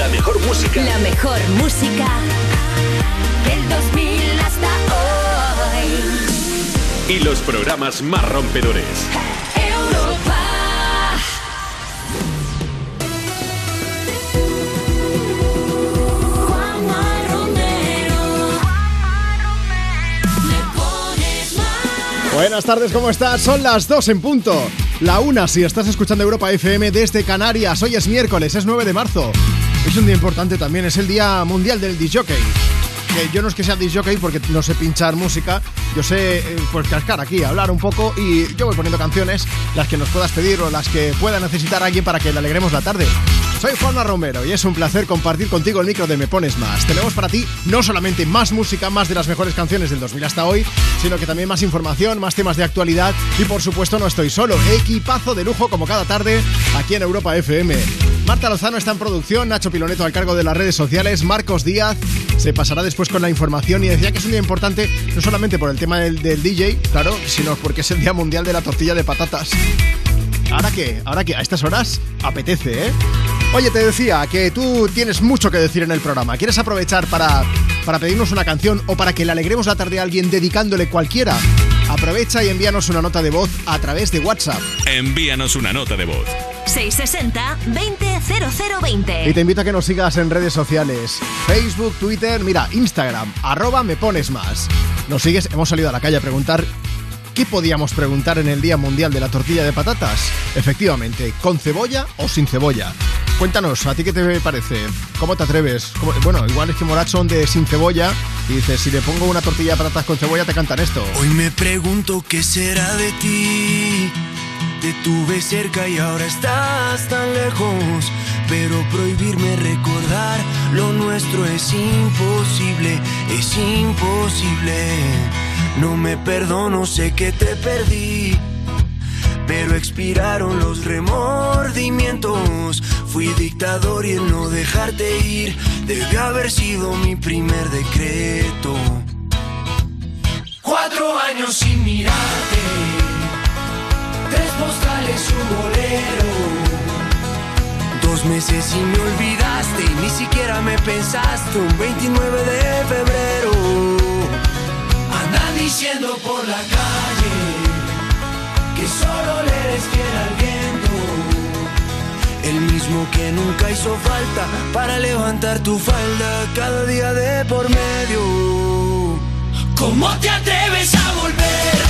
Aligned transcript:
La 0.00 0.08
mejor 0.08 0.40
música. 0.46 0.82
La 0.82 0.98
mejor 1.00 1.38
música 1.58 2.08
del 3.44 3.68
2000 3.68 4.40
hasta 4.40 4.68
hoy. 5.76 5.88
Y 7.14 7.18
los 7.18 7.40
programas 7.40 8.00
más 8.00 8.26
rompedores. 8.26 8.86
Europa. 9.54 10.38
Juanma 16.46 17.22
Romero. 17.30 18.22
Me 20.46 20.58
pones. 20.80 21.58
Buenas 22.32 22.64
tardes, 22.64 22.90
¿cómo 22.90 23.10
estás? 23.10 23.42
Son 23.42 23.62
las 23.62 23.86
2 23.86 24.08
en 24.08 24.22
punto. 24.22 24.58
La 25.00 25.20
una 25.20 25.46
si 25.46 25.62
estás 25.62 25.88
escuchando 25.88 26.24
Europa 26.24 26.50
FM 26.50 26.90
desde 26.90 27.22
Canarias. 27.22 27.82
Hoy 27.82 27.96
es 27.96 28.08
miércoles, 28.08 28.54
es 28.54 28.64
9 28.64 28.86
de 28.86 28.94
marzo. 28.94 29.30
Es 29.86 29.96
un 29.96 30.06
día 30.06 30.14
importante 30.14 30.58
también, 30.58 30.84
es 30.84 30.98
el 30.98 31.08
Día 31.08 31.44
Mundial 31.44 31.80
del 31.80 31.98
DJ. 31.98 32.22
Que 32.22 33.28
yo 33.32 33.42
no 33.42 33.48
es 33.48 33.54
que 33.54 33.64
sea 33.64 33.74
DJ 33.74 34.18
porque 34.18 34.40
no 34.50 34.62
sé 34.62 34.74
pinchar 34.74 35.16
música, 35.16 35.60
yo 35.96 36.02
sé 36.02 36.38
eh, 36.38 36.56
pues 36.70 36.86
cascar 36.86 37.20
aquí, 37.20 37.42
hablar 37.42 37.70
un 37.70 37.78
poco 37.78 38.14
y 38.16 38.54
yo 38.54 38.66
voy 38.66 38.76
poniendo 38.76 38.98
canciones, 38.98 39.48
las 39.74 39.88
que 39.88 39.96
nos 39.96 40.08
puedas 40.10 40.30
pedir 40.30 40.60
o 40.60 40.70
las 40.70 40.88
que 40.88 41.12
pueda 41.18 41.40
necesitar 41.40 41.82
alguien 41.82 42.04
para 42.04 42.20
que 42.20 42.32
le 42.32 42.38
alegremos 42.38 42.72
la 42.72 42.82
tarde. 42.82 43.06
Soy 43.60 43.72
Juanma 43.80 44.04
Romero 44.04 44.44
y 44.44 44.52
es 44.52 44.64
un 44.64 44.74
placer 44.74 45.06
compartir 45.06 45.48
contigo 45.48 45.80
el 45.80 45.86
micro 45.86 46.06
de 46.06 46.16
Me 46.16 46.28
Pones 46.28 46.56
Más. 46.58 46.86
Tenemos 46.86 47.12
para 47.14 47.28
ti 47.28 47.44
no 47.64 47.82
solamente 47.82 48.26
más 48.26 48.52
música, 48.52 48.90
más 48.90 49.08
de 49.08 49.16
las 49.16 49.26
mejores 49.26 49.54
canciones 49.54 49.90
del 49.90 49.98
2000 49.98 50.24
hasta 50.24 50.44
hoy, 50.44 50.64
sino 51.02 51.16
que 51.16 51.26
también 51.26 51.48
más 51.48 51.62
información, 51.62 52.20
más 52.20 52.36
temas 52.36 52.56
de 52.56 52.64
actualidad 52.64 53.12
y 53.38 53.44
por 53.44 53.60
supuesto 53.60 53.98
no 53.98 54.06
estoy 54.06 54.30
solo, 54.30 54.56
equipazo 54.72 55.34
de 55.34 55.42
lujo 55.42 55.68
como 55.68 55.86
cada 55.86 56.04
tarde 56.04 56.40
aquí 56.76 56.94
en 56.94 57.02
Europa 57.02 57.36
FM. 57.36 58.09
Marta 58.40 58.54
Lozano 58.54 58.78
está 58.78 58.92
en 58.92 58.98
producción, 58.98 59.50
Nacho 59.50 59.70
Piloneto 59.70 60.02
al 60.02 60.12
cargo 60.12 60.34
de 60.34 60.42
las 60.42 60.56
redes 60.56 60.74
sociales, 60.74 61.24
Marcos 61.24 61.62
Díaz 61.62 61.98
se 62.38 62.54
pasará 62.54 62.82
después 62.82 63.10
con 63.10 63.20
la 63.20 63.28
información 63.28 63.84
y 63.84 63.88
decía 63.88 64.12
que 64.12 64.16
es 64.16 64.24
un 64.24 64.30
día 64.30 64.40
importante 64.40 64.88
no 65.14 65.20
solamente 65.20 65.58
por 65.58 65.68
el 65.68 65.76
tema 65.76 65.98
del, 65.98 66.22
del 66.22 66.42
DJ, 66.42 66.78
claro, 66.90 67.14
sino 67.26 67.54
porque 67.56 67.82
es 67.82 67.90
el 67.90 68.00
Día 68.00 68.14
Mundial 68.14 68.42
de 68.46 68.54
la 68.54 68.62
Tortilla 68.62 68.94
de 68.94 69.04
Patatas. 69.04 69.50
¿Ahora 70.50 70.70
qué? 70.70 71.02
¿Ahora 71.04 71.22
qué? 71.22 71.36
A 71.36 71.42
estas 71.42 71.62
horas 71.64 72.00
apetece, 72.22 72.86
¿eh? 72.86 72.92
Oye, 73.52 73.70
te 73.70 73.84
decía 73.84 74.26
que 74.26 74.50
tú 74.50 74.88
tienes 74.88 75.20
mucho 75.20 75.50
que 75.50 75.58
decir 75.58 75.82
en 75.82 75.90
el 75.90 76.00
programa. 76.00 76.38
¿Quieres 76.38 76.56
aprovechar 76.56 77.06
para, 77.08 77.44
para 77.84 77.98
pedirnos 77.98 78.32
una 78.32 78.46
canción 78.46 78.80
o 78.86 78.96
para 78.96 79.12
que 79.12 79.26
le 79.26 79.32
alegremos 79.32 79.66
la 79.66 79.76
tarde 79.76 80.00
a 80.00 80.02
alguien 80.02 80.30
dedicándole 80.30 80.88
cualquiera? 80.88 81.36
Aprovecha 81.90 82.42
y 82.42 82.48
envíanos 82.48 82.88
una 82.88 83.02
nota 83.02 83.20
de 83.20 83.28
voz 83.28 83.50
a 83.66 83.78
través 83.80 84.10
de 84.10 84.20
WhatsApp. 84.20 84.62
Envíanos 84.86 85.56
una 85.56 85.74
nota 85.74 85.94
de 85.94 86.06
voz. 86.06 86.49
660 86.70 87.58
200020. 87.66 89.28
Y 89.28 89.32
te 89.34 89.40
invito 89.40 89.60
a 89.60 89.64
que 89.64 89.72
nos 89.72 89.84
sigas 89.84 90.16
en 90.16 90.30
redes 90.30 90.52
sociales. 90.52 91.18
Facebook, 91.46 91.94
Twitter, 91.98 92.42
mira, 92.44 92.68
Instagram, 92.72 93.32
arroba 93.42 93.82
me 93.82 93.96
pones 93.96 94.30
más. 94.30 94.68
Nos 95.08 95.22
sigues, 95.22 95.48
hemos 95.52 95.68
salido 95.68 95.88
a 95.88 95.92
la 95.92 96.00
calle 96.00 96.16
a 96.16 96.20
preguntar 96.20 96.64
¿Qué 97.34 97.46
podíamos 97.46 97.94
preguntar 97.94 98.38
en 98.38 98.48
el 98.48 98.60
Día 98.60 98.76
Mundial 98.76 99.12
de 99.12 99.20
la 99.20 99.28
Tortilla 99.28 99.62
de 99.64 99.72
Patatas? 99.72 100.30
Efectivamente, 100.56 101.32
¿con 101.40 101.58
cebolla 101.58 102.04
o 102.18 102.28
sin 102.28 102.46
cebolla? 102.46 102.92
Cuéntanos, 103.38 103.86
¿a 103.86 103.94
ti 103.94 104.04
qué 104.04 104.12
te 104.12 104.40
parece? 104.40 104.76
¿Cómo 105.18 105.36
te 105.36 105.44
atreves? 105.44 105.92
¿Cómo- 105.98 106.12
Bueno, 106.22 106.44
igual 106.46 106.70
es 106.70 106.76
que 106.76 106.84
Morat 106.84 107.08
son 107.08 107.28
de 107.28 107.46
sin 107.46 107.66
cebolla 107.66 108.12
y 108.48 108.54
dices, 108.54 108.80
si 108.80 108.90
le 108.90 109.00
pongo 109.00 109.26
una 109.26 109.40
tortilla 109.40 109.72
de 109.72 109.78
patatas 109.78 110.04
con 110.04 110.18
cebolla 110.18 110.44
te 110.44 110.52
cantan 110.52 110.80
esto. 110.80 111.02
Hoy 111.18 111.28
me 111.28 111.50
pregunto 111.50 112.22
qué 112.28 112.42
será 112.42 112.94
de 112.96 113.12
ti. 113.12 113.89
Te 114.80 114.94
tuve 115.04 115.42
cerca 115.42 115.86
y 115.88 115.98
ahora 115.98 116.24
estás 116.24 117.06
tan 117.08 117.34
lejos. 117.34 118.10
Pero 118.48 118.82
prohibirme 118.90 119.56
recordar 119.56 120.40
lo 120.72 120.92
nuestro 120.92 121.44
es 121.44 121.72
imposible, 121.72 122.98
es 123.30 123.56
imposible. 123.58 124.88
No 125.80 125.96
me 125.96 126.16
perdono, 126.16 126.86
sé 126.86 127.12
que 127.12 127.30
te 127.32 127.56
perdí. 127.56 128.38
Pero 129.46 129.74
expiraron 129.74 130.58
los 130.58 130.84
remordimientos. 130.84 132.82
Fui 133.08 133.26
dictador 133.34 134.06
y 134.06 134.12
el 134.12 134.30
no 134.30 134.48
dejarte 134.48 135.18
ir 135.26 135.56
debió 135.86 136.22
haber 136.22 136.50
sido 136.50 136.94
mi 136.94 137.16
primer 137.16 137.68
decreto. 137.70 138.74
Cuatro 140.62 141.18
años 141.18 141.54
sin 141.56 141.84
mirarte, 141.84 142.60
y 144.60 145.32
un 145.32 145.48
bolero. 145.56 146.30
Dos 148.02 148.24
meses 148.26 148.74
y 148.74 148.80
me 148.80 148.98
olvidaste 148.98 149.84
y 149.84 149.94
ni 150.02 150.10
siquiera 150.10 150.60
me 150.60 150.76
pensaste 150.78 151.58
un 151.58 151.78
29 151.78 152.44
de 152.44 152.84
febrero. 152.92 153.52
Andan 155.22 155.58
diciendo 155.58 156.16
por 156.26 156.46
la 156.46 156.62
calle 156.76 157.36
que 158.76 158.86
solo 158.86 159.42
le 159.46 159.54
eres 159.64 159.84
fiel 159.92 160.16
al 160.24 160.34
viento. 160.44 160.94
El 162.42 162.60
mismo 162.72 163.06
que 163.12 163.32
nunca 163.32 163.70
hizo 163.70 163.96
falta 163.96 164.46
para 164.72 164.98
levantar 164.98 165.60
tu 165.60 165.78
falda 165.78 166.46
cada 166.54 166.84
día 166.84 167.12
de 167.12 167.44
por 167.46 167.68
medio. 167.68 168.20
¿Cómo 169.76 170.10
te 170.18 170.28
atreves 170.28 170.94
a 170.94 171.12
volver? 171.14 171.89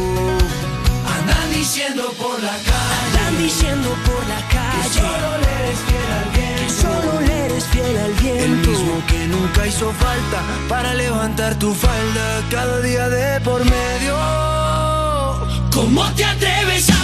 Diciendo 1.61 2.11
por 2.17 2.41
la 2.41 2.57
calle. 2.69 3.05
Andan 3.05 3.37
diciendo 3.37 3.89
por 4.03 4.27
la 4.27 4.41
calle. 4.47 4.81
Que 4.81 4.99
solo 4.99 5.37
le 5.43 5.49
eres 5.59 5.79
fiel 5.85 6.11
al 6.19 6.29
viento. 6.33 6.61
Que 6.63 6.69
solo 6.81 7.21
le 7.21 7.45
eres 7.45 7.65
fiel 7.65 7.97
al 7.97 8.13
viento. 8.13 8.43
El 8.43 8.55
mismo 8.67 9.03
que 9.05 9.27
nunca 9.27 9.67
hizo 9.67 9.91
falta 9.91 10.41
para 10.67 10.95
levantar 10.95 11.53
tu 11.59 11.71
falda 11.75 12.43
cada 12.49 12.81
día 12.81 13.09
de 13.09 13.41
por 13.41 13.63
medio. 13.63 14.17
¿Cómo 15.71 16.03
te 16.15 16.25
atreves 16.25 16.89
a 16.89 17.00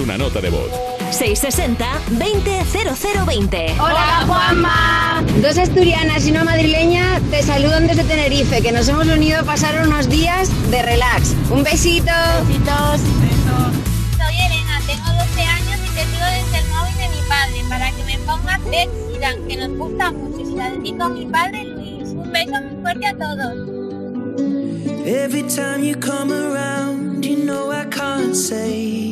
una 0.00 0.16
nota 0.16 0.40
de 0.40 0.48
voz. 0.50 0.70
660-200020. 1.10 3.78
Hola 3.78 4.24
Juanma. 4.26 5.22
Dos 5.42 5.58
asturianas 5.58 6.26
y 6.26 6.30
una 6.30 6.44
madrileña 6.44 7.20
te 7.30 7.42
saludan 7.42 7.86
desde 7.86 8.04
Tenerife, 8.04 8.62
que 8.62 8.72
nos 8.72 8.88
hemos 8.88 9.06
unido 9.06 9.40
a 9.40 9.42
pasar 9.42 9.86
unos 9.86 10.08
días 10.08 10.48
de 10.70 10.80
relax. 10.82 11.34
Un 11.50 11.62
besito. 11.62 12.10
Besitos. 12.46 13.00
Soy 14.16 14.34
Elena, 14.46 14.80
tengo 14.86 15.04
12 15.04 15.42
años 15.42 15.78
y 15.84 15.88
te 15.94 16.04
sigo 16.06 16.24
desde 16.24 16.58
el 16.58 16.66
móvil 16.70 16.96
de 16.96 17.08
mi 17.08 17.20
padre 17.28 17.62
para 17.68 17.90
que 17.90 18.02
me 18.04 18.16
pongas 18.18 18.60
Ed 18.72 18.88
Sheeran, 19.12 19.46
que 19.48 19.56
nos 19.56 19.70
gusta 19.76 20.10
mucho 20.12 20.40
y 20.40 20.54
la 20.54 20.70
dedico 20.70 21.04
a 21.04 21.08
mi 21.10 21.26
padre 21.26 21.64
Luis. 21.64 22.08
Un 22.08 22.32
beso 22.32 22.52
muy 22.62 22.80
fuerte 22.82 23.06
a 23.06 23.12
todos. 23.14 23.54
Every 25.04 25.42
time 25.42 25.82
you 25.84 25.96
come 25.96 26.32
around, 26.32 27.24
you 27.24 27.36
know 27.44 27.70
I 27.72 27.84
can't 27.86 28.36
say 28.36 29.11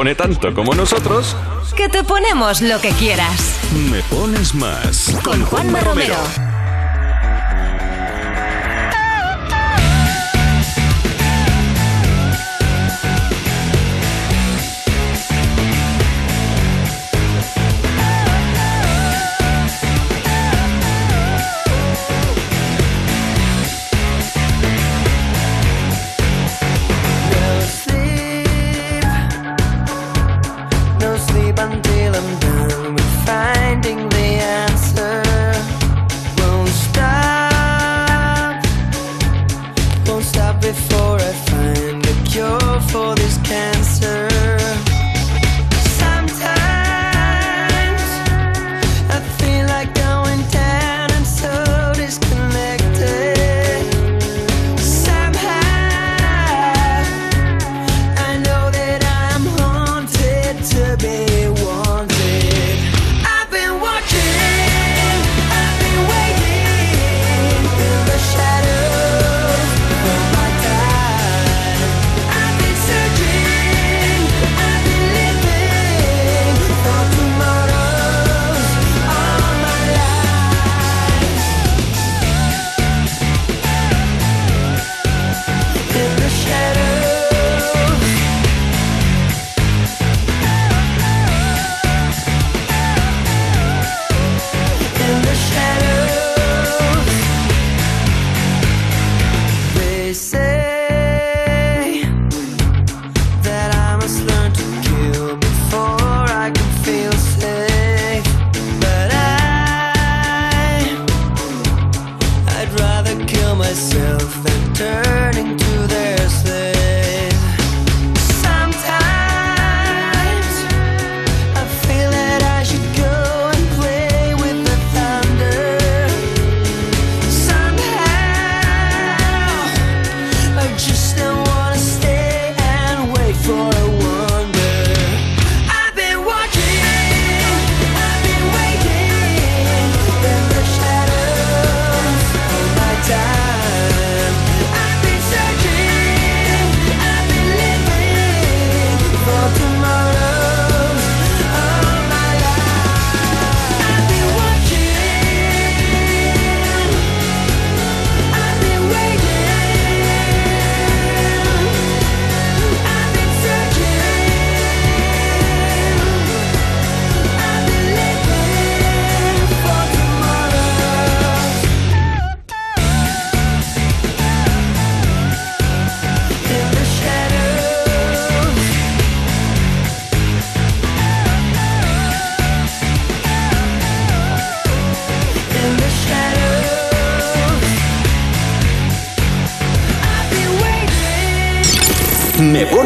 pone 0.00 0.14
tanto 0.14 0.54
como 0.54 0.72
nosotros, 0.72 1.36
que 1.76 1.90
te 1.90 2.02
ponemos 2.02 2.62
lo 2.62 2.80
que 2.80 2.88
quieras. 2.92 3.58
Me 3.90 4.00
pones 4.04 4.54
más. 4.54 5.14
Con, 5.22 5.44
Juanma, 5.44 5.80
Romero. 5.80 6.16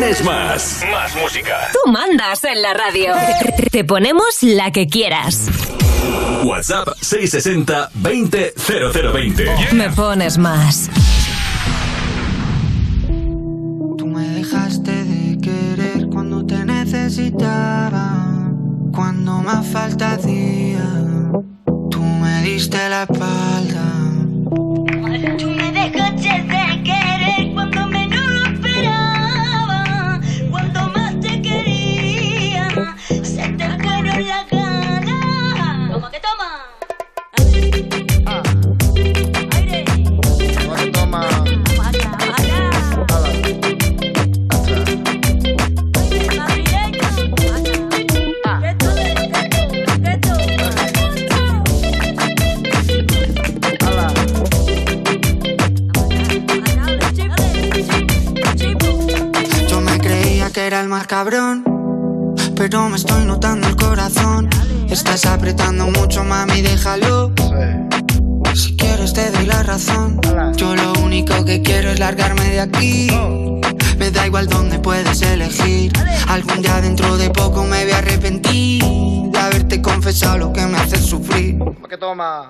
Pones 0.04 0.24
más. 0.24 0.84
Más 0.90 1.16
música. 1.16 1.68
Tú 1.72 1.90
mandas 1.90 2.44
en 2.44 2.60
la 2.60 2.74
radio. 2.74 3.14
Te 3.70 3.84
ponemos 3.84 4.42
la 4.42 4.70
que 4.70 4.86
quieras. 4.86 5.48
WhatsApp 6.44 6.88
660 7.00 7.90
20 7.94 8.54
0020. 8.54 9.72
Me 9.72 9.88
pones 9.90 10.36
más. 10.36 10.90
Tú 13.96 14.06
me 14.06 14.28
dejaste 14.28 14.92
de 15.04 15.40
querer 15.40 16.06
cuando 16.10 16.44
te 16.44 16.62
necesitaba, 16.66 18.50
cuando 18.92 19.38
más 19.38 19.66
falta 19.66 20.12
hacía. 20.12 21.13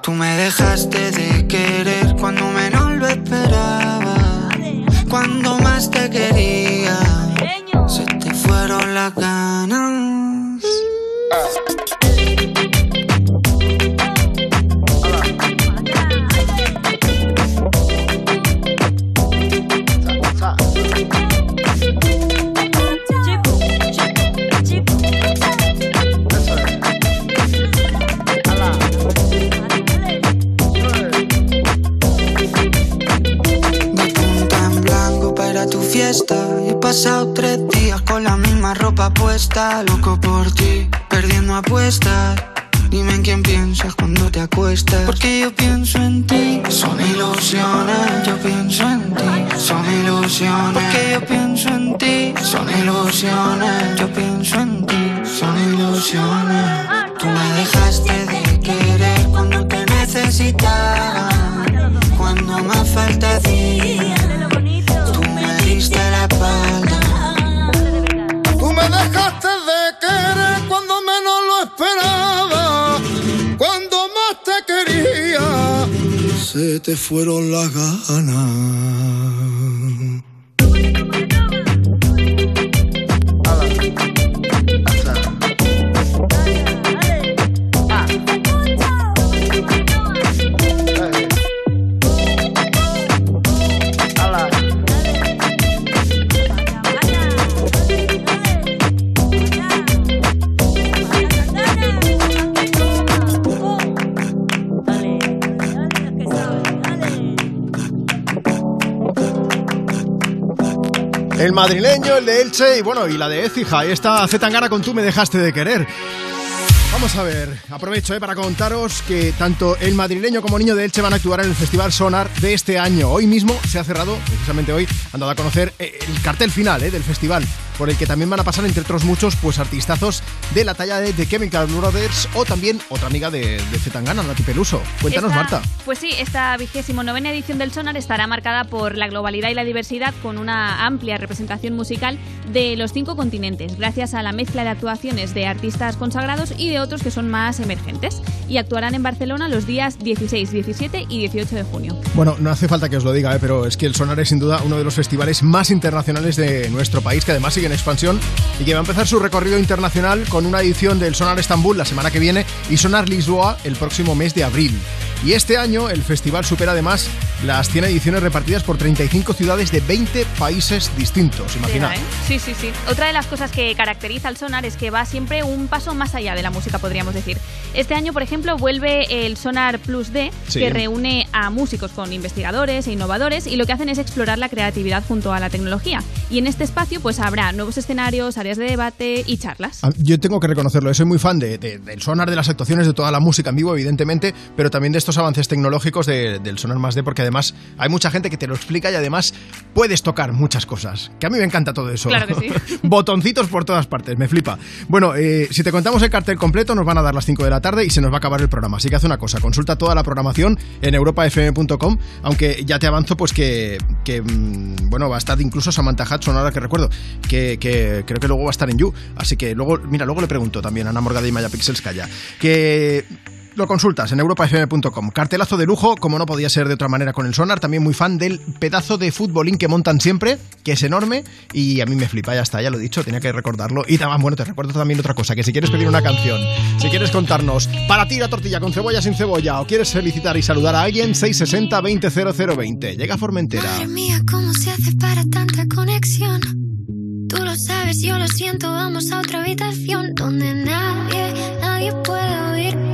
Tú 0.03 0.13
me 0.13 0.37
dejaste 0.37 1.11
de 1.11 1.34
fueron 77.05 77.44
Elche 112.55 112.79
y 112.79 112.83
bueno, 112.83 113.09
y 113.09 113.19
la 113.19 113.29
de 113.29 113.45
Écija. 113.47 113.81
Ahí 113.81 113.91
está 113.91 114.27
Zetangana 114.29 114.69
con 114.69 114.81
Tú 114.81 114.95
me 114.95 115.03
dejaste 115.03 115.39
de 115.39 115.53
querer. 115.53 115.87
Vamos 116.93 117.17
a 117.17 117.25
ver, 117.25 117.59
aprovecho 117.71 118.15
eh, 118.15 118.21
para 118.21 118.37
contaros 118.37 119.03
que 119.09 119.33
tanto 119.33 119.77
el 119.79 119.97
madrileño 119.97 120.41
como 120.41 120.57
Niño 120.61 120.77
de 120.77 120.85
Elche 120.85 121.03
van 121.03 121.13
a 121.13 121.17
actuar 121.17 121.41
en 121.41 121.47
el 121.49 121.55
Festival 121.57 121.93
Sonar 121.93 122.31
de 122.35 122.55
este 122.55 122.79
año. 122.79 123.09
Hoy 123.11 123.27
mismo 123.27 123.59
se 123.69 123.81
ha 123.81 123.85
cerrado, 123.85 124.17
precisamente 124.27 124.73
hoy, 124.73 124.87
han 125.13 125.19
dado 125.19 125.33
a 125.33 125.35
conocer 125.35 125.75
eh, 125.81 125.99
el 126.09 126.23
cartel 126.23 126.53
final 126.53 126.85
eh, 126.85 126.93
del 126.93 127.03
festival, 127.03 127.45
por 127.77 127.91
el 127.91 127.97
que 127.97 128.07
también 128.07 128.31
van 128.31 128.39
a 128.39 128.45
pasar, 128.45 128.65
entre 128.65 128.83
otros 128.83 129.03
muchos, 129.03 129.35
pues 129.35 129.59
artistazos 129.59 130.23
de 130.55 130.65
la 130.65 130.75
talla 130.75 131.01
de 131.01 131.13
The 131.13 131.27
Chemical 131.27 131.67
Brothers 131.67 132.29
o 132.35 132.45
también 132.45 132.81
otra 132.91 133.09
amiga 133.09 133.29
de, 133.29 133.61
de 133.61 133.79
Zetangana, 133.81 134.23
Nati 134.23 134.45
Peluso. 134.45 134.81
Cuéntanos, 135.03 135.33
Esta- 135.33 135.43
Marta. 135.43 135.63
Pues 135.85 135.99
sí, 135.99 136.11
esta 136.17 136.57
vigésimo 136.57 137.03
novena 137.03 137.33
edición 137.33 137.59
del 137.59 137.73
Sonar 137.73 137.97
estará 137.97 138.29
marcada 138.29 138.63
por 138.63 138.97
la 138.97 139.09
globalidad 139.09 139.51
y 139.51 139.55
la 139.55 139.65
diversidad 139.65 140.15
con 140.23 140.39
una 140.39 140.87
amplia 140.87 141.19
representación 141.19 141.75
musical 141.75 142.21
de 142.53 142.77
los 142.77 142.93
cinco 142.93 143.17
continentes, 143.17 143.77
gracias 143.79 144.15
a 144.15 144.23
la 144.23 144.33
mezcla 144.33 144.65
de 144.65 144.71
actuaciones 144.71 145.35
de 145.35 145.47
artistas 145.47 145.97
consagrados 145.97 146.53
y 146.57 146.71
de 146.71 146.81
otros 146.81 147.03
que 147.03 147.11
son 147.11 147.29
más 147.29 147.61
emergentes. 147.61 148.21
Y 148.49 148.59
actuarán 148.59 148.95
en 148.95 149.03
Barcelona 149.03 149.49
los 149.49 149.67
días 149.67 149.99
16, 149.99 150.51
17 150.51 151.07
y 151.09 151.21
18 151.21 151.57
de 151.57 151.63
junio. 151.63 151.97
Bueno, 152.15 152.37
no 152.39 152.51
hace 152.51 152.69
falta 152.69 152.89
que 152.89 152.97
os 152.97 153.05
lo 153.05 153.13
diga, 153.13 153.35
¿eh? 153.35 153.39
pero 153.41 153.67
es 153.67 153.77
que 153.77 153.87
el 153.87 153.95
Sonar 153.95 154.21
es 154.21 154.29
sin 154.29 154.39
duda 154.39 154.61
uno 154.65 154.77
de 154.77 154.85
los 154.85 154.95
festivales 154.95 155.43
más 155.43 155.71
internacionales 155.71 156.37
de 156.37 156.69
nuestro 156.71 157.01
país, 157.01 157.25
que 157.25 157.31
además 157.31 157.55
sigue 157.55 157.67
en 157.67 157.73
expansión 157.73 158.21
y 158.61 158.65
que 158.65 158.75
va 158.75 158.81
a 158.81 158.83
empezar 158.83 159.07
su 159.07 159.19
recorrido 159.19 159.59
internacional 159.59 160.25
con 160.29 160.47
una 160.47 160.61
edición 160.61 160.99
del 160.99 161.15
Sonar 161.15 161.39
Estambul 161.39 161.79
la 161.79 161.85
semana 161.85 162.11
que 162.11 162.19
viene 162.19 162.45
y 162.69 162.77
Sonar 162.77 163.09
Lisboa 163.09 163.57
el 163.65 163.77
próximo 163.77 164.15
mes 164.15 164.35
de 164.35 164.45
abril. 164.45 164.79
Y 165.25 165.33
este 165.33 165.57
año 165.57 165.89
el 165.89 166.03
festival 166.03 166.45
supera 166.45 166.73
además 166.73 167.09
las 167.45 167.69
100 167.69 167.85
ediciones 167.85 168.23
repartidas 168.23 168.63
por 168.63 168.79
35 168.79 169.35
ciudades 169.35 169.71
de 169.71 169.81
20 169.81 170.25
países 170.39 170.91
distintos, 170.97 171.57
imaginad. 171.57 171.91
Tela, 171.93 172.03
¿eh? 172.03 172.07
Sí, 172.27 172.39
sí, 172.39 172.55
sí. 172.59 172.71
Otra 172.89 173.07
de 173.07 173.13
las 173.13 173.27
cosas 173.27 173.51
que 173.51 173.75
caracteriza 173.75 174.29
al 174.29 174.37
Sonar 174.37 174.65
es 174.65 174.77
que 174.77 174.91
va 174.91 175.05
siempre 175.05 175.43
un 175.43 175.69
paso 175.69 175.95
más 175.95 176.15
allá 176.15 176.35
de 176.35 176.43
la 176.43 176.51
música, 176.51 176.79
podríamos 176.79 177.15
decir. 177.15 177.39
Este 177.75 177.95
año, 177.95 178.13
por 178.13 178.23
ejemplo, 178.23 178.57
vuelve 178.57 179.27
el 179.27 179.37
Sonar 179.37 179.81
Plus 179.81 180.13
D, 180.13 180.31
Sí. 180.47 180.61
que 180.61 180.71
reúne 180.71 181.27
a 181.33 181.51
músicos 181.51 181.91
con 181.91 182.13
investigadores 182.13 182.87
e 182.87 182.93
innovadores 182.93 183.49
y 183.49 183.57
lo 183.57 183.67
que 183.67 183.73
hacen 183.73 183.89
es 183.89 183.99
explorar 183.99 184.39
la 184.39 184.49
creatividad 184.49 185.03
junto 185.07 185.33
a 185.33 185.41
la 185.41 185.51
tecnología. 185.51 186.01
Y 186.31 186.39
en 186.39 186.47
este 186.47 186.63
espacio 186.63 187.01
pues 187.01 187.19
habrá 187.19 187.51
nuevos 187.53 187.77
escenarios, 187.77 188.39
áreas 188.39 188.59
de 188.59 188.67
debate 188.67 189.25
y 189.27 189.37
charlas. 189.39 189.81
Ah, 189.83 189.91
Yo 189.99 190.21
tengo 190.21 190.39
que 190.39 190.47
reconocerlo, 190.47 190.95
soy 190.95 191.07
muy 191.07 191.19
fan 191.19 191.41
de- 191.41 191.59
de- 191.59 191.79
del 191.79 192.01
sonar, 192.01 192.31
de 192.31 192.37
las 192.37 192.49
actuaciones, 192.49 192.87
de 192.87 192.93
toda 192.93 193.11
la 193.11 193.19
música 193.19 193.51
en 193.51 193.57
vivo, 193.57 193.73
evidentemente, 193.75 194.35
pero 194.57 194.71
también 194.71 194.93
de 194.93 194.99
estos 194.99 195.19
avances 195.19 195.49
tecnológicos 195.49 196.07
de- 196.07 196.39
del 196.39 196.59
sonar 196.59 196.79
más 196.79 196.95
D, 196.95 197.03
porque 197.03 197.23
además 197.23 197.55
hay 197.77 197.89
mucha 197.89 198.11
gente 198.13 198.31
que 198.31 198.37
te 198.37 198.47
lo 198.47 198.55
explica 198.55 198.91
y 198.93 198.95
además 198.95 199.35
puedes 199.75 200.03
tocar 200.05 200.33
muchas 200.33 200.65
cosas. 200.65 201.11
Que 201.19 201.27
a 201.27 201.31
mí 201.31 201.39
me 201.39 201.45
encanta 201.45 201.73
todo 201.75 201.91
eso. 201.91 202.09
Claro 202.09 202.29
que 202.29 202.35
sí. 202.35 202.79
Botoncitos 202.85 203.49
por 203.49 203.65
todas 203.65 203.89
partes, 203.89 204.17
me 204.17 204.29
flipa. 204.29 204.59
Bueno, 204.89 205.17
eh, 205.17 205.49
si 205.51 205.65
te 205.65 205.73
contamos 205.73 206.01
el 206.03 206.11
cartel 206.11 206.39
completo, 206.39 206.75
nos 206.77 206.87
van 206.87 206.99
a 206.99 207.03
dar 207.03 207.15
las 207.15 207.25
5 207.27 207.43
de 207.43 207.51
la 207.51 207.61
tarde 207.65 207.85
y 207.85 207.91
se 207.91 208.03
nos 208.03 208.11
va 208.11 208.17
a 208.17 208.19
acabar 208.19 208.43
el 208.43 208.49
programa. 208.51 208.77
Así 208.77 208.91
que 208.91 208.97
haz 208.97 209.05
una 209.05 209.17
cosa, 209.17 209.41
consulta 209.41 209.77
toda 209.77 209.95
la 209.95 210.03
programación 210.03 210.59
en 210.83 210.95
europafm.com, 210.95 211.97
aunque 212.23 212.63
ya 212.67 212.79
te 212.79 212.87
avanzo 212.87 213.17
pues 213.17 213.33
que, 213.33 213.79
mm, 214.07 214.91
bueno, 214.91 215.09
va 215.09 215.17
a 215.17 215.19
estar 215.19 215.41
incluso 215.41 215.73
Samantha 215.73 216.05
Hudson, 216.05 216.37
ahora 216.37 216.53
que 216.53 216.61
recuerdo, 216.61 216.91
que, 217.27 217.59
creo 217.59 218.21
que 218.21 218.29
luego 218.29 218.45
va 218.45 218.51
a 218.51 218.53
estar 218.53 218.69
en 218.69 218.77
You. 218.77 218.93
Así 219.17 219.39
que 219.39 219.55
luego, 219.55 219.79
mira, 219.79 220.05
luego 220.05 220.21
le 220.21 220.29
pregunto 220.29 220.61
también 220.61 220.87
a 220.87 220.91
Ana 220.91 221.01
Morgade 221.01 221.27
y 221.27 221.33
Maya 221.33 221.49
Pixelskaya, 221.49 222.07
que 222.39 223.07
lo 223.57 223.67
consultas 223.67 224.13
en 224.13 224.21
europafm.com. 224.21 225.11
Cartelazo 225.11 225.57
de 225.57 225.67
lujo, 225.67 225.97
como 225.97 226.19
no 226.19 226.27
podía 226.27 226.49
ser 226.49 226.69
de 226.69 226.75
otra 226.75 226.89
manera 226.89 227.13
con 227.13 227.27
el 227.27 227.35
sonar. 227.35 227.61
También 227.61 227.83
muy 227.83 227.95
fan 227.95 228.19
del 228.19 228.41
pedazo 228.59 228.99
de 228.99 229.13
futbolín 229.13 229.59
que 229.59 229.69
montan 229.69 230.01
siempre, 230.01 230.39
que 230.63 230.73
es 230.73 230.83
enorme 230.83 231.25
y 231.53 231.81
a 231.81 231.87
mí 231.87 231.95
me 231.97 232.09
flipa, 232.09 232.35
ya 232.35 232.43
está, 232.43 232.63
ya 232.63 232.71
lo 232.71 232.79
he 232.79 232.81
dicho, 232.81 233.05
tenía 233.05 233.21
que 233.21 233.33
recordarlo. 233.33 233.85
Y 233.87 233.99
también, 233.99 234.21
bueno, 234.23 234.37
te 234.37 234.45
recuerdo 234.45 234.73
también 234.73 235.01
otra 235.01 235.15
cosa, 235.15 235.35
que 235.35 235.43
si 235.43 235.53
quieres 235.53 235.71
pedir 235.71 235.89
una 235.89 236.03
canción, 236.03 236.41
si 236.79 236.89
quieres 236.89 237.11
contarnos 237.11 237.69
para 237.89 238.09
ti 238.09 238.19
la 238.19 238.29
tortilla 238.29 238.61
con 238.61 238.73
cebolla 238.73 239.01
sin 239.01 239.15
cebolla 239.15 239.61
o 239.61 239.67
quieres 239.67 239.91
felicitar 239.91 240.37
y 240.37 240.43
saludar 240.43 240.75
a 240.75 240.83
alguien, 240.83 241.15
660 241.15 241.81
200020. 241.81 242.97
Llega 242.97 243.17
Formentera. 243.19 243.65
Madre 243.65 243.87
mía, 243.89 244.21
¿cómo 244.31 244.53
se 244.53 244.71
hace 244.71 244.93
para 244.97 245.25
tanta 245.25 245.67
conexión? 245.75 246.41
Tú 247.29 247.43
lo 247.43 247.57
sabes, 247.57 248.01
yo 248.03 248.19
lo 248.19 248.29
siento, 248.29 248.71
vamos 248.71 249.11
a 249.11 249.21
otra 249.21 249.43
habitación 249.43 250.15
donde 250.15 250.55
nadie, 250.55 251.35
nadie 251.61 251.93
puede 252.05 252.41
oírnos. 252.53 252.94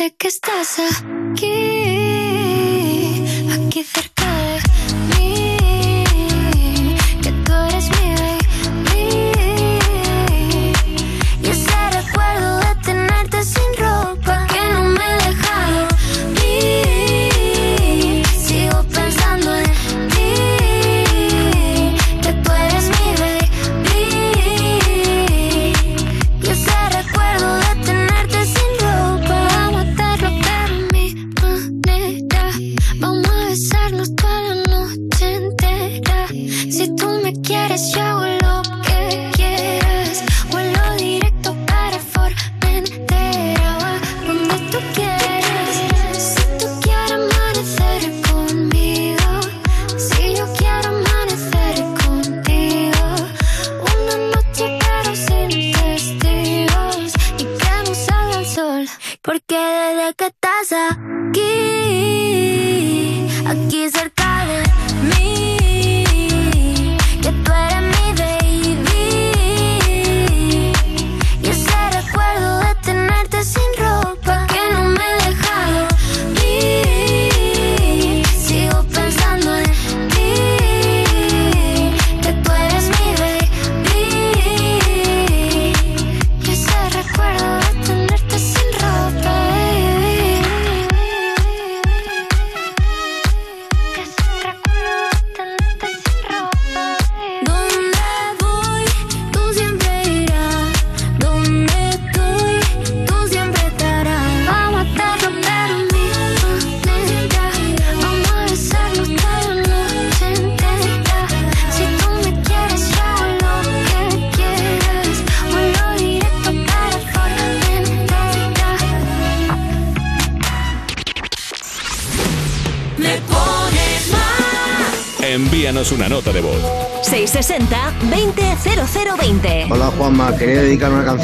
sé 0.00 0.14
que 0.16 0.28
estás 0.28 0.78
aquí, 0.78 1.69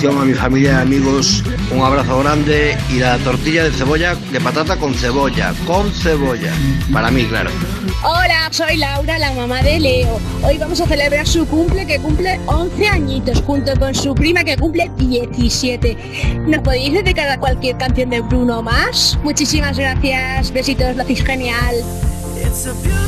canción 0.06 0.22
a 0.22 0.24
mi 0.24 0.34
familia 0.34 0.72
y 0.72 0.82
amigos. 0.82 1.42
Un 1.72 1.80
abrazo 1.80 2.20
grande 2.20 2.76
y 2.90 2.98
la 2.98 3.18
tortilla 3.18 3.64
de 3.64 3.72
cebolla, 3.72 4.14
de 4.14 4.40
patata 4.40 4.76
con 4.76 4.94
cebolla, 4.94 5.52
con 5.66 5.90
cebolla. 5.92 6.52
Para 6.92 7.10
mí, 7.10 7.24
claro. 7.24 7.50
Hola, 8.04 8.48
soy 8.52 8.76
Laura, 8.76 9.18
la 9.18 9.32
mamá 9.32 9.62
de 9.62 9.80
Leo. 9.80 10.20
Hoy 10.42 10.58
vamos 10.58 10.80
a 10.80 10.86
celebrar 10.86 11.26
su 11.26 11.44
cumple 11.46 11.86
que 11.86 11.98
cumple 11.98 12.38
11 12.46 12.86
añitos 12.88 13.42
junto 13.42 13.74
con 13.78 13.94
su 13.94 14.14
prima 14.14 14.44
que 14.44 14.56
cumple 14.56 14.90
17. 14.96 15.96
¿Nos 16.46 16.60
podéis 16.60 16.92
dedicar 16.92 17.28
a 17.28 17.38
cualquier 17.38 17.76
canción 17.76 18.10
de 18.10 18.20
Bruno 18.20 18.62
más? 18.62 19.18
Muchísimas 19.24 19.76
gracias, 19.76 20.52
besitos, 20.52 20.94
lo 20.94 21.02
hacéis 21.02 21.24
genial. 21.24 21.74
It's 22.36 22.66
a 22.66 23.05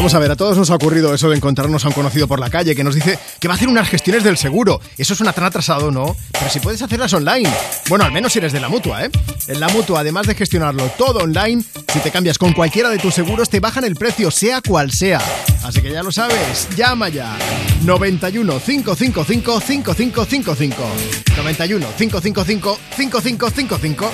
Vamos 0.00 0.14
a 0.14 0.18
ver, 0.18 0.30
a 0.30 0.36
todos 0.36 0.56
nos 0.56 0.70
ha 0.70 0.76
ocurrido 0.76 1.12
eso 1.12 1.28
de 1.28 1.36
encontrarnos 1.36 1.84
a 1.84 1.88
un 1.88 1.92
conocido 1.92 2.26
por 2.26 2.40
la 2.40 2.48
calle 2.48 2.74
que 2.74 2.82
nos 2.82 2.94
dice 2.94 3.18
que 3.38 3.48
va 3.48 3.54
a 3.54 3.56
hacer 3.56 3.68
unas 3.68 3.86
gestiones 3.86 4.24
del 4.24 4.38
seguro. 4.38 4.80
Eso 4.96 5.14
suena 5.14 5.34
tan 5.34 5.44
atrasado, 5.44 5.90
¿no? 5.90 6.16
Pero 6.32 6.48
si 6.48 6.58
puedes 6.58 6.80
hacerlas 6.80 7.12
online. 7.12 7.50
Bueno, 7.90 8.06
al 8.06 8.10
menos 8.10 8.32
si 8.32 8.38
eres 8.38 8.52
de 8.54 8.60
la 8.60 8.70
mutua, 8.70 9.04
¿eh? 9.04 9.10
En 9.46 9.60
la 9.60 9.68
mutua, 9.68 10.00
además 10.00 10.26
de 10.26 10.34
gestionarlo 10.34 10.84
todo 10.96 11.18
online, 11.18 11.62
si 11.92 11.98
te 11.98 12.10
cambias 12.10 12.38
con 12.38 12.54
cualquiera 12.54 12.88
de 12.88 12.98
tus 12.98 13.12
seguros, 13.12 13.50
te 13.50 13.60
bajan 13.60 13.84
el 13.84 13.94
precio, 13.94 14.30
sea 14.30 14.62
cual 14.62 14.90
sea. 14.90 15.20
Así 15.70 15.82
que 15.82 15.92
ya 15.92 16.02
lo 16.02 16.10
sabes, 16.10 16.68
llama 16.76 17.08
ya. 17.10 17.38
91 17.84 18.58
555 18.58 19.60
5555. 19.60 20.82
91 21.36 21.86
555 21.96 22.78
5555. 22.96 24.10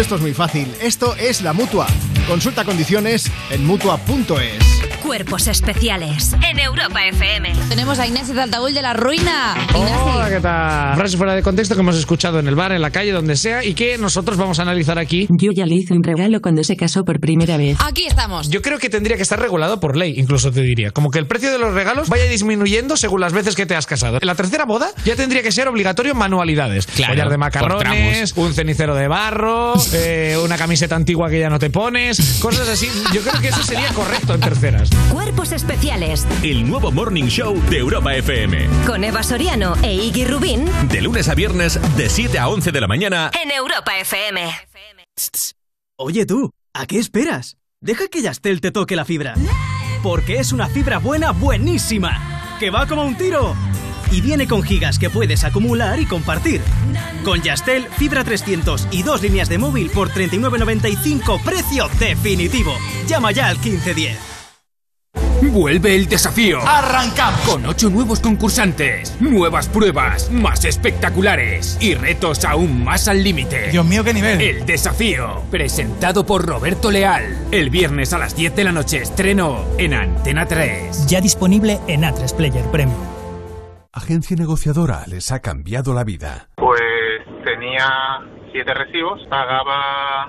Esto 0.00 0.16
es 0.16 0.20
muy 0.20 0.34
fácil. 0.34 0.66
Esto 0.80 1.14
es 1.14 1.42
la 1.42 1.52
mutua. 1.52 1.86
Consulta 2.26 2.64
condiciones 2.64 3.30
en 3.50 3.64
mutua.es. 3.64 4.75
Cuerpos 5.06 5.46
especiales 5.46 6.34
en 6.42 6.58
Europa 6.58 7.06
FM. 7.06 7.52
Tenemos 7.68 8.00
a 8.00 8.08
Inés 8.08 8.26
de 8.26 8.42
Altaúl 8.42 8.74
de 8.74 8.82
la 8.82 8.92
Ruina. 8.92 9.54
Hola, 9.72 10.28
¿qué 10.28 10.40
tal? 10.40 10.96
Frases 10.96 11.16
fuera 11.16 11.36
de 11.36 11.44
contexto 11.44 11.76
que 11.76 11.80
hemos 11.80 11.96
escuchado 11.96 12.40
en 12.40 12.48
el 12.48 12.56
bar, 12.56 12.72
en 12.72 12.82
la 12.82 12.90
calle, 12.90 13.12
donde 13.12 13.36
sea, 13.36 13.64
y 13.64 13.74
que 13.74 13.98
nosotros 13.98 14.36
vamos 14.36 14.58
a 14.58 14.62
analizar 14.62 14.98
aquí. 14.98 15.28
Yo 15.30 15.52
ya 15.52 15.64
le 15.64 15.76
hice 15.76 15.94
un 15.94 16.02
regalo 16.02 16.40
cuando 16.40 16.64
se 16.64 16.76
casó 16.76 17.04
por 17.04 17.20
primera 17.20 17.56
vez. 17.56 17.78
Aquí 17.86 18.04
estamos. 18.04 18.50
Yo 18.50 18.62
creo 18.62 18.80
que 18.80 18.90
tendría 18.90 19.16
que 19.16 19.22
estar 19.22 19.38
regulado 19.38 19.78
por 19.78 19.96
ley, 19.96 20.14
incluso 20.16 20.50
te 20.50 20.60
diría. 20.60 20.90
Como 20.90 21.12
que 21.12 21.20
el 21.20 21.28
precio 21.28 21.52
de 21.52 21.58
los 21.58 21.72
regalos 21.72 22.08
vaya 22.08 22.24
disminuyendo 22.24 22.96
según 22.96 23.20
las 23.20 23.32
veces 23.32 23.54
que 23.54 23.64
te 23.64 23.76
has 23.76 23.86
casado. 23.86 24.18
En 24.20 24.26
la 24.26 24.34
tercera 24.34 24.64
boda 24.64 24.90
ya 25.04 25.14
tendría 25.14 25.44
que 25.44 25.52
ser 25.52 25.68
obligatorio 25.68 26.16
manualidades. 26.16 26.86
Claro, 26.86 27.12
Collar 27.12 27.30
de 27.30 27.38
macarrones, 27.38 28.32
un 28.34 28.52
cenicero 28.54 28.96
de 28.96 29.06
barro, 29.06 29.74
eh, 29.92 30.36
una 30.42 30.58
camiseta 30.58 30.96
antigua 30.96 31.30
que 31.30 31.38
ya 31.38 31.48
no 31.48 31.60
te 31.60 31.70
pones, 31.70 32.40
cosas 32.40 32.68
así. 32.68 32.88
Yo 33.14 33.20
creo 33.20 33.40
que 33.40 33.48
eso 33.48 33.62
sería 33.62 33.88
correcto 33.90 34.34
en 34.34 34.40
terceras. 34.40 34.90
Cuerpos 35.12 35.52
especiales 35.52 36.26
El 36.42 36.68
nuevo 36.68 36.90
Morning 36.92 37.24
Show 37.24 37.60
de 37.70 37.78
Europa 37.78 38.14
FM. 38.14 38.68
con 38.86 39.04
Eva 39.04 39.22
Soriano 39.22 39.74
e 39.82 39.94
Iggy 39.94 40.24
Rubín 40.24 40.66
De 40.90 41.00
lunes 41.00 41.28
a 41.28 41.34
viernes, 41.34 41.78
de 41.96 42.08
7 42.08 42.38
a 42.38 42.48
11 42.48 42.72
de 42.72 42.80
la 42.80 42.86
mañana. 42.88 43.30
en 43.42 43.50
Europa 43.50 43.92
FM. 43.98 44.42
Oye 45.98 46.26
tú, 46.26 46.50
¿a 46.74 46.86
qué 46.86 46.98
esperas? 46.98 47.56
Deja 47.80 48.08
que 48.08 48.22
Yastel 48.22 48.60
te 48.60 48.70
toque 48.70 48.96
la 48.96 49.04
fibra. 49.04 49.34
Porque 50.02 50.38
es 50.38 50.52
una 50.52 50.68
fibra 50.68 50.98
buena, 50.98 51.32
buenísima. 51.32 52.56
Que 52.60 52.70
va 52.70 52.86
como 52.86 53.04
un 53.04 53.16
tiro. 53.16 53.54
Y 54.10 54.20
viene 54.20 54.46
con 54.46 54.62
gigas 54.62 54.98
que 54.98 55.10
puedes 55.10 55.42
acumular 55.44 55.98
y 56.00 56.06
compartir. 56.06 56.60
Con 57.24 57.42
Yastel, 57.42 57.88
fibra 57.98 58.24
300 58.24 58.88
y 58.92 59.02
dos 59.02 59.22
líneas 59.22 59.48
de 59.48 59.58
móvil 59.58 59.90
por 59.90 60.10
39.95, 60.10 61.42
precio 61.42 61.88
definitivo. 61.98 62.72
Llama 63.08 63.32
ya 63.32 63.48
al 63.48 63.56
1510. 63.58 64.35
Vuelve 65.42 65.94
el 65.94 66.06
desafío. 66.06 66.60
¡Arrancamos! 66.66 67.40
Con 67.40 67.66
ocho 67.66 67.90
nuevos 67.90 68.20
concursantes, 68.20 69.16
nuevas 69.20 69.68
pruebas, 69.68 70.30
más 70.30 70.64
espectaculares 70.64 71.78
y 71.80 71.94
retos 71.94 72.44
aún 72.44 72.84
más 72.84 73.06
al 73.08 73.22
límite. 73.22 73.70
Dios 73.70 73.84
mío, 73.84 74.02
qué 74.02 74.14
nivel. 74.14 74.40
El 74.40 74.66
desafío, 74.66 75.42
presentado 75.50 76.24
por 76.24 76.46
Roberto 76.46 76.90
Leal. 76.90 77.36
El 77.52 77.70
viernes 77.70 78.12
a 78.12 78.18
las 78.18 78.34
10 78.34 78.56
de 78.56 78.64
la 78.64 78.72
noche 78.72 78.98
estreno 78.98 79.64
en 79.78 79.94
Antena 79.94 80.46
3. 80.46 81.06
Ya 81.06 81.20
disponible 81.20 81.80
en 81.86 82.02
A3 82.02 82.34
Player 82.34 82.64
Premium. 82.70 83.00
Agencia 83.92 84.36
negociadora 84.36 85.04
les 85.06 85.32
ha 85.32 85.40
cambiado 85.40 85.94
la 85.94 86.04
vida. 86.04 86.48
Pues 86.56 86.80
tenía 87.44 87.88
siete 88.52 88.74
recibos, 88.74 89.20
pagaba 89.28 90.28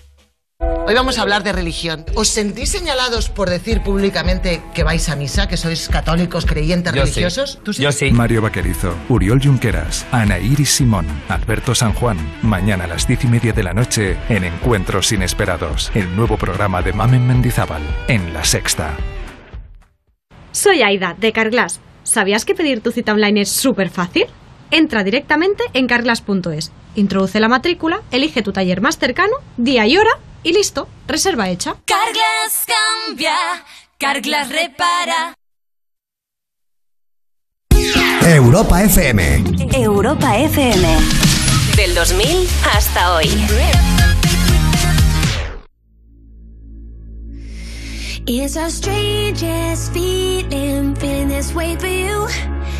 Hoy 0.85 0.93
vamos 0.93 1.17
a 1.17 1.21
hablar 1.23 1.43
de 1.43 1.51
religión. 1.53 2.05
¿Os 2.15 2.27
sentís 2.27 2.69
señalados 2.69 3.29
por 3.29 3.49
decir 3.49 3.81
públicamente 3.81 4.61
que 4.73 4.83
vais 4.83 5.09
a 5.09 5.15
misa, 5.15 5.47
que 5.47 5.57
sois 5.57 5.89
católicos, 5.89 6.45
creyentes, 6.45 6.93
Yo 6.93 7.05
sí. 7.05 7.11
religiosos? 7.13 7.59
¿Tú 7.63 7.73
sí? 7.73 7.81
Yo 7.81 7.91
sí. 7.91 8.11
Mario 8.11 8.41
Vaquerizo, 8.41 8.95
Uriol 9.09 9.41
Junqueras, 9.41 10.05
Ana 10.11 10.37
Iris 10.39 10.69
Simón, 10.71 11.07
Alberto 11.29 11.73
San 11.73 11.93
Juan. 11.93 12.17
Mañana 12.41 12.83
a 12.83 12.87
las 12.87 13.07
diez 13.07 13.23
y 13.23 13.27
media 13.27 13.53
de 13.53 13.63
la 13.63 13.73
noche 13.73 14.17
en 14.29 14.43
Encuentros 14.43 15.11
Inesperados, 15.11 15.91
el 15.95 16.15
nuevo 16.15 16.37
programa 16.37 16.81
de 16.81 16.93
Mamen 16.93 17.25
Mendizábal 17.25 17.81
en 18.07 18.33
La 18.33 18.43
Sexta. 18.43 18.97
Soy 20.51 20.81
Aida, 20.83 21.15
de 21.19 21.31
Carglass. 21.31 21.79
¿Sabías 22.03 22.45
que 22.45 22.55
pedir 22.55 22.81
tu 22.81 22.91
cita 22.91 23.13
online 23.13 23.41
es 23.41 23.49
súper 23.51 23.89
fácil? 23.89 24.25
Entra 24.69 25.03
directamente 25.03 25.63
en 25.73 25.87
carglass.es, 25.87 26.71
introduce 26.95 27.39
la 27.39 27.47
matrícula, 27.49 28.01
elige 28.11 28.41
tu 28.41 28.51
taller 28.51 28.81
más 28.81 28.97
cercano, 28.97 29.33
día 29.57 29.85
y 29.87 29.97
hora 29.97 30.11
y 30.43 30.53
listo, 30.53 30.87
reserva 31.07 31.49
hecha. 31.49 31.75
Carglass 31.85 32.65
cambia, 32.65 33.35
Carglass 33.99 34.49
repara. 34.49 35.35
Europa 38.23 38.81
FM. 38.83 39.43
Europa 39.73 40.37
FM. 40.37 40.87
Del 41.75 41.93
2000 41.93 42.47
hasta 42.63 43.13
hoy. 43.13 43.29
It's 48.25 48.55
our 48.55 48.69
strangest 48.71 49.93
feeling, 49.93 50.95
feeling 50.95 51.27
this 51.27 51.53
way 51.53 51.75
for 51.75 51.87
you. 51.87 52.27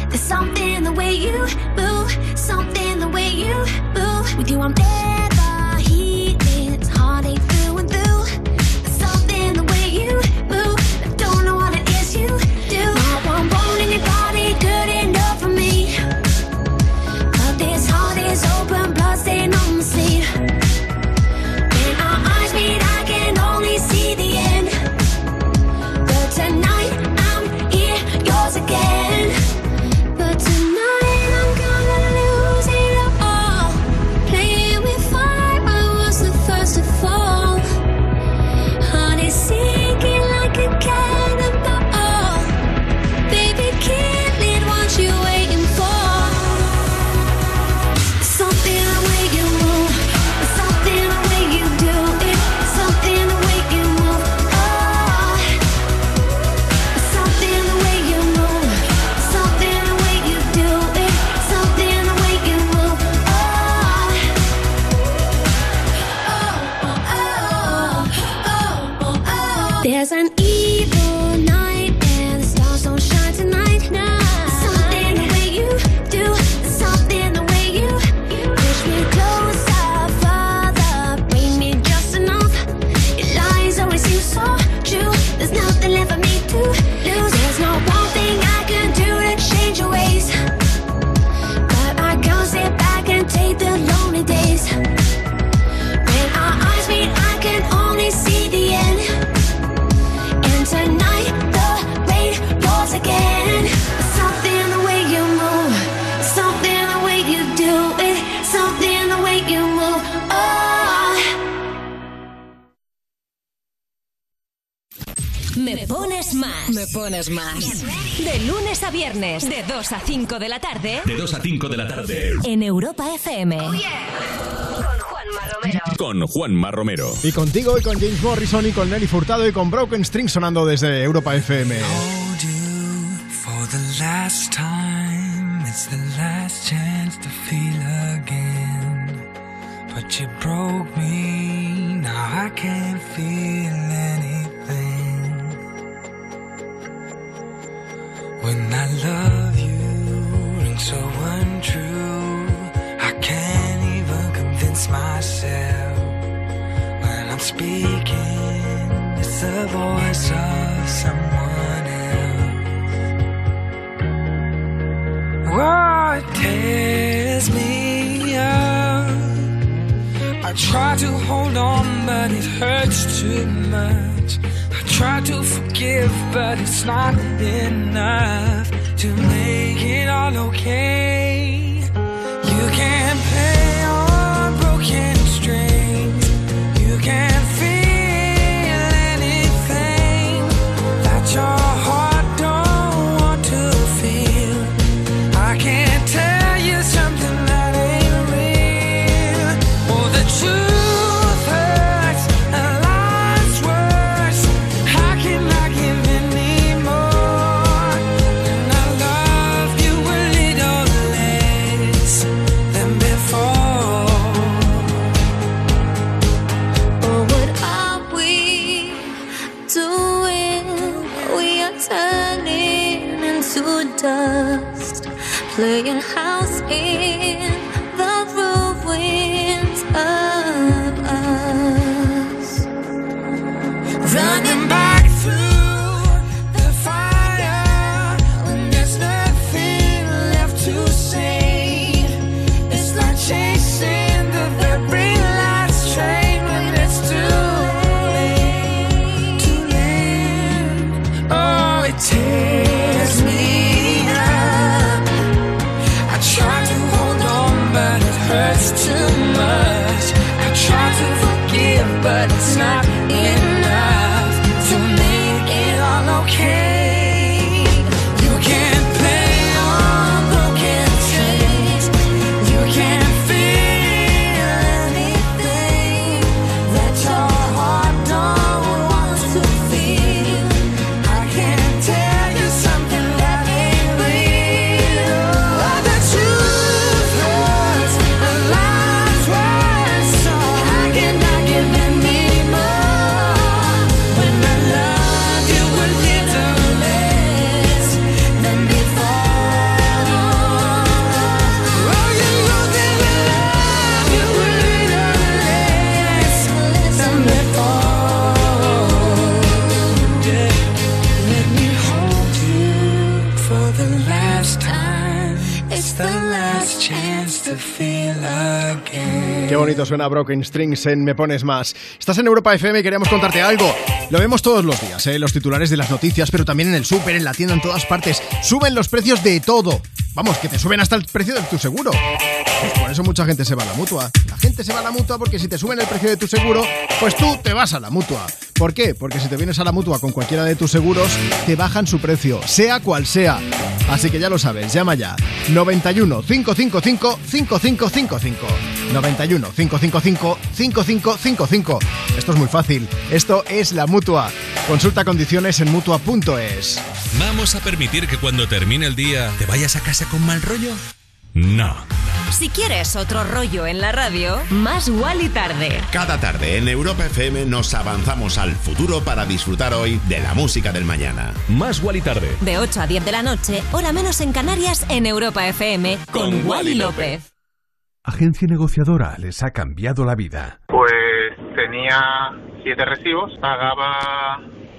There's 0.09 0.21
something 0.21 0.83
the 0.83 0.91
way 0.91 1.13
you 1.13 1.45
move, 1.75 2.11
something 2.35 2.99
the 2.99 3.07
way 3.07 3.29
you 3.29 3.53
move. 3.93 4.37
With 4.37 4.49
you, 4.49 4.61
I'm 4.61 4.73
better. 4.73 5.30
pones 116.91 117.29
más. 117.29 117.81
De 118.17 118.39
lunes 118.45 118.83
a 118.83 118.91
viernes, 118.91 119.49
de 119.49 119.63
2 119.63 119.91
a 119.91 119.99
5 119.99 120.39
de 120.39 120.49
la 120.49 120.59
tarde. 120.59 121.01
De 121.05 121.15
2 121.15 121.33
a 121.33 121.41
5 121.41 121.69
de 121.69 121.77
la 121.77 121.87
tarde. 121.87 122.33
En 122.43 122.63
Europa 122.63 123.13
FM. 123.15 123.59
Oh 123.59 123.73
yeah. 123.73 123.89
Con 124.77 124.99
Juanma 124.99 125.41
Romero. 125.53 125.79
Con 125.97 126.27
Juanma 126.27 126.71
Romero. 126.71 127.13
Y 127.23 127.31
contigo, 127.31 127.77
y 127.77 127.81
con 127.81 127.99
James 127.99 128.21
Morrison, 128.21 128.65
y 128.65 128.71
con 128.71 128.89
Nelly 128.89 129.07
Furtado, 129.07 129.47
y 129.47 129.51
con 129.51 129.69
Broken 129.71 130.01
String 130.01 130.29
sonando 130.29 130.65
desde 130.65 131.03
Europa 131.03 131.35
FM. 131.35 131.75
For 133.29 133.67
the 133.69 133.99
last 133.99 134.53
time, 134.53 135.63
it's 135.67 135.87
the 135.87 135.97
last 136.17 136.67
chance 136.69 137.17
to 137.17 137.29
feel 137.29 137.81
again. 138.21 139.27
But 139.93 140.19
you 140.19 140.27
broke 140.41 140.95
me, 140.97 141.99
now 142.01 142.45
I 142.45 142.49
can't 142.55 143.01
feel 143.01 143.80
And 148.73 148.79
I 148.79 148.87
love 149.03 149.59
you, 149.59 149.75
and 150.65 150.79
so 150.79 150.95
untrue. 150.95 152.47
I 152.99 153.11
can't 153.21 153.83
even 153.97 154.31
convince 154.31 154.87
myself 154.87 155.97
when 157.01 157.29
I'm 157.31 157.39
speaking. 157.39 158.91
It's 159.19 159.41
the 159.41 159.67
voice 159.67 160.31
of 160.31 160.89
someone 161.01 161.85
else. 162.15 162.55
Oh, 165.51 166.11
it 166.19 166.27
tears 166.39 167.49
me 167.49 168.37
up. 168.37 169.09
I 170.45 170.53
try 170.55 170.95
to 170.95 171.11
hold 171.27 171.57
on, 171.57 172.05
but 172.05 172.31
it 172.31 172.45
hurts 172.45 173.19
too 173.19 173.45
much 173.45 174.10
try 174.91 175.21
to 175.21 175.41
forgive, 175.41 176.11
but 176.33 176.59
it's 176.59 176.83
not 176.83 177.13
enough 177.17 178.69
to 178.97 179.07
make 179.15 179.81
it 179.83 180.09
all 180.09 180.35
okay. 180.49 181.79
You 182.43 182.69
can't 182.75 183.19
pay. 183.19 183.60
Bonito 319.71 319.85
suena 319.85 320.05
Broken 320.09 320.43
Strings 320.43 320.85
en 320.87 321.05
Me 321.05 321.15
Pones 321.15 321.45
Más. 321.45 321.73
Estás 321.97 322.17
en 322.17 322.27
Europa 322.27 322.53
FM 322.53 322.79
y 322.79 322.83
queríamos 322.83 323.07
contarte 323.07 323.41
algo. 323.41 323.73
Lo 324.09 324.19
vemos 324.19 324.41
todos 324.41 324.65
los 324.65 324.81
días, 324.81 325.07
¿eh? 325.07 325.17
los 325.17 325.31
titulares 325.31 325.69
de 325.69 325.77
las 325.77 325.89
noticias, 325.89 326.29
pero 326.29 326.43
también 326.43 326.69
en 326.69 326.75
el 326.75 326.83
súper, 326.83 327.15
en 327.15 327.23
la 327.23 327.33
tienda, 327.33 327.53
en 327.53 327.61
todas 327.61 327.85
partes. 327.85 328.21
Suben 328.43 328.75
los 328.75 328.89
precios 328.89 329.23
de 329.23 329.39
todo. 329.39 329.81
Vamos, 330.13 330.37
que 330.39 330.49
te 330.49 330.59
suben 330.59 330.81
hasta 330.81 330.97
el 330.97 331.05
precio 331.05 331.35
de 331.35 331.41
tu 331.43 331.57
seguro. 331.57 331.91
Pues 332.61 332.73
por 332.73 332.91
eso 332.91 333.03
mucha 333.03 333.25
gente 333.25 333.43
se 333.43 333.55
va 333.55 333.63
a 333.63 333.65
la 333.65 333.73
mutua. 333.73 334.11
La 334.29 334.37
gente 334.37 334.63
se 334.63 334.71
va 334.71 334.79
a 334.79 334.83
la 334.83 334.91
mutua 334.91 335.17
porque 335.17 335.39
si 335.39 335.47
te 335.47 335.57
suben 335.57 335.79
el 335.79 335.87
precio 335.87 336.09
de 336.09 336.17
tu 336.17 336.27
seguro, 336.27 336.63
pues 336.99 337.15
tú 337.15 337.37
te 337.43 337.53
vas 337.53 337.73
a 337.73 337.79
la 337.79 337.89
mutua. 337.89 338.27
¿Por 338.53 338.73
qué? 338.73 338.93
Porque 338.93 339.19
si 339.19 339.27
te 339.27 339.37
vienes 339.37 339.57
a 339.57 339.63
la 339.63 339.71
mutua 339.71 339.99
con 339.99 340.11
cualquiera 340.11 340.43
de 340.43 340.55
tus 340.55 340.69
seguros, 340.69 341.11
te 341.47 341.55
bajan 341.55 341.87
su 341.87 341.99
precio, 341.99 342.39
sea 342.45 342.79
cual 342.79 343.07
sea. 343.07 343.39
Así 343.89 344.11
que 344.11 344.19
ya 344.19 344.29
lo 344.29 344.37
sabes, 344.37 344.71
llama 344.71 344.93
ya. 344.93 345.15
91 345.49 346.21
555 346.21 347.19
5555. 347.25 348.47
91 348.93 349.47
555 349.55 350.37
5555. 350.53 351.79
Esto 352.17 352.31
es 352.31 352.37
muy 352.37 352.47
fácil. 352.47 352.87
Esto 353.11 353.43
es 353.49 353.71
la 353.71 353.87
mutua. 353.87 354.29
Consulta 354.67 355.03
condiciones 355.03 355.59
en 355.59 355.71
mutua.es. 355.71 356.79
¿Vamos 357.19 357.55
a 357.55 357.59
permitir 357.59 358.07
que 358.07 358.17
cuando 358.17 358.47
termine 358.47 358.85
el 358.85 358.95
día 358.95 359.31
te 359.39 359.47
vayas 359.47 359.75
a 359.75 359.79
casa 359.79 360.05
con 360.05 360.23
mal 360.25 360.41
rollo? 360.41 360.71
No. 361.33 361.75
Si 362.31 362.47
quieres 362.49 362.95
otro 362.95 363.23
rollo 363.25 363.67
en 363.67 363.81
la 363.81 363.91
radio, 363.91 364.37
más 364.49 364.87
y 364.89 365.29
tarde. 365.29 365.81
Cada 365.91 366.17
tarde 366.17 366.57
en 366.57 366.67
Europa 366.69 367.05
FM 367.05 367.45
nos 367.45 367.73
avanzamos 367.73 368.37
al 368.37 368.51
futuro 368.51 369.01
para 369.01 369.25
disfrutar 369.25 369.73
hoy 369.73 369.99
de 370.07 370.19
la 370.19 370.33
música 370.33 370.71
del 370.71 370.85
mañana. 370.85 371.33
Más 371.49 371.83
y 371.93 372.01
tarde. 372.01 372.29
De 372.39 372.57
8 372.57 372.81
a 372.81 372.87
10 372.87 373.05
de 373.05 373.11
la 373.11 373.21
noche, 373.21 373.61
hora 373.73 373.91
menos 373.91 374.21
en 374.21 374.31
Canarias, 374.31 374.89
en 374.89 375.05
Europa 375.05 375.45
FM, 375.45 375.97
con, 376.11 376.47
Wally 376.47 376.75
López. 376.75 377.33
Agencia 378.03 378.47
negociadora 378.47 379.17
les 379.19 379.43
ha 379.43 379.51
cambiado 379.51 380.05
la 380.05 380.15
vida. 380.15 380.61
Pues 380.67 381.35
tenía 381.55 381.99
siete 382.63 382.85
recibos, 382.85 383.31
pagaba 383.41 384.39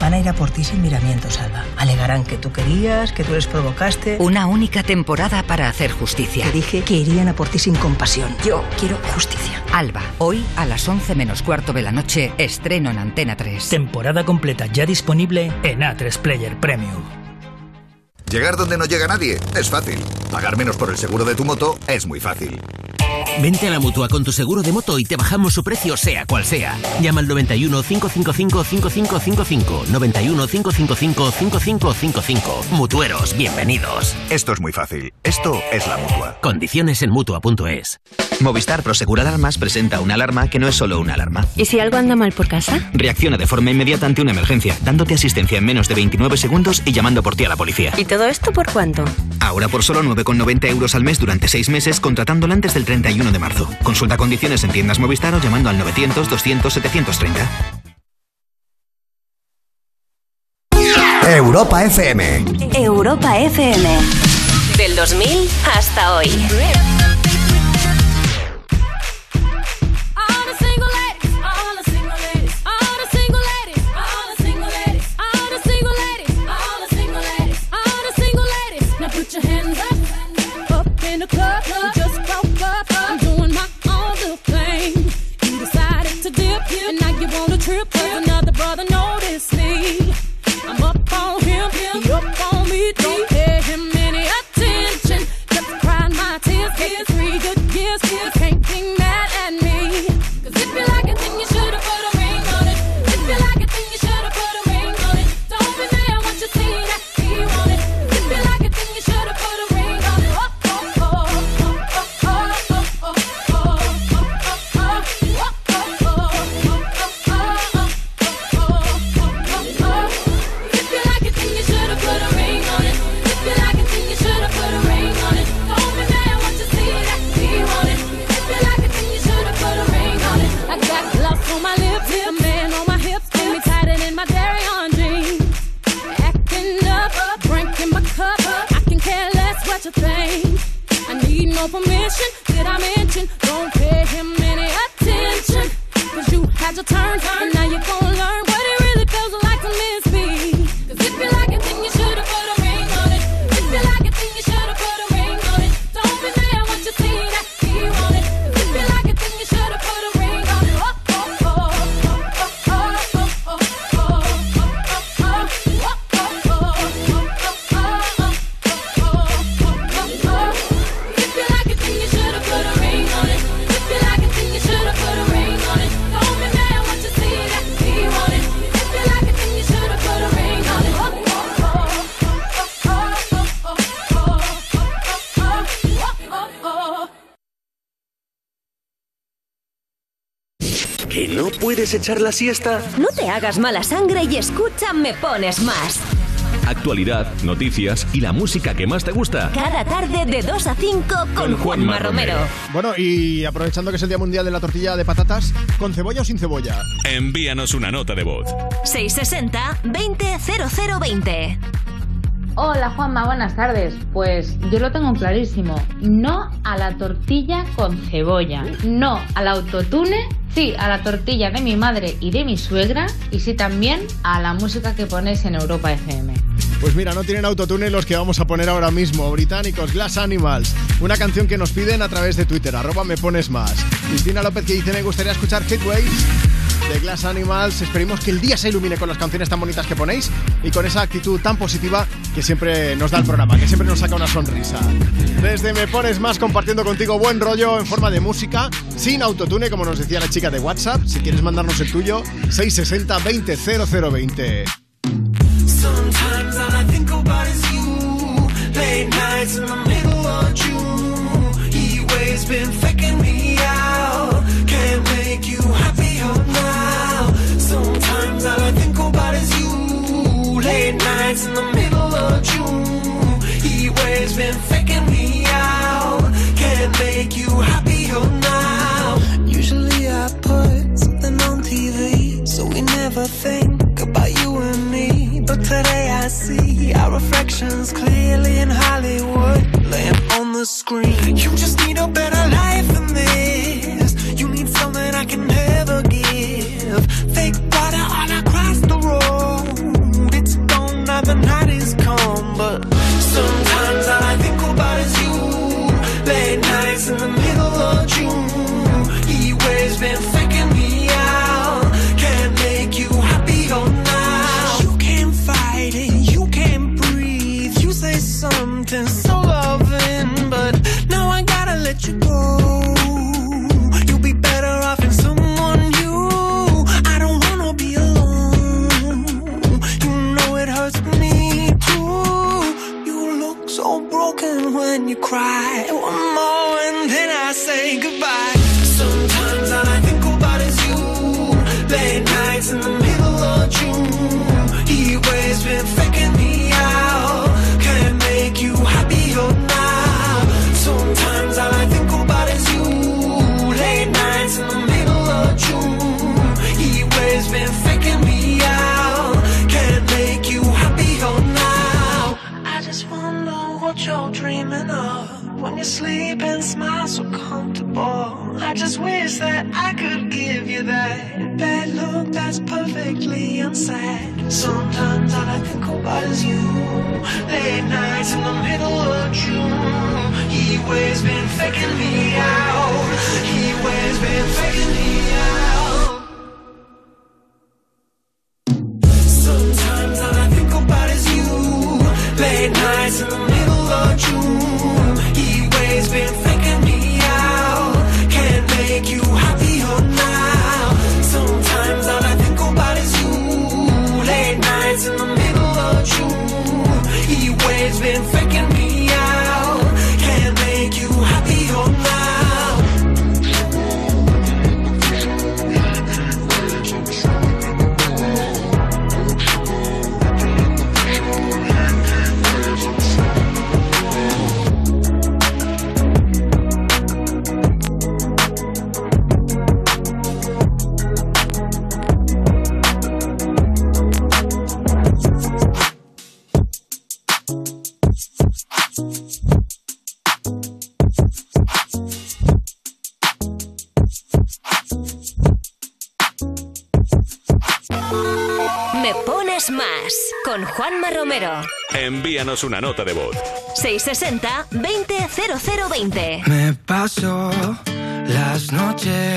Van 0.00 0.14
a 0.14 0.18
ir 0.18 0.28
a 0.30 0.32
por 0.32 0.50
ti 0.50 0.64
sin 0.64 0.80
miramientos, 0.80 1.38
Alba. 1.38 1.62
Alegarán 1.76 2.24
que 2.24 2.38
tú 2.38 2.50
querías, 2.50 3.12
que 3.12 3.22
tú 3.22 3.34
les 3.34 3.46
provocaste. 3.46 4.16
Una 4.18 4.46
única 4.46 4.82
temporada 4.82 5.42
para 5.42 5.68
hacer 5.68 5.92
justicia. 5.92 6.46
Te 6.46 6.52
dije 6.52 6.82
que 6.82 6.94
irían 6.94 7.28
a 7.28 7.34
por 7.34 7.48
ti 7.48 7.58
sin 7.58 7.74
compasión. 7.74 8.34
Yo 8.42 8.64
quiero 8.78 8.96
justicia. 9.14 9.62
Alba, 9.74 10.02
hoy 10.16 10.42
a 10.56 10.64
las 10.64 10.88
11 10.88 11.14
menos 11.14 11.42
cuarto 11.42 11.74
de 11.74 11.82
la 11.82 11.92
noche, 11.92 12.32
estreno 12.38 12.90
en 12.90 12.98
Antena 12.98 13.36
3. 13.36 13.68
Temporada 13.68 14.24
completa 14.24 14.64
ya 14.66 14.86
disponible 14.86 15.52
en 15.62 15.80
A3 15.80 16.16
Player 16.18 16.58
Premium. 16.58 17.02
Llegar 18.30 18.56
donde 18.56 18.78
no 18.78 18.86
llega 18.86 19.06
nadie 19.06 19.38
es 19.54 19.68
fácil. 19.68 20.00
Pagar 20.30 20.56
menos 20.56 20.78
por 20.78 20.88
el 20.88 20.96
seguro 20.96 21.26
de 21.26 21.34
tu 21.34 21.44
moto 21.44 21.78
es 21.86 22.06
muy 22.06 22.20
fácil. 22.20 22.58
Vente 23.42 23.66
a 23.66 23.70
la 23.70 23.80
mutua 23.80 24.06
con 24.08 24.22
tu 24.22 24.32
seguro 24.32 24.60
de 24.60 24.70
moto 24.70 24.98
y 24.98 25.04
te 25.04 25.16
bajamos 25.16 25.54
su 25.54 25.64
precio, 25.64 25.96
sea 25.96 26.26
cual 26.26 26.44
sea. 26.44 26.76
Llama 27.00 27.20
al 27.20 27.28
91 27.28 27.82
555 27.82 28.64
5555. 28.64 29.84
91 29.90 30.46
555 30.46 31.30
5555. 31.30 32.64
Mutueros, 32.72 33.34
bienvenidos. 33.36 34.14
Esto 34.28 34.52
es 34.52 34.60
muy 34.60 34.72
fácil. 34.72 35.14
Esto 35.24 35.58
es 35.72 35.86
la 35.86 35.96
mutua. 35.96 36.38
Condiciones 36.42 37.00
en 37.00 37.10
mutua.es. 37.10 38.00
Movistar 38.40 38.82
Prosegur 38.82 39.20
Alarmas 39.20 39.56
presenta 39.56 40.00
una 40.00 40.14
alarma 40.14 40.48
que 40.48 40.58
no 40.58 40.68
es 40.68 40.74
solo 40.74 41.00
una 41.00 41.14
alarma. 41.14 41.46
¿Y 41.56 41.64
si 41.64 41.80
algo 41.80 41.96
anda 41.96 42.16
mal 42.16 42.32
por 42.32 42.48
casa? 42.48 42.90
Reacciona 42.92 43.38
de 43.38 43.46
forma 43.46 43.70
inmediata 43.70 44.06
ante 44.06 44.22
una 44.22 44.32
emergencia, 44.32 44.76
dándote 44.82 45.14
asistencia 45.14 45.58
en 45.58 45.64
menos 45.64 45.88
de 45.88 45.94
29 45.94 46.36
segundos 46.36 46.82
y 46.84 46.92
llamando 46.92 47.22
por 47.22 47.36
ti 47.36 47.44
a 47.44 47.48
la 47.48 47.56
policía. 47.56 47.92
¿Y 47.96 48.04
todo 48.04 48.26
esto 48.26 48.52
por 48.52 48.70
cuánto? 48.70 49.04
Ahora 49.40 49.68
por 49.68 49.82
solo 49.82 50.02
9,90 50.02 50.68
euros 50.68 50.94
al 50.94 51.04
mes 51.04 51.18
durante 51.18 51.48
6 51.48 51.68
meses, 51.70 52.00
contratándola 52.00 52.54
antes 52.54 52.74
del 52.74 52.84
31 52.84 53.29
de 53.32 53.38
marzo. 53.38 53.68
Consulta 53.82 54.16
condiciones 54.16 54.64
en 54.64 54.72
tiendas 54.72 54.98
Movistar 54.98 55.34
o 55.34 55.40
llamando 55.40 55.70
al 55.70 55.78
900-200-730. 55.78 57.80
Europa 61.26 61.84
FM. 61.84 62.44
Europa 62.74 63.38
FM. 63.38 63.98
Del 64.76 64.96
2000 64.96 65.48
hasta 65.76 66.16
hoy. 66.16 66.30
Put 79.12 79.34
your 79.34 79.42
hands 79.42 79.78
up. 79.78 80.00
You 87.20 87.28
want 87.28 87.52
a 87.52 87.58
trip 87.58 87.90
'cause 87.90 88.12
another 88.22 88.52
brother 88.52 88.84
noticed 88.90 89.52
me. 89.52 90.14
I'm 90.66 90.82
up 90.82 91.12
on 91.12 91.40
him, 91.42 91.70
he 91.70 92.12
up 92.12 92.52
on 92.52 92.68
me. 92.68 92.92
Don't 92.96 93.29
no 141.60 141.68
permission. 141.68 142.26
Did 142.46 142.66
I 142.66 142.78
mention? 142.96 143.28
Don't 143.40 143.72
pay 143.74 144.04
him 144.06 144.32
any 144.42 144.68
attention. 144.84 145.70
Cause 145.92 146.32
you 146.32 146.42
had 146.56 146.74
your 146.74 146.84
turn, 146.84 147.20
and 147.42 147.54
now 147.54 147.64
you're 147.64 147.80
gonna 147.80 147.99
puedes 191.70 191.94
echar 191.94 192.20
la 192.20 192.32
siesta? 192.32 192.82
No 192.98 193.06
te 193.14 193.30
hagas 193.30 193.60
mala 193.60 193.84
sangre 193.84 194.24
y 194.24 194.34
escucha 194.34 194.92
Me 194.92 195.14
Pones 195.14 195.62
Más. 195.62 196.00
actualidad, 196.66 197.32
noticias 197.44 198.08
y 198.12 198.20
la 198.20 198.32
música 198.32 198.74
que 198.74 198.88
más 198.88 199.04
te 199.04 199.12
gusta. 199.12 199.52
Cada 199.54 199.84
tarde 199.84 200.26
de 200.26 200.42
2 200.42 200.66
a 200.66 200.74
5 200.74 201.14
con 201.36 201.56
Juanma 201.56 202.00
Romero. 202.00 202.34
Bueno, 202.72 202.94
y 202.96 203.44
aprovechando 203.44 203.92
que 203.92 203.98
es 203.98 204.02
el 204.02 204.08
Día 204.08 204.18
Mundial 204.18 204.44
de 204.44 204.50
la 204.50 204.58
Tortilla 204.58 204.96
de 204.96 205.04
Patatas, 205.04 205.54
¿con 205.78 205.94
cebolla 205.94 206.22
o 206.22 206.24
sin 206.24 206.40
cebolla? 206.40 206.82
Envíanos 207.04 207.72
una 207.74 207.92
nota 207.92 208.16
de 208.16 208.24
voz. 208.24 208.48
660 208.84 209.78
200020. 209.84 211.58
Hola 212.56 212.90
Juanma, 212.90 213.26
buenas 213.26 213.54
tardes. 213.54 213.94
Pues 214.12 214.58
yo 214.70 214.78
lo 214.80 214.90
tengo 214.90 215.12
clarísimo. 215.14 215.80
No 216.00 216.50
a 216.64 216.76
la 216.76 216.96
tortilla 216.98 217.64
con 217.76 217.96
cebolla. 217.96 218.64
No 218.84 219.20
al 219.34 219.48
autotune. 219.48 220.28
Sí, 220.54 220.74
a 220.78 220.88
la 220.88 221.02
tortilla 221.02 221.50
de 221.50 221.60
mi 221.60 221.76
madre 221.76 222.16
y 222.18 222.32
de 222.32 222.44
mi 222.44 222.58
suegra. 222.58 223.06
Y 223.30 223.40
sí 223.40 223.54
también 223.54 224.00
a 224.24 224.40
la 224.40 224.52
música 224.54 224.96
que 224.96 225.06
pones 225.06 225.44
en 225.44 225.54
Europa 225.54 225.92
FM. 225.92 226.34
Pues 226.80 226.96
mira, 226.96 227.12
no 227.14 227.22
tienen 227.22 227.44
autotune 227.44 227.88
los 227.88 228.04
que 228.04 228.16
vamos 228.16 228.40
a 228.40 228.46
poner 228.46 228.68
ahora 228.68 228.90
mismo, 228.90 229.30
británicos, 229.30 229.92
Glass 229.92 230.16
Animals. 230.18 230.74
Una 231.00 231.16
canción 231.16 231.46
que 231.46 231.56
nos 231.56 231.70
piden 231.70 232.02
a 232.02 232.08
través 232.08 232.36
de 232.36 232.46
Twitter, 232.46 232.74
arroba 232.74 233.04
me 233.04 233.16
pones 233.16 233.48
más. 233.48 233.74
Cristina 234.08 234.42
López 234.42 234.64
que 234.64 234.74
dice, 234.74 234.92
me 234.92 235.02
gustaría 235.02 235.32
escuchar 235.32 235.62
Heatwaves 235.62 236.26
de 236.88 237.00
Glass 237.00 237.24
Animals. 237.24 237.82
Esperemos 237.82 238.20
que 238.20 238.30
el 238.30 238.40
día 238.40 238.56
se 238.56 238.68
ilumine 238.68 238.96
con 238.96 239.08
las 239.08 239.18
canciones 239.18 239.48
tan 239.48 239.60
bonitas 239.60 239.86
que 239.86 239.96
ponéis 239.96 240.30
y 240.62 240.70
con 240.70 240.86
esa 240.86 241.02
actitud 241.02 241.40
tan 241.40 241.56
positiva 241.56 242.06
que 242.34 242.42
siempre 242.42 242.96
nos 242.96 243.10
da 243.10 243.18
el 243.18 243.24
programa, 243.24 243.58
que 243.58 243.66
siempre 243.66 243.86
nos 243.86 243.98
saca 244.00 244.14
una 244.14 244.26
sonrisa. 244.26 244.78
Desde 245.42 245.72
Me 245.72 245.86
Pones 245.86 246.20
Más 246.20 246.38
compartiendo 246.38 246.84
contigo 246.84 247.18
buen 247.18 247.40
rollo 247.40 247.78
en 247.78 247.86
forma 247.86 248.10
de 248.10 248.20
música, 248.20 248.70
sin 248.96 249.22
autotune, 249.22 249.70
como 249.70 249.84
nos 249.84 249.98
decía 249.98 250.20
la 250.20 250.28
chica 250.28 250.50
de 250.50 250.58
WhatsApp. 250.58 251.02
Si 251.06 251.20
quieres 251.20 251.42
mandarnos 251.42 251.80
el 251.80 251.90
tuyo, 251.90 252.22
660 252.50 253.18
20 253.18 253.56
0020. 253.56 254.64
Sometimes 255.66 256.56
all 256.56 256.74
I 256.74 256.90
Envíanos 452.10 452.64
una 452.64 452.80
nota 452.80 453.04
de 453.04 453.12
voz. 453.12 453.36
660 453.76 454.66
200020. 454.72 456.42
Me 456.46 456.74
paso 456.74 457.52
las 458.26 458.72
noches 458.72 459.29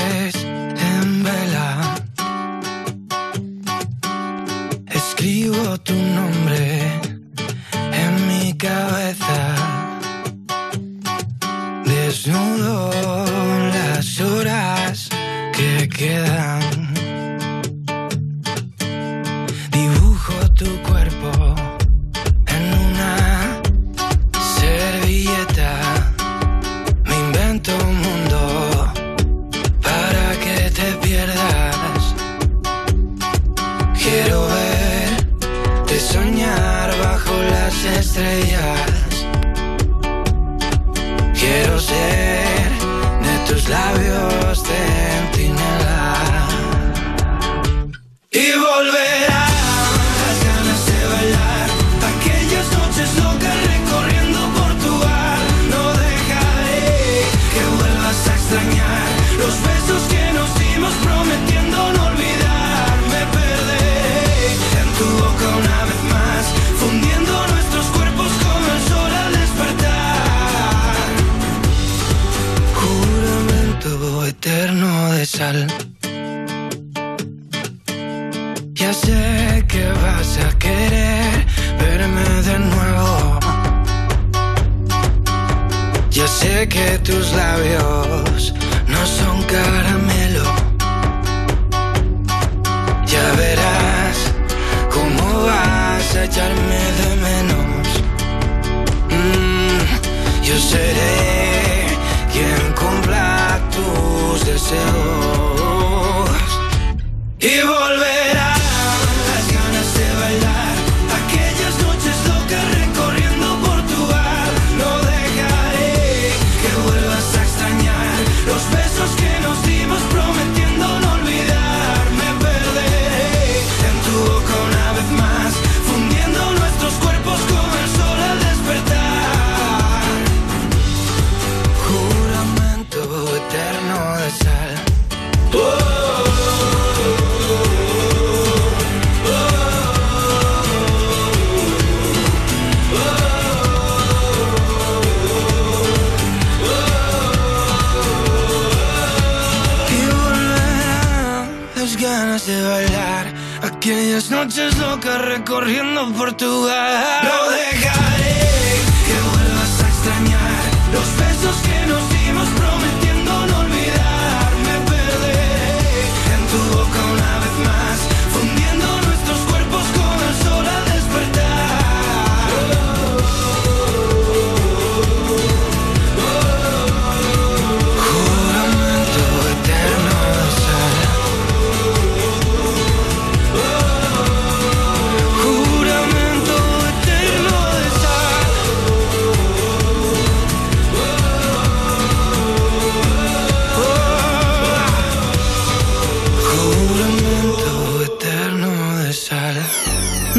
noches 154.43 154.77
locas 154.77 155.21
recorriendo 155.21 156.11
Portugal. 156.11 157.23
No 157.23 157.49
dejaré 157.51 158.02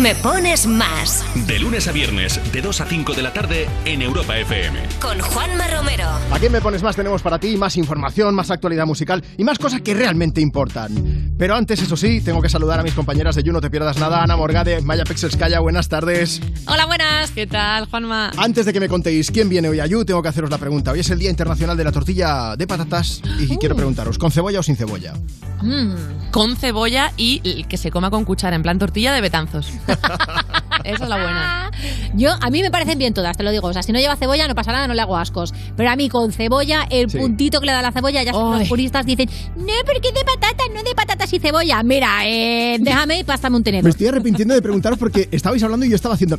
Me 0.04 0.14
pones 0.14 0.66
más 0.66 1.13
De 1.46 1.58
lunes 1.58 1.86
a 1.88 1.92
viernes, 1.92 2.40
de 2.52 2.62
2 2.62 2.80
a 2.80 2.86
5 2.86 3.12
de 3.12 3.22
la 3.22 3.32
tarde, 3.32 3.68
en 3.84 4.00
Europa 4.00 4.38
FM. 4.38 4.78
con 4.98 5.18
Juanma 5.20 5.66
Romero. 5.68 6.08
Aquí 6.32 6.46
en 6.46 6.52
Me 6.52 6.60
Pones 6.62 6.82
Más 6.82 6.96
tenemos 6.96 7.20
para 7.20 7.38
ti 7.38 7.58
más 7.58 7.76
información, 7.76 8.34
más 8.34 8.50
actualidad 8.50 8.86
musical 8.86 9.22
y 9.36 9.44
más 9.44 9.58
cosas 9.58 9.82
que 9.82 9.92
realmente 9.92 10.40
importan. 10.40 11.34
Pero 11.36 11.54
antes, 11.54 11.82
eso 11.82 11.98
sí, 11.98 12.22
tengo 12.22 12.40
que 12.40 12.48
saludar 12.48 12.80
a 12.80 12.82
mis 12.82 12.94
compañeras 12.94 13.34
de 13.34 13.42
You 13.42 13.52
No 13.52 13.60
Te 13.60 13.68
Pierdas 13.68 13.98
Nada, 13.98 14.22
Ana 14.22 14.36
Morgade, 14.36 14.80
Maya 14.80 15.04
Pixelskaya, 15.04 15.60
buenas 15.60 15.88
tardes. 15.90 16.40
Hola, 16.66 16.86
buenas. 16.86 17.30
¿Qué 17.32 17.46
tal, 17.46 17.86
Juanma? 17.90 18.30
Antes 18.38 18.64
de 18.64 18.72
que 18.72 18.80
me 18.80 18.88
contéis 18.88 19.30
quién 19.30 19.50
viene 19.50 19.68
hoy 19.68 19.80
a 19.80 19.86
You, 19.86 20.06
tengo 20.06 20.22
que 20.22 20.28
haceros 20.28 20.48
la 20.50 20.58
pregunta. 20.58 20.92
Hoy 20.92 21.00
es 21.00 21.10
el 21.10 21.18
Día 21.18 21.28
Internacional 21.28 21.76
de 21.76 21.84
la 21.84 21.92
Tortilla 21.92 22.56
de 22.56 22.66
Patatas 22.66 23.20
y 23.38 23.54
quiero 23.58 23.76
preguntaros, 23.76 24.16
¿con 24.16 24.30
cebolla 24.30 24.60
o 24.60 24.62
sin 24.62 24.76
cebolla? 24.76 25.12
Mm, 25.60 26.30
con 26.30 26.56
cebolla 26.56 27.12
y 27.18 27.64
que 27.64 27.76
se 27.76 27.90
coma 27.90 28.10
con 28.10 28.24
cuchara, 28.24 28.56
en 28.56 28.62
plan 28.62 28.78
tortilla 28.78 29.12
de 29.12 29.20
betanzos. 29.20 29.70
Esa 30.84 31.04
es 31.04 31.08
la 31.10 31.16
buena. 31.16 31.70
Yo, 32.14 32.30
a 32.40 32.50
mí 32.50 32.60
me 32.62 32.70
parecen 32.70 32.98
bien 32.98 33.14
todas, 33.14 33.36
te 33.36 33.42
lo 33.42 33.50
digo. 33.50 33.66
O 33.68 33.72
sea, 33.72 33.82
si 33.82 33.90
no 33.92 33.98
lleva 33.98 34.16
cebolla 34.16 34.46
no 34.46 34.54
pasa 34.54 34.70
nada, 34.72 34.86
no 34.86 34.94
le 34.94 35.00
hago 35.02 35.16
ascos. 35.16 35.52
Pero 35.76 35.90
a 35.90 35.96
mí 35.96 36.08
con 36.08 36.30
cebolla, 36.32 36.86
el 36.90 37.10
Sí. 37.10 37.18
puntito 37.18 37.60
que 37.60 37.66
le 37.66 37.72
da 37.72 37.82
la 37.82 37.90
cebolla, 37.92 38.22
ya 38.22 38.32
son 38.32 38.58
los 38.58 38.68
puristas 38.68 39.06
dicen, 39.06 39.28
no, 39.56 39.72
porque 39.86 40.12
de 40.12 40.24
patatas, 40.24 40.66
no 40.74 40.82
de 40.82 40.94
patatas 40.94 41.32
y 41.32 41.38
cebolla. 41.38 41.82
Mira, 41.82 42.20
eh, 42.26 42.76
déjame 42.80 43.18
y 43.20 43.24
pásame 43.24 43.56
un 43.56 43.60
Me 43.60 43.64
tenedor. 43.64 43.90
estoy 43.90 44.06
arrepintiendo 44.08 44.54
de 44.54 44.62
preguntaros 44.62 44.98
porque 44.98 45.28
estabais 45.32 45.62
hablando 45.62 45.86
y 45.86 45.90
yo 45.90 45.96
estaba 45.96 46.14
haciendo... 46.14 46.38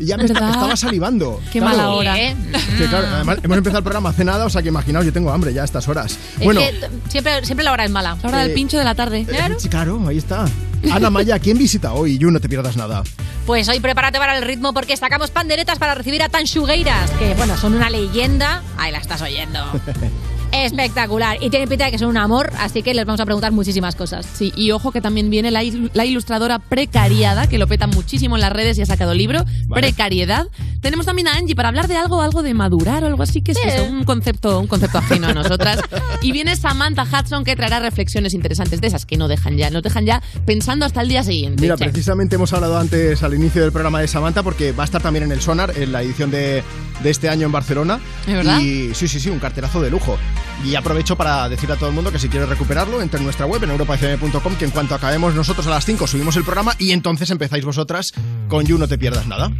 y 0.00 0.06
Ya 0.06 0.16
me 0.16 0.24
est- 0.24 0.32
¿Verdad? 0.34 0.50
estaba 0.50 0.76
salivando. 0.76 1.40
Qué 1.52 1.60
Claro. 1.60 1.76
mala 1.76 1.90
hora. 1.90 2.18
¿eh? 2.20 2.34
Que 2.78 2.86
claro, 2.86 3.06
además, 3.06 3.38
hemos 3.42 3.58
empezado 3.58 3.78
el 3.78 3.84
programa 3.84 4.08
hace 4.10 4.24
nada, 4.24 4.46
o 4.46 4.50
sea 4.50 4.62
que 4.62 4.68
imaginaos, 4.68 5.04
yo 5.06 5.12
tengo 5.12 5.30
hambre 5.30 5.52
ya 5.52 5.62
a 5.62 5.64
estas 5.64 5.86
horas. 5.88 6.18
Es 6.38 6.44
Bueno, 6.44 6.60
que 6.60 6.88
siempre, 7.08 7.44
siempre 7.44 7.64
la 7.64 7.72
hora 7.72 7.84
es 7.84 7.90
mala. 7.90 8.16
La 8.22 8.28
hora 8.28 8.38
del 8.40 8.50
Eh, 8.50 8.54
pincho 8.54 8.78
de 8.78 8.84
la 8.84 8.94
tarde. 8.94 9.26
eh, 9.28 9.54
sí, 9.58 9.68
claro, 9.68 10.02
ahí 10.08 10.18
está. 10.18 10.46
Ana 10.90 11.10
Maya, 11.10 11.38
¿quién 11.38 11.58
visita 11.58 11.92
hoy? 11.92 12.16
You, 12.18 12.30
no 12.30 12.40
te 12.40 12.48
pierdas 12.48 12.76
nada. 12.76 13.02
Pues 13.46 13.68
hoy 13.68 13.80
prepárate 13.80 14.18
para 14.18 14.36
el 14.38 14.44
ritmo 14.44 14.72
porque 14.72 14.96
sacamos 14.96 15.30
panderetas 15.30 15.78
para 15.78 15.94
recibir 15.94 16.22
a 16.22 16.28
Tanchugueiras, 16.28 17.10
que 17.12 17.34
bueno, 17.34 17.56
son 17.58 17.74
una 17.74 17.90
leyenda. 17.90 18.62
Ahí 18.78 18.90
la 18.92 18.98
estás 18.98 19.20
oyendo. 19.22 19.58
Espectacular. 20.52 21.38
Y 21.40 21.50
tiene 21.50 21.66
pinta 21.66 21.84
de 21.86 21.90
que 21.92 21.98
son 21.98 22.08
un 22.08 22.16
amor, 22.16 22.50
así 22.58 22.82
que 22.82 22.94
les 22.94 23.04
vamos 23.06 23.20
a 23.20 23.24
preguntar 23.24 23.52
muchísimas 23.52 23.94
cosas. 23.94 24.26
Sí, 24.32 24.52
y 24.56 24.70
ojo 24.72 24.92
que 24.92 25.00
también 25.00 25.30
viene 25.30 25.50
la, 25.50 25.62
il- 25.62 25.90
la 25.94 26.04
ilustradora 26.04 26.58
Precariada, 26.58 27.46
que 27.48 27.58
lo 27.58 27.66
peta 27.66 27.86
muchísimo 27.86 28.36
en 28.36 28.40
las 28.42 28.52
redes 28.52 28.78
y 28.78 28.82
ha 28.82 28.86
sacado 28.86 29.14
libro. 29.14 29.44
Vale. 29.66 29.82
Precariedad. 29.88 30.46
Tenemos 30.80 31.06
también 31.06 31.28
a 31.28 31.34
Angie 31.34 31.54
para 31.54 31.68
hablar 31.68 31.88
de 31.88 31.96
algo, 31.96 32.22
algo 32.22 32.42
de 32.42 32.54
madurar 32.54 33.04
o 33.04 33.06
algo 33.06 33.22
así, 33.22 33.42
que 33.42 33.52
es 33.52 33.58
eso, 33.64 33.84
un 33.84 34.04
concepto, 34.04 34.58
un 34.60 34.66
concepto 34.66 34.98
ajeno 34.98 35.28
a 35.28 35.34
nosotras. 35.34 35.78
y 36.22 36.32
viene 36.32 36.56
Samantha 36.56 37.04
Hudson 37.04 37.44
que 37.44 37.54
traerá 37.54 37.80
reflexiones 37.80 38.32
interesantes 38.34 38.80
de 38.80 38.86
esas 38.86 39.04
que 39.06 39.16
no 39.16 39.28
dejan 39.28 39.56
ya, 39.58 39.68
nos 39.70 39.82
dejan 39.82 40.06
ya 40.06 40.22
pensando 40.46 40.86
hasta 40.86 41.02
el 41.02 41.08
día 41.08 41.22
siguiente. 41.22 41.60
Mira, 41.62 41.76
precisamente 41.76 42.36
hemos 42.36 42.52
hablado 42.54 42.78
antes 42.78 43.22
al 43.22 43.34
inicio 43.34 43.62
del 43.62 43.72
programa 43.72 44.00
de 44.00 44.08
Samantha 44.08 44.42
porque 44.42 44.72
va 44.72 44.84
a 44.84 44.86
estar 44.86 45.02
también 45.02 45.24
en 45.24 45.32
el 45.32 45.40
Sonar 45.42 45.72
en 45.76 45.92
la 45.92 46.02
edición 46.02 46.30
de, 46.30 46.62
de 47.02 47.10
este 47.10 47.28
año 47.28 47.46
en 47.46 47.52
Barcelona. 47.52 48.00
¿Es 48.26 48.34
verdad? 48.34 48.58
Y 48.60 48.94
sí, 48.94 49.06
sí, 49.06 49.20
sí, 49.20 49.28
un 49.28 49.38
carterazo 49.38 49.82
de 49.82 49.90
lujo. 49.90 50.16
Y 50.64 50.74
aprovecho 50.74 51.16
para 51.16 51.48
decirle 51.48 51.74
a 51.74 51.78
todo 51.78 51.88
el 51.88 51.94
mundo 51.94 52.12
que 52.12 52.18
si 52.18 52.28
quieres 52.28 52.48
recuperarlo, 52.48 53.00
entre 53.00 53.18
en 53.18 53.24
nuestra 53.24 53.46
web 53.46 53.64
en 53.64 53.70
europafm.com 53.70 54.56
que 54.56 54.66
en 54.66 54.70
cuanto 54.70 54.94
acabemos 54.94 55.34
nosotros 55.34 55.66
a 55.66 55.70
las 55.70 55.84
5 55.86 56.06
subimos 56.06 56.36
el 56.36 56.44
programa 56.44 56.74
y 56.78 56.92
entonces 56.92 57.30
empezáis 57.30 57.64
vosotras 57.64 58.12
con 58.48 58.66
You 58.66 58.76
No 58.76 58.86
Te 58.86 58.98
Pierdas 58.98 59.26
Nada. 59.26 59.50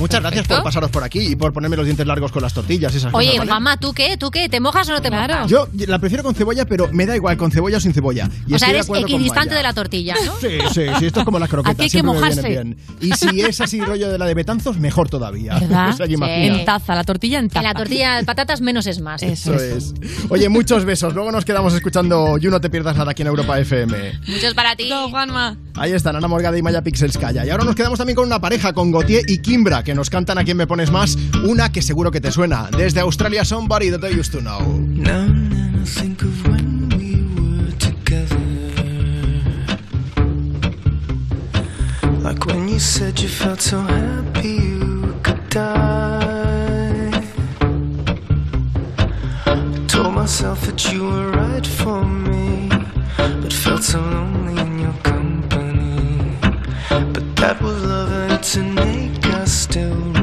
Muchas 0.00 0.20
gracias 0.20 0.20
perfecto. 0.20 0.54
por 0.56 0.64
pasaros 0.64 0.90
por 0.90 1.02
aquí 1.02 1.20
y 1.20 1.36
por 1.36 1.52
ponerme 1.52 1.76
los 1.76 1.84
dientes 1.86 2.06
largos 2.06 2.30
con 2.30 2.42
las 2.42 2.52
tortillas 2.54 2.94
y 2.94 2.98
esas 2.98 3.12
Oye, 3.14 3.28
cosas. 3.28 3.38
¿vale? 3.40 3.50
mamá, 3.50 3.76
¿tú 3.78 3.92
qué? 3.92 4.16
¿Tú 4.16 4.30
qué? 4.30 4.48
¿Te 4.48 4.60
mojas 4.60 4.88
o 4.88 4.92
no 4.92 5.02
te 5.02 5.10
mojas? 5.10 5.48
Yo 5.48 5.66
la 5.88 5.98
prefiero 5.98 6.22
con 6.22 6.34
cebolla, 6.34 6.64
pero 6.66 6.88
me 6.92 7.06
da 7.06 7.16
igual 7.16 7.36
con 7.36 7.50
cebolla 7.50 7.78
o 7.78 7.80
sin 7.80 7.92
cebolla. 7.92 8.28
Y 8.46 8.54
o 8.54 8.58
sea, 8.58 8.70
eres 8.70 8.88
equidistante 8.88 9.54
de 9.54 9.62
la 9.62 9.72
tortilla, 9.72 10.14
¿no? 10.24 10.36
Sí, 10.40 10.58
sí, 10.72 10.82
sí, 10.98 11.06
esto 11.06 11.20
es 11.20 11.24
como 11.24 11.38
las 11.38 11.48
croquetas. 11.48 11.74
Aquí 11.74 11.84
hay 11.84 11.90
que 11.90 12.02
mojarse. 12.02 12.48
bien. 12.48 12.76
Y 13.00 13.12
si 13.12 13.40
es 13.40 13.60
así 13.60 13.80
rollo 13.80 14.10
de 14.10 14.18
la 14.18 14.26
de 14.26 14.34
Betanzos, 14.34 14.78
mejor 14.78 15.08
todavía. 15.08 15.58
¿Verdad? 15.58 15.88
O 15.94 15.96
sea, 15.96 16.06
imagina. 16.06 16.58
En 16.58 16.64
taza, 16.64 16.94
la 16.94 17.04
tortilla 17.04 17.38
en 17.38 17.48
taza. 17.48 17.60
En 17.60 17.64
la 17.64 17.74
tortilla 17.74 18.16
de 18.16 18.24
patatas 18.24 18.60
menos 18.60 18.86
es 18.86 19.00
más. 19.00 19.22
Eso 19.22 19.54
es. 19.54 19.94
Oye, 20.34 20.48
muchos 20.48 20.84
besos. 20.84 21.14
Luego 21.14 21.30
nos 21.30 21.44
quedamos 21.44 21.74
escuchando 21.74 22.38
You 22.38 22.50
No 22.50 22.60
Te 22.60 22.68
Pierdas 22.68 22.96
Nada 22.96 23.12
aquí 23.12 23.22
en 23.22 23.28
Europa 23.28 23.56
FM. 23.56 24.18
Muchos 24.26 24.52
para 24.52 24.74
ti. 24.74 24.90
Juanma. 24.90 25.56
Ahí 25.76 25.92
están 25.92 26.16
Ana 26.16 26.26
Morgade 26.26 26.58
y 26.58 26.62
Maya 26.62 26.82
Pixelskaya. 26.82 27.46
Y 27.46 27.50
ahora 27.50 27.62
nos 27.62 27.76
quedamos 27.76 27.98
también 27.98 28.16
con 28.16 28.26
una 28.26 28.40
pareja, 28.40 28.72
con 28.72 28.90
Gautier 28.90 29.22
y 29.28 29.38
Kimbra, 29.38 29.84
que 29.84 29.94
nos 29.94 30.10
cantan 30.10 30.38
a 30.38 30.44
quien 30.44 30.56
me 30.56 30.66
pones 30.66 30.90
más. 30.90 31.16
Una 31.44 31.70
que 31.70 31.82
seguro 31.82 32.10
que 32.10 32.20
te 32.20 32.32
suena. 32.32 32.68
Desde 32.76 32.98
Australia, 32.98 33.44
Somebody 33.44 33.92
That 33.92 34.10
I 34.10 34.18
Used 34.18 34.32
to 34.32 34.40
Know. 34.40 34.58
I 35.06 35.84
think 35.84 36.22
of 36.22 36.48
when 36.48 36.88
we 36.98 37.22
were 37.40 37.70
together. 37.78 38.36
Like 42.24 42.44
when 42.44 42.68
you 42.68 42.80
said 42.80 43.20
you 43.20 43.28
felt 43.28 43.60
so 43.60 43.80
happy 43.82 44.48
you 44.48 45.14
could 45.22 45.48
die. 45.50 46.13
Told 50.04 50.16
myself 50.16 50.60
that 50.66 50.92
you 50.92 51.02
were 51.02 51.30
right 51.30 51.66
for 51.66 52.04
me, 52.04 52.68
but 53.16 53.50
felt 53.50 53.82
so 53.82 53.98
lonely 53.98 54.60
in 54.60 54.78
your 54.78 54.92
company. 55.02 56.36
But 56.90 57.24
that 57.36 57.58
was 57.62 57.82
love, 57.82 58.12
and 58.12 58.42
to 58.52 58.60
make 58.84 59.24
us 59.38 59.50
still 59.50 60.13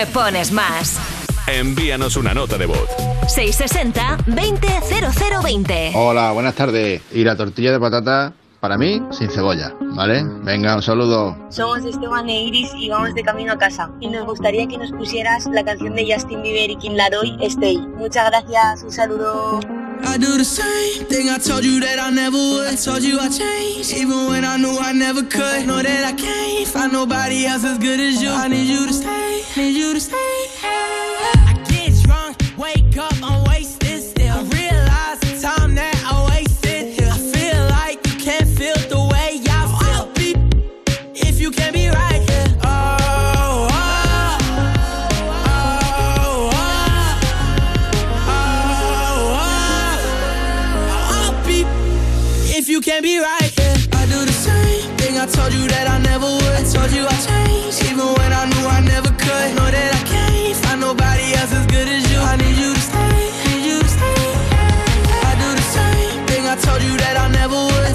me 0.00 0.06
pones 0.06 0.50
más. 0.50 0.96
Envíanos 1.46 2.16
una 2.16 2.32
nota 2.32 2.56
de 2.56 2.64
voz. 2.64 2.88
660-200020. 3.36 5.92
Hola, 5.94 6.32
buenas 6.32 6.54
tardes. 6.54 7.02
Y 7.12 7.22
la 7.22 7.36
tortilla 7.36 7.72
de 7.72 7.78
patata, 7.78 8.32
para 8.60 8.78
mí, 8.78 9.02
sin 9.10 9.28
cebolla, 9.28 9.74
¿vale? 9.94 10.24
Venga, 10.42 10.74
un 10.74 10.82
saludo. 10.82 11.36
Somos 11.50 11.84
Esteban 11.84 12.30
e 12.30 12.44
Iris 12.44 12.70
y 12.78 12.88
vamos 12.88 13.14
de 13.14 13.22
camino 13.22 13.52
a 13.52 13.58
casa. 13.58 13.90
Y 14.00 14.08
nos 14.08 14.24
gustaría 14.24 14.66
que 14.66 14.78
nos 14.78 14.90
pusieras 14.92 15.44
la 15.52 15.62
canción 15.62 15.94
de 15.94 16.10
Justin 16.10 16.42
Bieber 16.42 16.70
y 16.70 16.76
quien 16.76 16.96
la 16.96 17.10
Stay. 17.42 17.76
Muchas 17.98 18.30
gracias, 18.30 18.82
un 18.82 18.92
saludo. 18.92 19.60
need 29.56 29.76
you 29.76 29.94
to 29.94 30.00
stay. 30.00 30.39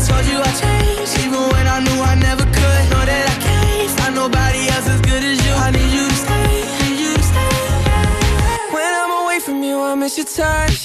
told 0.08 0.26
you 0.32 0.38
I 0.40 0.52
changed. 0.64 1.14
Even 1.26 1.44
when 1.54 1.66
I 1.76 1.80
knew 1.86 2.00
I 2.12 2.16
never 2.16 2.46
could. 2.58 2.82
Know 2.92 3.04
that 3.12 3.26
I 3.34 3.38
can't 3.46 3.92
find 3.98 4.16
nobody 4.16 4.62
else 4.74 4.88
as 4.88 5.02
good 5.02 5.24
as 5.32 5.38
you. 5.46 5.54
I 5.66 5.72
need 5.72 5.92
you 5.98 6.06
to 6.14 6.18
stay, 6.26 6.52
need 6.82 7.00
you 7.04 7.12
to 7.18 7.24
stay. 7.32 7.56
When 8.76 8.92
I'm 9.02 9.12
away 9.24 9.40
from 9.40 9.64
you, 9.64 9.82
I 9.82 9.96
miss 9.96 10.18
your 10.18 10.30
touch. 10.40 10.85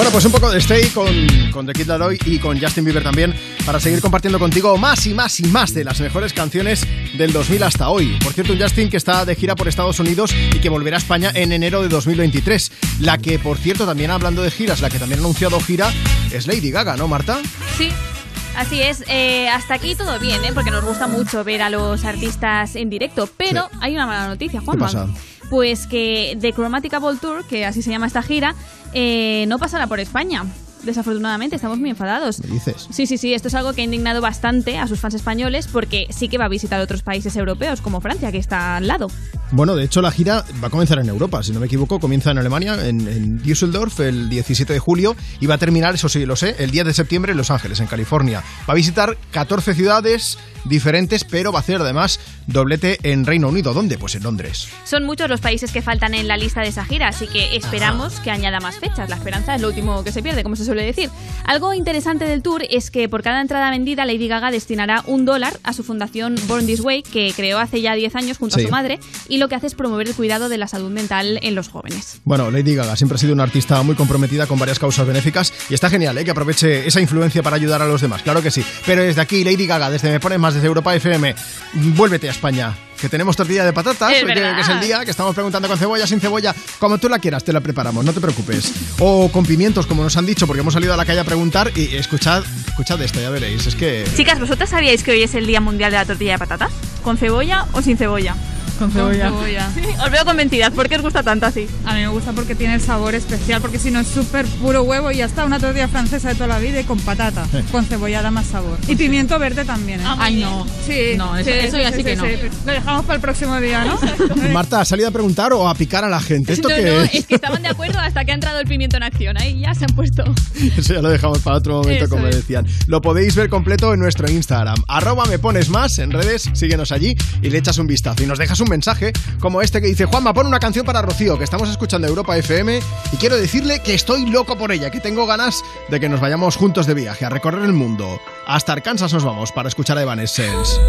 Bueno, 0.00 0.12
pues 0.12 0.24
un 0.24 0.32
poco 0.32 0.50
de 0.50 0.56
Stay 0.60 0.88
con, 0.94 1.14
con 1.52 1.66
The 1.66 1.74
Kid 1.74 1.86
Laroi 1.86 2.18
y 2.24 2.38
con 2.38 2.58
Justin 2.58 2.86
Bieber 2.86 3.02
también 3.02 3.34
para 3.66 3.78
seguir 3.78 4.00
compartiendo 4.00 4.38
contigo 4.38 4.78
más 4.78 5.06
y 5.06 5.12
más 5.12 5.38
y 5.40 5.42
más 5.42 5.74
de 5.74 5.84
las 5.84 6.00
mejores 6.00 6.32
canciones 6.32 6.86
del 7.18 7.34
2000 7.34 7.62
hasta 7.64 7.90
hoy. 7.90 8.16
Por 8.24 8.32
cierto, 8.32 8.54
un 8.54 8.58
Justin 8.58 8.88
que 8.88 8.96
está 8.96 9.26
de 9.26 9.36
gira 9.36 9.54
por 9.54 9.68
Estados 9.68 10.00
Unidos 10.00 10.34
y 10.54 10.58
que 10.58 10.70
volverá 10.70 10.96
a 10.96 11.00
España 11.00 11.30
en 11.34 11.52
enero 11.52 11.82
de 11.82 11.88
2023. 11.88 12.72
La 13.00 13.18
que, 13.18 13.38
por 13.38 13.58
cierto, 13.58 13.84
también 13.84 14.10
hablando 14.10 14.42
de 14.42 14.50
giras, 14.50 14.80
la 14.80 14.88
que 14.88 14.98
también 14.98 15.20
ha 15.20 15.22
anunciado 15.22 15.60
gira 15.60 15.92
es 16.32 16.46
Lady 16.46 16.70
Gaga, 16.70 16.96
¿no, 16.96 17.06
Marta? 17.06 17.42
Sí. 17.76 17.90
Así 18.60 18.82
es, 18.82 19.02
eh, 19.08 19.48
hasta 19.48 19.72
aquí 19.72 19.94
todo 19.94 20.18
bien, 20.18 20.44
¿eh? 20.44 20.50
porque 20.52 20.70
nos 20.70 20.84
gusta 20.84 21.06
mucho 21.06 21.42
ver 21.44 21.62
a 21.62 21.70
los 21.70 22.04
artistas 22.04 22.76
en 22.76 22.90
directo, 22.90 23.26
pero 23.38 23.70
hay 23.80 23.94
una 23.94 24.06
mala 24.06 24.28
noticia, 24.28 24.60
Juanma. 24.60 24.86
¿Qué 24.86 24.92
pasa? 24.98 25.08
Pues 25.48 25.86
que 25.86 26.36
The 26.38 26.52
Chromaticable 26.52 27.16
Tour, 27.18 27.46
que 27.46 27.64
así 27.64 27.80
se 27.80 27.88
llama 27.88 28.06
esta 28.06 28.20
gira, 28.20 28.54
eh, 28.92 29.46
no 29.48 29.58
pasará 29.58 29.86
por 29.86 29.98
España. 29.98 30.44
Desafortunadamente, 30.82 31.56
estamos 31.56 31.78
muy 31.78 31.90
enfadados. 31.90 32.40
¿Me 32.40 32.54
dices? 32.54 32.88
Sí, 32.90 33.06
sí, 33.06 33.18
sí, 33.18 33.34
esto 33.34 33.48
es 33.48 33.54
algo 33.54 33.72
que 33.72 33.82
ha 33.82 33.84
indignado 33.84 34.20
bastante 34.20 34.78
a 34.78 34.86
sus 34.86 35.00
fans 35.00 35.14
españoles 35.14 35.68
porque 35.68 36.06
sí 36.10 36.28
que 36.28 36.38
va 36.38 36.46
a 36.46 36.48
visitar 36.48 36.80
otros 36.80 37.02
países 37.02 37.36
europeos, 37.36 37.80
como 37.80 38.00
Francia, 38.00 38.32
que 38.32 38.38
está 38.38 38.76
al 38.76 38.86
lado. 38.88 39.08
Bueno, 39.52 39.74
de 39.74 39.84
hecho 39.84 40.00
la 40.00 40.12
gira 40.12 40.44
va 40.62 40.68
a 40.68 40.70
comenzar 40.70 40.98
en 41.00 41.08
Europa, 41.08 41.42
si 41.42 41.52
no 41.52 41.60
me 41.60 41.66
equivoco, 41.66 41.98
comienza 41.98 42.30
en 42.30 42.38
Alemania, 42.38 42.86
en, 42.86 43.06
en 43.08 43.42
Düsseldorf 43.42 44.00
el 44.00 44.28
17 44.28 44.72
de 44.72 44.78
julio 44.78 45.16
y 45.40 45.46
va 45.46 45.56
a 45.56 45.58
terminar, 45.58 45.94
eso 45.94 46.08
sí, 46.08 46.24
lo 46.24 46.36
sé, 46.36 46.54
el 46.58 46.70
10 46.70 46.86
de 46.86 46.94
septiembre 46.94 47.32
en 47.32 47.38
Los 47.38 47.50
Ángeles, 47.50 47.80
en 47.80 47.86
California. 47.86 48.42
Va 48.68 48.72
a 48.72 48.76
visitar 48.76 49.16
14 49.32 49.74
ciudades 49.74 50.38
diferentes, 50.64 51.24
pero 51.24 51.52
va 51.52 51.58
a 51.58 51.62
hacer 51.62 51.80
además 51.80 52.20
doblete 52.46 52.98
en 53.02 53.26
Reino 53.26 53.48
Unido. 53.48 53.72
¿Dónde? 53.72 53.98
Pues 53.98 54.14
en 54.14 54.22
Londres. 54.22 54.68
Son 54.84 55.04
muchos 55.04 55.28
los 55.28 55.40
países 55.40 55.72
que 55.72 55.82
faltan 55.82 56.14
en 56.14 56.28
la 56.28 56.36
lista 56.36 56.60
de 56.60 56.68
esa 56.68 56.84
gira, 56.84 57.08
así 57.08 57.26
que 57.26 57.56
esperamos 57.56 58.20
que 58.20 58.30
añada 58.30 58.60
más 58.60 58.78
fechas. 58.78 59.08
La 59.08 59.16
esperanza 59.16 59.54
es 59.54 59.60
lo 59.60 59.68
último 59.68 60.04
que 60.04 60.12
se 60.12 60.22
pierde, 60.22 60.42
como 60.42 60.56
se 60.56 60.64
suele 60.70 60.84
decir. 60.84 61.10
Algo 61.44 61.74
interesante 61.74 62.24
del 62.26 62.42
tour 62.42 62.62
es 62.70 62.90
que 62.90 63.08
por 63.08 63.22
cada 63.22 63.40
entrada 63.40 63.70
vendida, 63.70 64.04
Lady 64.04 64.28
Gaga 64.28 64.50
destinará 64.50 65.02
un 65.06 65.24
dólar 65.24 65.58
a 65.64 65.72
su 65.72 65.82
fundación 65.82 66.36
Born 66.46 66.64
This 66.66 66.80
Way, 66.80 67.02
que 67.02 67.32
creó 67.34 67.58
hace 67.58 67.80
ya 67.80 67.94
10 67.94 68.14
años 68.14 68.38
junto 68.38 68.56
Sí. 68.56 68.62
a 68.62 68.64
su 68.66 68.70
madre, 68.70 69.00
y 69.28 69.38
lo 69.38 69.48
que 69.48 69.54
hace 69.56 69.66
es 69.66 69.74
promover 69.74 70.06
el 70.08 70.14
cuidado 70.14 70.48
de 70.48 70.58
la 70.58 70.68
salud 70.68 70.90
mental 70.90 71.38
en 71.42 71.54
los 71.54 71.68
jóvenes. 71.68 72.20
Bueno, 72.24 72.50
Lady 72.50 72.74
Gaga 72.74 72.94
siempre 72.96 73.16
ha 73.16 73.18
sido 73.18 73.32
una 73.32 73.42
artista 73.42 73.82
muy 73.82 73.94
comprometida 73.96 74.46
con 74.46 74.58
varias 74.58 74.78
causas 74.78 75.06
benéficas 75.06 75.52
y 75.68 75.74
está 75.74 75.90
genial 75.90 76.16
¿eh? 76.18 76.24
que 76.24 76.30
aproveche 76.30 76.86
esa 76.86 77.00
influencia 77.00 77.42
para 77.42 77.56
ayudar 77.56 77.82
a 77.82 77.86
los 77.86 78.00
demás, 78.00 78.22
claro 78.22 78.42
que 78.42 78.50
sí. 78.50 78.64
Pero 78.86 79.02
desde 79.02 79.20
aquí, 79.20 79.42
Lady 79.44 79.66
Gaga, 79.66 79.90
desde 79.90 80.10
Me 80.10 80.20
Pones 80.20 80.38
Más, 80.38 80.54
desde 80.54 80.66
Europa 80.68 80.94
FM, 80.94 81.34
vuélvete 81.96 82.28
a 82.28 82.32
España. 82.32 82.76
Que 83.00 83.08
tenemos 83.08 83.34
tortilla 83.36 83.64
de 83.64 83.72
patatas, 83.72 84.12
Es 84.12 84.24
que 84.24 84.60
es 84.60 84.68
el 84.68 84.80
día 84.80 85.04
que 85.04 85.10
estamos 85.10 85.34
preguntando 85.34 85.68
con 85.68 85.78
cebolla, 85.78 86.06
sin 86.06 86.20
cebolla, 86.20 86.54
como 86.78 86.98
tú 86.98 87.08
la 87.08 87.18
quieras, 87.18 87.42
te 87.42 87.52
la 87.52 87.60
preparamos, 87.60 88.04
no 88.04 88.12
te 88.12 88.20
preocupes. 88.20 88.72
O 88.98 89.30
con 89.32 89.44
pimientos, 89.44 89.86
como 89.86 90.02
nos 90.02 90.16
han 90.16 90.26
dicho, 90.26 90.46
porque 90.46 90.60
hemos 90.60 90.74
salido 90.74 90.92
a 90.92 90.96
la 90.96 91.06
calle 91.06 91.20
a 91.20 91.24
preguntar 91.24 91.72
y 91.74 91.96
escuchad, 91.96 92.42
escuchad 92.68 93.00
esto, 93.00 93.20
ya 93.20 93.30
veréis, 93.30 93.66
es 93.66 93.74
que... 93.74 94.04
Chicas, 94.16 94.38
¿vosotras 94.38 94.68
sabíais 94.70 95.02
que 95.02 95.12
hoy 95.12 95.22
es 95.22 95.34
el 95.34 95.46
Día 95.46 95.60
Mundial 95.60 95.90
de 95.92 95.96
la 95.96 96.04
Tortilla 96.04 96.32
de 96.32 96.38
Patatas? 96.38 96.72
¿Con 97.02 97.16
cebolla 97.16 97.66
o 97.72 97.80
sin 97.80 97.96
cebolla? 97.96 98.36
Con 98.80 98.90
cebolla. 98.90 99.30
Os 100.04 100.10
veo 100.10 100.24
convencidas. 100.24 100.70
¿Por 100.72 100.88
qué 100.88 100.96
os 100.96 101.02
gusta 101.02 101.22
tanto 101.22 101.44
así? 101.46 101.66
A 101.84 101.92
mí 101.94 102.00
me 102.00 102.08
gusta 102.08 102.32
porque 102.32 102.54
tiene 102.54 102.74
el 102.74 102.80
sabor 102.80 103.14
especial, 103.14 103.60
porque 103.60 103.78
si 103.78 103.90
no 103.90 104.00
es 104.00 104.06
súper 104.06 104.46
puro 104.46 104.82
huevo 104.84 105.10
y 105.10 105.18
ya 105.18 105.26
está, 105.26 105.44
una 105.44 105.58
tortilla 105.60 105.86
francesa 105.88 106.28
de 106.30 106.34
toda 106.34 106.46
la 106.46 106.58
vida 106.58 106.80
y 106.80 106.84
con 106.84 106.98
patata. 107.00 107.46
Con 107.70 107.84
cebolla 107.84 108.22
da 108.22 108.30
más 108.30 108.46
sabor. 108.46 108.78
Y 108.88 108.96
pimiento 108.96 109.38
verde 109.38 109.64
también, 109.66 110.00
¿eh? 110.00 110.04
Ah, 110.06 110.16
Ay, 110.18 110.40
no. 110.40 110.66
Sí. 110.86 111.12
No, 111.16 111.36
eso- 111.36 111.50
eso 111.50 111.76
ya 111.78 111.92
sí 111.92 112.02
que 112.02 112.16
no. 112.16 112.24
Lo 112.24 112.72
dejamos 112.72 113.04
para 113.04 113.16
el 113.16 113.20
próximo 113.20 113.60
día, 113.60 113.84
¿no? 113.84 113.98
Marta, 114.52 114.80
¿has 114.80 114.88
salido 114.88 115.08
a 115.08 115.12
preguntar 115.12 115.52
o 115.52 115.68
a 115.68 115.74
picar 115.74 116.04
a 116.04 116.08
la 116.08 116.20
gente? 116.20 116.52
¿Esto 116.54 116.68
no, 116.70 116.74
qué 116.74 116.82
no, 116.82 117.02
es? 117.02 117.14
es 117.14 117.26
que 117.26 117.34
estaban 117.34 117.62
de 117.62 117.68
acuerdo 117.68 117.98
hasta 117.98 118.24
que 118.24 118.32
ha 118.32 118.34
entrado 118.34 118.60
el 118.60 118.66
pimiento 118.66 118.96
en 118.96 119.02
acción. 119.02 119.36
Ahí 119.36 119.60
ya 119.60 119.74
se 119.74 119.84
han 119.84 119.94
puesto. 119.94 120.24
Eso 120.78 120.94
ya 120.94 121.02
lo 121.02 121.10
dejamos 121.10 121.40
para 121.40 121.56
otro 121.56 121.82
momento, 121.82 122.04
Eso 122.06 122.14
como 122.14 122.26
es. 122.28 122.36
decían. 122.36 122.66
Lo 122.86 123.00
podéis 123.02 123.34
ver 123.34 123.48
completo 123.50 123.92
en 123.92 124.00
nuestro 124.00 124.30
Instagram. 124.30 124.82
Arroba 124.88 125.26
me 125.26 125.38
pones 125.38 125.68
más 125.68 125.98
en 125.98 126.10
redes, 126.10 126.48
síguenos 126.54 126.92
allí 126.92 127.14
y 127.42 127.50
le 127.50 127.58
echas 127.58 127.76
un 127.78 127.86
vistazo. 127.86 128.22
Y 128.22 128.26
nos 128.26 128.38
dejas 128.38 128.58
un 128.60 128.69
mensaje 128.70 129.12
como 129.40 129.60
este 129.60 129.82
que 129.82 129.88
dice, 129.88 130.06
Juanma, 130.06 130.32
pon 130.32 130.46
una 130.46 130.60
canción 130.60 130.86
para 130.86 131.02
Rocío, 131.02 131.36
que 131.36 131.44
estamos 131.44 131.68
escuchando 131.68 132.06
Europa 132.08 132.36
FM 132.38 132.80
y 133.12 133.16
quiero 133.16 133.36
decirle 133.36 133.80
que 133.80 133.94
estoy 133.94 134.24
loco 134.26 134.56
por 134.56 134.72
ella, 134.72 134.90
que 134.90 135.00
tengo 135.00 135.26
ganas 135.26 135.62
de 135.90 136.00
que 136.00 136.08
nos 136.08 136.20
vayamos 136.20 136.56
juntos 136.56 136.86
de 136.86 136.94
viaje, 136.94 137.26
a 137.26 137.28
recorrer 137.28 137.64
el 137.64 137.74
mundo. 137.74 138.20
Hasta 138.46 138.72
Arkansas 138.72 139.12
nos 139.12 139.24
vamos 139.24 139.52
para 139.52 139.68
escuchar 139.68 139.98
a 139.98 140.02
Evanescence. 140.02 140.80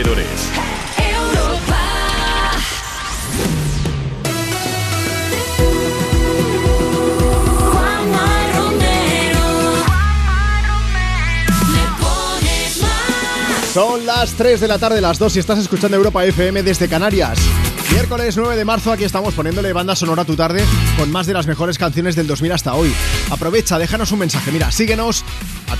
Más 0.00 0.06
rompedores. 0.06 0.26
Europa. 0.98 1.80
Juanma 7.72 8.52
Romero. 8.54 9.46
Me 11.68 11.84
pones 12.00 12.82
más. 12.82 13.72
Son 13.72 14.06
las 14.06 14.32
3 14.34 14.60
de 14.60 14.68
la 14.68 14.78
tarde, 14.78 15.00
las 15.00 15.18
2 15.18 15.36
y 15.36 15.38
estás 15.38 15.58
escuchando 15.58 15.96
Europa 15.96 16.24
FM 16.24 16.62
desde 16.62 16.88
Canarias. 16.88 17.38
Miércoles 17.92 18.36
9 18.36 18.56
de 18.56 18.64
marzo, 18.64 18.92
aquí 18.92 19.04
estamos 19.04 19.34
poniéndole 19.34 19.72
banda 19.72 19.96
sonora 19.96 20.22
a 20.22 20.24
tu 20.24 20.36
tarde 20.36 20.64
con 20.96 21.10
más 21.10 21.26
de 21.26 21.34
las 21.34 21.46
mejores 21.46 21.76
canciones 21.76 22.14
del 22.14 22.26
2000 22.26 22.52
hasta 22.52 22.74
hoy. 22.74 22.94
Aprovecha, 23.30 23.78
déjanos 23.78 24.12
un 24.12 24.20
mensaje. 24.20 24.52
Mira, 24.52 24.70
síguenos 24.70 25.24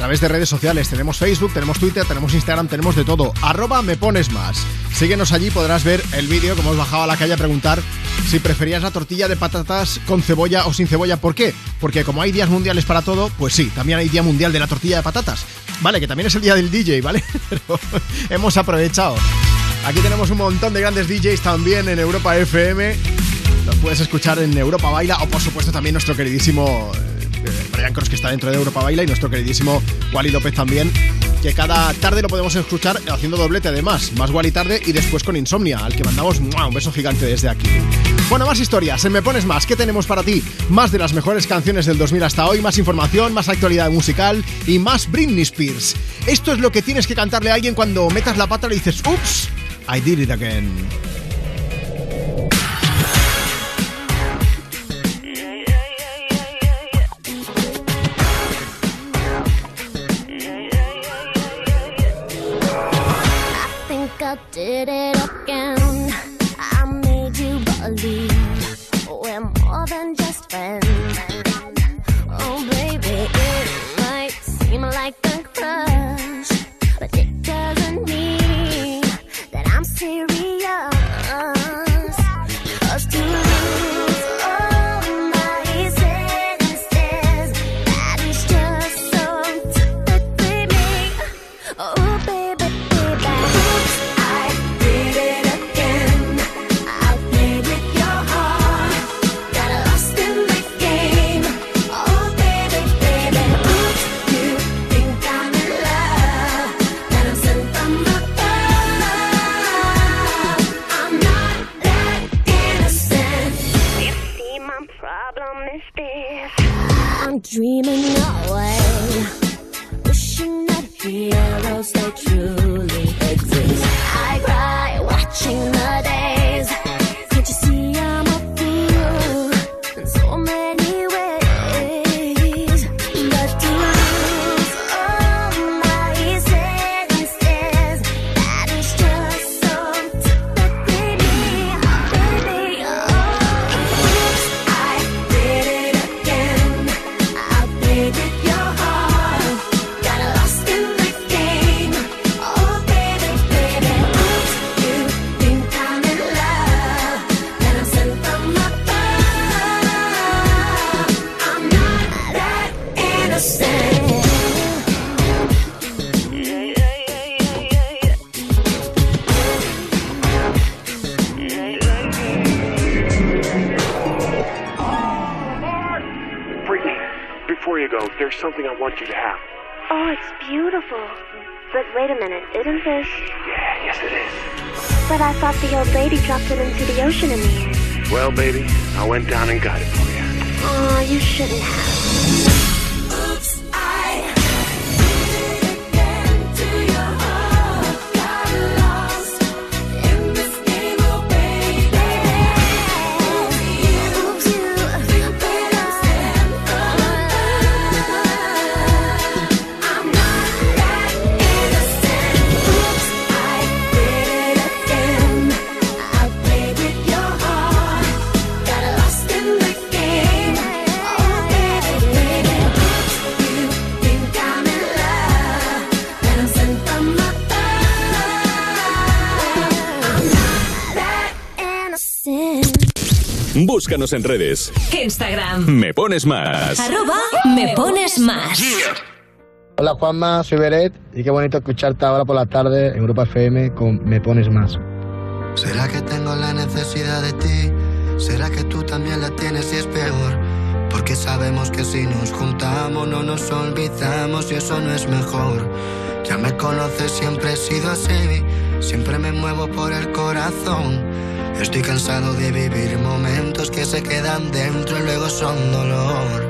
través 0.01 0.23
de 0.23 0.29
redes 0.29 0.49
sociales. 0.49 0.89
Tenemos 0.89 1.19
Facebook, 1.19 1.53
tenemos 1.53 1.79
Twitter, 1.79 2.07
tenemos 2.07 2.33
Instagram, 2.33 2.69
tenemos 2.69 2.97
de 2.97 3.05
todo. 3.05 3.35
Arroba 3.43 3.83
me 3.83 3.99
pones 3.99 4.33
más. 4.33 4.67
Síguenos 4.95 5.31
allí, 5.33 5.51
podrás 5.51 5.85
ver 5.85 6.03
el 6.15 6.27
vídeo 6.27 6.55
que 6.55 6.63
hemos 6.63 6.79
bajado 6.79 7.03
a 7.03 7.07
la 7.07 7.19
calle 7.19 7.35
a 7.35 7.37
preguntar 7.37 7.83
si 8.27 8.39
preferías 8.39 8.83
la 8.83 8.93
tortilla 8.93 9.29
de 9.29 9.37
patatas 9.37 10.01
con 10.07 10.23
cebolla 10.23 10.65
o 10.65 10.73
sin 10.73 10.87
cebolla. 10.87 11.19
¿Por 11.19 11.35
qué? 11.35 11.53
Porque 11.81 12.03
como 12.03 12.23
hay 12.23 12.33
días 12.33 12.49
mundiales 12.49 12.87
para 12.87 13.03
todo, 13.03 13.31
pues 13.39 13.53
sí, 13.53 13.71
también 13.75 13.99
hay 13.99 14.09
día 14.09 14.23
mundial 14.23 14.55
de 14.55 14.59
la 14.61 14.67
tortilla 14.67 14.97
de 14.97 15.03
patatas. 15.03 15.45
Vale, 15.83 16.01
que 16.01 16.09
también 16.09 16.29
es 16.29 16.35
el 16.35 16.41
día 16.41 16.55
del 16.55 16.71
DJ, 16.71 17.03
¿vale? 17.03 17.23
Pero 17.51 17.79
hemos 18.31 18.57
aprovechado. 18.57 19.17
Aquí 19.85 20.01
tenemos 20.01 20.31
un 20.31 20.39
montón 20.39 20.73
de 20.73 20.81
grandes 20.81 21.09
DJs 21.09 21.43
también 21.43 21.91
en 21.91 21.99
Europa 21.99 22.39
FM. 22.39 22.97
Los 23.67 23.77
puedes 23.77 24.01
escuchar 24.01 24.39
en 24.39 24.57
Europa 24.57 24.89
Baila 24.89 25.19
o 25.19 25.29
por 25.29 25.43
supuesto 25.43 25.71
también 25.71 25.93
nuestro 25.93 26.17
queridísimo 26.17 26.91
Brian 27.81 27.95
que 27.95 28.15
está 28.15 28.31
dentro 28.31 28.51
de 28.51 28.57
Europa 28.57 28.83
Baila 28.83 29.03
y 29.03 29.07
nuestro 29.07 29.31
queridísimo 29.31 29.83
Wally 30.13 30.31
López 30.31 30.55
también 30.55 30.93
que 31.43 31.55
cada 31.55 31.95
tarde 31.95 32.21
lo 32.21 32.29
podemos 32.29 32.55
escuchar 32.55 33.01
haciendo 33.11 33.39
doblete 33.39 33.69
además, 33.69 34.13
más 34.19 34.31
Wally 34.31 34.51
tarde 34.51 34.83
y 34.85 34.93
después 34.93 35.25
con 35.25 35.35
Insomnia, 35.37 35.79
al 35.79 35.97
que 35.97 36.05
mandamos 36.05 36.39
un 36.39 36.51
beso 36.75 36.93
gigante 36.93 37.25
desde 37.25 37.49
aquí. 37.49 37.69
Bueno, 38.29 38.45
más 38.45 38.61
historias, 38.61 39.03
en 39.07 39.13
Me 39.13 39.23
Pones 39.23 39.47
Más, 39.47 39.65
¿qué 39.65 39.75
tenemos 39.75 40.07
para 40.07 40.23
ti? 40.23 40.45
Más 40.69 40.93
de 40.93 40.99
las 40.99 41.15
mejores 41.15 41.47
canciones 41.47 41.87
del 41.87 41.97
2000 41.97 42.25
hasta 42.25 42.47
hoy, 42.47 42.61
más 42.61 42.77
información, 42.77 43.33
más 43.33 43.49
actualidad 43.49 43.91
musical 43.91 44.45
y 44.67 44.79
más 44.79 45.11
Britney 45.11 45.43
Spears. 45.43 45.97
Esto 46.27 46.53
es 46.53 46.59
lo 46.59 46.71
que 46.71 46.83
tienes 46.83 47.07
que 47.07 47.15
cantarle 47.15 47.51
a 47.51 47.55
alguien 47.55 47.75
cuando 47.75 48.11
metas 48.11 48.37
la 48.37 48.47
pata 48.47 48.67
y 48.67 48.75
dices, 48.75 49.03
ups, 49.07 49.49
I 49.89 50.01
did 50.01 50.19
it 50.19 50.31
again. 50.31 50.71
Did 64.87 64.89
it 64.89 65.20
Well, 188.11 188.33
baby, 188.33 188.67
I 188.97 189.07
went 189.07 189.29
down 189.29 189.51
and 189.51 189.63
got 189.63 189.81
it 189.81 189.85
for 189.85 190.11
you. 190.11 190.25
Oh, 190.63 191.07
you 191.09 191.21
shouldn't 191.21 191.61
have. 191.61 191.90
Búscanos 233.91 234.13
en 234.13 234.23
redes. 234.23 234.73
Instagram. 235.03 235.67
Me 235.67 235.93
pones 235.93 236.25
más. 236.25 236.79
Arroba 236.79 237.19
me 237.57 237.75
pones 237.75 238.21
más. 238.21 238.63
Hola 239.79 239.95
Juanma, 239.95 240.45
soy 240.45 240.59
Beret 240.59 240.93
y 241.13 241.25
qué 241.25 241.31
bonito 241.31 241.59
escucharte 241.59 242.07
ahora 242.07 242.25
por 242.25 242.37
la 242.37 242.47
tarde 242.47 242.91
en 242.91 242.99
Europa 242.99 243.25
FM 243.25 243.75
con 243.75 244.09
Me 244.09 244.21
Pones 244.21 244.49
Más. 244.49 244.79
¿Será 245.57 245.89
que 245.89 246.03
tengo 246.03 246.37
la 246.37 246.55
necesidad 246.55 247.21
de 247.21 247.33
ti? 247.33 247.73
¿Será 248.17 248.49
que 248.49 248.63
tú 248.63 248.85
también 248.85 249.23
la 249.23 249.31
tienes 249.31 249.73
y 249.73 249.79
es 249.79 249.89
peor? 249.89 250.39
Porque 250.89 251.17
sabemos 251.17 251.73
que 251.73 251.83
si 251.83 252.07
nos 252.07 252.31
juntamos 252.31 253.09
no 253.09 253.25
nos 253.25 253.51
olvidamos 253.51 254.53
y 254.53 254.55
eso 254.55 254.81
no 254.81 254.95
es 254.95 255.09
mejor. 255.09 255.69
Ya 256.29 256.39
me 256.39 256.57
conoces, 256.57 257.11
siempre 257.11 257.55
he 257.55 257.57
sido 257.57 257.91
así, 257.91 258.45
siempre 258.79 259.19
me 259.19 259.33
muevo 259.33 259.67
por 259.67 259.93
el 259.93 260.13
corazón. 260.13 261.10
Estoy 261.59 261.83
cansado 261.83 262.35
de 262.35 262.53
vivir 262.53 262.99
momentos 262.99 263.71
que 263.71 263.85
se 263.85 264.03
quedan 264.03 264.51
dentro 264.51 264.99
y 264.99 265.03
luego 265.03 265.29
son 265.29 265.73
dolor. 265.73 266.50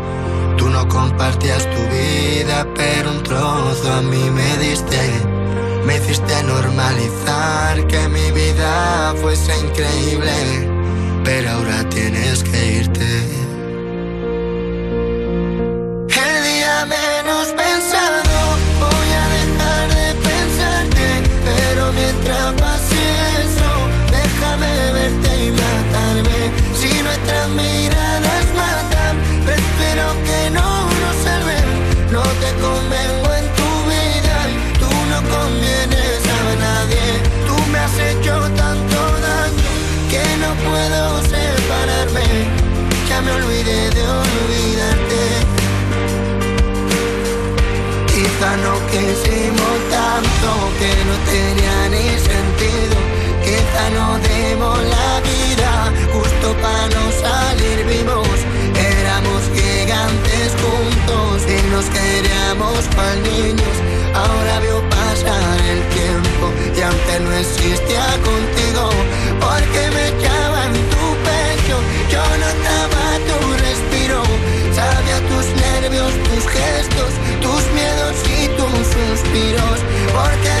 Tú 0.61 0.69
no 0.69 0.87
compartías 0.87 1.67
tu 1.71 1.81
vida, 1.89 2.67
pero 2.75 3.09
un 3.09 3.23
trozo 3.23 3.91
a 3.91 4.03
mí 4.03 4.29
me 4.29 4.57
diste. 4.57 4.99
Me 5.87 5.97
hiciste 5.97 6.43
normalizar 6.43 7.87
que 7.87 8.07
mi 8.07 8.29
vida 8.29 9.15
fuese 9.19 9.57
increíble, 9.57 10.69
pero 11.23 11.49
ahora 11.49 11.89
tienes 11.89 12.43
que 12.43 12.73
irte. 12.73 13.20
Nos 61.81 61.89
queríamos 61.89 62.85
para 62.95 63.15
niños. 63.15 63.75
Ahora 64.13 64.59
veo 64.59 64.81
pasar 64.89 65.57
el 65.73 65.81
tiempo 65.97 66.45
y 66.77 66.81
aunque 66.81 67.19
no 67.23 67.31
existía 67.33 68.05
contigo, 68.29 68.89
porque 69.39 69.81
me 69.95 70.03
echaba 70.13 70.65
en 70.65 70.73
tu 70.93 71.05
pecho, 71.27 71.77
yo 72.13 72.23
notaba 72.45 73.03
tu 73.29 73.37
respiro, 73.65 74.21
sabía 74.75 75.17
tus 75.31 75.45
nervios, 75.65 76.11
tus 76.27 76.43
gestos, 76.55 77.11
tus 77.41 77.61
miedos 77.77 78.15
y 78.37 78.41
tus 78.57 78.83
suspiros, 78.95 79.77
porque 80.13 80.60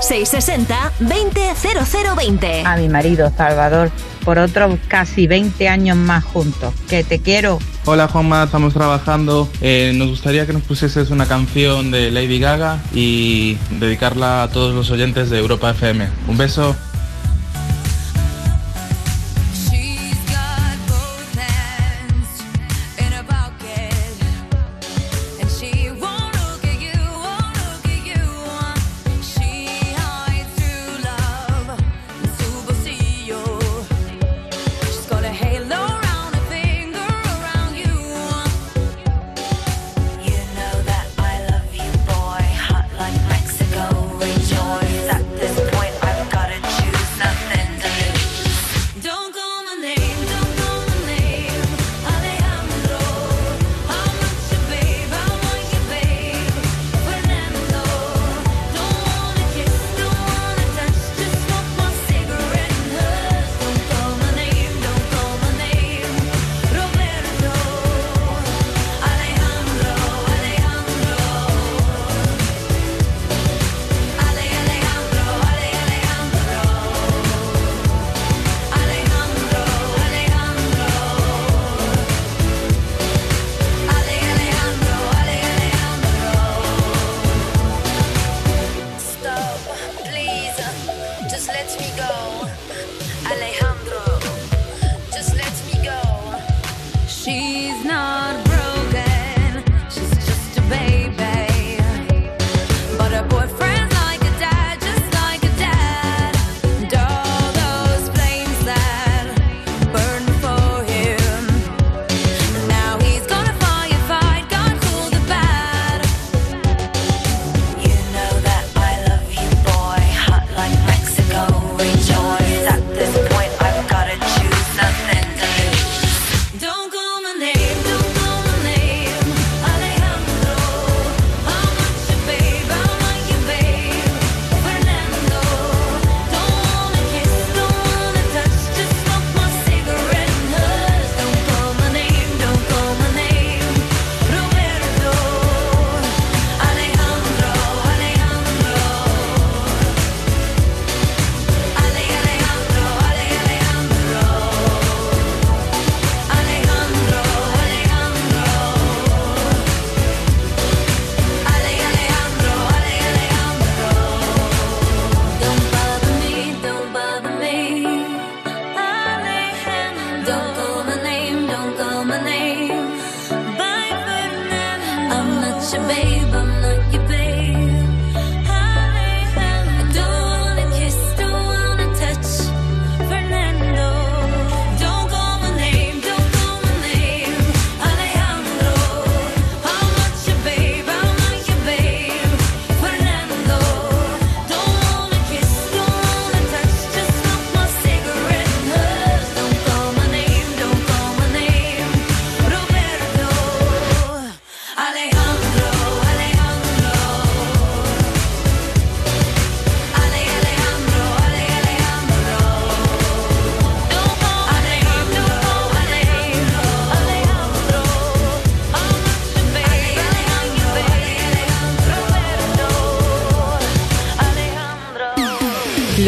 660-200020. 0.00 2.64
a 2.64 2.76
mi 2.76 2.88
marido 2.88 3.32
Salvador 3.36 3.90
por 4.24 4.38
otros 4.38 4.78
casi 4.88 5.26
20 5.28 5.68
años 5.68 5.96
más 5.96 6.24
juntos. 6.24 6.74
Que 6.88 7.04
te 7.04 7.20
quiero. 7.20 7.60
Hola 7.84 8.08
Juanma, 8.08 8.42
estamos 8.42 8.74
trabajando. 8.74 9.48
Eh, 9.60 9.92
nos 9.94 10.08
gustaría 10.08 10.46
que 10.46 10.52
nos 10.52 10.62
pusieses 10.62 11.10
una 11.10 11.26
canción 11.26 11.92
de 11.92 12.10
Lady 12.10 12.40
Gaga 12.40 12.82
y 12.92 13.56
dedicarla 13.78 14.42
a 14.42 14.50
todos 14.50 14.74
los 14.74 14.90
oyentes 14.90 15.30
de 15.30 15.38
Europa 15.38 15.70
FM. 15.70 16.08
Un 16.26 16.36
beso. 16.36 16.74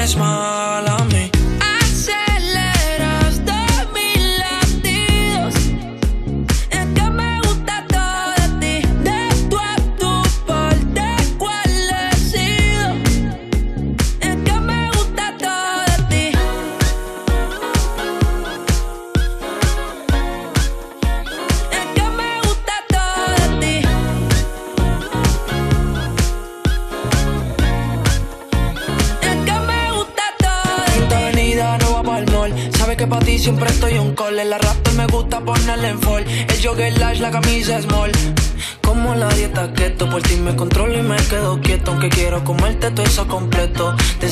Pones 0.00 0.16
mal 0.16 0.59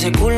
ese 0.08 0.37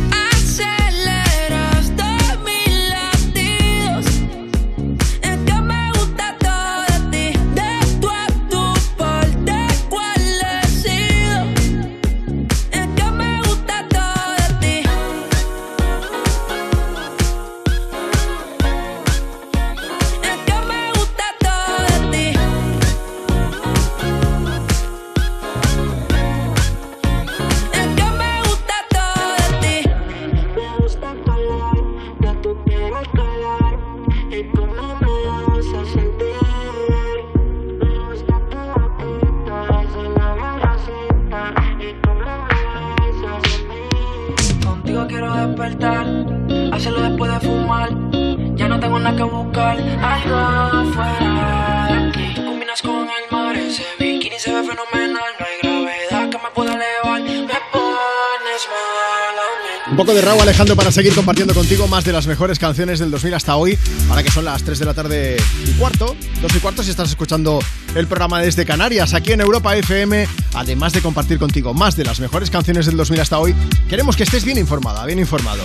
Seguir 60.91 61.15
compartiendo 61.15 61.53
contigo 61.53 61.87
más 61.87 62.03
de 62.03 62.11
las 62.11 62.27
mejores 62.27 62.59
canciones 62.59 62.99
del 62.99 63.11
2000 63.11 63.33
hasta 63.33 63.55
hoy, 63.55 63.77
para 64.09 64.23
que 64.23 64.29
son 64.29 64.43
las 64.43 64.61
3 64.61 64.77
de 64.77 64.85
la 64.85 64.93
tarde 64.93 65.37
y 65.65 65.71
cuarto, 65.79 66.17
2 66.41 66.55
y 66.55 66.59
cuarto 66.59 66.83
si 66.83 66.89
estás 66.89 67.09
escuchando 67.09 67.59
el 67.95 68.07
programa 68.07 68.41
desde 68.41 68.65
Canarias, 68.65 69.13
aquí 69.13 69.31
en 69.31 69.39
Europa 69.39 69.73
FM, 69.77 70.27
además 70.53 70.91
de 70.91 71.01
compartir 71.01 71.39
contigo 71.39 71.73
más 71.73 71.95
de 71.95 72.03
las 72.03 72.19
mejores 72.19 72.49
canciones 72.49 72.87
del 72.87 72.97
2000 72.97 73.21
hasta 73.21 73.39
hoy, 73.39 73.55
queremos 73.87 74.17
que 74.17 74.23
estés 74.23 74.43
bien 74.43 74.57
informada, 74.57 75.05
bien 75.05 75.19
informado. 75.19 75.63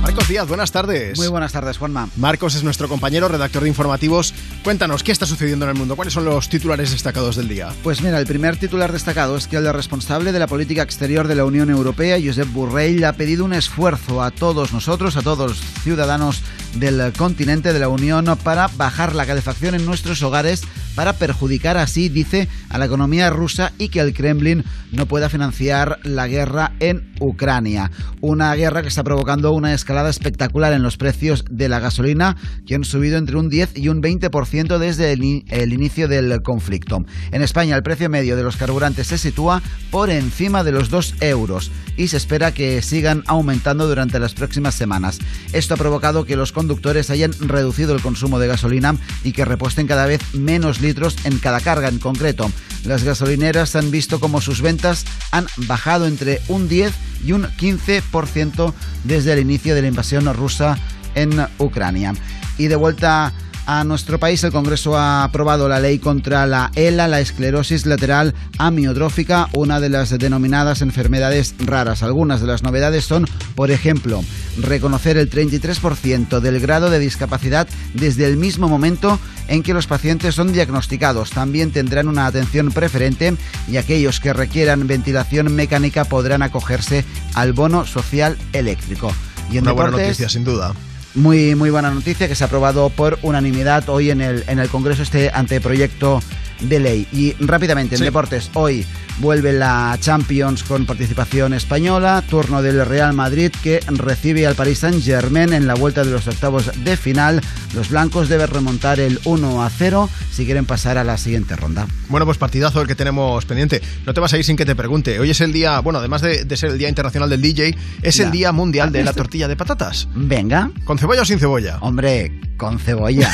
Marcos 0.00 0.28
Díaz, 0.28 0.48
buenas 0.48 0.72
tardes. 0.72 1.18
Muy 1.18 1.28
buenas 1.28 1.52
tardes, 1.52 1.78
Juanma. 1.78 2.08
Marcos 2.16 2.54
es 2.54 2.62
nuestro 2.64 2.88
compañero, 2.88 3.28
redactor 3.28 3.62
de 3.62 3.68
informativos. 3.68 4.34
Cuéntanos, 4.64 5.02
¿qué 5.02 5.10
está 5.10 5.26
sucediendo 5.26 5.64
en 5.64 5.70
el 5.70 5.76
mundo? 5.76 5.96
¿Cuáles 5.96 6.14
son 6.14 6.24
los 6.24 6.48
titulares 6.48 6.92
destacados 6.92 7.34
del 7.34 7.48
día? 7.48 7.72
Pues 7.82 8.00
mira, 8.00 8.20
el 8.20 8.26
primer 8.26 8.56
titular 8.56 8.92
destacado 8.92 9.36
es 9.36 9.48
que 9.48 9.56
el 9.56 9.72
responsable 9.72 10.30
de 10.30 10.38
la 10.38 10.46
política 10.46 10.82
exterior 10.82 11.26
de 11.26 11.34
la 11.34 11.44
Unión 11.44 11.68
Europea, 11.68 12.16
Josep 12.24 12.46
Borrell, 12.52 13.02
ha 13.04 13.14
pedido 13.14 13.44
un 13.44 13.54
esfuerzo 13.54 14.22
a 14.22 14.30
todos 14.30 14.72
nosotros, 14.72 15.16
a 15.16 15.22
todos 15.22 15.50
los 15.50 15.60
ciudadanos 15.82 16.42
del 16.74 17.12
continente 17.12 17.72
de 17.72 17.80
la 17.80 17.88
Unión, 17.88 18.24
para 18.44 18.68
bajar 18.68 19.16
la 19.16 19.26
calefacción 19.26 19.74
en 19.74 19.84
nuestros 19.84 20.22
hogares, 20.22 20.62
para 20.94 21.12
perjudicar 21.14 21.76
así, 21.76 22.08
dice, 22.08 22.48
a 22.68 22.78
la 22.78 22.86
economía 22.86 23.30
rusa 23.30 23.72
y 23.78 23.88
que 23.88 24.00
el 24.00 24.12
Kremlin 24.14 24.64
no 24.92 25.06
pueda 25.06 25.28
financiar 25.28 25.98
la 26.04 26.28
guerra 26.28 26.72
en 26.80 27.12
Ucrania. 27.20 27.90
Una 28.20 28.54
guerra 28.54 28.82
que 28.82 28.88
está 28.88 29.02
provocando 29.04 29.52
una 29.52 29.72
escalada 29.74 30.10
espectacular 30.10 30.72
en 30.72 30.82
los 30.82 30.96
precios 30.96 31.44
de 31.50 31.68
la 31.68 31.80
gasolina, 31.80 32.36
que 32.66 32.74
han 32.74 32.84
subido 32.84 33.16
entre 33.18 33.36
un 33.36 33.48
10 33.48 33.76
y 33.78 33.88
un 33.88 34.02
20% 34.02 34.78
desde 34.78 35.12
el, 35.12 35.24
in- 35.24 35.44
el 35.48 35.72
inicio 35.72 36.08
del 36.08 36.42
conflicto. 36.42 37.04
En 37.30 37.42
España, 37.42 37.76
el 37.76 37.82
precio 37.82 38.08
medio 38.10 38.36
de 38.36 38.42
los 38.42 38.56
carburantes 38.56 39.06
se 39.06 39.18
sitúa 39.18 39.62
por 39.90 40.10
encima 40.10 40.64
de 40.64 40.72
los 40.72 40.90
2 40.90 41.14
euros 41.20 41.70
y 41.96 42.08
se 42.08 42.16
espera 42.16 42.52
que 42.52 42.82
sigan 42.82 43.22
aumentando 43.26 43.86
durante 43.86 44.18
las 44.18 44.34
próximas 44.34 44.74
semanas. 44.74 45.18
Esto 45.52 45.74
ha 45.74 45.76
provocado 45.78 46.24
que 46.24 46.36
los 46.36 46.52
conductores 46.52 47.08
hayan 47.10 47.32
reducido 47.40 47.94
el 47.94 48.02
consumo 48.02 48.38
de 48.38 48.48
gasolina 48.48 48.96
y 49.24 49.32
que 49.32 49.44
repuesten 49.44 49.86
cada 49.86 50.06
vez 50.06 50.20
menos 50.34 50.80
litros 50.82 51.16
en 51.24 51.38
cada 51.38 51.60
carga 51.60 51.88
en 51.88 51.98
concreto. 51.98 52.50
Las 52.84 53.04
gasolineras 53.04 53.76
han 53.76 53.90
visto 53.90 54.20
como 54.20 54.40
sus 54.40 54.60
ventas 54.60 55.04
han 55.30 55.46
bajado 55.56 56.06
entre 56.06 56.40
un 56.48 56.68
10 56.68 56.92
y 57.24 57.32
un 57.32 57.44
15% 57.44 58.74
desde 59.04 59.32
el 59.32 59.38
inicio 59.38 59.74
de 59.74 59.82
la 59.82 59.88
invasión 59.88 60.32
rusa 60.34 60.76
en 61.14 61.46
Ucrania. 61.58 62.12
Y 62.58 62.66
de 62.66 62.76
vuelta 62.76 63.32
a 63.66 63.84
nuestro 63.84 64.18
país, 64.18 64.42
el 64.44 64.52
Congreso 64.52 64.96
ha 64.96 65.24
aprobado 65.24 65.68
la 65.68 65.80
ley 65.80 65.98
contra 65.98 66.46
la 66.46 66.70
ELA, 66.74 67.08
la 67.08 67.20
esclerosis 67.20 67.86
lateral 67.86 68.34
amiotrófica, 68.58 69.48
una 69.54 69.80
de 69.80 69.88
las 69.88 70.10
denominadas 70.18 70.82
enfermedades 70.82 71.54
raras. 71.58 72.02
Algunas 72.02 72.40
de 72.40 72.46
las 72.46 72.62
novedades 72.62 73.04
son, 73.04 73.26
por 73.54 73.70
ejemplo, 73.70 74.24
reconocer 74.58 75.16
el 75.16 75.30
33% 75.30 76.40
del 76.40 76.60
grado 76.60 76.90
de 76.90 76.98
discapacidad 76.98 77.68
desde 77.94 78.26
el 78.26 78.36
mismo 78.36 78.68
momento 78.68 79.18
en 79.48 79.62
que 79.62 79.74
los 79.74 79.86
pacientes 79.86 80.34
son 80.34 80.52
diagnosticados. 80.52 81.30
También 81.30 81.70
tendrán 81.70 82.08
una 82.08 82.26
atención 82.26 82.72
preferente 82.72 83.34
y 83.68 83.76
aquellos 83.76 84.20
que 84.20 84.32
requieran 84.32 84.86
ventilación 84.86 85.54
mecánica 85.54 86.04
podrán 86.04 86.42
acogerse 86.42 87.04
al 87.34 87.52
bono 87.52 87.86
social 87.86 88.36
eléctrico. 88.52 89.12
Y 89.50 89.58
en 89.58 89.64
Una 89.64 89.72
buena 89.72 89.90
noticia, 89.92 90.28
sin 90.28 90.44
duda. 90.44 90.74
Muy, 91.14 91.54
muy 91.54 91.70
buena 91.70 91.90
noticia 91.90 92.28
que 92.28 92.34
se 92.34 92.44
ha 92.44 92.46
aprobado 92.46 92.90
por 92.90 93.18
unanimidad 93.22 93.88
hoy 93.88 94.10
en 94.10 94.20
el, 94.20 94.44
en 94.46 94.58
el 94.58 94.68
Congreso 94.68 95.02
este 95.02 95.30
anteproyecto 95.32 96.20
de 96.62 96.80
ley. 96.80 97.06
Y 97.12 97.34
rápidamente, 97.40 97.94
en 97.96 97.98
Sí. 98.00 98.04
deportes, 98.04 98.50
hoy 98.54 98.84
vuelve 99.18 99.52
la 99.52 99.96
Champions 100.00 100.62
con 100.64 100.86
participación 100.86 101.52
española, 101.52 102.22
turno 102.28 102.62
del 102.62 102.84
Real 102.86 103.12
Madrid 103.12 103.52
que 103.62 103.80
recibe 103.88 104.46
al 104.46 104.54
Paris 104.54 104.78
Saint 104.78 105.02
Germain 105.02 105.52
en 105.52 105.66
la 105.66 105.74
vuelta 105.74 106.02
de 106.04 106.10
los 106.10 106.26
octavos 106.26 106.70
de 106.82 106.96
final. 106.96 107.40
Los 107.74 107.90
blancos 107.90 108.28
deben 108.28 108.48
remontar 108.48 109.00
el 109.00 109.20
1 109.24 109.62
a 109.62 109.70
0 109.70 110.08
si 110.32 110.44
quieren 110.44 110.64
pasar 110.64 110.98
a 110.98 111.04
la 111.04 111.18
siguiente 111.18 111.56
ronda. 111.56 111.86
Bueno, 112.08 112.24
pues 112.26 112.38
partidazo 112.38 112.80
el 112.80 112.88
que 112.88 112.94
tenemos 112.94 113.44
pendiente. 113.44 113.82
No 114.06 114.14
te 114.14 114.20
vas 114.20 114.32
a 114.32 114.38
ir 114.38 114.44
sin 114.44 114.56
que 114.56 114.64
te 114.64 114.74
pregunte. 114.74 115.18
Hoy 115.20 115.30
es 115.30 115.40
el 115.40 115.52
día, 115.52 115.78
bueno, 115.80 115.98
además 115.98 116.22
de, 116.22 116.44
de 116.44 116.56
ser 116.56 116.70
el 116.70 116.78
Día 116.78 116.88
Internacional 116.88 117.28
del 117.30 117.40
DJ, 117.42 117.76
es 118.02 118.16
Ya. 118.16 118.24
el 118.24 118.30
Día 118.30 118.52
Mundial 118.52 118.90
de 118.92 119.04
la. 119.04 119.12
Tortilla 119.22 119.46
de 119.46 119.56
Patatas. 119.56 120.08
Venga. 120.14 120.70
¿Con 120.84 120.98
cebolla 120.98 121.22
o 121.22 121.24
sin 121.24 121.38
cebolla? 121.38 121.76
Hombre, 121.80 122.32
con 122.56 122.78
cebolla. 122.78 123.30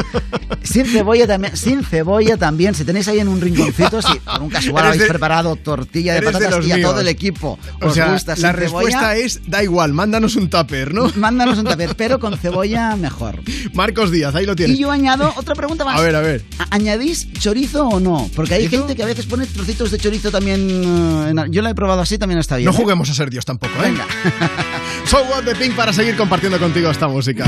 sin 0.62 0.86
cebolla 0.86 1.26
también, 1.26 1.56
sin 1.56 1.82
cebolla 1.84 2.36
también. 2.36 2.55
Si 2.74 2.84
tenéis 2.84 3.06
ahí 3.08 3.18
en 3.20 3.28
un 3.28 3.40
rinconcito, 3.40 4.00
si 4.02 4.18
por 4.20 4.42
un 4.42 4.48
casual 4.50 4.86
habéis 4.86 5.02
de- 5.02 5.08
preparado 5.08 5.56
tortilla 5.56 6.14
de 6.14 6.20
de 6.20 6.26
patatas 6.26 6.50
los 6.56 6.66
y 6.66 6.72
a 6.72 6.76
míos. 6.76 6.90
todo 6.90 7.00
el 7.00 7.08
equipo 7.08 7.58
O 7.80 7.86
os 7.88 7.94
sea, 7.94 8.12
gusta 8.12 8.34
la 8.36 8.52
respuesta 8.52 9.00
cebolla, 9.00 9.16
es 9.16 9.40
da 9.46 9.62
igual, 9.62 9.92
mándanos 9.92 10.36
un 10.36 10.48
tupper, 10.50 10.92
¿no? 10.94 11.10
mándanos 11.16 11.58
un 11.58 11.64
tupper, 11.66 11.94
pero 11.96 12.18
con 12.18 12.36
cebolla 12.38 12.96
mejor. 12.96 13.40
Marcos 13.74 14.10
Díaz, 14.10 14.34
ahí 14.34 14.46
lo 14.46 14.56
tienes. 14.56 14.76
Y 14.76 14.80
yo 14.80 14.90
añado 14.90 15.32
otra 15.36 15.54
pregunta 15.54 15.84
más. 15.84 15.98
A 15.98 16.02
ver, 16.02 16.14
a 16.16 16.20
ver. 16.20 16.44
¿A- 16.58 16.66
¿Añadís 16.74 17.32
chorizo 17.34 17.86
o 17.88 18.00
no? 18.00 18.28
Porque 18.34 18.54
hay 18.54 18.68
gente 18.68 18.94
que 18.96 19.02
a 19.02 19.06
veces 19.06 19.26
pone 19.26 19.46
trocitos 19.46 19.90
de 19.90 19.98
chorizo 19.98 20.30
también. 20.30 20.68
eh, 20.68 21.30
en- 21.30 21.52
yo 21.52 21.62
la 21.62 21.70
he 21.70 21.74
probado 21.74 22.00
así, 22.00 22.18
también 22.18 22.38
está 22.40 22.56
bien. 22.56 22.66
No 22.66 22.72
¿eh? 22.72 22.76
juguemos 22.76 23.08
a 23.10 23.14
ser 23.14 23.30
Dios 23.30 23.44
tampoco, 23.44 23.72
¿eh? 23.82 23.90
Venga. 23.90 24.06
So 25.06 25.18
What 25.24 25.44
the 25.44 25.54
Pink 25.54 25.74
para 25.76 25.92
seguir 25.92 26.16
compartiendo 26.16 26.58
contigo 26.58 26.90
esta 26.90 27.06
música. 27.06 27.44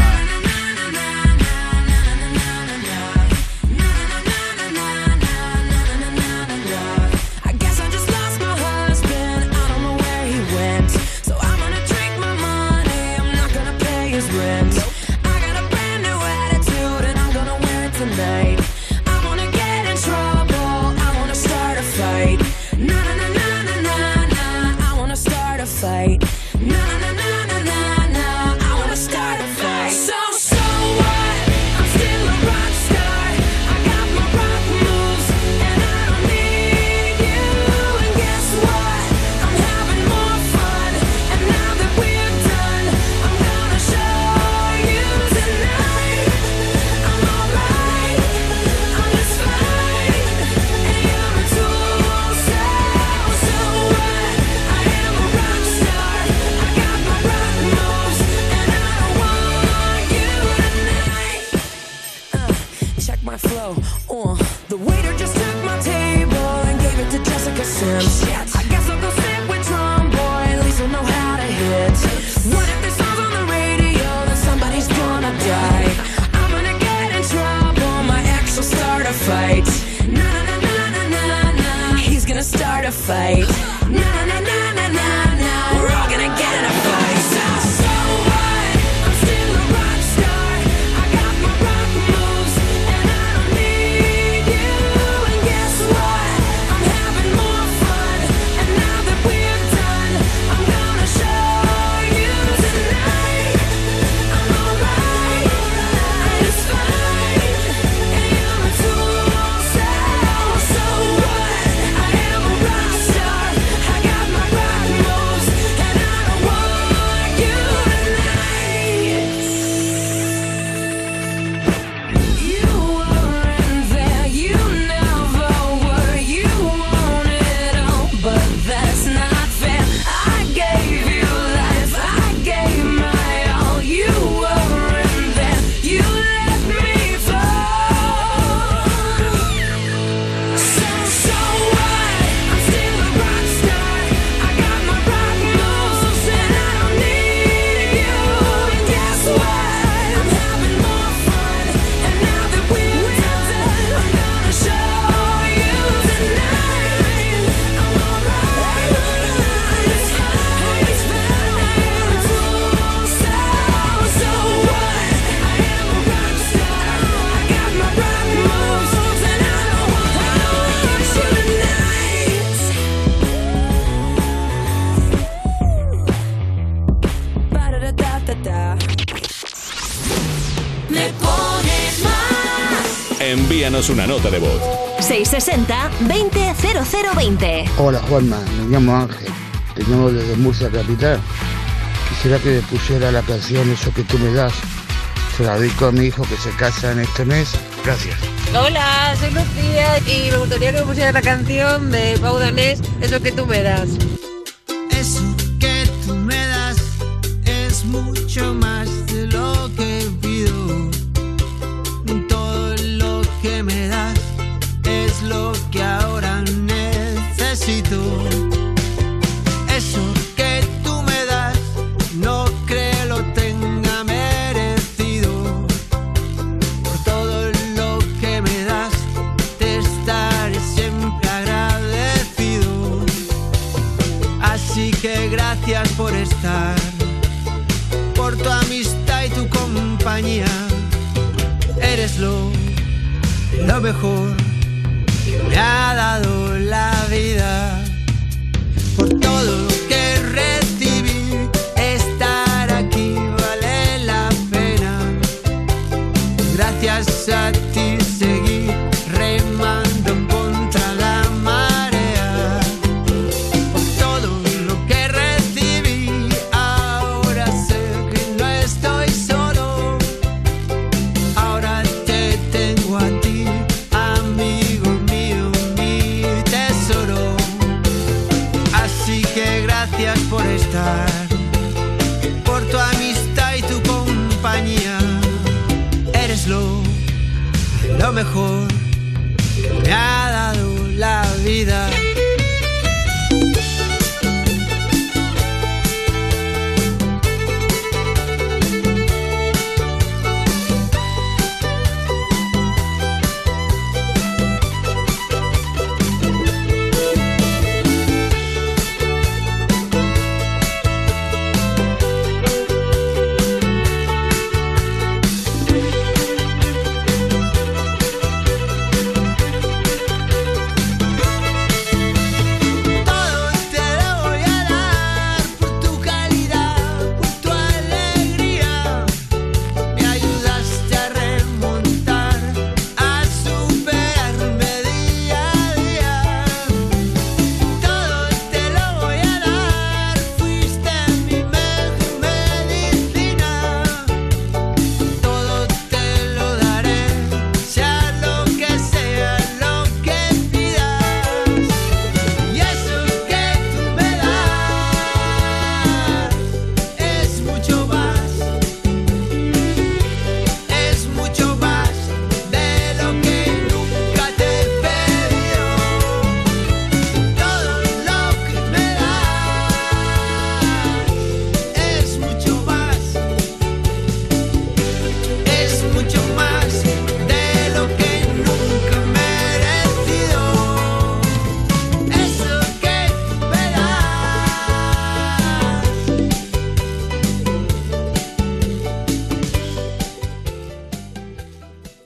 Envíanos 183.68 183.90
una 183.90 184.06
nota 184.06 184.30
de 184.30 184.38
voz. 184.38 184.62
660-200020. 185.00 187.68
Hola 187.76 187.98
Juanma, 188.08 188.38
me 188.56 188.64
llamo 188.70 188.96
Ángel, 188.96 189.30
te 189.74 189.82
llamo 189.82 190.10
desde 190.10 190.36
Murcia 190.36 190.70
Capital. 190.70 191.20
Quisiera 192.08 192.38
que 192.38 192.48
me 192.48 192.62
pusiera 192.62 193.12
la 193.12 193.20
canción 193.20 193.70
Eso 193.70 193.92
que 193.92 194.04
tú 194.04 194.18
me 194.20 194.32
das. 194.32 194.54
Se 195.36 195.44
la 195.44 195.58
dedico 195.58 195.84
a 195.84 195.92
mi 195.92 196.06
hijo 196.06 196.22
que 196.22 196.38
se 196.38 196.48
casa 196.52 196.92
en 196.92 197.00
este 197.00 197.26
mes. 197.26 197.50
Gracias. 197.84 198.16
Hola, 198.58 199.14
soy 199.20 199.32
Lucía 199.32 199.98
y 199.98 200.30
me 200.30 200.38
gustaría 200.38 200.72
que 200.72 200.78
me 200.78 200.86
pusieras 200.86 201.12
la 201.12 201.20
canción 201.20 201.90
de 201.90 202.16
Pau 202.22 202.38
Danés, 202.38 202.80
Eso 203.02 203.20
que 203.20 203.32
tú 203.32 203.44
me 203.44 203.62
das. 203.62 203.90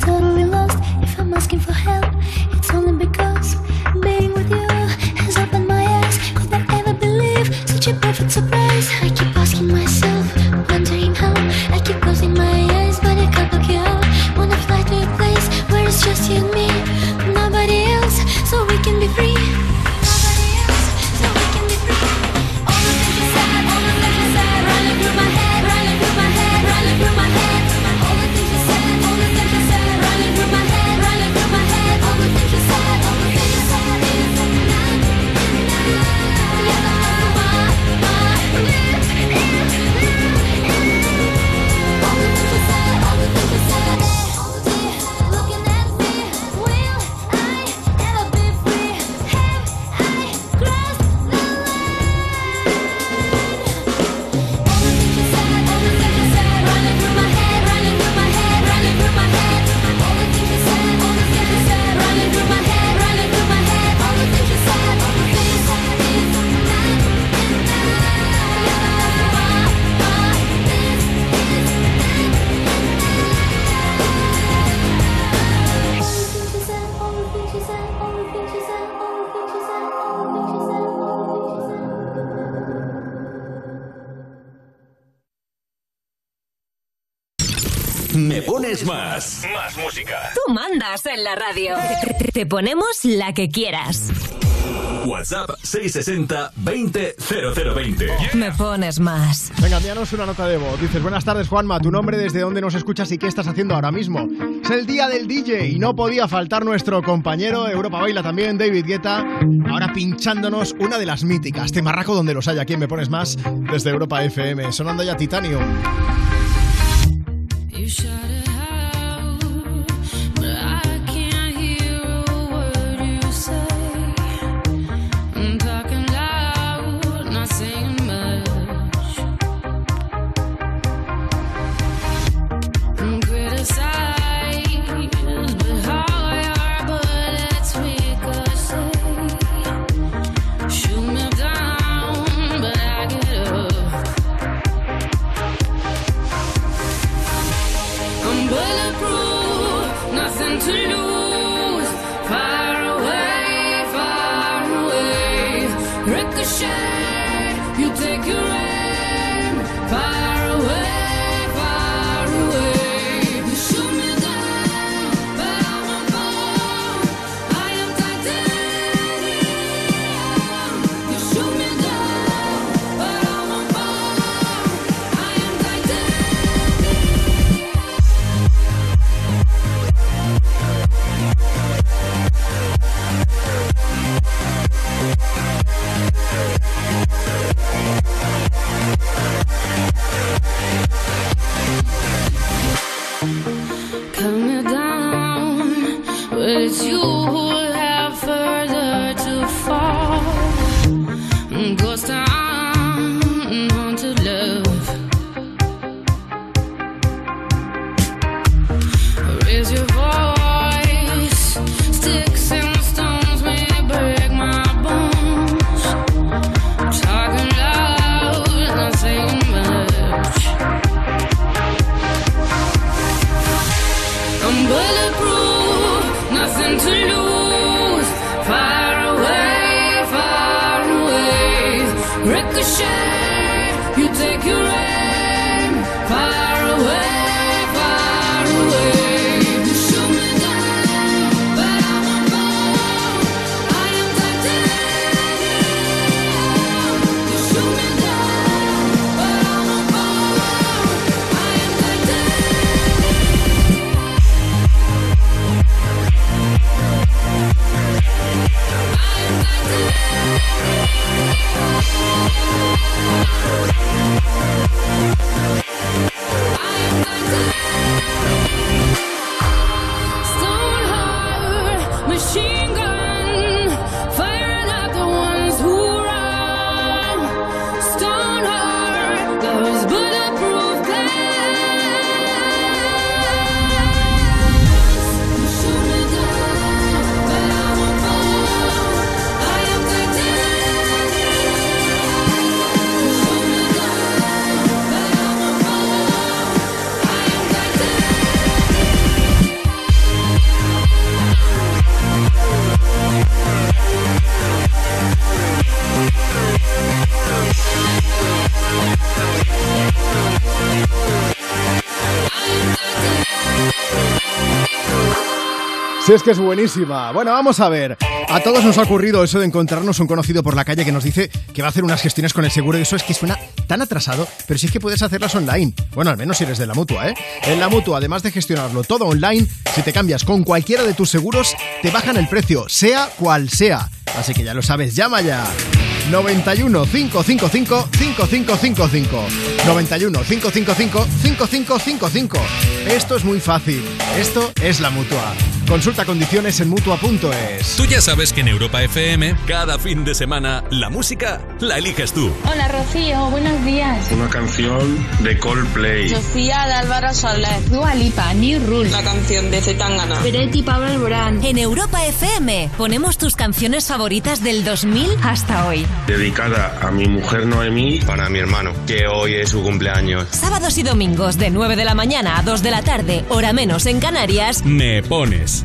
Totally 0.00 0.44
lost. 0.44 0.78
If 1.02 1.18
I'm 1.18 1.32
asking 1.34 1.60
for 1.60 1.72
help, 1.72 2.09
Me 88.70 88.76
pones 88.76 88.86
más. 88.86 89.42
Más 89.52 89.76
música. 89.78 90.30
Tú 90.32 90.52
mandas 90.52 91.04
en 91.06 91.24
la 91.24 91.34
radio. 91.34 91.74
Te 92.32 92.46
ponemos 92.46 93.00
la 93.02 93.32
que 93.34 93.48
quieras. 93.48 94.12
WhatsApp 95.04 95.50
660 95.60 96.52
20 96.54 97.16
0020. 97.18 98.06
Me 98.34 98.52
pones 98.52 99.00
más. 99.00 99.50
Venga, 99.60 99.78
envíanos 99.78 100.12
una 100.12 100.24
nota 100.26 100.46
de 100.46 100.56
voz. 100.56 100.80
Dices, 100.80 101.02
buenas 101.02 101.24
tardes, 101.24 101.48
Juanma. 101.48 101.80
Tu 101.80 101.90
nombre, 101.90 102.16
desde 102.16 102.42
dónde 102.42 102.60
nos 102.60 102.74
escuchas 102.76 103.10
y 103.10 103.18
qué 103.18 103.26
estás 103.26 103.48
haciendo 103.48 103.74
ahora 103.74 103.90
mismo. 103.90 104.28
Es 104.62 104.70
el 104.70 104.86
día 104.86 105.08
del 105.08 105.26
DJ 105.26 105.66
y 105.70 105.78
no 105.80 105.96
podía 105.96 106.28
faltar 106.28 106.64
nuestro 106.64 107.02
compañero 107.02 107.66
Europa 107.68 107.98
Baila 107.98 108.22
también, 108.22 108.56
David 108.56 108.86
Guetta. 108.86 109.24
Ahora 109.68 109.92
pinchándonos 109.92 110.76
una 110.78 110.96
de 110.96 111.06
las 111.06 111.24
míticas. 111.24 111.72
Te 111.72 111.82
marraco 111.82 112.14
donde 112.14 112.34
los 112.34 112.46
haya. 112.46 112.64
¿Quién 112.64 112.78
me 112.78 112.86
pones 112.86 113.10
más? 113.10 113.36
Desde 113.72 113.90
Europa 113.90 114.22
FM. 114.22 114.70
Sonando 114.70 115.02
ya 115.02 115.16
Titanium. 115.16 115.64
Es 316.14 316.24
que 316.24 316.32
es 316.32 316.40
buenísima. 316.40 317.12
Bueno, 317.12 317.30
vamos 317.30 317.60
a 317.60 317.68
ver. 317.68 317.96
A 318.28 318.40
todos 318.40 318.64
nos 318.64 318.78
ha 318.78 318.82
ocurrido 318.82 319.22
eso 319.22 319.38
de 319.38 319.46
encontrarnos 319.46 320.00
un 320.00 320.08
conocido 320.08 320.42
por 320.42 320.56
la 320.56 320.64
calle 320.64 320.84
que 320.84 320.90
nos 320.90 321.04
dice 321.04 321.30
que 321.54 321.62
va 321.62 321.68
a 321.68 321.70
hacer 321.70 321.84
unas 321.84 322.02
gestiones 322.02 322.32
con 322.32 322.44
el 322.44 322.50
seguro 322.50 322.78
y 322.78 322.82
eso 322.82 322.96
es 322.96 323.04
que 323.04 323.14
suena 323.14 323.38
tan 323.68 323.80
atrasado, 323.80 324.26
pero 324.48 324.58
si 324.58 324.66
es 324.66 324.72
que 324.72 324.80
puedes 324.80 325.02
hacerlas 325.02 325.36
online. 325.36 325.72
Bueno, 325.94 326.10
al 326.10 326.16
menos 326.16 326.38
si 326.38 326.44
eres 326.44 326.58
de 326.58 326.66
la 326.66 326.74
mutua, 326.74 327.08
¿eh? 327.08 327.14
En 327.44 327.60
la 327.60 327.68
mutua, 327.68 327.98
además 327.98 328.24
de 328.24 328.32
gestionarlo 328.32 328.82
todo 328.82 329.06
online, 329.06 329.46
si 329.72 329.82
te 329.82 329.92
cambias 329.92 330.24
con 330.24 330.42
cualquiera 330.42 330.82
de 330.82 330.94
tus 330.94 331.10
seguros, 331.10 331.54
te 331.80 331.92
bajan 331.92 332.16
el 332.16 332.26
precio, 332.26 332.68
sea 332.68 333.08
cual 333.16 333.48
sea. 333.48 333.88
Así 334.18 334.34
que 334.34 334.42
ya 334.42 334.52
lo 334.52 334.62
sabes, 334.62 334.96
llama 334.96 335.20
ya. 335.20 335.46
91 336.10 336.86
555 336.86 337.88
5555 337.96 339.26
91 339.64 340.20
555 340.22 341.06
5555 341.22 342.38
Esto 342.88 343.16
es 343.16 343.24
muy 343.24 343.38
fácil. 343.38 343.84
Esto 344.18 344.50
es 344.60 344.80
la 344.80 344.90
mutua. 344.90 345.34
Consulta 345.70 346.04
condiciones 346.04 346.58
en 346.58 346.68
mutua.es. 346.68 347.76
Tú 347.76 347.84
ya 347.84 348.00
sabes 348.00 348.32
que 348.32 348.40
en 348.40 348.48
Europa 348.48 348.82
FM, 348.82 349.36
cada 349.46 349.78
fin 349.78 350.04
de 350.04 350.16
semana, 350.16 350.64
la 350.72 350.90
música 350.90 351.40
la 351.60 351.78
eliges 351.78 352.12
tú. 352.12 352.30
Hola 352.50 352.68
Rocío, 352.68 353.30
buenos 353.30 353.64
días. 353.64 354.10
Una 354.12 354.28
canción 354.28 355.06
de 355.22 355.38
Coldplay. 355.38 356.08
Sofía 356.08 356.66
de 356.66 356.72
Álvaro 356.72 357.12
Soler. 357.14 357.70
Dua 357.70 357.94
Lipa, 357.94 358.32
New 358.34 358.64
Rule. 358.66 358.90
La 358.90 359.02
canción 359.02 359.50
de 359.50 359.60
Zetangana. 359.60 360.20
Peretti 360.20 360.62
Pablo 360.62 360.86
Alborán. 360.86 361.44
En 361.44 361.58
Europa 361.58 362.04
FM 362.04 362.70
ponemos 362.76 363.18
tus 363.18 363.36
canciones 363.36 363.86
favoritas 363.86 364.42
del 364.42 364.64
2000 364.64 365.10
hasta 365.22 365.66
hoy. 365.66 365.86
Dedicada 366.06 366.78
a 366.80 366.90
mi 366.90 367.06
mujer 367.08 367.46
Noemí. 367.46 368.00
Para 368.00 368.28
mi 368.28 368.38
hermano, 368.38 368.72
que 368.86 369.06
hoy 369.06 369.34
es 369.34 369.50
su 369.50 369.62
cumpleaños. 369.62 370.26
Sábados 370.30 370.78
y 370.78 370.82
domingos 370.82 371.38
de 371.38 371.50
9 371.50 371.76
de 371.76 371.84
la 371.84 371.94
mañana 371.94 372.38
a 372.38 372.42
2 372.42 372.62
de 372.62 372.70
la 372.70 372.82
tarde, 372.82 373.24
hora 373.28 373.52
menos 373.52 373.86
en 373.86 374.00
Canarias. 374.00 374.64
Me 374.64 375.02
pones 375.02 375.64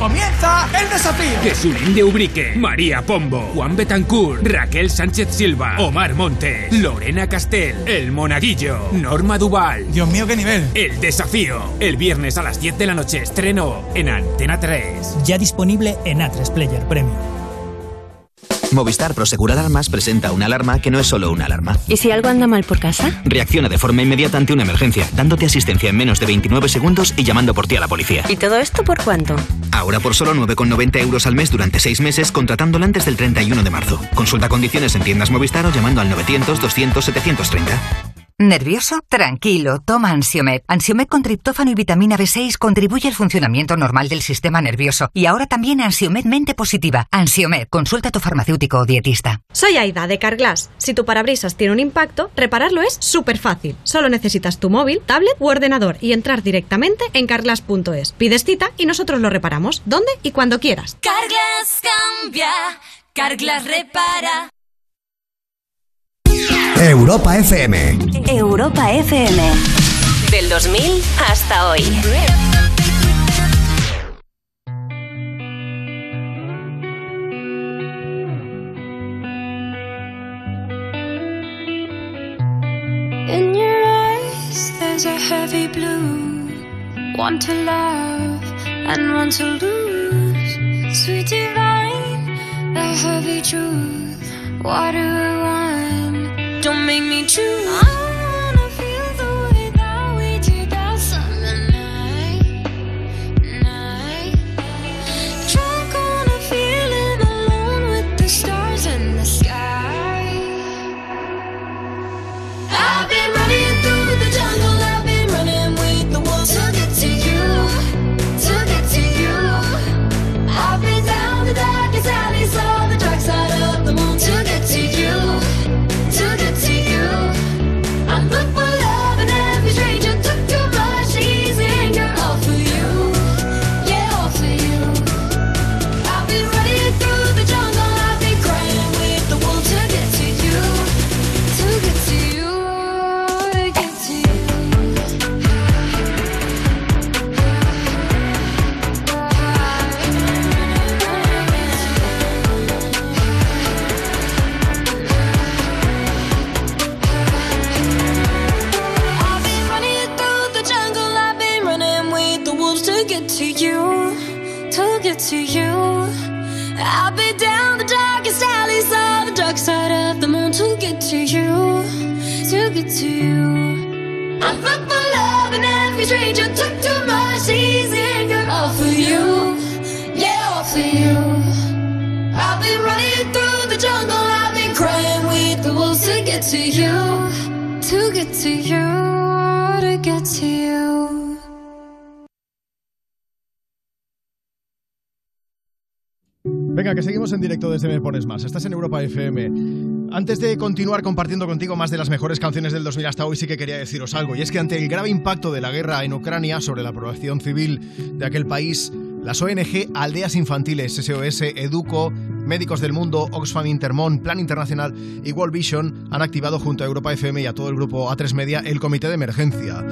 ¡Comienza 0.00 0.66
el 0.80 0.88
desafío! 0.88 1.38
Jesulín 1.42 1.94
de 1.94 2.02
Ubrique, 2.02 2.54
María 2.56 3.02
Pombo, 3.02 3.50
Juan 3.54 3.76
Betancourt, 3.76 4.46
Raquel 4.46 4.88
Sánchez 4.88 5.28
Silva, 5.30 5.76
Omar 5.78 6.14
Montes, 6.14 6.72
Lorena 6.72 7.26
Castel, 7.28 7.76
El 7.86 8.10
Monaguillo, 8.10 8.78
Norma 8.92 9.36
Duval. 9.36 9.92
Dios 9.92 10.08
mío, 10.08 10.26
qué 10.26 10.36
nivel. 10.36 10.66
El 10.72 10.98
desafío. 11.02 11.60
El 11.80 11.98
viernes 11.98 12.38
a 12.38 12.42
las 12.42 12.62
10 12.62 12.78
de 12.78 12.86
la 12.86 12.94
noche 12.94 13.18
estreno 13.18 13.84
en 13.94 14.08
Antena 14.08 14.58
3. 14.58 15.18
Ya 15.26 15.36
disponible 15.36 15.98
en 16.06 16.20
A3 16.20 16.50
Player 16.50 16.82
Premium. 16.88 17.39
Movistar 18.72 19.14
Prosegur 19.14 19.52
Alarmas 19.52 19.88
presenta 19.88 20.32
una 20.32 20.46
alarma 20.46 20.80
que 20.80 20.90
no 20.90 20.98
es 20.98 21.06
solo 21.06 21.30
una 21.30 21.46
alarma. 21.46 21.78
¿Y 21.88 21.96
si 21.96 22.10
algo 22.10 22.28
anda 22.28 22.46
mal 22.46 22.64
por 22.64 22.78
casa? 22.78 23.22
Reacciona 23.24 23.68
de 23.68 23.78
forma 23.78 24.02
inmediata 24.02 24.36
ante 24.36 24.52
una 24.52 24.62
emergencia, 24.62 25.08
dándote 25.14 25.46
asistencia 25.46 25.90
en 25.90 25.96
menos 25.96 26.20
de 26.20 26.26
29 26.26 26.68
segundos 26.68 27.14
y 27.16 27.24
llamando 27.24 27.54
por 27.54 27.66
ti 27.66 27.76
a 27.76 27.80
la 27.80 27.88
policía. 27.88 28.24
¿Y 28.28 28.36
todo 28.36 28.56
esto 28.56 28.84
por 28.84 29.02
cuánto? 29.02 29.36
Ahora 29.72 30.00
por 30.00 30.14
solo 30.14 30.34
9,90 30.34 31.00
euros 31.00 31.26
al 31.26 31.34
mes 31.34 31.50
durante 31.50 31.80
6 31.80 32.00
meses, 32.00 32.32
contratándola 32.32 32.86
antes 32.86 33.04
del 33.04 33.16
31 33.16 33.62
de 33.62 33.70
marzo. 33.70 34.00
Consulta 34.14 34.48
condiciones 34.48 34.94
en 34.94 35.02
tiendas 35.02 35.30
Movistar 35.30 35.66
o 35.66 35.72
llamando 35.72 36.00
al 36.00 36.10
900 36.10 36.60
200 36.60 37.04
730. 37.04 38.09
¿Nervioso? 38.40 39.00
Tranquilo, 39.06 39.80
toma 39.80 40.12
Ansiomed. 40.12 40.62
Ansiomed 40.66 41.08
con 41.08 41.22
triptófano 41.22 41.72
y 41.72 41.74
vitamina 41.74 42.16
B6 42.16 42.56
contribuye 42.56 43.06
al 43.06 43.14
funcionamiento 43.14 43.76
normal 43.76 44.08
del 44.08 44.22
sistema 44.22 44.62
nervioso. 44.62 45.10
Y 45.12 45.26
ahora 45.26 45.44
también 45.44 45.82
Ansiomed 45.82 46.24
Mente 46.24 46.54
Positiva. 46.54 47.06
Ansiomed, 47.10 47.68
consulta 47.68 48.08
a 48.08 48.12
tu 48.12 48.18
farmacéutico 48.18 48.78
o 48.78 48.86
dietista. 48.86 49.42
Soy 49.52 49.76
Aida 49.76 50.06
de 50.06 50.18
Carglass. 50.18 50.70
Si 50.78 50.94
tu 50.94 51.04
parabrisas 51.04 51.54
tiene 51.56 51.74
un 51.74 51.80
impacto, 51.80 52.30
repararlo 52.34 52.80
es 52.80 52.96
súper 52.98 53.36
fácil. 53.36 53.76
Solo 53.82 54.08
necesitas 54.08 54.58
tu 54.58 54.70
móvil, 54.70 55.02
tablet 55.04 55.36
u 55.38 55.48
ordenador 55.48 55.98
y 56.00 56.14
entrar 56.14 56.42
directamente 56.42 57.04
en 57.12 57.26
carglass.es. 57.26 58.12
Pides 58.12 58.44
cita 58.44 58.70
y 58.78 58.86
nosotros 58.86 59.20
lo 59.20 59.28
reparamos, 59.28 59.82
donde 59.84 60.12
y 60.22 60.30
cuando 60.30 60.60
quieras. 60.60 60.96
Carglass 61.02 61.82
cambia, 62.22 62.48
Carglass 63.12 63.66
repara. 63.66 64.48
Europa 66.80 67.36
FM. 67.36 67.74
Europa 68.26 68.90
FM. 68.90 69.36
Del 70.30 70.48
2000 70.48 71.02
hasta 71.18 71.68
hoy. 71.68 71.80
In 83.28 83.54
your 83.54 83.84
eyes, 83.84 84.72
there's 84.80 85.04
a 85.04 85.18
heavy 85.18 85.66
blue. 85.68 86.48
One 87.16 87.38
to 87.40 87.52
love 87.52 88.42
and 88.64 89.12
one 89.12 89.28
to 89.32 89.44
lose. 89.44 90.56
Sweet 91.04 91.28
divine, 91.28 92.38
the 92.72 92.80
heavy 92.80 93.42
truth. 93.42 94.16
Water 94.64 95.38
wine, 95.42 96.29
make 96.90 97.04
me 97.04 97.24
choose. 97.24 98.09
To 165.30 165.36
you. 165.36 165.70
I've 166.76 167.14
been 167.14 167.36
down 167.36 167.78
the 167.78 167.84
darkest 167.84 168.42
alleys, 168.42 168.92
all 168.92 169.26
the 169.26 169.32
dark 169.32 169.58
side 169.58 169.92
of 169.92 170.20
the 170.20 170.26
moon 170.26 170.50
to 170.50 170.76
get 170.76 171.00
to 171.02 171.18
you, 171.18 171.84
to 172.50 172.70
get 172.74 172.90
to 172.98 173.08
you. 173.08 174.40
I 174.42 174.56
fucked 174.56 174.88
my 174.88 175.04
love 175.14 175.52
and 175.54 175.64
every 175.64 176.04
stranger 176.06 176.46
took 176.46 176.74
too 176.82 177.06
much 177.06 177.48
easy 177.48 178.00
anger 178.18 178.44
all 178.50 178.70
for 178.70 178.90
you. 178.90 179.54
Yeah, 180.16 180.50
all 180.52 180.64
for 180.64 180.80
you. 180.80 181.16
I've 182.34 182.60
been 182.60 182.82
running 182.82 183.32
through 183.32 183.70
the 183.70 183.78
jungle, 183.80 184.26
I've 184.42 184.54
been 184.56 184.74
crying 184.74 185.22
with 185.28 185.62
the 185.62 185.72
wolves 185.72 186.04
to 186.08 186.24
get 186.24 186.42
to 186.50 186.58
you. 186.58 186.98
To 187.90 188.12
get 188.12 188.34
to 188.42 188.50
you, 188.50 188.86
to 189.80 189.96
get 190.02 190.24
to 190.24 190.46
you. 190.46 191.19
Venga, 196.80 196.94
que 196.94 197.02
seguimos 197.02 197.30
en 197.34 197.42
directo 197.42 197.70
desde 197.70 197.88
Me 197.88 198.00
Pones 198.00 198.24
Más. 198.24 198.42
Estás 198.42 198.64
en 198.64 198.72
Europa 198.72 199.02
FM. 199.02 200.08
Antes 200.12 200.40
de 200.40 200.56
continuar 200.56 201.02
compartiendo 201.02 201.46
contigo 201.46 201.76
más 201.76 201.90
de 201.90 201.98
las 201.98 202.08
mejores 202.08 202.40
canciones 202.40 202.72
del 202.72 202.84
2000 202.84 203.04
hasta 203.04 203.26
hoy, 203.26 203.36
sí 203.36 203.46
que 203.46 203.58
quería 203.58 203.76
deciros 203.76 204.14
algo. 204.14 204.34
Y 204.34 204.40
es 204.40 204.50
que 204.50 204.60
ante 204.60 204.78
el 204.78 204.88
grave 204.88 205.10
impacto 205.10 205.52
de 205.52 205.60
la 205.60 205.70
guerra 205.70 206.02
en 206.04 206.14
Ucrania 206.14 206.58
sobre 206.62 206.82
la 206.82 206.90
población 206.90 207.42
civil 207.42 207.82
de 208.14 208.24
aquel 208.24 208.46
país, 208.46 208.94
las 209.22 209.42
ONG 209.42 209.90
Aldeas 209.94 210.34
Infantiles, 210.34 210.94
SOS, 210.94 211.42
Educo, 211.42 212.10
Médicos 212.10 212.80
del 212.80 212.92
Mundo, 212.92 213.28
Oxfam 213.32 213.66
Intermón, 213.66 214.18
Plan 214.18 214.40
Internacional 214.40 214.94
y 215.22 215.32
World 215.32 215.52
Vision 215.52 216.08
han 216.10 216.22
activado 216.22 216.58
junto 216.58 216.82
a 216.82 216.86
Europa 216.86 217.12
FM 217.12 217.42
y 217.42 217.46
a 217.46 217.54
todo 217.54 217.68
el 217.68 217.76
grupo 217.76 218.10
A3 218.10 218.34
Media 218.34 218.60
el 218.64 218.80
comité 218.80 219.08
de 219.08 219.14
emergencia. 219.14 219.84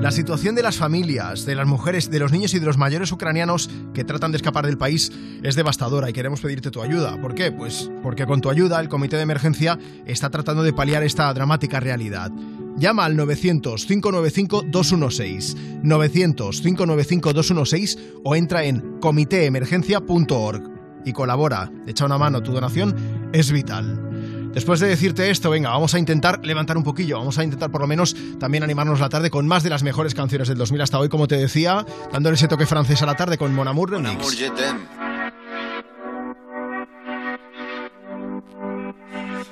La 0.00 0.10
situación 0.10 0.54
de 0.54 0.62
las 0.62 0.76
familias, 0.76 1.44
de 1.46 1.54
las 1.54 1.66
mujeres, 1.66 2.10
de 2.10 2.20
los 2.20 2.32
niños 2.32 2.54
y 2.54 2.58
de 2.58 2.66
los 2.66 2.78
mayores 2.78 3.10
ucranianos 3.12 3.68
que 3.92 4.04
tratan 4.04 4.30
de 4.30 4.36
escapar 4.36 4.66
del 4.66 4.78
país 4.78 5.10
es 5.42 5.56
devastadora 5.56 6.08
y 6.08 6.12
queremos 6.12 6.40
pedirte 6.40 6.70
tu 6.70 6.80
ayuda. 6.80 7.20
¿Por 7.20 7.34
qué? 7.34 7.50
Pues 7.50 7.90
porque 8.02 8.26
con 8.26 8.40
tu 8.40 8.50
ayuda 8.50 8.80
el 8.80 8.88
comité 8.88 9.16
de 9.16 9.22
emergencia 9.22 9.78
está 10.06 10.30
tratando 10.30 10.62
de 10.62 10.72
paliar 10.72 11.02
esta 11.02 11.32
dramática 11.34 11.80
realidad. 11.80 12.30
Llama 12.78 13.04
al 13.04 13.16
900-595-216, 13.16 15.82
900-595-216 15.82 17.98
o 18.24 18.34
entra 18.36 18.64
en 18.64 18.98
comitéemergencia.org 19.00 20.62
y 21.04 21.12
colabora. 21.12 21.70
Echa 21.86 22.04
una 22.04 22.18
mano, 22.18 22.42
tu 22.42 22.50
donación 22.52 23.30
es 23.32 23.52
vital. 23.52 24.50
Después 24.52 24.80
de 24.80 24.88
decirte 24.88 25.30
esto, 25.30 25.50
venga, 25.50 25.70
vamos 25.70 25.94
a 25.94 25.98
intentar 25.98 26.44
levantar 26.44 26.76
un 26.78 26.82
poquillo, 26.82 27.18
vamos 27.18 27.38
a 27.38 27.44
intentar 27.44 27.70
por 27.70 27.82
lo 27.82 27.86
menos 27.86 28.16
también 28.38 28.62
animarnos 28.62 29.00
la 29.00 29.10
tarde 29.10 29.28
con 29.30 29.46
más 29.46 29.62
de 29.62 29.68
las 29.68 29.82
mejores 29.82 30.14
canciones 30.14 30.48
del 30.48 30.56
2000 30.56 30.80
hasta 30.80 30.98
hoy, 30.98 31.10
como 31.10 31.28
te 31.28 31.36
decía, 31.36 31.84
dándole 32.10 32.36
ese 32.36 32.48
toque 32.48 32.64
francés 32.64 33.02
a 33.02 33.06
la 33.06 33.14
tarde 33.14 33.36
con 33.36 33.54
Mon 33.54 33.68
Amour 33.68 33.90
Remix. 33.90 34.34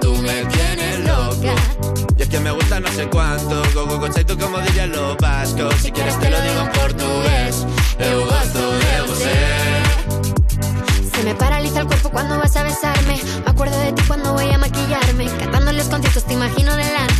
tú 0.00 0.14
me 0.16 0.44
tienes 0.46 1.00
loca. 1.00 1.54
Y 2.16 2.22
es 2.22 2.28
que 2.28 2.40
me 2.40 2.50
gusta 2.50 2.80
no 2.80 2.88
sé 2.88 3.08
cuánto, 3.08 3.62
go 3.74 3.86
go 3.86 3.98
go 3.98 4.08
tú 4.08 4.38
como 4.38 4.58
dirían 4.60 4.90
los 4.92 5.16
vascos. 5.16 5.74
Si 5.82 5.90
quieres 5.90 6.18
te 6.20 6.30
lo 6.30 6.40
digo 6.40 6.60
en 6.60 6.72
portugués, 6.72 7.66
eu 7.98 8.24
gosto 8.24 8.62
de 8.82 9.02
você. 9.06 9.34
Se 11.16 11.22
me 11.22 11.34
paraliza 11.34 11.80
el 11.80 11.86
cuerpo 11.86 12.10
cuando 12.10 12.38
vas 12.38 12.56
a 12.56 12.62
besarme. 12.64 13.20
Me 13.44 13.50
acuerdo 13.50 13.78
de 13.78 13.92
ti 13.92 14.02
cuando 14.06 14.32
voy 14.32 14.50
a 14.50 14.58
maquillarme. 14.58 15.26
Cantando 15.38 15.72
los 15.72 15.86
conciertos 15.86 16.24
te 16.24 16.34
imagino 16.34 16.74
delante, 16.76 17.13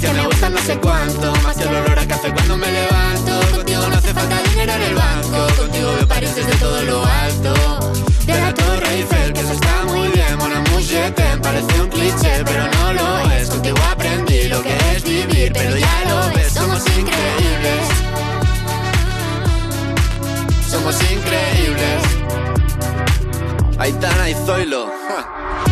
que 0.00 0.12
me 0.12 0.26
gusta 0.26 0.48
no 0.48 0.58
sé 0.58 0.76
cuánto 0.78 1.32
Más 1.42 1.56
que 1.56 1.62
el 1.64 1.68
olor 1.68 1.98
a 1.98 2.06
café 2.06 2.32
cuando 2.32 2.56
me 2.56 2.70
levanto 2.72 3.40
Contigo 3.56 3.86
no 3.88 3.96
hace 3.96 4.14
falta 4.14 4.42
dinero 4.50 4.72
en 4.72 4.82
el 4.82 4.94
banco 4.94 5.46
Contigo 5.56 5.92
veo 5.96 6.08
París 6.08 6.34
desde 6.34 6.52
todo 6.56 6.82
lo 6.82 7.04
alto 7.04 7.54
De 8.26 8.40
la 8.40 8.54
Torre 8.54 8.94
Eiffel, 8.94 9.32
que 9.32 9.40
eso 9.40 9.52
está 9.52 9.84
muy 9.86 10.08
bien 10.08 10.38
Mon 10.38 10.52
amour, 10.52 10.80
je 10.82 11.10
t'aime, 11.12 11.42
parece 11.42 11.80
un 11.80 11.88
cliché 11.88 12.42
Pero 12.44 12.64
no 12.66 12.92
lo 12.92 13.30
es, 13.32 13.48
contigo 13.50 13.78
aprendí 13.90 14.48
lo 14.48 14.62
que 14.62 14.76
es 14.94 15.02
vivir 15.04 15.52
Pero 15.52 15.76
ya 15.76 16.04
lo 16.08 16.34
ves, 16.34 16.52
somos 16.52 16.82
increíbles 16.98 18.00
somos 20.70 20.94
increíbles. 21.10 22.02
Aitana 23.76 24.30
y 24.30 24.34
Zoilo. 24.46 24.86
ja. 25.08 25.64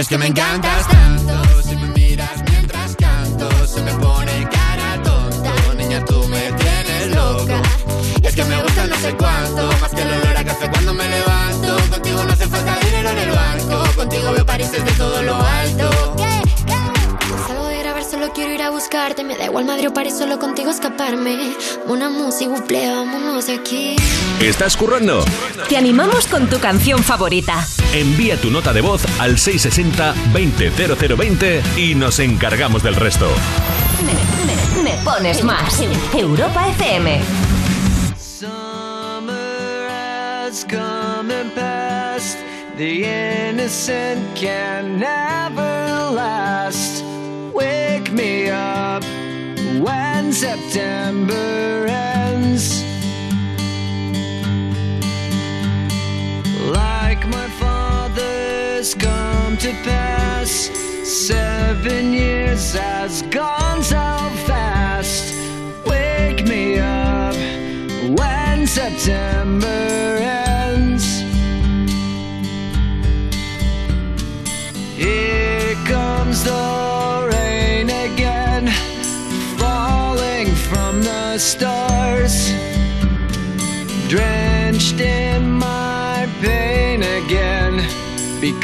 es 0.00 0.06
que 0.06 0.18
me 0.18 0.26
encantas 0.26 0.86
tanto, 0.86 1.62
si 1.62 1.74
me 1.74 1.88
miras 1.88 2.42
mientras 2.48 2.94
canto, 2.94 3.66
se 3.66 3.82
me 3.82 3.92
pone 3.94 4.48
cara 4.48 5.02
tonta. 5.02 5.52
Niña, 5.76 6.04
tú 6.04 6.24
me 6.28 6.52
tienes 6.52 7.16
loca. 7.16 7.60
Y 8.22 8.26
es 8.26 8.34
que 8.34 8.44
me 8.44 8.62
gusta 8.62 8.86
no 8.86 8.96
sé 8.96 9.12
cuánto, 9.14 9.72
más 9.80 9.90
que 9.90 10.02
el 10.02 10.08
olor 10.08 10.36
a 10.36 10.44
café 10.44 10.70
cuando 10.70 10.94
me 10.94 11.08
levanto. 11.08 11.76
Contigo 11.90 12.22
no 12.22 12.32
hace 12.32 12.46
falta 12.46 12.78
dinero 12.84 13.10
en 13.10 13.18
el 13.18 13.30
banco, 13.30 13.96
contigo 13.96 14.32
veo 14.32 14.46
París 14.46 14.70
desde 14.70 14.90
todo 14.92 15.20
lo 15.22 15.34
alto. 15.34 15.90
Salgo 17.48 17.66
de 17.66 17.78
grabar, 17.80 18.04
solo 18.04 18.32
quiero 18.32 18.52
ir 18.52 18.62
a 18.62 18.70
buscarte. 18.70 19.24
Me 19.24 19.36
da 19.36 19.46
igual 19.46 19.64
Madrid 19.64 19.88
o 19.88 19.94
París, 19.94 20.16
solo 20.16 20.38
contigo 20.38 20.70
escaparme. 20.70 21.56
Una 21.86 22.08
música, 22.08 22.50
buple, 22.50 22.88
vámonos 22.88 23.46
de 23.46 23.54
aquí. 23.54 23.96
¿Estás 24.40 24.76
currando? 24.76 25.24
Te 25.68 25.76
animamos 25.76 26.28
con 26.28 26.48
tu 26.48 26.60
canción 26.60 27.02
favorita. 27.02 27.66
Envía 27.94 28.36
tu 28.36 28.50
nota 28.50 28.72
de 28.72 28.80
voz 28.82 29.02
al 29.18 29.36
660-200020 29.36 31.62
y 31.76 31.94
nos 31.94 32.18
encargamos 32.18 32.82
del 32.82 32.94
resto. 32.94 33.28
Me, 34.04 34.12
me- 34.82 34.90
me 34.90 34.96
pones 35.04 35.42
más. 35.42 35.82
Europa 36.14 36.68
FM. 36.68 37.20
Summer 38.18 39.88
has 39.90 40.64
come 40.64 41.30
and 41.32 41.52
passed. 41.54 42.38
The 42.76 43.04
innocent 43.50 44.22
can 44.36 44.98
never 45.00 46.10
last. 46.14 47.02
Wake 47.52 48.12
me 48.12 48.50
up 48.50 49.02
when 49.80 50.32
September 50.32 51.86
ends. 51.88 52.84
Father's 58.88 58.94
come 58.94 59.56
to 59.58 59.70
pass. 59.84 60.70
Seven 61.04 62.12
years 62.12 62.74
has 62.74 63.22
gone 63.22 63.82
so 63.82 64.30
fast. 64.46 65.34
Wake 65.86 66.46
me 66.46 66.78
up 66.78 67.34
when 68.18 68.66
September 68.66 69.37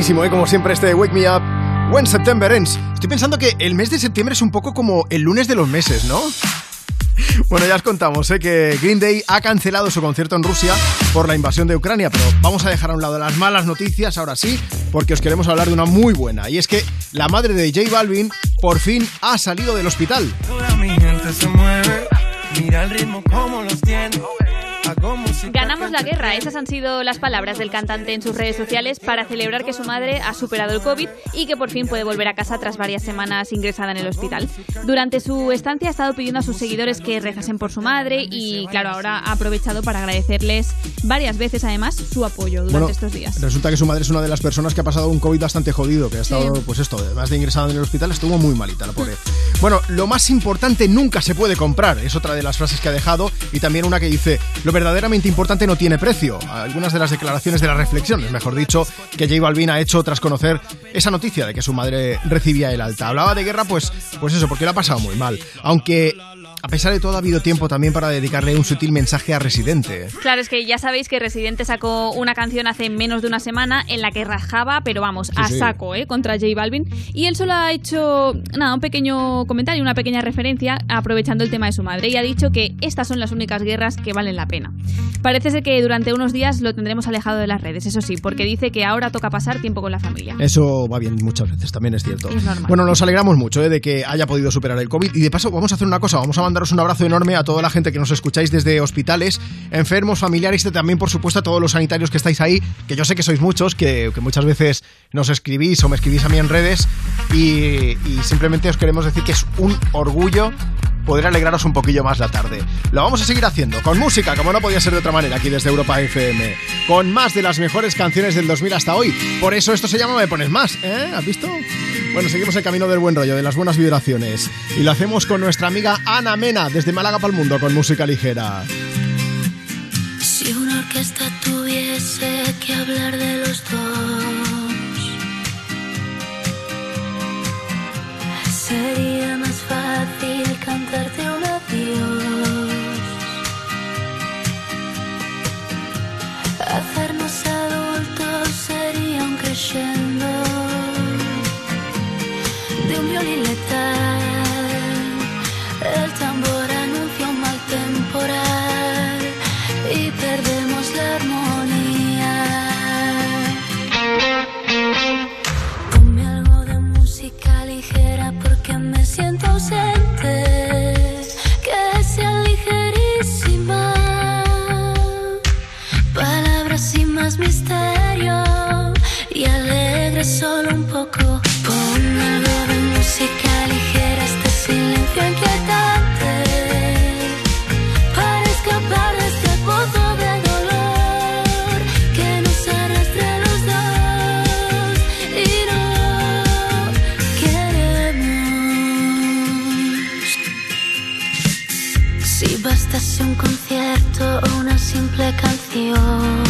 Buenísimo, 0.00 0.24
¿eh? 0.24 0.30
Como 0.30 0.46
siempre, 0.46 0.72
este 0.72 0.94
Wake 0.94 1.12
Me 1.12 1.28
Up. 1.28 1.42
When 1.92 2.06
September 2.06 2.50
Ends. 2.50 2.78
Estoy 2.94 3.10
pensando 3.10 3.36
que 3.36 3.54
el 3.58 3.74
mes 3.74 3.90
de 3.90 3.98
septiembre 3.98 4.32
es 4.32 4.40
un 4.40 4.50
poco 4.50 4.72
como 4.72 5.04
el 5.10 5.20
lunes 5.20 5.46
de 5.46 5.54
los 5.54 5.68
meses, 5.68 6.06
¿no? 6.06 6.22
Bueno, 7.50 7.66
ya 7.66 7.76
os 7.76 7.82
contamos 7.82 8.30
¿eh? 8.30 8.38
que 8.38 8.78
Green 8.80 8.98
Day 8.98 9.22
ha 9.28 9.42
cancelado 9.42 9.90
su 9.90 10.00
concierto 10.00 10.36
en 10.36 10.42
Rusia 10.42 10.72
por 11.12 11.28
la 11.28 11.34
invasión 11.36 11.68
de 11.68 11.76
Ucrania, 11.76 12.08
pero 12.08 12.24
vamos 12.40 12.64
a 12.64 12.70
dejar 12.70 12.92
a 12.92 12.94
un 12.94 13.02
lado 13.02 13.18
las 13.18 13.36
malas 13.36 13.66
noticias 13.66 14.16
ahora 14.16 14.36
sí, 14.36 14.58
porque 14.90 15.12
os 15.12 15.20
queremos 15.20 15.48
hablar 15.48 15.66
de 15.66 15.74
una 15.74 15.84
muy 15.84 16.14
buena, 16.14 16.48
y 16.48 16.56
es 16.56 16.66
que 16.66 16.82
la 17.12 17.28
madre 17.28 17.52
de 17.52 17.70
J 17.70 17.90
Balvin 17.90 18.30
por 18.62 18.78
fin 18.78 19.06
ha 19.20 19.36
salido 19.36 19.76
del 19.76 19.86
hospital. 19.86 20.32
Toda 20.46 20.76
mi 20.76 20.88
gente 20.88 21.30
se 21.30 21.46
mueve, 21.46 22.08
mira 22.58 22.84
el 22.84 22.90
ritmo 22.90 23.22
como 23.30 23.64
los 23.64 23.78
tiene. 23.82 24.16
Música 25.02 25.29
Ganamos 25.52 25.90
la 25.90 26.02
guerra, 26.02 26.34
esas 26.36 26.54
han 26.54 26.66
sido 26.66 27.02
las 27.02 27.18
palabras 27.18 27.58
del 27.58 27.70
cantante 27.70 28.12
en 28.12 28.20
sus 28.22 28.36
redes 28.36 28.56
sociales 28.56 29.00
para 29.00 29.24
celebrar 29.24 29.64
que 29.64 29.72
su 29.72 29.84
madre 29.84 30.20
ha 30.20 30.34
superado 30.34 30.72
el 30.74 30.82
COVID 30.82 31.08
y 31.32 31.46
que 31.46 31.56
por 31.56 31.70
fin 31.70 31.86
puede 31.88 32.04
volver 32.04 32.28
a 32.28 32.34
casa 32.34 32.58
tras 32.58 32.76
varias 32.76 33.02
semanas 33.02 33.52
ingresada 33.52 33.90
en 33.92 33.96
el 33.98 34.06
hospital. 34.06 34.48
Durante 34.84 35.18
su 35.20 35.50
estancia 35.50 35.88
ha 35.88 35.90
estado 35.90 36.14
pidiendo 36.14 36.40
a 36.40 36.42
sus 36.42 36.56
seguidores 36.56 37.00
que 37.00 37.20
rezasen 37.20 37.58
por 37.58 37.72
su 37.72 37.80
madre 37.80 38.26
y 38.30 38.66
claro, 38.70 38.90
ahora 38.90 39.18
ha 39.18 39.32
aprovechado 39.32 39.82
para 39.82 40.00
agradecerles 40.00 40.68
varias 41.04 41.38
veces 41.38 41.64
además 41.64 41.96
su 41.96 42.24
apoyo 42.24 42.60
durante 42.64 42.72
Bueno, 42.72 42.88
estos 42.88 43.12
días. 43.12 43.40
Resulta 43.40 43.70
que 43.70 43.76
su 43.76 43.86
madre 43.86 44.02
es 44.02 44.10
una 44.10 44.20
de 44.20 44.28
las 44.28 44.40
personas 44.40 44.74
que 44.74 44.82
ha 44.82 44.84
pasado 44.84 45.08
un 45.08 45.20
COVID 45.20 45.40
bastante 45.40 45.72
jodido, 45.72 46.10
que 46.10 46.18
ha 46.18 46.22
estado, 46.22 46.54
Sí. 46.54 46.62
pues 46.66 46.78
esto, 46.78 46.98
además 46.98 47.30
de 47.30 47.36
ingresada 47.36 47.70
en 47.70 47.76
el 47.76 47.82
hospital, 47.82 48.10
estuvo 48.10 48.36
muy 48.38 48.54
malita 48.54 48.86
la 48.86 48.92
pobre. 48.92 49.14
Bueno, 49.60 49.80
lo 49.88 50.06
más 50.06 50.28
importante 50.30 50.86
nunca 50.88 51.22
se 51.22 51.34
puede 51.34 51.56
comprar, 51.56 51.98
es 51.98 52.14
otra 52.14 52.34
de 52.34 52.42
las 52.42 52.58
frases 52.58 52.80
que 52.80 52.88
ha 52.88 52.92
dejado, 52.92 53.30
y 53.52 53.60
también 53.60 53.84
una 53.86 54.00
que 54.00 54.06
dice, 54.06 54.38
lo 54.64 54.72
verdaderamente 54.72 55.29
importante 55.30 55.66
no 55.66 55.76
tiene 55.76 55.98
precio. 55.98 56.38
Algunas 56.50 56.92
de 56.92 56.98
las 56.98 57.10
declaraciones 57.10 57.60
de 57.60 57.66
las 57.66 57.76
reflexiones, 57.76 58.30
mejor 58.30 58.54
dicho, 58.54 58.86
que 59.16 59.26
J 59.26 59.40
Balvin 59.40 59.70
ha 59.70 59.80
hecho 59.80 60.02
tras 60.02 60.20
conocer 60.20 60.60
esa 60.92 61.10
noticia 61.10 61.46
de 61.46 61.54
que 61.54 61.62
su 61.62 61.72
madre 61.72 62.20
recibía 62.24 62.72
el 62.72 62.80
alta. 62.80 63.08
Hablaba 63.08 63.34
de 63.34 63.44
guerra, 63.44 63.64
pues, 63.64 63.92
pues 64.20 64.34
eso, 64.34 64.48
porque 64.48 64.64
lo 64.64 64.72
ha 64.72 64.74
pasado 64.74 64.98
muy 65.00 65.16
mal. 65.16 65.38
Aunque, 65.62 66.16
a 66.62 66.68
pesar 66.68 66.92
de 66.92 67.00
todo, 67.00 67.14
ha 67.14 67.18
habido 67.18 67.40
tiempo 67.40 67.68
también 67.68 67.92
para 67.92 68.08
dedicarle 68.08 68.56
un 68.56 68.64
sutil 68.64 68.92
mensaje 68.92 69.34
a 69.34 69.38
Residente. 69.38 70.08
Claro, 70.20 70.40
es 70.40 70.48
que 70.48 70.64
ya 70.66 70.78
sabéis 70.78 71.08
que 71.08 71.18
Residente 71.18 71.64
sacó 71.64 72.12
una 72.12 72.34
canción 72.34 72.66
hace 72.66 72.90
menos 72.90 73.22
de 73.22 73.28
una 73.28 73.40
semana 73.40 73.84
en 73.88 74.00
la 74.00 74.10
que 74.10 74.24
rajaba, 74.24 74.82
pero 74.82 75.00
vamos, 75.00 75.30
a 75.36 75.48
sí. 75.48 75.58
saco, 75.58 75.94
¿eh? 75.94 76.06
Contra 76.06 76.34
J 76.34 76.46
Balvin. 76.54 76.84
Y 77.14 77.26
él 77.26 77.36
solo 77.36 77.54
ha 77.54 77.72
hecho, 77.72 78.34
nada, 78.56 78.74
un 78.74 78.80
pequeño 78.80 79.46
comentario, 79.46 79.82
una 79.82 79.94
pequeña 79.94 80.20
referencia, 80.20 80.78
aprovechando 80.88 81.44
el 81.44 81.50
tema 81.50 81.66
de 81.66 81.72
su 81.72 81.82
madre. 81.82 82.08
Y 82.08 82.16
ha 82.16 82.22
dicho 82.22 82.50
que 82.50 82.74
estas 82.80 83.08
son 83.08 83.20
las 83.20 83.32
únicas 83.32 83.62
guerras 83.62 83.96
que 83.96 84.12
valen 84.12 84.36
la 84.36 84.46
pena. 84.46 84.72
Parece 85.22 85.50
ser 85.50 85.62
que 85.62 85.80
durante 85.82 86.14
unos 86.14 86.32
días 86.32 86.62
lo 86.62 86.74
tendremos 86.74 87.06
alejado 87.06 87.38
de 87.38 87.46
las 87.46 87.60
redes, 87.60 87.84
eso 87.84 88.00
sí, 88.00 88.16
porque 88.16 88.44
dice 88.44 88.70
que 88.70 88.84
ahora 88.84 89.10
toca 89.10 89.28
pasar 89.28 89.60
tiempo 89.60 89.82
con 89.82 89.92
la 89.92 89.98
familia. 89.98 90.34
Eso 90.38 90.88
va 90.88 90.98
bien 90.98 91.16
muchas 91.16 91.50
veces, 91.50 91.70
también 91.72 91.94
es 91.94 92.02
cierto. 92.02 92.30
Es. 92.30 92.42
Bueno, 92.66 92.86
nos 92.86 93.02
alegramos 93.02 93.36
mucho 93.36 93.62
¿eh? 93.62 93.68
de 93.68 93.82
que 93.82 94.04
haya 94.06 94.26
podido 94.26 94.50
superar 94.50 94.78
el 94.78 94.88
COVID. 94.88 95.14
Y 95.14 95.20
de 95.20 95.30
paso, 95.30 95.50
vamos 95.50 95.72
a 95.72 95.74
hacer 95.74 95.86
una 95.86 96.00
cosa: 96.00 96.18
vamos 96.18 96.38
a 96.38 96.42
mandaros 96.50 96.72
un 96.72 96.80
abrazo 96.80 97.06
enorme 97.06 97.36
a 97.36 97.44
toda 97.44 97.62
la 97.62 97.70
gente 97.70 97.92
que 97.92 98.00
nos 98.00 98.10
escucháis 98.10 98.50
desde 98.50 98.80
hospitales, 98.80 99.40
enfermos, 99.70 100.18
familiares 100.18 100.64
y 100.64 100.70
también, 100.72 100.98
por 100.98 101.08
supuesto, 101.08 101.38
a 101.38 101.42
todos 101.42 101.60
los 101.60 101.72
sanitarios 101.72 102.10
que 102.10 102.16
estáis 102.16 102.40
ahí, 102.40 102.60
que 102.88 102.96
yo 102.96 103.04
sé 103.04 103.14
que 103.14 103.22
sois 103.22 103.40
muchos, 103.40 103.76
que, 103.76 104.10
que 104.12 104.20
muchas 104.20 104.44
veces 104.44 104.82
nos 105.12 105.28
escribís 105.28 105.82
o 105.84 105.88
me 105.88 105.96
escribís 105.96 106.24
a 106.24 106.28
mí 106.28 106.38
en 106.38 106.48
redes. 106.48 106.88
Y, 107.34 107.96
simplemente 108.22 108.68
os 108.68 108.76
queremos 108.76 109.04
decir 109.04 109.22
que 109.22 109.32
es 109.32 109.46
un 109.58 109.76
orgullo 109.92 110.52
poder 111.06 111.26
alegraros 111.26 111.64
un 111.64 111.72
poquillo 111.72 112.04
más 112.04 112.18
la 112.18 112.28
tarde. 112.28 112.62
Lo 112.92 113.02
vamos 113.02 113.22
a 113.22 113.24
seguir 113.24 113.44
haciendo 113.44 113.82
con 113.82 113.98
música, 113.98 114.36
como 114.36 114.52
no 114.52 114.60
podía 114.60 114.80
ser 114.80 114.92
de 114.92 114.98
otra 114.98 115.12
manera, 115.12 115.36
aquí 115.36 115.48
desde 115.48 115.70
Europa 115.70 116.00
FM, 116.00 116.54
con 116.86 117.12
más 117.12 117.34
de 117.34 117.42
las 117.42 117.58
mejores 117.58 117.94
canciones 117.94 118.34
del 118.34 118.46
2000 118.46 118.74
hasta 118.74 118.94
hoy. 118.94 119.12
Por 119.40 119.54
eso 119.54 119.72
esto 119.72 119.88
se 119.88 119.98
llama 119.98 120.16
Me 120.16 120.28
Pones 120.28 120.50
Más, 120.50 120.76
¿eh? 120.82 121.10
¿Has 121.14 121.24
visto? 121.24 121.48
Bueno, 122.12 122.28
seguimos 122.28 122.54
el 122.54 122.62
camino 122.62 122.86
del 122.86 122.98
buen 122.98 123.14
rollo, 123.14 123.34
de 123.34 123.42
las 123.42 123.56
buenas 123.56 123.76
vibraciones. 123.76 124.50
Y 124.76 124.82
lo 124.82 124.90
hacemos 124.90 125.26
con 125.26 125.40
nuestra 125.40 125.68
amiga 125.68 125.98
Ana 126.04 126.36
Mena, 126.36 126.68
desde 126.68 126.92
Málaga 126.92 127.18
para 127.18 127.32
el 127.32 127.36
Mundo, 127.36 127.58
con 127.58 127.74
música 127.74 128.06
ligera. 128.06 128.64
Si 130.20 130.52
una 130.52 130.80
orquesta 130.80 131.24
tuviese 131.42 132.54
que 132.64 132.74
hablar 132.74 133.16
de 133.16 133.38
los 133.38 133.62
dos, 133.70 134.59
sería 138.70 139.36
más 139.36 139.58
fácil 139.70 140.46
cantarte 140.64 141.22
un 141.36 141.42
adiós. 141.56 143.00
Hacernos 146.78 147.34
adultos 147.62 148.48
sería 148.68 149.24
un 149.24 149.36
crescendo 149.38 150.30
de 152.88 152.94
un 153.00 153.06
violín 153.10 153.42
letal. 153.42 154.19
Solo 180.24 180.74
un 180.74 180.84
poco. 180.84 181.40
Pon 181.64 182.20
algo 182.20 182.66
de 182.68 182.78
música 182.94 183.66
ligera, 183.68 184.24
este 184.24 184.50
silencio 184.50 185.22
inquietante. 185.28 186.32
Para 188.14 188.44
escapar 188.56 189.16
de 189.16 189.26
este 189.28 189.50
pozo 189.64 190.04
de 190.22 190.32
dolor 190.50 191.78
que 192.16 192.28
nos 192.42 192.68
arrastre 192.68 193.24
a 193.24 193.38
los 193.44 193.60
dos 193.72 194.98
y 195.46 195.48
no 195.70 195.84
queremos. 197.40 198.40
Si 202.22 202.48
bastase 202.56 203.22
un 203.22 203.34
concierto 203.36 204.24
o 204.44 204.48
una 204.58 204.76
simple 204.76 205.34
canción 205.40 206.49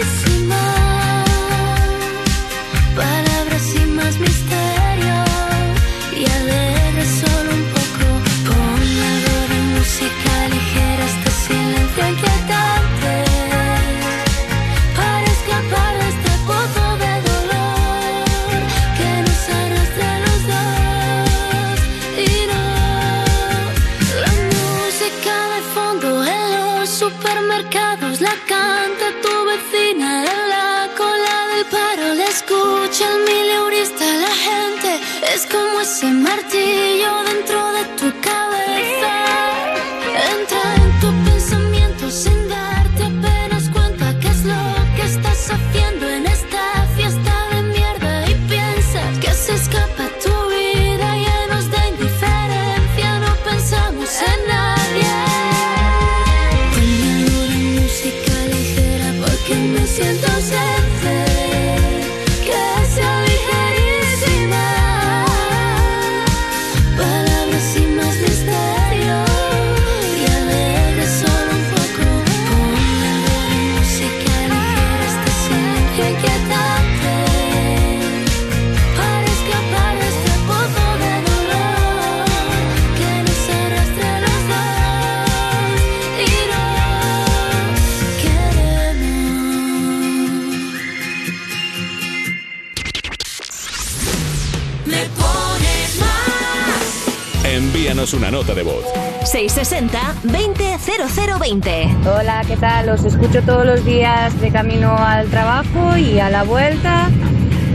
Envíanos 98.11 98.13
una 98.13 98.31
nota 98.31 98.53
de 98.53 98.63
voz. 98.63 98.85
660-200020. 99.31 102.07
Hola, 102.07 102.43
¿qué 102.47 102.55
tal? 102.57 102.89
Os 102.89 103.05
escucho 103.05 103.41
todos 103.43 103.65
los 103.65 103.85
días 103.85 104.37
de 104.41 104.51
camino 104.51 104.97
al 104.97 105.29
trabajo 105.29 105.95
y 105.97 106.19
a 106.19 106.29
la 106.29 106.43
vuelta. 106.43 107.09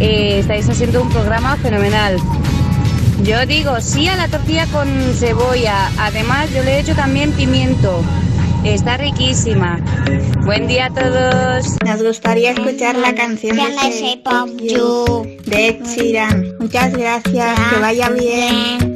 Eh, 0.01 0.41
estáis 0.41 0.69
haciendo 0.69 1.01
un 1.03 1.09
programa 1.11 1.57
fenomenal. 1.57 2.19
Yo 3.23 3.47
digo 3.47 3.81
sí 3.81 4.09
a 4.09 4.17
la 4.17 4.29
tortilla 4.29 4.67
con 4.67 4.89
cebolla. 5.15 5.91
Además, 5.99 6.53
yo 6.53 6.63
le 6.63 6.77
he 6.77 6.81
hecho 6.81 6.95
también 6.95 7.33
pimiento. 7.33 8.03
Está 8.65 8.97
riquísima. 8.97 9.81
Buen 10.45 10.67
día 10.67 10.87
a 10.87 10.91
todos. 10.91 11.77
Nos 11.85 12.03
gustaría 12.03 12.53
escuchar 12.53 12.97
la 12.97 13.15
canción 13.15 13.57
de 13.57 13.63
You 14.59 15.27
de 15.45 15.69
Ed 15.69 15.85
Sheeran. 15.85 16.57
Muchas 16.59 16.93
gracias, 16.93 17.61
que 17.71 17.81
vaya 17.81 18.09
bien. 18.11 18.96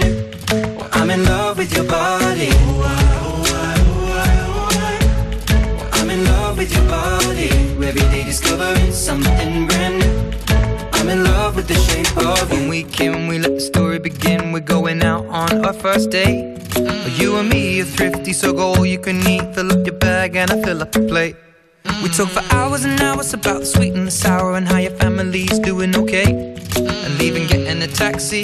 Body. 1.91 2.49
I'm 5.91 6.09
in 6.09 6.23
love 6.23 6.57
with 6.57 6.73
your 6.73 6.87
body. 6.87 7.49
Every 7.89 8.05
day 8.13 8.23
discovering 8.23 8.93
something 8.93 9.67
brand 9.67 9.99
new. 9.99 10.15
I'm 10.93 11.09
in 11.09 11.23
love 11.25 11.57
with 11.57 11.67
the 11.67 11.75
shape 11.75 12.15
of 12.17 12.49
you. 12.49 12.59
When 12.59 12.69
we 12.69 12.83
came, 12.83 13.27
we 13.27 13.39
let 13.39 13.55
the 13.55 13.59
story 13.59 13.99
begin. 13.99 14.53
We're 14.53 14.69
going 14.77 15.03
out 15.03 15.25
on 15.25 15.65
our 15.65 15.73
first 15.73 16.11
date. 16.11 16.57
You 17.19 17.35
and 17.37 17.49
me 17.49 17.81
are 17.81 17.85
thrifty, 17.97 18.31
so 18.31 18.53
go 18.53 18.73
all 18.75 18.85
you 18.85 18.99
can 18.99 19.17
eat. 19.27 19.53
Fill 19.53 19.73
up 19.73 19.85
your 19.85 19.97
bag 19.97 20.37
and 20.37 20.49
I 20.49 20.61
fill 20.63 20.81
up 20.81 20.93
the 20.93 21.01
plate. 21.01 21.35
We 22.01 22.07
talk 22.09 22.29
for 22.29 22.43
hours 22.55 22.85
and 22.85 22.99
hours 23.01 23.33
about 23.33 23.59
the 23.59 23.65
sweet 23.65 23.93
and 23.93 24.07
the 24.07 24.11
sour 24.11 24.55
and 24.55 24.65
how 24.65 24.77
your 24.77 24.95
family's 24.95 25.59
doing 25.59 25.93
okay. 25.95 26.55
And 27.03 27.17
leaving, 27.19 27.47
getting 27.47 27.81
a 27.81 27.87
taxi, 27.87 28.43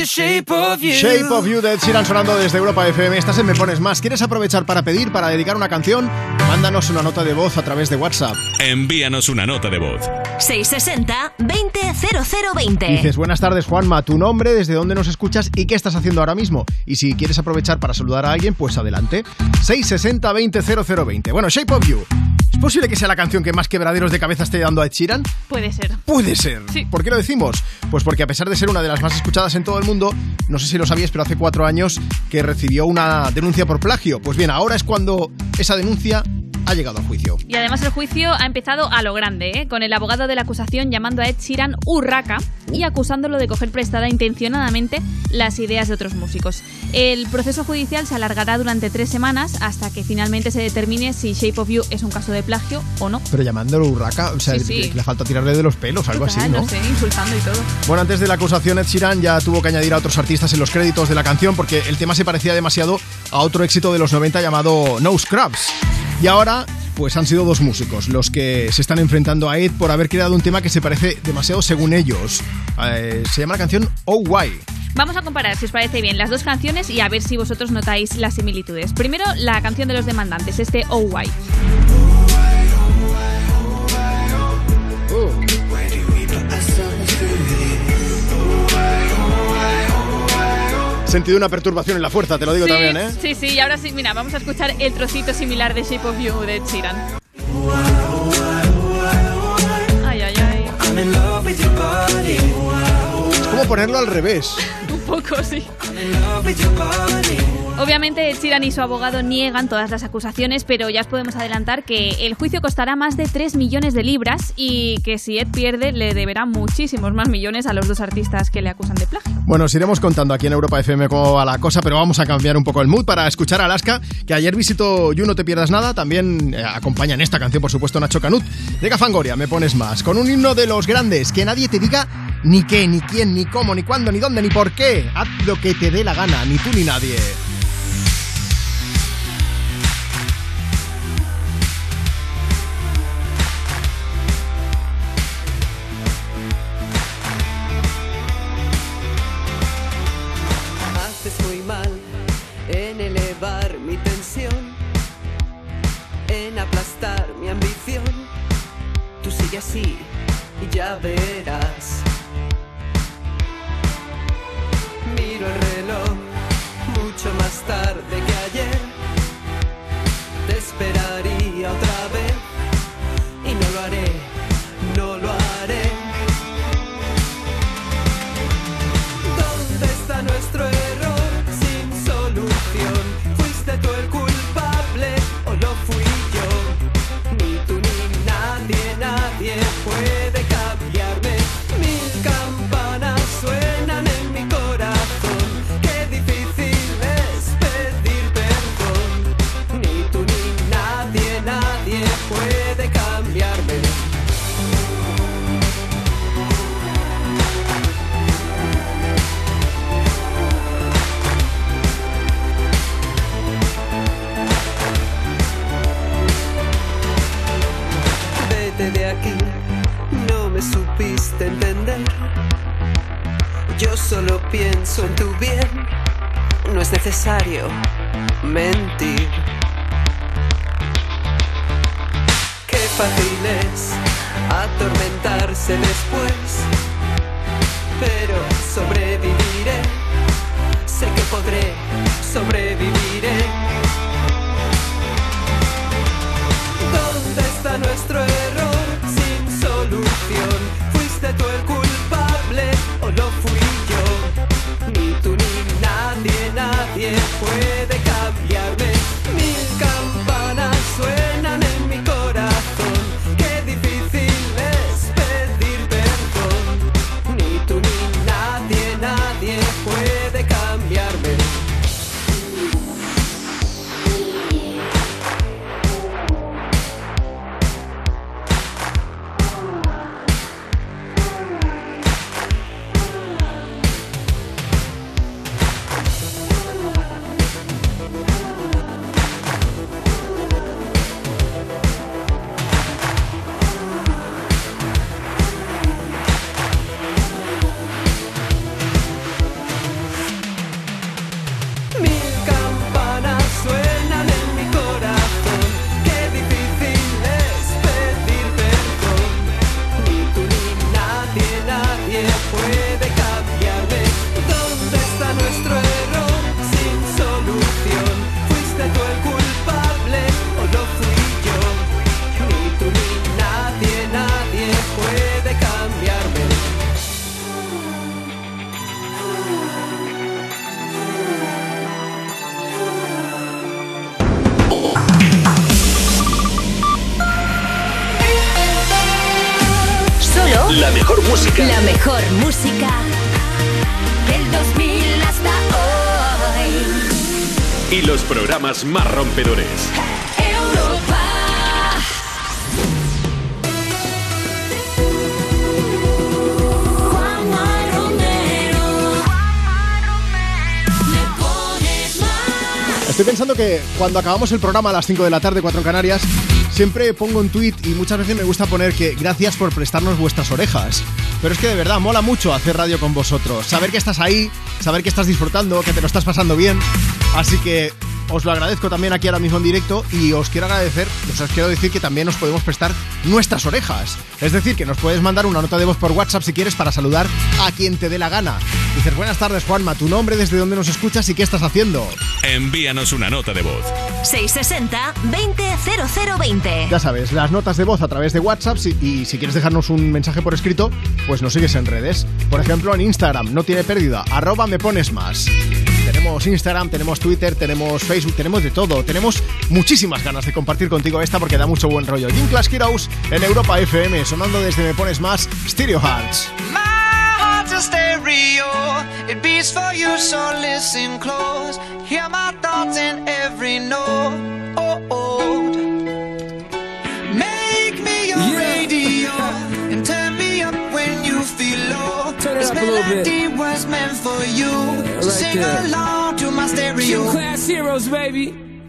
The 0.00 0.06
shape 0.06 0.50
of 0.50 0.80
you. 0.80 0.92
Shape 0.92 1.30
of 1.30 1.46
You 1.46 1.60
de 1.60 1.74
Ed 1.74 1.80
Sheeran 1.80 2.06
sonando 2.06 2.34
desde 2.36 2.56
Europa 2.56 2.88
FM. 2.88 3.18
Estás 3.18 3.36
en 3.38 3.44
Me 3.44 3.54
Pones 3.54 3.80
Más. 3.80 4.00
¿Quieres 4.00 4.22
aprovechar 4.22 4.64
para 4.64 4.82
pedir, 4.82 5.12
para 5.12 5.28
dedicar 5.28 5.56
una 5.56 5.68
canción? 5.68 6.08
Mándanos 6.48 6.88
una 6.88 7.02
nota 7.02 7.22
de 7.22 7.34
voz 7.34 7.58
a 7.58 7.62
través 7.62 7.90
de 7.90 7.96
WhatsApp. 7.96 8.34
Envíanos 8.60 9.28
una 9.28 9.44
nota 9.44 9.68
de 9.68 9.76
voz. 9.78 10.00
660-200020. 10.38 12.88
Dices, 12.88 13.18
buenas 13.18 13.40
tardes 13.40 13.66
Juanma, 13.66 14.00
tu 14.02 14.16
nombre, 14.16 14.54
desde 14.54 14.72
dónde 14.72 14.94
nos 14.94 15.06
escuchas 15.06 15.50
y 15.54 15.66
qué 15.66 15.74
estás 15.74 15.94
haciendo 15.94 16.22
ahora 16.22 16.34
mismo. 16.34 16.64
Y 16.86 16.96
si 16.96 17.12
quieres 17.12 17.38
aprovechar 17.38 17.78
para 17.78 17.92
saludar 17.92 18.24
a 18.24 18.32
alguien, 18.32 18.54
pues 18.54 18.78
adelante. 18.78 19.22
660-200020. 19.66 21.30
Bueno, 21.32 21.50
Shape 21.50 21.74
of 21.74 21.86
You. 21.86 22.06
¿Es 22.52 22.58
posible 22.58 22.88
que 22.88 22.96
sea 22.96 23.08
la 23.08 23.16
canción 23.16 23.42
que 23.42 23.52
más 23.52 23.68
quebraderos 23.68 24.12
de 24.12 24.18
cabeza 24.18 24.42
esté 24.42 24.58
dando 24.58 24.82
a 24.82 24.86
Ed 24.86 24.92
Sheeran? 24.92 25.22
Puede 25.48 25.72
ser. 25.72 25.92
Puede 26.04 26.36
ser. 26.36 26.62
¿Por 26.90 27.02
qué 27.02 27.10
lo 27.10 27.16
decimos? 27.16 27.62
Pues 27.90 28.04
porque 28.04 28.22
a 28.22 28.26
pesar 28.26 28.48
de 28.48 28.56
ser 28.56 28.68
una 28.68 28.82
de 28.82 28.88
las 28.88 29.00
más 29.00 29.14
escuchadas 29.14 29.54
en 29.54 29.64
todo 29.64 29.78
el 29.78 29.84
mundo, 29.84 30.12
no 30.48 30.58
sé 30.58 30.66
si 30.66 30.76
lo 30.76 30.86
sabías, 30.86 31.10
pero 31.10 31.22
hace 31.22 31.36
cuatro 31.36 31.64
años 31.64 32.00
que 32.28 32.42
recibió 32.42 32.86
una 32.86 33.30
denuncia 33.30 33.66
por 33.66 33.80
plagio. 33.80 34.20
Pues 34.20 34.36
bien, 34.36 34.50
ahora 34.50 34.76
es 34.76 34.84
cuando 34.84 35.30
esa 35.58 35.76
denuncia 35.76 36.22
ha 36.66 36.74
llegado 36.74 36.98
a 36.98 37.02
juicio. 37.02 37.36
Y 37.48 37.56
además 37.56 37.82
el 37.82 37.90
juicio 37.90 38.32
ha 38.32 38.46
empezado 38.46 38.90
a 38.90 39.02
lo 39.02 39.12
grande, 39.14 39.50
¿eh? 39.54 39.68
con 39.68 39.82
el 39.82 39.92
abogado 39.92 40.26
de 40.26 40.34
la 40.34 40.42
acusación 40.42 40.90
llamando 40.90 41.22
a 41.22 41.26
Ed 41.26 41.36
Sheeran 41.40 41.76
urraca 41.86 42.38
y 42.72 42.82
acusándolo 42.84 43.38
de 43.38 43.48
coger 43.48 43.70
prestada 43.70 44.08
intencionadamente 44.08 45.02
las 45.30 45.58
ideas 45.58 45.88
de 45.88 45.94
otros 45.94 46.14
músicos. 46.14 46.62
El 46.92 47.26
proceso 47.28 47.64
judicial 47.64 48.06
se 48.06 48.14
alargará 48.14 48.58
durante 48.58 48.90
tres 48.90 49.08
semanas 49.08 49.56
hasta 49.60 49.90
que 49.90 50.04
finalmente 50.04 50.50
se 50.50 50.60
determine 50.60 51.12
si 51.12 51.32
Shape 51.34 51.60
of 51.60 51.68
You 51.68 51.82
es 51.90 52.02
un 52.02 52.10
caso 52.10 52.32
de 52.32 52.42
plagio 52.42 52.82
o 53.00 53.08
no. 53.08 53.20
Pero 53.30 53.42
llamándolo 53.42 53.86
urraca, 53.88 54.32
o 54.32 54.40
sea, 54.40 54.58
Sí, 54.58 54.64
sí. 54.64 54.88
que 54.90 54.94
le 54.94 55.02
falta 55.02 55.24
tirarle 55.24 55.56
de 55.56 55.62
los 55.62 55.76
pelos, 55.76 56.08
algo 56.08 56.24
así, 56.24 56.40
¿no? 56.48 56.62
no 56.62 56.68
sé, 56.68 56.78
insultando 56.78 57.36
y 57.36 57.40
todo. 57.40 57.60
Bueno, 57.86 58.02
antes 58.02 58.20
de 58.20 58.28
la 58.28 58.34
acusación, 58.34 58.78
Ed 58.78 58.86
Sheeran 58.86 59.20
ya 59.20 59.40
tuvo 59.40 59.62
que 59.62 59.68
añadir 59.68 59.94
a 59.94 59.98
otros 59.98 60.16
artistas 60.18 60.52
en 60.52 60.60
los 60.60 60.70
créditos 60.70 61.08
de 61.08 61.14
la 61.14 61.24
canción 61.24 61.56
porque 61.56 61.82
el 61.88 61.96
tema 61.96 62.14
se 62.14 62.24
parecía 62.24 62.54
demasiado 62.54 63.00
a 63.30 63.38
otro 63.40 63.64
éxito 63.64 63.92
de 63.92 63.98
los 63.98 64.12
90 64.12 64.40
llamado 64.40 64.98
No 65.00 65.16
Scrubs. 65.18 65.68
Y 66.22 66.26
ahora, 66.26 66.49
pues 66.94 67.16
han 67.16 67.26
sido 67.26 67.44
dos 67.44 67.60
músicos 67.60 68.08
los 68.08 68.30
que 68.30 68.70
se 68.72 68.82
están 68.82 68.98
enfrentando 68.98 69.48
a 69.48 69.58
Ed 69.58 69.72
por 69.78 69.90
haber 69.90 70.08
creado 70.08 70.34
un 70.34 70.40
tema 70.40 70.60
que 70.62 70.68
se 70.68 70.80
parece 70.80 71.18
demasiado 71.24 71.62
según 71.62 71.92
ellos. 71.92 72.42
Eh, 72.84 73.22
se 73.30 73.40
llama 73.42 73.54
la 73.54 73.58
canción 73.58 73.88
Oh 74.04 74.22
Why. 74.26 74.52
Vamos 74.94 75.16
a 75.16 75.22
comparar, 75.22 75.56
si 75.56 75.66
os 75.66 75.70
parece 75.70 76.02
bien, 76.02 76.18
las 76.18 76.30
dos 76.30 76.42
canciones 76.42 76.90
y 76.90 77.00
a 77.00 77.08
ver 77.08 77.22
si 77.22 77.36
vosotros 77.36 77.70
notáis 77.70 78.16
las 78.16 78.34
similitudes. 78.34 78.92
Primero, 78.92 79.24
la 79.36 79.62
canción 79.62 79.88
de 79.88 79.94
los 79.94 80.04
demandantes, 80.04 80.58
este 80.58 80.84
Oh 80.88 80.98
Why. 80.98 81.30
Sentido 91.10 91.36
una 91.36 91.48
perturbación 91.48 91.96
en 91.96 92.02
la 92.02 92.08
fuerza, 92.08 92.38
te 92.38 92.46
lo 92.46 92.54
digo 92.54 92.66
sí, 92.66 92.72
también, 92.72 92.96
¿eh? 92.96 93.10
Sí, 93.20 93.34
sí, 93.34 93.48
y 93.48 93.58
ahora 93.58 93.76
sí, 93.76 93.90
mira, 93.90 94.14
vamos 94.14 94.32
a 94.32 94.36
escuchar 94.36 94.76
el 94.78 94.92
trocito 94.92 95.34
similar 95.34 95.74
de 95.74 95.82
Shape 95.82 96.06
of 96.06 96.16
You 96.20 96.40
de 96.42 96.56
Ed 96.56 96.62
Sheeran. 96.70 96.96
Ay, 100.06 100.20
ay, 100.22 100.34
ay. 100.36 100.70
I'm 100.86 100.98
in 100.98 101.12
love 101.12 101.44
with 101.44 101.58
your 101.58 101.74
body. 101.74 102.36
Es 103.32 103.46
como 103.48 103.64
ponerlo 103.64 103.98
al 103.98 104.06
revés. 104.06 104.54
Un 104.88 105.00
poco, 105.00 105.42
sí. 105.42 105.66
Obviamente, 107.78 108.32
Sheeran 108.34 108.62
y 108.62 108.72
su 108.72 108.80
abogado 108.82 109.22
niegan 109.22 109.68
todas 109.68 109.90
las 109.90 110.02
acusaciones, 110.02 110.64
pero 110.64 110.90
ya 110.90 111.00
os 111.00 111.06
podemos 111.06 111.34
adelantar 111.36 111.84
que 111.84 112.26
el 112.26 112.34
juicio 112.34 112.60
costará 112.60 112.94
más 112.94 113.16
de 113.16 113.24
3 113.24 113.56
millones 113.56 113.94
de 113.94 114.02
libras 114.02 114.52
y 114.54 114.98
que 115.02 115.18
si 115.18 115.38
Ed 115.38 115.48
pierde, 115.50 115.92
le 115.92 116.12
deberá 116.12 116.44
muchísimos 116.44 117.14
más 117.14 117.28
millones 117.28 117.66
a 117.66 117.72
los 117.72 117.88
dos 117.88 118.00
artistas 118.00 118.50
que 118.50 118.60
le 118.60 118.68
acusan 118.68 118.96
de 118.96 119.06
plagio. 119.06 119.32
Bueno, 119.46 119.64
os 119.64 119.74
iremos 119.74 119.98
contando 119.98 120.34
aquí 120.34 120.46
en 120.46 120.52
Europa 120.52 120.78
FM 120.78 121.08
cómo 121.08 121.32
va 121.32 121.44
la 121.44 121.58
cosa, 121.58 121.80
pero 121.80 121.96
vamos 121.96 122.18
a 122.18 122.26
cambiar 122.26 122.56
un 122.56 122.64
poco 122.64 122.82
el 122.82 122.88
mood 122.88 123.04
para 123.04 123.26
escuchar 123.26 123.60
a 123.60 123.64
Alaska, 123.64 124.00
que 124.26 124.34
ayer 124.34 124.54
visitó 124.54 125.12
You 125.12 125.24
No 125.24 125.34
Te 125.34 125.44
Pierdas 125.44 125.70
Nada, 125.70 125.94
también 125.94 126.54
eh, 126.54 126.62
acompaña 126.62 127.14
en 127.14 127.22
esta 127.22 127.38
canción, 127.38 127.60
por 127.60 127.70
supuesto, 127.70 127.98
Nacho 127.98 128.20
Canut. 128.20 128.44
Llega 128.80 128.98
Fangoria, 128.98 129.36
me 129.36 129.48
pones 129.48 129.74
más, 129.74 130.02
con 130.02 130.18
un 130.18 130.30
himno 130.30 130.54
de 130.54 130.66
los 130.66 130.86
grandes, 130.86 131.32
que 131.32 131.44
nadie 131.44 131.68
te 131.68 131.78
diga 131.78 132.06
ni 132.44 132.62
qué, 132.62 132.86
ni 132.86 133.00
quién, 133.00 133.34
ni 133.34 133.46
cómo, 133.46 133.74
ni 133.74 133.82
cuándo, 133.82 134.12
ni 134.12 134.18
dónde, 134.18 134.42
ni 134.42 134.50
por 134.50 134.72
qué. 134.72 135.08
Haz 135.14 135.28
lo 135.46 135.60
que 135.60 135.74
te 135.74 135.90
dé 135.90 136.04
la 136.04 136.14
gana, 136.14 136.44
ni 136.44 136.56
tú 136.58 136.70
ni 136.74 136.84
nadie. 136.84 137.16
vez. 160.96 161.29
Música. 341.60 341.66
la 341.66 341.80
mejor 341.92 342.22
música 342.44 342.90
del 344.28 344.50
2000 344.50 345.22
hasta 345.22 345.50
hoy. 346.56 347.98
Y 347.98 348.02
los 348.02 348.22
programas 348.22 348.84
más 348.84 349.10
rompedores. 349.10 349.66
Europa. 350.38 351.18
Juanma 357.10 357.90
Romero. 357.92 358.84
Me 361.10 361.22
pones 361.38 362.20
más. 362.20 363.10
Estoy 363.10 363.24
pensando 363.24 363.54
que 363.54 363.80
cuando 363.98 364.18
acabamos 364.18 364.52
el 364.52 364.60
programa 364.60 364.90
a 364.90 364.94
las 364.94 365.06
5 365.06 365.24
de 365.24 365.30
la 365.30 365.40
tarde, 365.40 365.62
4 365.62 365.80
en 365.80 365.84
Canarias, 365.84 366.22
siempre 366.72 367.12
pongo 367.12 367.40
un 367.40 367.48
tweet 367.48 367.74
y 367.84 367.88
muchas 367.90 368.18
veces 368.18 368.36
me 368.36 368.44
gusta 368.44 368.66
poner 368.66 368.94
que 368.94 369.14
gracias 369.14 369.56
por 369.56 369.74
prestarnos 369.74 370.18
vuestras 370.18 370.50
orejas. 370.50 371.02
Pero 371.42 371.54
es 371.54 371.60
que 371.60 371.68
de 371.68 371.74
verdad 371.74 372.00
mola 372.00 372.20
mucho 372.20 372.52
hacer 372.52 372.76
radio 372.76 372.98
con 373.00 373.14
vosotros. 373.14 373.66
Saber 373.66 373.90
que 373.90 373.96
estás 373.96 374.18
ahí, 374.20 374.50
saber 374.80 375.02
que 375.02 375.08
estás 375.08 375.26
disfrutando, 375.26 375.80
que 375.82 375.92
te 375.92 376.00
lo 376.00 376.06
estás 376.06 376.24
pasando 376.24 376.54
bien. 376.56 376.78
Así 377.34 377.56
que 377.58 377.92
os 378.28 378.44
lo 378.44 378.52
agradezco 378.52 378.88
también 378.90 379.12
aquí 379.12 379.26
ahora 379.26 379.40
mismo 379.40 379.56
en 379.56 379.64
directo 379.64 380.04
y 380.12 380.32
os 380.32 380.50
quiero 380.50 380.66
agradecer, 380.66 381.08
os 381.32 381.50
quiero 381.50 381.68
decir 381.68 381.90
que 381.90 381.98
también 381.98 382.26
nos 382.26 382.36
podemos 382.36 382.62
prestar 382.62 382.92
nuestras 383.24 383.66
orejas. 383.66 384.16
Es 384.40 384.52
decir, 384.52 384.76
que 384.76 384.86
nos 384.86 384.98
puedes 384.98 385.20
mandar 385.20 385.46
una 385.46 385.60
nota 385.62 385.78
de 385.78 385.84
voz 385.84 385.96
por 385.96 386.12
WhatsApp 386.12 386.42
si 386.44 386.52
quieres 386.52 386.74
para 386.76 386.92
saludar 386.92 387.26
a 387.60 387.72
quien 387.72 387.96
te 387.96 388.08
dé 388.08 388.18
la 388.18 388.28
gana. 388.28 388.58
Dices, 388.94 389.16
buenas 389.16 389.38
tardes 389.38 389.64
Juanma, 389.64 389.94
tu 389.96 390.08
nombre, 390.08 390.36
desde 390.36 390.58
dónde 390.58 390.76
nos 390.76 390.88
escuchas 390.88 391.28
y 391.28 391.34
qué 391.34 391.42
estás 391.42 391.62
haciendo. 391.62 392.06
Envíanos 392.42 393.12
una 393.12 393.30
nota 393.30 393.52
de 393.52 393.62
voz. 393.62 393.84
660 394.22 395.14
200020. 395.24 396.88
Ya 396.90 396.98
sabes, 396.98 397.32
las 397.32 397.50
notas 397.50 397.76
de 397.76 397.84
voz 397.84 398.02
a 398.02 398.08
través 398.08 398.32
de 398.32 398.40
WhatsApp 398.40 398.76
si- 398.78 398.96
y 399.00 399.24
si 399.24 399.38
quieres 399.38 399.54
dejarnos 399.54 399.90
un 399.90 400.10
mensaje 400.12 400.40
por 400.42 400.54
escrito, 400.54 400.90
pues 401.30 401.42
nos 401.42 401.52
sigues 401.52 401.76
en 401.76 401.86
redes. 401.86 402.26
Por 402.50 402.60
ejemplo, 402.60 402.92
en 402.92 403.02
Instagram, 403.02 403.54
no 403.54 403.62
tiene 403.62 403.84
pérdida, 403.84 404.24
arroba 404.32 404.66
me 404.66 404.80
pones 404.80 405.12
más. 405.12 405.46
Tenemos 406.04 406.44
Instagram, 406.44 406.88
tenemos 406.88 407.20
Twitter, 407.20 407.54
tenemos 407.54 408.02
Facebook, 408.02 408.34
tenemos 408.34 408.64
de 408.64 408.72
todo. 408.72 409.04
Tenemos 409.04 409.40
muchísimas 409.68 410.24
ganas 410.24 410.44
de 410.44 410.52
compartir 410.52 410.88
contigo 410.88 411.22
esta 411.22 411.38
porque 411.38 411.56
da 411.56 411.68
mucho 411.68 411.88
buen 411.88 412.04
rollo. 412.04 412.26
Jim 412.30 412.48
Clash 412.48 412.74
Heroes 412.74 413.08
en 413.30 413.44
Europa 413.44 413.78
FM, 413.78 414.24
sonando 414.24 414.60
desde 414.60 414.82
Me 414.82 414.92
Pones 414.92 415.20
Más, 415.20 415.48
Stereo 415.68 416.00
Hearts. 416.00 416.50
Sing 435.52 435.62
along 435.62 436.36
to 436.36 436.50
my 436.50 436.66
stereo. 436.66 437.00
Gym 437.00 437.26
class 437.30 437.66
heroes, 437.66 438.08
baby. 438.08 438.69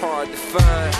Hard 0.00 0.28
to 0.30 0.36
find. 0.36 0.99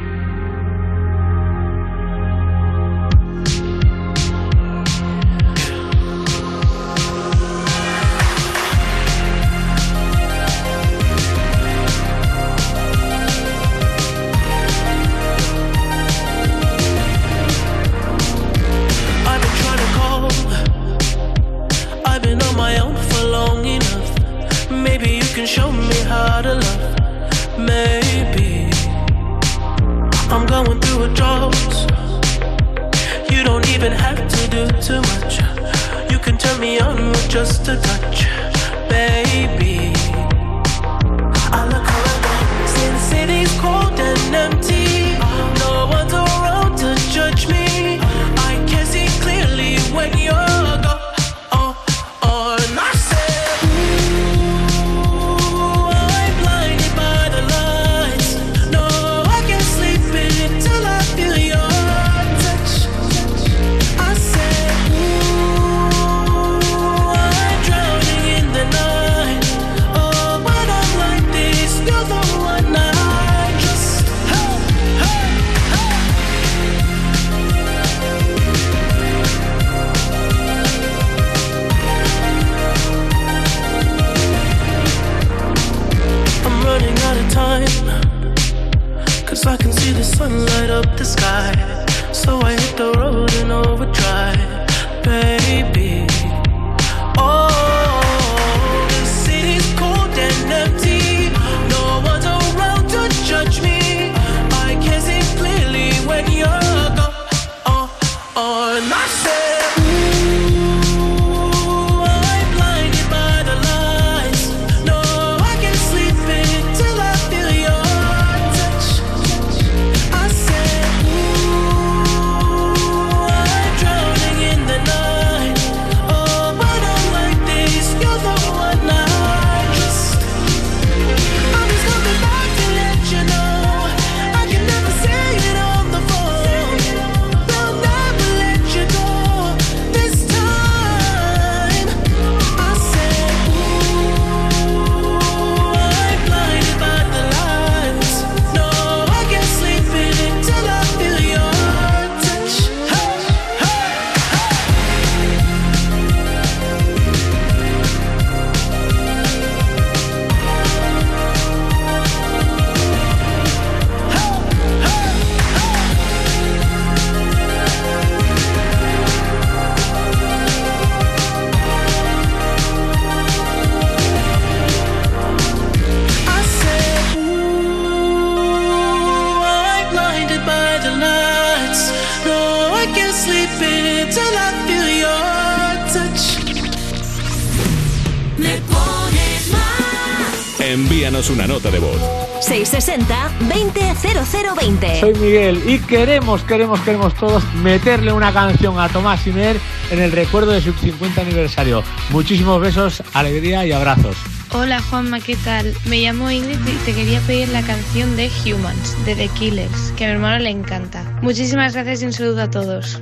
queremos, 195.91 196.41
queremos, 196.43 196.79
queremos 196.79 197.13
todos 197.15 197.43
meterle 197.55 198.13
una 198.13 198.31
canción 198.31 198.79
a 198.79 198.87
Tomás 198.87 199.23
Siner 199.23 199.57
en 199.91 199.99
el 199.99 200.13
recuerdo 200.13 200.51
de 200.51 200.61
su 200.61 200.71
50 200.71 201.19
aniversario. 201.19 201.83
Muchísimos 202.11 202.61
besos, 202.61 203.03
alegría 203.13 203.65
y 203.65 203.73
abrazos. 203.73 204.15
Hola 204.53 204.81
Juanma, 204.81 205.19
¿qué 205.19 205.35
tal? 205.43 205.73
Me 205.85 205.99
llamo 205.99 206.31
Ingrid 206.31 206.59
y 206.65 206.85
te 206.85 206.93
quería 206.93 207.19
pedir 207.21 207.49
la 207.49 207.61
canción 207.61 208.15
de 208.15 208.31
Humans, 208.45 209.05
de 209.05 209.15
The 209.15 209.27
Killers, 209.37 209.91
que 209.97 210.05
a 210.05 210.07
mi 210.07 210.13
hermano 210.13 210.39
le 210.39 210.49
encanta. 210.49 211.03
Muchísimas 211.21 211.73
gracias 211.73 212.03
y 212.03 212.05
un 212.05 212.13
saludo 212.13 212.43
a 212.43 212.49
todos. 212.49 213.01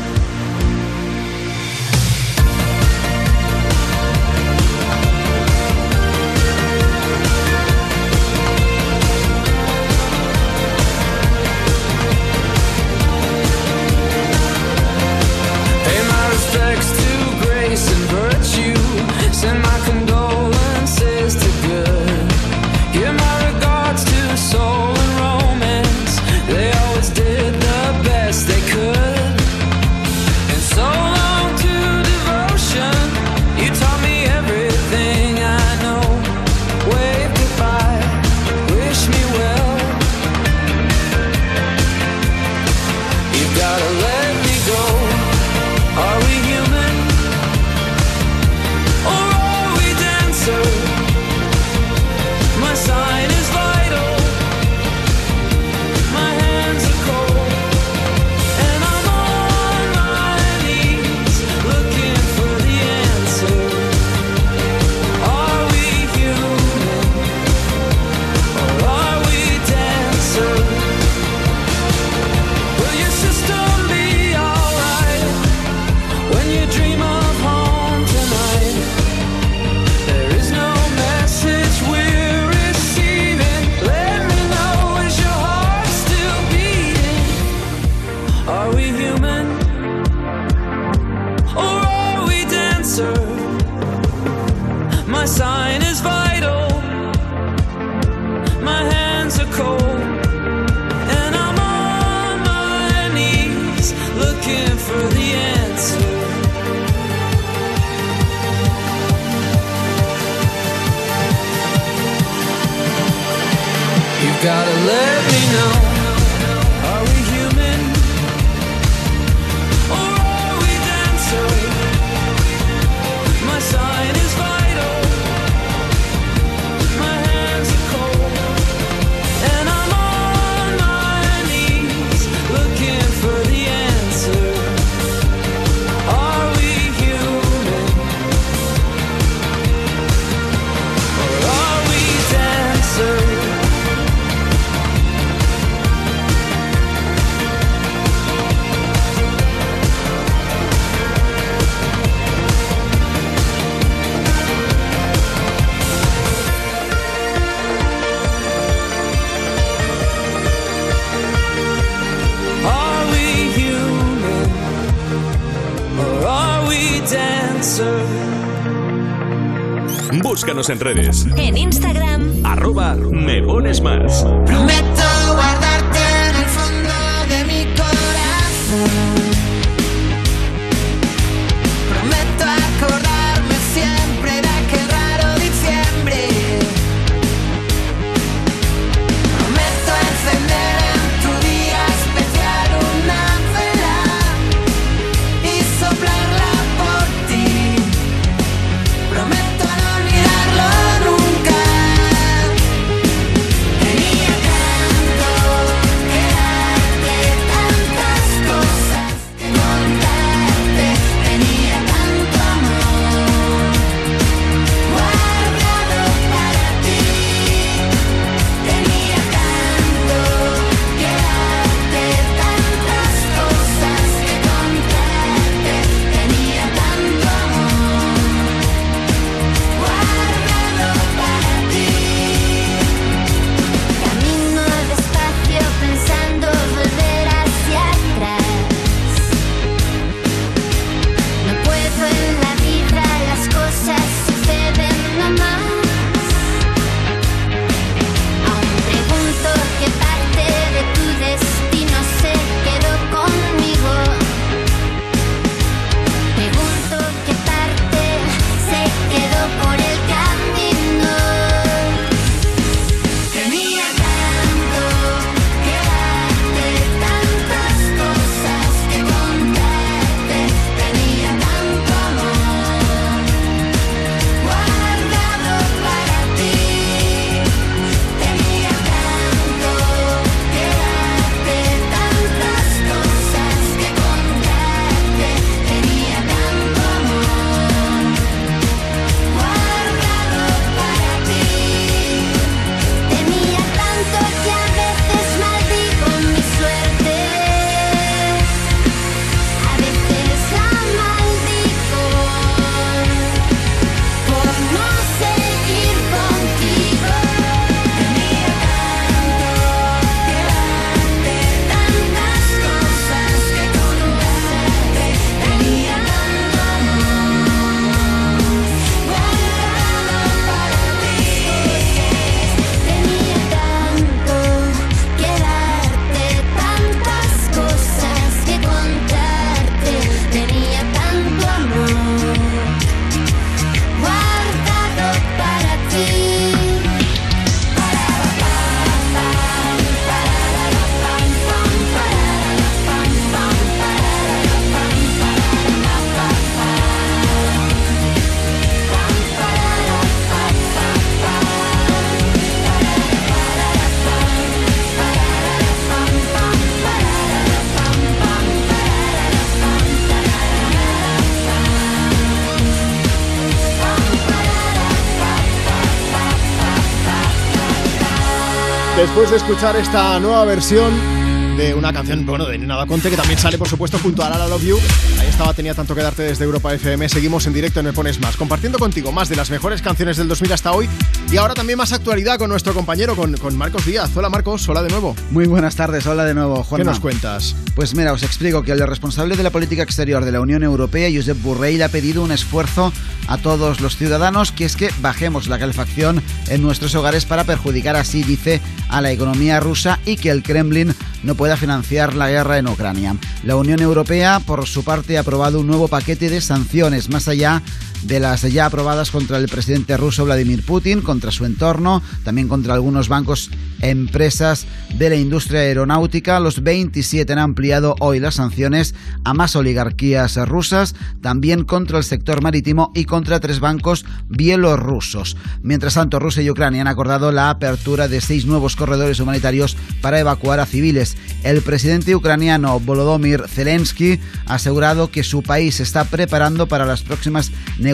en 170.71 170.79
redes. 170.79 171.25
En 171.35 171.57
Después 369.21 369.39
de 369.39 369.51
escuchar 369.51 369.75
esta 369.75 370.19
nueva 370.19 370.45
versión 370.45 370.91
de 371.55 371.75
una 371.75 371.93
canción, 371.93 372.25
bueno, 372.25 372.47
de 372.47 372.57
Nina 372.57 372.83
Conte, 372.87 373.11
que 373.11 373.15
también 373.15 373.37
sale, 373.37 373.59
por 373.59 373.67
supuesto, 373.67 373.99
junto 373.99 374.23
a 374.23 374.29
La 374.31 374.47
Love 374.47 374.63
You. 374.63 374.79
Ahí 375.19 375.27
estaba, 375.27 375.53
tenía 375.53 375.75
tanto 375.75 375.93
que 375.93 376.01
darte 376.01 376.23
desde 376.23 376.43
Europa 376.43 376.73
FM. 376.73 377.07
Seguimos 377.07 377.45
en 377.45 377.53
directo 377.53 377.81
en 377.81 377.85
Me 377.85 377.93
Pones 377.93 378.19
Más, 378.19 378.35
compartiendo 378.35 378.79
contigo 378.79 379.11
más 379.11 379.29
de 379.29 379.35
las 379.35 379.51
mejores 379.51 379.83
canciones 379.83 380.17
del 380.17 380.27
2000 380.27 380.53
hasta 380.53 380.71
hoy. 380.71 380.89
Y 381.31 381.37
ahora 381.37 381.53
también 381.53 381.77
más 381.77 381.93
actualidad 381.93 382.39
con 382.39 382.49
nuestro 382.49 382.73
compañero, 382.73 383.15
con, 383.15 383.37
con 383.37 383.55
Marcos 383.55 383.85
Díaz. 383.85 384.09
Hola, 384.15 384.29
Marcos, 384.29 384.67
hola 384.67 384.81
de 384.81 384.89
nuevo. 384.89 385.15
Muy 385.29 385.45
buenas 385.45 385.75
tardes, 385.75 386.07
hola 386.07 386.25
de 386.25 386.33
nuevo, 386.33 386.63
Juan. 386.63 386.81
¿Qué 386.81 386.85
nos 386.85 386.99
cuentas? 386.99 387.55
Pues 387.75 387.93
mira, 387.93 388.13
os 388.13 388.23
explico 388.23 388.63
que 388.63 388.71
el 388.71 388.87
responsable 388.87 389.37
de 389.37 389.43
la 389.43 389.51
política 389.51 389.83
exterior 389.83 390.25
de 390.25 390.31
la 390.31 390.41
Unión 390.41 390.63
Europea, 390.63 391.09
Josep 391.13 391.39
Borrell, 391.43 391.83
ha 391.83 391.89
pedido 391.89 392.23
un 392.23 392.31
esfuerzo 392.31 392.91
a 393.31 393.37
todos 393.37 393.79
los 393.79 393.95
ciudadanos, 393.95 394.51
que 394.51 394.65
es 394.65 394.75
que 394.75 394.89
bajemos 394.99 395.47
la 395.47 395.57
calefacción 395.57 396.21
en 396.49 396.61
nuestros 396.61 396.93
hogares 396.95 397.25
para 397.25 397.45
perjudicar 397.45 397.95
así, 397.95 398.23
dice, 398.23 398.59
a 398.89 398.99
la 398.99 399.11
economía 399.11 399.61
rusa 399.61 399.99
y 400.05 400.17
que 400.17 400.31
el 400.31 400.43
Kremlin 400.43 400.93
no 401.23 401.35
pueda 401.35 401.55
financiar 401.55 402.13
la 402.13 402.29
guerra 402.29 402.57
en 402.57 402.67
Ucrania. 402.67 403.15
La 403.43 403.55
Unión 403.55 403.81
Europea, 403.81 404.41
por 404.41 404.67
su 404.67 404.83
parte, 404.83 405.17
ha 405.17 405.21
aprobado 405.21 405.61
un 405.61 405.67
nuevo 405.67 405.87
paquete 405.87 406.29
de 406.29 406.41
sanciones 406.41 407.09
más 407.09 407.29
allá 407.29 407.61
de 408.03 408.19
las 408.19 408.41
ya 408.41 408.65
aprobadas 408.65 409.11
contra 409.11 409.37
el 409.37 409.47
presidente 409.47 409.97
ruso 409.97 410.25
Vladimir 410.25 410.65
Putin, 410.65 411.01
contra 411.01 411.31
su 411.31 411.45
entorno, 411.45 412.01
también 412.23 412.47
contra 412.47 412.73
algunos 412.73 413.07
bancos 413.07 413.49
empresas 413.81 414.65
de 414.95 415.09
la 415.09 415.15
industria 415.15 415.61
aeronáutica. 415.61 416.39
Los 416.39 416.63
27 416.63 417.33
han 417.33 417.39
ampliado 417.39 417.95
hoy 417.99 418.19
las 418.19 418.35
sanciones 418.35 418.95
a 419.23 419.33
más 419.33 419.55
oligarquías 419.55 420.37
rusas, 420.47 420.95
también 421.21 421.63
contra 421.63 421.97
el 421.97 422.03
sector 422.03 422.41
marítimo 422.41 422.91
y 422.95 423.05
contra 423.05 423.39
tres 423.39 423.59
bancos 423.59 424.05
bielorrusos. 424.29 425.37
Mientras 425.61 425.95
tanto, 425.95 426.19
Rusia 426.19 426.43
y 426.43 426.49
Ucrania 426.49 426.81
han 426.81 426.87
acordado 426.87 427.31
la 427.31 427.49
apertura 427.49 428.07
de 428.07 428.21
seis 428.21 428.45
nuevos 428.45 428.75
corredores 428.75 429.19
humanitarios 429.19 429.77
para 430.01 430.19
evacuar 430.19 430.59
a 430.59 430.65
civiles. 430.65 431.17
El 431.43 431.61
presidente 431.61 432.15
ucraniano 432.15 432.79
Volodymyr 432.79 433.47
Zelensky 433.47 434.19
ha 434.45 434.55
asegurado 434.55 435.11
que 435.11 435.23
su 435.23 435.43
país 435.43 435.79
está 435.79 436.05
preparando 436.05 436.67
para 436.67 436.85
las 436.85 437.01
próximas 437.01 437.51
negociaciones 437.77 437.90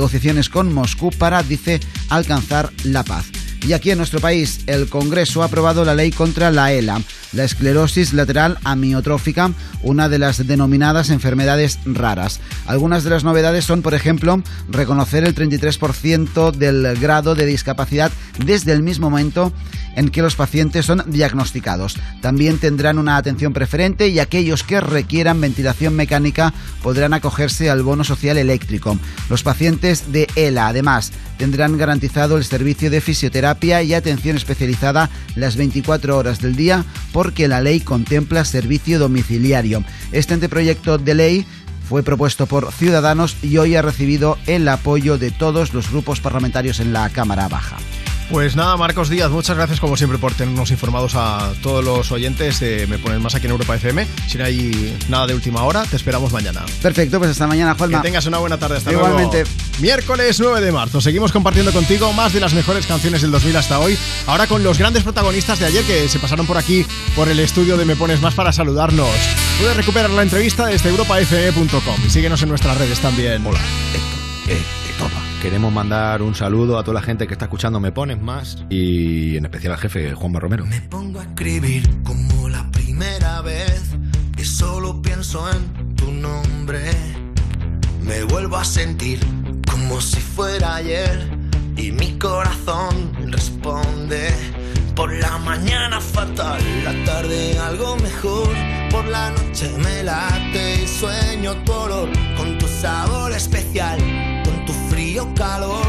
con 0.50 0.74
Moscú 0.74 1.12
para, 1.12 1.44
dice, 1.44 1.80
alcanzar 2.10 2.72
la 2.84 3.04
paz. 3.04 3.26
Y 3.66 3.74
aquí 3.74 3.92
en 3.92 3.98
nuestro 3.98 4.20
país, 4.20 4.62
el 4.68 4.88
Congreso 4.88 5.42
ha 5.42 5.46
aprobado 5.46 5.84
la 5.84 5.96
ley 5.96 6.12
contra 6.12 6.52
la 6.52 6.72
ELA, 6.72 7.02
la 7.34 7.44
esclerosis 7.44 8.14
lateral 8.14 8.58
amiotrófica, 8.64 9.52
una 9.82 10.10
de 10.10 10.20
las 10.20 10.46
denominadas 10.48 11.10
enfermedades 11.10 11.80
raras. 11.86 12.40
Algunas 12.66 13.04
de 13.04 13.10
las 13.10 13.24
novedades 13.24 13.66
son, 13.66 13.82
por 13.82 13.94
ejemplo, 13.94 14.42
reconocer 14.70 15.26
el 15.26 15.36
33% 15.36 16.52
del 16.52 16.98
grado 16.98 17.36
de 17.36 17.46
discapacidad 17.46 18.12
desde 18.46 18.72
el 18.72 18.84
mismo 18.84 19.10
momento 19.10 19.52
en 19.96 20.10
que 20.10 20.22
los 20.22 20.36
pacientes 20.36 20.86
son 20.86 21.04
diagnosticados. 21.08 21.98
También 22.22 22.60
tendrán 22.60 23.00
una 23.00 23.18
atención 23.18 23.52
preferente 23.52 24.08
y 24.08 24.20
aquellos 24.20 24.64
que 24.64 24.80
requieran 24.80 25.42
ventilación 25.42 25.96
mecánica 25.96 26.54
podrán 26.84 27.14
acogerse 27.14 27.70
al 27.70 27.82
bono 27.82 28.04
social 28.04 28.38
eléctrico. 28.38 28.98
Los 29.30 29.44
pacientes 29.44 30.12
de 30.12 30.28
ELA, 30.36 30.68
además, 30.68 31.12
tendrán 31.38 31.78
garantizado 31.78 32.38
el 32.38 32.44
servicio 32.44 32.90
de 32.90 33.02
fisioterapia 33.02 33.84
y 33.84 33.94
atención 33.94 34.36
especializada 34.38 35.10
las 35.36 35.56
24 35.56 36.18
horas 36.18 36.42
del 36.42 36.56
día 36.56 36.86
porque 37.14 37.48
la 37.48 37.62
ley 37.62 37.80
contempla 37.80 38.46
servicio 38.46 39.00
domiciliario. 39.00 39.84
Este 40.12 40.34
anteproyecto 40.34 40.98
de 40.98 41.16
ley 41.16 41.46
fue 41.88 42.04
propuesto 42.04 42.48
por 42.48 42.72
Ciudadanos 42.74 43.38
y 43.42 43.58
hoy 43.58 43.76
ha 43.76 43.82
recibido 43.82 44.38
el 44.46 44.68
apoyo 44.68 45.18
de 45.18 45.32
todos 45.32 45.74
los 45.74 45.90
grupos 45.90 46.20
parlamentarios 46.20 46.80
en 46.80 46.92
la 46.92 47.10
Cámara 47.10 47.48
Baja. 47.48 47.78
Pues 48.30 48.58
nada, 48.58 48.76
Marcos 48.76 49.08
Díaz, 49.10 49.32
muchas 49.32 49.56
gracias 49.56 49.80
como 49.80 49.96
siempre 49.96 50.20
por 50.20 50.34
tenernos 50.34 50.70
informados 50.72 51.16
a 51.16 51.54
todos 51.64 51.84
los 51.84 52.12
oyentes. 52.12 52.60
de 52.60 52.86
Me 52.86 52.98
ponen 53.00 53.22
más 53.22 53.36
aquí 53.36 53.46
en 53.46 53.52
Europa 53.52 53.76
FM. 53.76 54.06
Si 54.28 54.38
no 54.38 54.44
hay 54.44 54.98
nada 55.08 55.28
de 55.28 55.34
última 55.34 55.64
hora, 55.64 55.86
te 55.86 55.96
esperamos 55.96 56.34
mañana. 56.34 56.66
Perfecto, 56.82 57.20
pues 57.20 57.32
hasta 57.32 57.48
mañana, 57.48 57.76
Juanma. 57.76 58.02
Que 58.02 58.08
tengas 58.08 58.26
una 58.26 58.40
buena 58.40 58.58
tarde. 58.58 58.78
Hasta 58.78 58.92
Igualmente. 58.92 59.44
luego. 59.44 59.50
Miércoles 59.80 60.40
9 60.42 60.60
de 60.60 60.72
marzo. 60.74 61.00
Seguimos 61.00 61.32
compartiendo 61.32 61.72
contigo 61.72 62.12
más 62.12 62.34
de 62.34 62.42
las 62.42 62.54
mejores 62.54 62.86
canciones 62.86 63.22
del 63.22 63.32
2000 63.32 63.56
hasta 63.56 63.80
hoy. 63.80 63.98
Ahora 64.28 64.46
con 64.48 64.62
los 64.62 64.78
grandes 64.78 65.04
protagonistas 65.04 65.60
de 65.60 65.66
ayer 65.68 65.86
que 65.86 66.10
se 66.10 66.20
pasaron 66.20 66.46
por 66.46 66.58
aquí, 66.58 66.86
por 67.16 67.30
el 67.30 67.40
estudio 67.40 67.78
de 67.78 67.86
Me 67.86 67.96
Pones 67.96 68.22
Más 68.22 68.34
para 68.34 68.52
saludarnos. 68.52 69.08
Puedes 69.60 69.78
recuperar 69.78 70.10
la 70.10 70.24
entrevista 70.24 70.66
desde 70.66 70.90
europafm.com 70.90 71.96
y 72.06 72.10
síguenos 72.10 72.42
en 72.44 72.50
nuestras 72.50 72.78
redes 72.78 73.00
también. 73.00 73.46
Hola, 73.46 73.60
Héctor. 74.48 75.27
Queremos 75.42 75.72
mandar 75.72 76.24
un 76.24 76.34
saludo 76.34 76.80
a 76.80 76.84
toda 76.84 76.96
la 76.96 77.02
gente 77.02 77.28
que 77.28 77.34
está 77.34 77.46
escuchando 77.46 77.80
Me 77.80 77.92
Pones 77.92 78.20
Más 78.20 78.66
y 78.70 79.38
en 79.38 79.46
especial 79.46 79.74
al 79.74 79.80
jefe 79.80 80.14
Juanma 80.14 80.40
Romero. 80.40 80.66
Me 80.66 80.82
pongo 80.82 81.20
a 81.20 81.24
escribir 81.24 81.88
como 82.04 82.50
la 82.50 82.70
primera 82.72 83.42
vez 83.42 83.84
y 84.36 84.44
solo 84.44 85.00
pienso 85.02 85.48
en 85.52 85.96
tu 85.96 86.12
nombre. 86.12 86.82
Me 88.02 88.24
vuelvo 88.24 88.58
a 88.58 88.66
sentir 88.66 89.20
como 89.70 90.02
si 90.02 90.20
fuera 90.20 90.76
ayer 90.76 91.30
y 91.78 91.92
mi 91.92 92.18
corazón 92.18 93.14
responde. 93.32 94.30
Por 94.96 95.14
la 95.14 95.38
mañana 95.38 96.02
fatal, 96.02 96.60
la 96.84 97.06
tarde 97.06 97.58
algo 97.60 97.96
mejor. 97.98 98.50
Por 98.90 99.06
la 99.06 99.30
noche 99.30 99.70
me 99.78 100.04
late 100.04 100.84
y 100.84 100.88
sueño 100.88 101.54
tu 101.64 101.72
olor 101.72 102.10
con 102.36 102.58
tu 102.58 102.68
sabor 102.68 103.32
especial, 103.32 104.00
calor, 105.36 105.86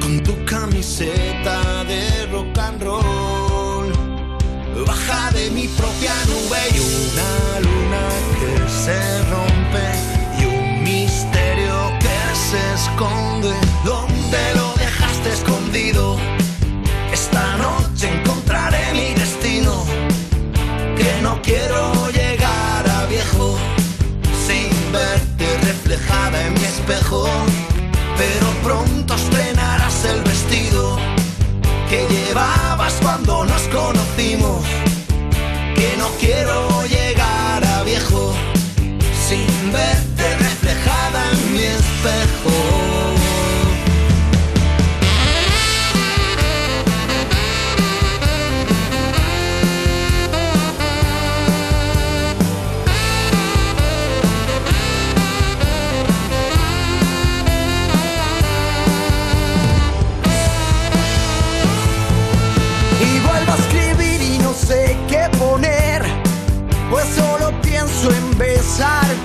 con 0.00 0.22
tu 0.22 0.32
camiseta 0.44 1.84
de 1.84 2.26
rock 2.32 2.58
and 2.58 2.82
roll. 2.82 3.92
Baja 4.86 5.30
de 5.32 5.50
mi 5.50 5.68
propia 5.68 6.14
nube 6.26 6.58
y 6.74 6.78
una 6.78 7.60
luna 7.60 8.04
que 8.38 8.68
se 8.68 8.98
rompe 9.30 9.86
y 10.40 10.44
un 10.46 10.82
misterio 10.82 11.92
que 11.98 12.18
se 12.34 12.60
esconde. 12.74 13.52
¿Dónde 13.84 14.54
lo 14.54 14.72
dejaste 14.74 15.32
escondido? 15.32 16.16
Esta 17.12 17.56
noche 17.56 18.08
encontraré 18.20 18.92
mi 18.92 19.14
destino. 19.14 19.84
Que 20.96 21.20
no 21.22 21.40
quiero 21.42 22.08
llegar 22.10 22.88
a 22.88 23.06
viejo 23.06 23.56
sin 24.46 24.70
verte 24.92 25.46
reflejada 25.62 26.46
en 26.46 26.54
mi 26.54 26.64
espejo. 26.64 27.45
No 36.06 36.18
quiero 36.18 36.75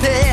happy 0.03 0.30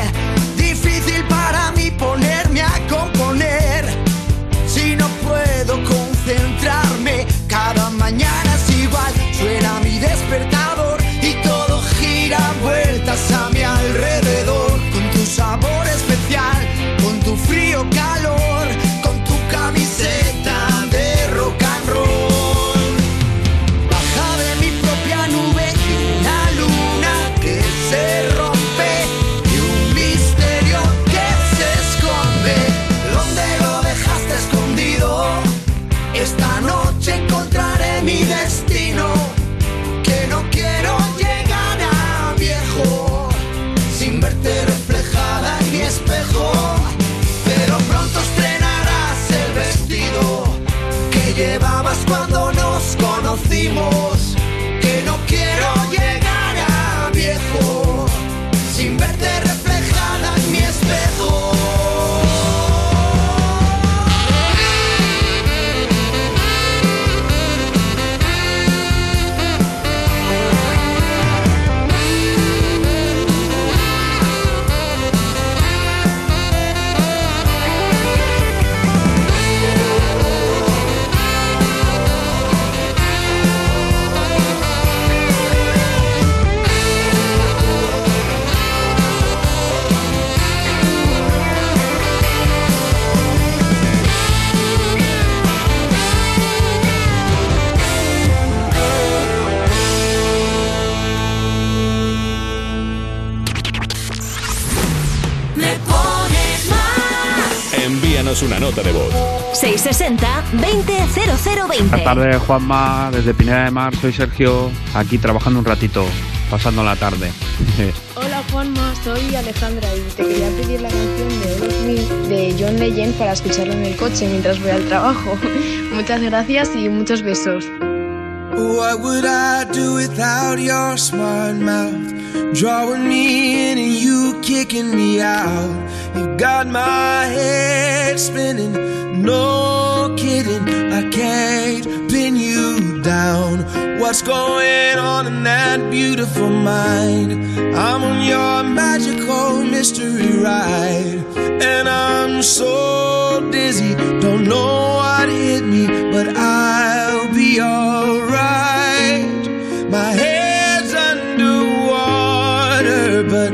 tardes, 112.15 112.41
Juanma, 112.41 113.11
desde 113.11 113.35
Pineda 113.35 113.65
de 113.65 113.71
Mar, 113.71 113.95
soy 113.95 114.11
Sergio, 114.11 114.71
aquí 114.95 115.19
trabajando 115.19 115.59
un 115.59 115.65
ratito, 115.65 116.03
pasando 116.49 116.83
la 116.83 116.95
tarde. 116.95 117.31
Hola 118.15 118.41
Juanma, 118.51 118.95
soy 119.03 119.35
Alejandra 119.35 119.87
y 119.95 120.01
te 120.15 120.23
quería 120.23 120.49
pedir 120.49 120.81
la 120.81 120.89
canción 120.89 121.29
de 121.39 122.27
Me 122.27 122.35
de 122.35 122.55
John 122.59 122.79
Legend 122.79 123.13
para 123.13 123.33
escucharla 123.33 123.75
en 123.75 123.85
el 123.85 123.95
coche 123.95 124.27
mientras 124.27 124.59
voy 124.59 124.71
al 124.71 124.85
trabajo. 124.85 125.37
Muchas 125.93 126.19
gracias 126.23 126.75
y 126.75 126.89
muchos 126.89 127.21
besos. 127.21 127.65
What 128.57 129.01
would 129.01 129.25
I 129.25 129.65
do 129.71 129.93
without 129.93 130.57
your 130.57 130.97
smart 130.97 131.57
mouth? 131.57 131.93
Drawing 132.55 133.07
me 133.07 133.71
in 133.71 133.77
and 133.77 133.93
you 133.93 134.41
kicking 134.41 134.95
me 134.95 135.21
out. 135.21 135.69
You 136.15 136.35
got 136.37 136.65
my 136.65 137.25
head 137.27 138.19
spinning, 138.19 138.73
no 139.21 140.15
kidding. 140.17 140.67
I 140.91 141.07
can't. 141.11 141.98
What's 143.99 144.21
going 144.21 144.97
on 144.97 145.27
in 145.27 145.43
that 145.43 145.91
beautiful 145.91 146.49
mind? 146.49 147.33
I'm 147.75 148.01
on 148.01 148.25
your 148.25 148.63
magical 148.63 149.61
mystery 149.61 150.41
ride. 150.41 151.21
And 151.61 151.89
I'm 151.89 152.41
so 152.41 153.49
dizzy, 153.51 153.95
don't 154.21 154.45
know 154.45 154.95
what 154.95 155.27
hit 155.27 155.65
me, 155.65 155.87
but 156.13 156.37
I'll 156.37 157.27
be 157.33 157.59
alright. 157.59 159.49
My 159.91 160.13
head's 160.13 160.93
underwater, 160.93 161.65
but 163.25 163.51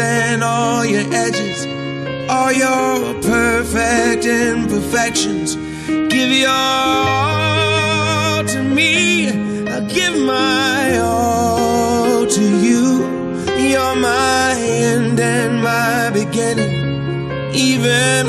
and 0.00 0.42
all 0.42 0.84
your 0.84 1.04
edges, 1.12 1.66
all 2.28 2.52
your 2.52 3.14
perfect 3.22 4.24
imperfections. 4.24 5.56
Give 5.86 6.30
your 6.30 6.50
all 6.50 8.44
to 8.44 8.62
me. 8.62 9.28
I'll 9.68 9.86
give 9.86 10.16
my 10.20 10.98
all 10.98 12.26
to 12.26 12.42
you. 12.66 13.00
You're 13.70 13.96
my 13.96 14.54
end 14.58 15.20
and 15.20 15.62
my 15.62 16.10
beginning. 16.10 17.54
Even 17.54 18.28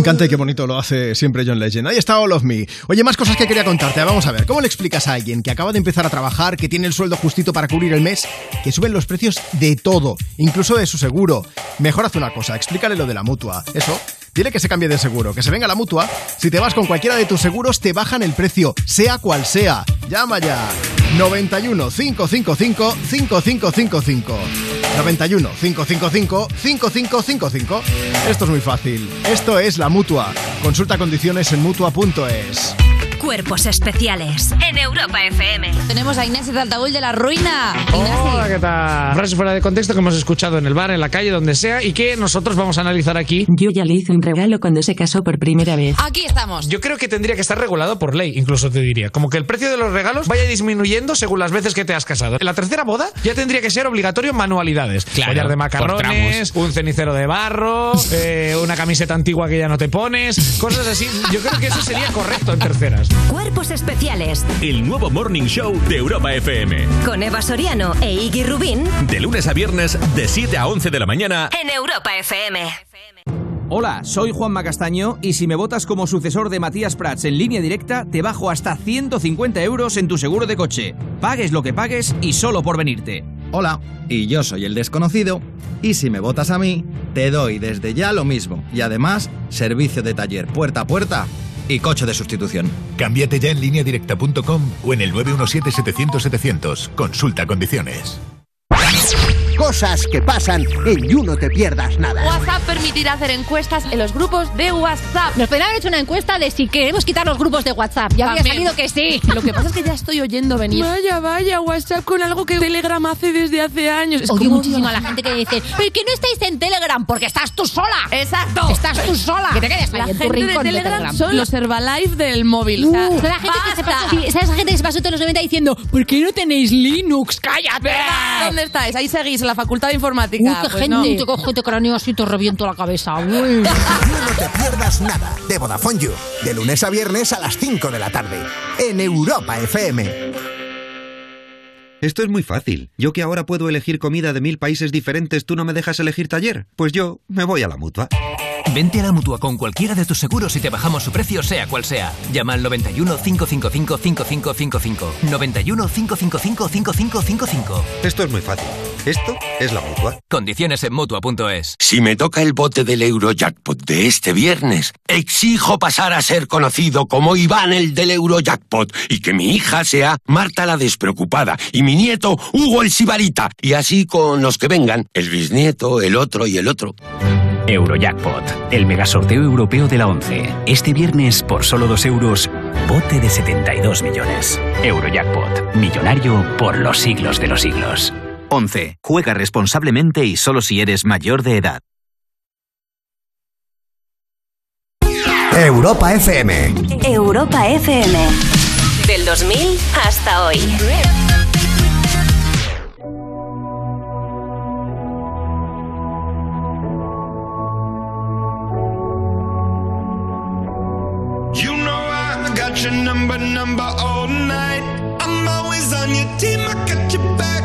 Oh. 0.00 0.02
Qué 0.02 0.04
bien 0.04 0.16
canta 0.16 0.24
y 0.24 0.28
qué 0.28 0.36
bonito 0.36 0.66
lo 0.66 0.78
hace 0.78 1.14
siempre 1.14 1.44
John 1.46 1.58
Legend. 1.58 1.88
Ahí 1.88 1.98
está 1.98 2.18
All 2.20 2.32
of 2.32 2.42
Me. 2.42 2.66
Oye, 2.88 3.04
más 3.04 3.16
cosas 3.16 3.36
que 3.36 3.46
quería 3.46 3.64
contarte. 3.64 4.02
Vamos 4.02 4.26
a 4.26 4.32
ver, 4.32 4.46
¿cómo 4.46 4.60
le 4.60 4.66
explicas 4.66 5.06
a 5.08 5.14
alguien 5.14 5.42
que 5.42 5.50
acaba 5.50 5.72
de 5.72 5.78
empezar 5.78 6.06
a 6.06 6.10
trabajar, 6.10 6.56
que 6.56 6.68
tiene 6.68 6.86
el 6.86 6.92
sueldo 6.92 7.16
justito 7.16 7.52
para 7.52 7.68
cubrir 7.68 7.92
el 7.92 8.00
mes, 8.00 8.26
que 8.64 8.72
suben 8.72 8.92
los 8.92 9.04
precios 9.04 9.38
de 9.52 9.76
todo, 9.76 10.16
incluso 10.38 10.76
de 10.76 10.86
su 10.86 10.96
seguro? 10.96 11.44
Mejor 11.80 12.06
haz 12.06 12.16
una 12.16 12.32
cosa, 12.32 12.56
explícale 12.56 12.96
lo 12.96 13.06
de 13.06 13.14
la 13.14 13.22
mutua. 13.22 13.62
Eso, 13.74 14.00
dile 14.40 14.50
que 14.50 14.58
se 14.58 14.70
cambie 14.70 14.88
de 14.88 14.96
seguro, 14.96 15.34
que 15.34 15.42
se 15.42 15.50
venga 15.50 15.68
la 15.68 15.74
mutua. 15.74 16.08
Si 16.38 16.50
te 16.50 16.58
vas 16.58 16.72
con 16.72 16.86
cualquiera 16.86 17.14
de 17.14 17.26
tus 17.26 17.42
seguros, 17.42 17.78
te 17.78 17.92
bajan 17.92 18.22
el 18.22 18.32
precio, 18.32 18.74
sea 18.86 19.18
cual 19.18 19.44
sea. 19.44 19.84
Llama 20.08 20.38
ya. 20.38 20.66
91 21.18 21.90
555 21.90 22.96
5555. 23.06 24.38
91 24.96 25.50
555 25.60 26.48
5555. 26.56 27.82
Esto 28.30 28.44
es 28.44 28.50
muy 28.50 28.60
fácil. 28.60 29.10
Esto 29.28 29.58
es 29.58 29.76
la 29.76 29.90
mutua. 29.90 30.32
Consulta 30.62 30.96
condiciones 30.96 31.52
en 31.52 31.62
mutua.es. 31.62 32.74
Cuerpos 33.30 33.64
especiales 33.66 34.50
en 34.68 34.76
Europa 34.76 35.24
FM. 35.24 35.70
Tenemos 35.86 36.18
a 36.18 36.26
Inés 36.26 36.46
de 36.46 36.52
de 36.52 37.00
la 37.00 37.12
Ruina. 37.12 37.74
Hola, 37.92 38.48
¿qué 38.48 38.58
tal? 38.58 39.14
Frases 39.14 39.36
fuera 39.36 39.54
de 39.54 39.60
contexto 39.60 39.94
que 39.94 40.00
hemos 40.00 40.16
escuchado 40.16 40.58
en 40.58 40.66
el 40.66 40.74
bar, 40.74 40.90
en 40.90 40.98
la 40.98 41.10
calle, 41.10 41.30
donde 41.30 41.54
sea, 41.54 41.80
y 41.80 41.92
que 41.92 42.16
nosotros 42.16 42.56
vamos 42.56 42.78
a 42.78 42.80
analizar 42.80 43.16
aquí. 43.16 43.46
Yo 43.50 43.70
ya 43.70 43.84
le 43.84 43.94
hice 43.94 44.10
un 44.10 44.20
regalo 44.20 44.58
cuando 44.58 44.82
se 44.82 44.96
casó 44.96 45.22
por 45.22 45.38
primera 45.38 45.76
vez. 45.76 45.94
Aquí 46.04 46.24
estamos. 46.26 46.68
Yo 46.68 46.80
creo 46.80 46.96
que 46.96 47.06
tendría 47.06 47.36
que 47.36 47.40
estar 47.40 47.56
regulado 47.56 48.00
por 48.00 48.16
ley, 48.16 48.32
incluso 48.34 48.68
te 48.68 48.80
diría. 48.80 49.10
Como 49.10 49.30
que 49.30 49.36
el 49.36 49.46
precio 49.46 49.70
de 49.70 49.76
los 49.76 49.92
regalos 49.92 50.26
vaya 50.26 50.42
disminuyendo 50.42 51.14
según 51.14 51.38
las 51.38 51.52
veces 51.52 51.72
que 51.72 51.84
te 51.84 51.94
has 51.94 52.04
casado. 52.04 52.38
En 52.40 52.44
la 52.44 52.54
tercera 52.54 52.82
boda 52.82 53.10
ya 53.22 53.36
tendría 53.36 53.60
que 53.60 53.70
ser 53.70 53.86
obligatorio 53.86 54.32
manualidades. 54.32 55.04
Claro, 55.04 55.30
Collar 55.30 55.48
de 55.48 55.56
macarrones, 55.56 56.50
un 56.56 56.72
cenicero 56.72 57.14
de 57.14 57.28
barro, 57.28 57.92
eh, 58.10 58.56
una 58.60 58.74
camiseta 58.74 59.14
antigua 59.14 59.48
que 59.48 59.56
ya 59.56 59.68
no 59.68 59.78
te 59.78 59.88
pones, 59.88 60.58
cosas 60.60 60.88
así. 60.88 61.06
Yo 61.30 61.38
creo 61.38 61.60
que 61.60 61.68
eso 61.68 61.80
sería 61.80 62.08
correcto 62.08 62.54
en 62.54 62.58
terceras. 62.58 63.08
Cuerpos 63.28 63.70
especiales 63.70 64.44
El 64.60 64.86
nuevo 64.86 65.10
Morning 65.10 65.44
Show 65.44 65.78
de 65.88 65.96
Europa 65.96 66.32
FM. 66.34 66.86
con 67.04 67.22
Eva 67.22 67.42
Soriano 67.42 67.92
e 68.00 68.12
Iggy 68.12 68.44
Rubín 68.44 68.84
De 69.08 69.20
lunes 69.20 69.46
a 69.46 69.52
viernes, 69.52 69.98
de 70.16 70.26
7 70.28 70.56
a 70.56 70.66
11 70.66 70.90
de 70.90 70.98
la 70.98 71.06
mañana. 71.06 71.48
en 71.60 71.70
Europa 71.70 72.10
FM. 72.18 72.60
Hola, 73.68 74.00
soy 74.02 74.32
Juanma 74.32 74.64
Castaño 74.64 75.18
y 75.22 75.34
si 75.34 75.46
me 75.46 75.54
votas 75.54 75.86
como 75.86 76.08
sucesor 76.08 76.48
de 76.48 76.58
Matías 76.58 76.96
Prats 76.96 77.24
en 77.24 77.38
línea 77.38 77.60
directa, 77.60 78.04
te 78.10 78.20
bajo 78.20 78.50
hasta 78.50 78.76
150 78.76 79.62
euros 79.62 79.96
en 79.96 80.08
tu 80.08 80.18
seguro 80.18 80.46
de 80.46 80.56
coche. 80.56 80.94
Pagues 81.20 81.52
lo 81.52 81.62
que 81.62 81.72
pagues 81.72 82.14
y 82.20 82.32
solo 82.32 82.62
por 82.64 82.76
venirte. 82.76 83.24
Hola, 83.52 83.80
y 84.08 84.26
yo 84.26 84.42
soy 84.42 84.64
el 84.64 84.74
desconocido, 84.74 85.40
y 85.82 85.94
si 85.94 86.10
me 86.10 86.18
votas 86.20 86.50
a 86.50 86.58
mí, 86.58 86.84
te 87.14 87.30
doy 87.30 87.58
desde 87.60 87.94
ya 87.94 88.12
lo 88.12 88.24
mismo, 88.24 88.64
y 88.72 88.80
además, 88.80 89.30
servicio 89.50 90.02
de 90.02 90.14
taller 90.14 90.46
puerta 90.48 90.80
a 90.82 90.86
puerta 90.86 91.26
y 91.74 91.80
coche 91.80 92.06
de 92.06 92.14
sustitución. 92.14 92.70
Cámbiate 92.96 93.40
ya 93.40 93.50
en 93.50 93.60
lineadirecta.com 93.60 94.62
o 94.84 94.94
en 94.94 95.00
el 95.00 95.12
917-700-700. 95.12 96.94
Consulta 96.94 97.46
condiciones. 97.46 98.20
Cosas 99.60 100.06
que 100.10 100.22
pasan 100.22 100.64
en 100.86 101.06
You 101.06 101.22
No 101.22 101.36
Te 101.36 101.50
Pierdas 101.50 101.98
Nada. 101.98 102.24
WhatsApp 102.24 102.62
permitirá 102.62 103.12
hacer 103.12 103.30
encuestas 103.30 103.84
en 103.90 103.98
los 103.98 104.14
grupos 104.14 104.56
de 104.56 104.72
WhatsApp. 104.72 105.36
Nos 105.36 105.48
podrían 105.48 105.68
haber 105.68 105.80
hecho 105.80 105.88
una 105.88 105.98
encuesta 105.98 106.38
de 106.38 106.50
si 106.50 106.66
queremos 106.66 107.04
quitar 107.04 107.26
los 107.26 107.36
grupos 107.36 107.62
de 107.64 107.72
WhatsApp. 107.72 108.10
Ya 108.16 108.24
También. 108.24 108.46
salido 108.46 108.74
que 108.74 108.88
sí. 108.88 109.20
Lo 109.34 109.42
que 109.42 109.52
pasa 109.52 109.68
es 109.68 109.74
que 109.74 109.82
ya 109.82 109.92
estoy 109.92 110.18
oyendo 110.22 110.56
venir. 110.56 110.82
Vaya, 110.82 111.20
vaya, 111.20 111.60
WhatsApp 111.60 112.04
con 112.06 112.22
algo 112.22 112.46
que 112.46 112.58
Telegram 112.58 113.04
hace 113.04 113.34
desde 113.34 113.60
hace 113.60 113.90
años. 113.90 114.22
Es 114.22 114.30
Odio 114.30 114.44
como- 114.44 114.56
muchísimo 114.56 114.88
a 114.88 114.92
la 114.92 115.02
gente 115.02 115.22
que 115.22 115.34
dice, 115.34 115.60
¿por 115.60 115.92
qué 115.92 116.04
no 116.06 116.12
estáis 116.14 116.40
en 116.40 116.58
Telegram? 116.58 117.04
Porque 117.04 117.26
estás 117.26 117.52
tú 117.52 117.66
sola. 117.66 118.08
Exacto. 118.12 118.66
Estás 118.70 119.04
tú 119.04 119.14
sola. 119.14 119.50
Que 119.52 119.60
te 119.60 119.68
quedes 119.68 119.92
ahí 119.92 120.00
La 120.00 120.06
en 120.10 120.16
tu 120.16 120.22
gente 120.24 120.36
de 120.40 120.46
rincón 120.46 120.62
Telegram 120.64 121.14
son 121.14 121.36
los 121.36 121.52
Herbalife 121.52 122.16
del 122.16 122.46
móvil. 122.46 122.86
O 122.86 122.90
sea, 122.92 123.08
Uh, 123.10 123.22
la 123.22 123.38
gente 123.38 123.58
que 123.68 123.76
se 123.76 123.84
pasó, 123.84 124.08
sí, 124.10 124.18
esa 124.24 124.40
gente 124.54 124.72
que 124.72 124.76
se 124.78 124.82
pasó 124.82 124.98
todos 125.00 125.12
los 125.12 125.20
90 125.20 125.40
diciendo, 125.40 125.76
¿por 125.90 126.06
qué 126.06 126.20
no 126.20 126.32
tenéis 126.32 126.70
Linux? 126.72 127.38
¡Cállate! 127.40 127.90
¿Dónde 128.46 128.62
estáis? 128.62 128.96
Ahí 128.96 129.06
seguís, 129.08 129.42
en 129.42 129.48
la 129.50 129.54
Facultad 129.56 129.88
de 129.88 129.92
Uy, 129.92 129.96
Informática. 129.96 130.62
qué 130.62 130.68
Pues 130.68 130.82
gente, 130.82 130.88
no. 130.96 131.02
te 131.02 131.26
cojo, 131.26 131.52
te 131.52 131.62
cráneo 131.62 131.94
así, 131.94 132.14
te 132.14 132.24
reviento 132.24 132.66
la 132.66 132.74
cabeza. 132.74 133.16
Uy. 133.16 133.62
No 133.62 133.70
Te 134.38 134.48
Pierdas 134.58 135.00
Nada 135.00 135.36
de 135.48 135.58
Vodafone 135.58 135.98
You. 135.98 136.12
De 136.44 136.54
lunes 136.54 136.82
a 136.84 136.90
viernes 136.90 137.32
a 137.32 137.40
las 137.40 137.56
5 137.58 137.90
de 137.90 137.98
la 137.98 138.10
tarde. 138.10 138.38
En 138.78 139.00
Europa 139.00 139.58
FM. 139.58 140.30
Esto 142.00 142.22
es 142.22 142.28
muy 142.30 142.42
fácil. 142.42 142.90
Yo 142.96 143.12
que 143.12 143.22
ahora 143.22 143.44
puedo 143.44 143.68
elegir 143.68 143.98
comida 143.98 144.32
de 144.32 144.40
mil 144.40 144.58
países 144.58 144.90
diferentes, 144.92 145.44
¿tú 145.44 145.54
no 145.56 145.64
me 145.66 145.74
dejas 145.74 146.00
elegir 146.00 146.28
taller? 146.28 146.66
Pues 146.76 146.92
yo 146.92 147.20
me 147.28 147.44
voy 147.44 147.62
a 147.62 147.68
la 147.68 147.76
mutua. 147.76 148.08
Vente 148.74 149.00
a 149.00 149.02
la 149.02 149.12
mutua 149.12 149.38
con 149.38 149.56
cualquiera 149.58 149.94
de 149.96 150.04
tus 150.04 150.18
seguros 150.18 150.54
y 150.54 150.60
te 150.60 150.70
bajamos 150.70 151.02
su 151.02 151.10
precio, 151.10 151.42
sea 151.42 151.66
cual 151.66 151.84
sea. 151.84 152.12
Llama 152.32 152.52
al 152.54 152.62
91 152.62 153.18
555 153.20 153.98
5555. 153.98 155.12
91 155.30 155.88
555 155.88 156.68
5555. 156.68 157.84
Esto 158.04 158.22
es 158.22 158.30
muy 158.30 158.40
fácil. 158.40 158.68
Esto 159.06 159.34
es 159.58 159.72
la 159.72 159.80
mutua. 159.80 160.18
Condiciones 160.28 160.84
en 160.84 160.92
mutua.es. 160.92 161.74
Si 161.78 162.02
me 162.02 162.16
toca 162.16 162.42
el 162.42 162.52
bote 162.52 162.84
del 162.84 163.02
Eurojackpot 163.02 163.82
de 163.86 164.06
este 164.06 164.34
viernes, 164.34 164.92
exijo 165.08 165.78
pasar 165.78 166.12
a 166.12 166.20
ser 166.20 166.48
conocido 166.48 167.06
como 167.06 167.34
Iván 167.34 167.72
el 167.72 167.94
del 167.94 168.10
Eurojackpot 168.10 168.94
y 169.08 169.20
que 169.20 169.32
mi 169.32 169.54
hija 169.54 169.84
sea 169.84 170.18
Marta 170.26 170.66
la 170.66 170.76
despreocupada 170.76 171.56
y 171.72 171.82
mi 171.82 171.96
nieto 171.96 172.36
Hugo 172.52 172.82
el 172.82 172.90
Sibarita 172.90 173.48
y 173.62 173.72
así 173.72 174.04
con 174.04 174.42
los 174.42 174.58
que 174.58 174.68
vengan, 174.68 175.06
el 175.14 175.30
bisnieto, 175.30 176.02
el 176.02 176.16
otro 176.16 176.46
y 176.46 176.58
el 176.58 176.68
otro. 176.68 176.94
Eurojackpot, 177.66 178.72
el 178.72 178.84
megasorteo 178.84 179.42
europeo 179.42 179.88
de 179.88 179.96
la 179.96 180.08
11. 180.08 180.54
Este 180.66 180.92
viernes, 180.92 181.42
por 181.42 181.64
solo 181.64 181.86
2 181.86 182.04
euros, 182.06 182.50
bote 182.86 183.18
de 183.18 183.30
72 183.30 184.02
millones. 184.02 184.60
Eurojackpot, 184.82 185.74
millonario 185.76 186.44
por 186.58 186.78
los 186.78 186.98
siglos 186.98 187.40
de 187.40 187.46
los 187.46 187.62
siglos. 187.62 188.12
11. 188.50 188.98
Juega 189.02 189.34
responsablemente 189.34 190.24
y 190.24 190.36
solo 190.36 190.60
si 190.60 190.80
eres 190.80 191.04
mayor 191.04 191.42
de 191.42 191.56
edad. 191.56 191.80
Europa 195.52 196.14
FM. 196.14 196.74
Europa 197.04 197.68
FM. 197.68 198.18
Del 199.06 199.24
2000 199.24 199.78
hasta 200.04 200.44
hoy. 200.46 200.58
You 211.52 211.76
know 211.76 211.90
I 211.90 212.54
got 212.56 212.82
your 212.82 212.92
number, 212.92 213.38
number 213.38 213.82
all 213.82 214.28
night. 214.28 214.82
I'm 215.20 215.48
always 215.48 215.92
on 215.92 216.14
your 216.14 216.28
team, 216.38 216.60
I 216.60 216.74
got 216.86 217.12
your 217.12 217.36
back, 217.36 217.64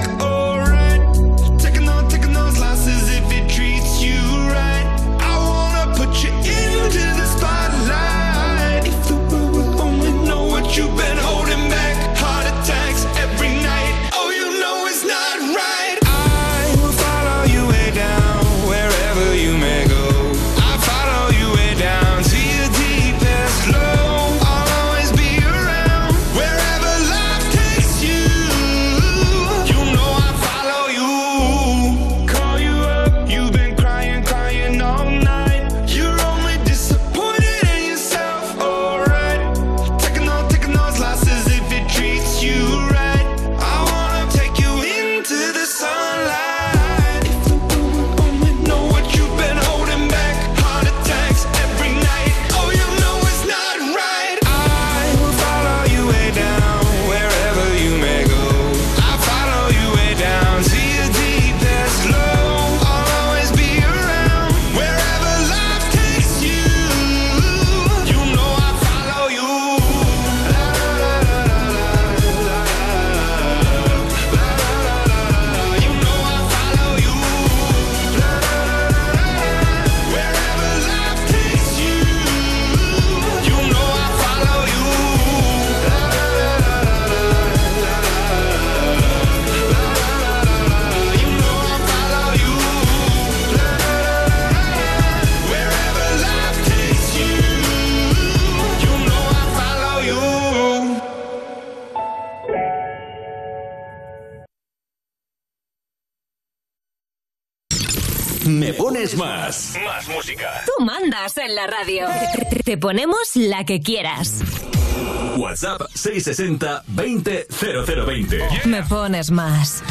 Me 108.46 108.74
pones 108.74 109.18
más. 109.18 109.76
Más 109.84 110.08
música. 110.08 110.64
Tú 110.66 110.86
mandas 110.86 111.36
en 111.38 111.56
la 111.56 111.66
radio. 111.66 112.06
Te 112.64 112.78
ponemos 112.78 113.18
la 113.36 113.66
que 113.66 113.82
quieras. 113.82 114.42
WhatsApp 115.36 115.82
660 115.94 116.84
20 116.88 117.48
0020. 117.50 118.40
Me 118.66 118.84
pones 118.84 119.32
más. 119.32 119.84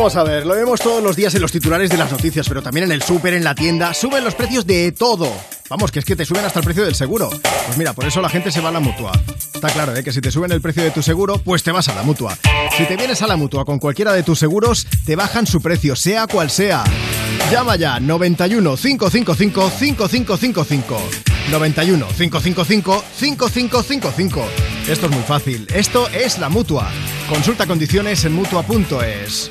Vamos 0.00 0.16
a 0.16 0.22
ver, 0.22 0.46
lo 0.46 0.54
vemos 0.54 0.80
todos 0.80 1.02
los 1.02 1.14
días 1.14 1.34
en 1.34 1.42
los 1.42 1.52
titulares 1.52 1.90
de 1.90 1.98
las 1.98 2.10
noticias, 2.10 2.48
pero 2.48 2.62
también 2.62 2.84
en 2.84 2.92
el 2.92 3.02
súper, 3.02 3.34
en 3.34 3.44
la 3.44 3.54
tienda, 3.54 3.92
suben 3.92 4.24
los 4.24 4.34
precios 4.34 4.66
de 4.66 4.92
todo. 4.92 5.30
Vamos, 5.68 5.92
que 5.92 5.98
es 5.98 6.06
que 6.06 6.16
te 6.16 6.24
suben 6.24 6.42
hasta 6.42 6.60
el 6.60 6.64
precio 6.64 6.86
del 6.86 6.94
seguro. 6.94 7.28
Pues 7.28 7.76
mira, 7.76 7.92
por 7.92 8.06
eso 8.06 8.22
la 8.22 8.30
gente 8.30 8.50
se 8.50 8.62
va 8.62 8.70
a 8.70 8.72
la 8.72 8.80
mutua. 8.80 9.12
Está 9.52 9.68
claro, 9.68 9.94
¿eh? 9.94 10.02
que 10.02 10.10
si 10.10 10.22
te 10.22 10.30
suben 10.30 10.52
el 10.52 10.62
precio 10.62 10.82
de 10.82 10.90
tu 10.90 11.02
seguro, 11.02 11.36
pues 11.36 11.62
te 11.62 11.70
vas 11.70 11.88
a 11.90 11.94
la 11.94 12.02
mutua. 12.02 12.34
Si 12.78 12.86
te 12.86 12.96
vienes 12.96 13.20
a 13.20 13.26
la 13.26 13.36
mutua 13.36 13.66
con 13.66 13.78
cualquiera 13.78 14.14
de 14.14 14.22
tus 14.22 14.38
seguros, 14.38 14.86
te 15.04 15.16
bajan 15.16 15.46
su 15.46 15.60
precio, 15.60 15.94
sea 15.94 16.26
cual 16.26 16.48
sea. 16.48 16.82
Llama 17.52 17.76
ya 17.76 18.00
91 18.00 18.76
555 18.76 19.70
5555. 19.70 20.98
91 21.50 22.06
555 22.06 23.04
5555. 23.18 24.44
Esto 24.88 25.06
es 25.06 25.12
muy 25.12 25.22
fácil. 25.24 25.66
Esto 25.74 26.08
es 26.08 26.38
la 26.38 26.48
mutua. 26.48 26.88
Consulta 27.28 27.66
condiciones 27.66 28.24
en 28.24 28.32
mutua.es. 28.32 29.50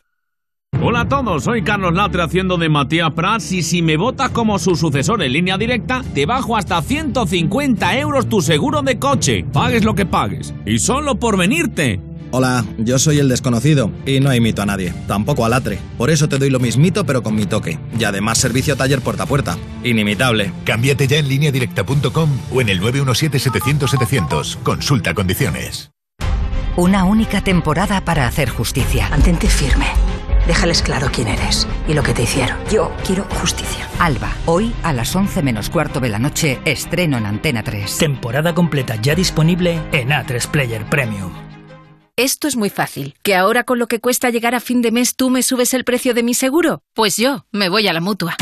Hola 0.83 1.01
a 1.01 1.07
todos, 1.07 1.43
soy 1.43 1.61
Carlos 1.61 1.93
Latre 1.93 2.23
haciendo 2.23 2.57
de 2.57 2.67
Matías 2.67 3.11
Prats 3.11 3.51
y 3.51 3.61
si 3.61 3.83
me 3.83 3.97
votas 3.97 4.31
como 4.31 4.57
su 4.57 4.75
sucesor 4.75 5.21
en 5.21 5.31
línea 5.31 5.55
directa, 5.55 6.01
te 6.15 6.25
bajo 6.25 6.57
hasta 6.57 6.81
150 6.81 7.99
euros 7.99 8.27
tu 8.27 8.41
seguro 8.41 8.81
de 8.81 8.97
coche. 8.97 9.45
Pagues 9.53 9.83
lo 9.85 9.93
que 9.93 10.07
pagues. 10.07 10.55
Y 10.65 10.79
solo 10.79 11.19
por 11.19 11.37
venirte. 11.37 11.99
Hola, 12.31 12.65
yo 12.79 12.97
soy 12.97 13.19
el 13.19 13.29
desconocido 13.29 13.91
y 14.07 14.21
no 14.21 14.33
imito 14.33 14.63
a 14.63 14.65
nadie, 14.65 14.91
tampoco 15.07 15.45
a 15.45 15.49
Latre. 15.49 15.77
Por 15.99 16.09
eso 16.09 16.27
te 16.27 16.39
doy 16.39 16.49
lo 16.49 16.59
mismito 16.59 17.05
pero 17.05 17.21
con 17.21 17.35
mi 17.35 17.45
toque. 17.45 17.77
Y 17.99 18.03
además 18.03 18.39
servicio 18.39 18.75
taller 18.75 19.01
puerta 19.01 19.23
a 19.23 19.27
puerta. 19.27 19.57
Inimitable. 19.83 20.51
Cámbiate 20.63 21.07
ya 21.07 21.19
en 21.19 21.29
lineadirecta.com 21.29 22.29
o 22.51 22.59
en 22.59 22.69
el 22.69 22.81
917-700-700. 22.81 24.57
Consulta 24.63 25.13
condiciones. 25.13 25.91
Una 26.75 27.03
única 27.03 27.41
temporada 27.41 28.03
para 28.03 28.25
hacer 28.25 28.49
justicia. 28.49 29.09
Mantente 29.11 29.47
firme. 29.47 29.85
Déjales 30.51 30.81
claro 30.81 31.07
quién 31.13 31.29
eres 31.29 31.65
y 31.87 31.93
lo 31.93 32.03
que 32.03 32.13
te 32.13 32.23
hicieron. 32.23 32.57
Yo 32.69 32.91
quiero 33.07 33.23
justicia. 33.39 33.87
Alba, 33.99 34.35
hoy 34.45 34.73
a 34.83 34.91
las 34.91 35.15
11 35.15 35.41
menos 35.43 35.69
cuarto 35.69 36.01
de 36.01 36.09
la 36.09 36.19
noche, 36.19 36.59
estreno 36.65 37.17
en 37.17 37.25
Antena 37.25 37.63
3. 37.63 37.97
Temporada 37.97 38.53
completa 38.53 38.97
ya 38.97 39.15
disponible 39.15 39.79
en 39.93 40.09
A3 40.09 40.45
Player 40.49 40.85
Premium. 40.89 41.31
Esto 42.17 42.49
es 42.49 42.57
muy 42.57 42.69
fácil. 42.69 43.15
¿Que 43.23 43.35
ahora 43.35 43.63
con 43.63 43.79
lo 43.79 43.87
que 43.87 44.01
cuesta 44.01 44.29
llegar 44.29 44.53
a 44.53 44.59
fin 44.59 44.81
de 44.81 44.91
mes 44.91 45.15
tú 45.15 45.29
me 45.29 45.41
subes 45.41 45.73
el 45.73 45.85
precio 45.85 46.13
de 46.13 46.21
mi 46.21 46.33
seguro? 46.33 46.81
Pues 46.95 47.15
yo 47.15 47.45
me 47.53 47.69
voy 47.69 47.87
a 47.87 47.93
la 47.93 48.01
mutua. 48.01 48.35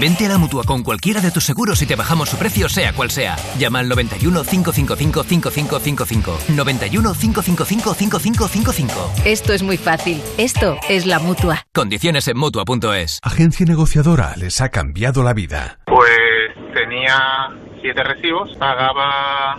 Vente 0.00 0.26
a 0.26 0.28
la 0.28 0.38
mutua 0.38 0.64
con 0.64 0.82
cualquiera 0.82 1.20
de 1.20 1.30
tus 1.30 1.44
seguros 1.44 1.80
y 1.82 1.86
te 1.86 1.94
bajamos 1.94 2.28
su 2.28 2.36
precio, 2.36 2.68
sea 2.68 2.92
cual 2.92 3.10
sea. 3.10 3.36
Llama 3.58 3.78
al 3.78 3.88
91 3.88 4.42
555 4.42 5.22
5555. 5.22 6.38
91 6.54 7.14
555 7.14 7.94
5555. 7.94 9.12
Esto 9.24 9.52
es 9.52 9.62
muy 9.62 9.76
fácil. 9.76 10.20
Esto 10.36 10.78
es 10.88 11.06
la 11.06 11.18
mutua. 11.18 11.66
Condiciones 11.72 12.26
en 12.28 12.38
mutua.es. 12.38 13.20
Agencia 13.22 13.66
negociadora 13.66 14.34
les 14.36 14.60
ha 14.60 14.70
cambiado 14.70 15.22
la 15.22 15.32
vida. 15.32 15.78
Pues 15.86 16.74
tenía 16.74 17.50
siete 17.80 18.02
recibos, 18.02 18.50
pagaba 18.58 19.58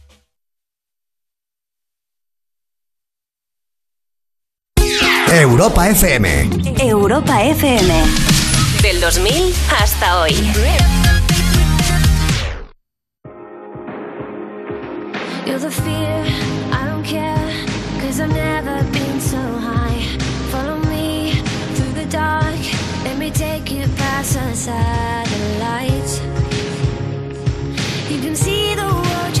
Europa 5.33 5.87
FM. 5.87 6.27
Europa 6.81 7.41
FM. 7.41 7.87
Del 8.81 8.99
2000 8.99 9.53
hasta 9.69 10.19
hoy. 10.19 10.33
You're 15.45 15.57
the 15.57 15.71
fear, 15.71 16.25
I 16.73 16.85
don't 16.85 17.05
care, 17.05 17.53
cause 18.01 18.19
I've 18.19 18.33
never 18.33 18.83
been 18.91 19.21
so 19.21 19.37
high. 19.37 20.01
Follow 20.51 20.77
me 20.89 21.41
through 21.75 21.93
the 21.93 22.07
dark, 22.11 22.59
let 23.05 23.17
me 23.17 23.31
take 23.31 23.71
you 23.71 23.87
past 23.95 24.33
the 24.33 24.53
satellites. 24.53 26.19
You 28.09 28.19
can 28.19 28.35
see 28.35 28.75
the 28.75 28.83
world 28.83 29.40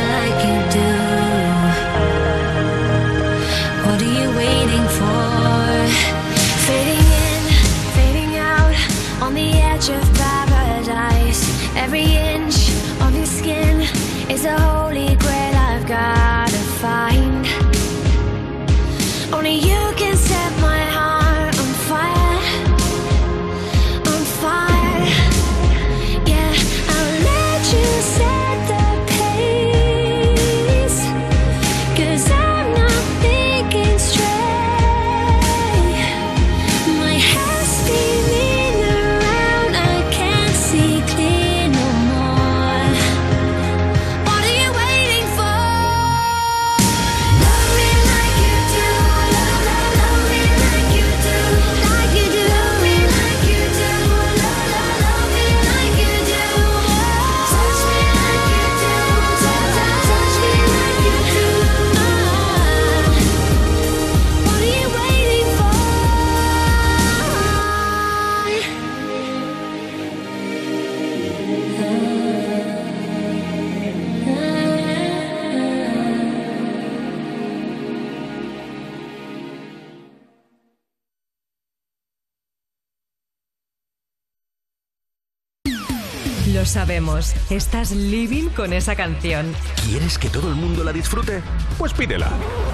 Estás 87.51 87.91
living 87.91 88.47
con 88.47 88.71
esa 88.71 88.95
canción. 88.95 89.53
¿Quieres 89.85 90.17
que 90.17 90.29
todo 90.29 90.47
el 90.47 90.55
mundo 90.55 90.85
la 90.85 90.93
disfrute? 90.93 91.41
Pues 91.77 91.91
pídela. 91.91 92.29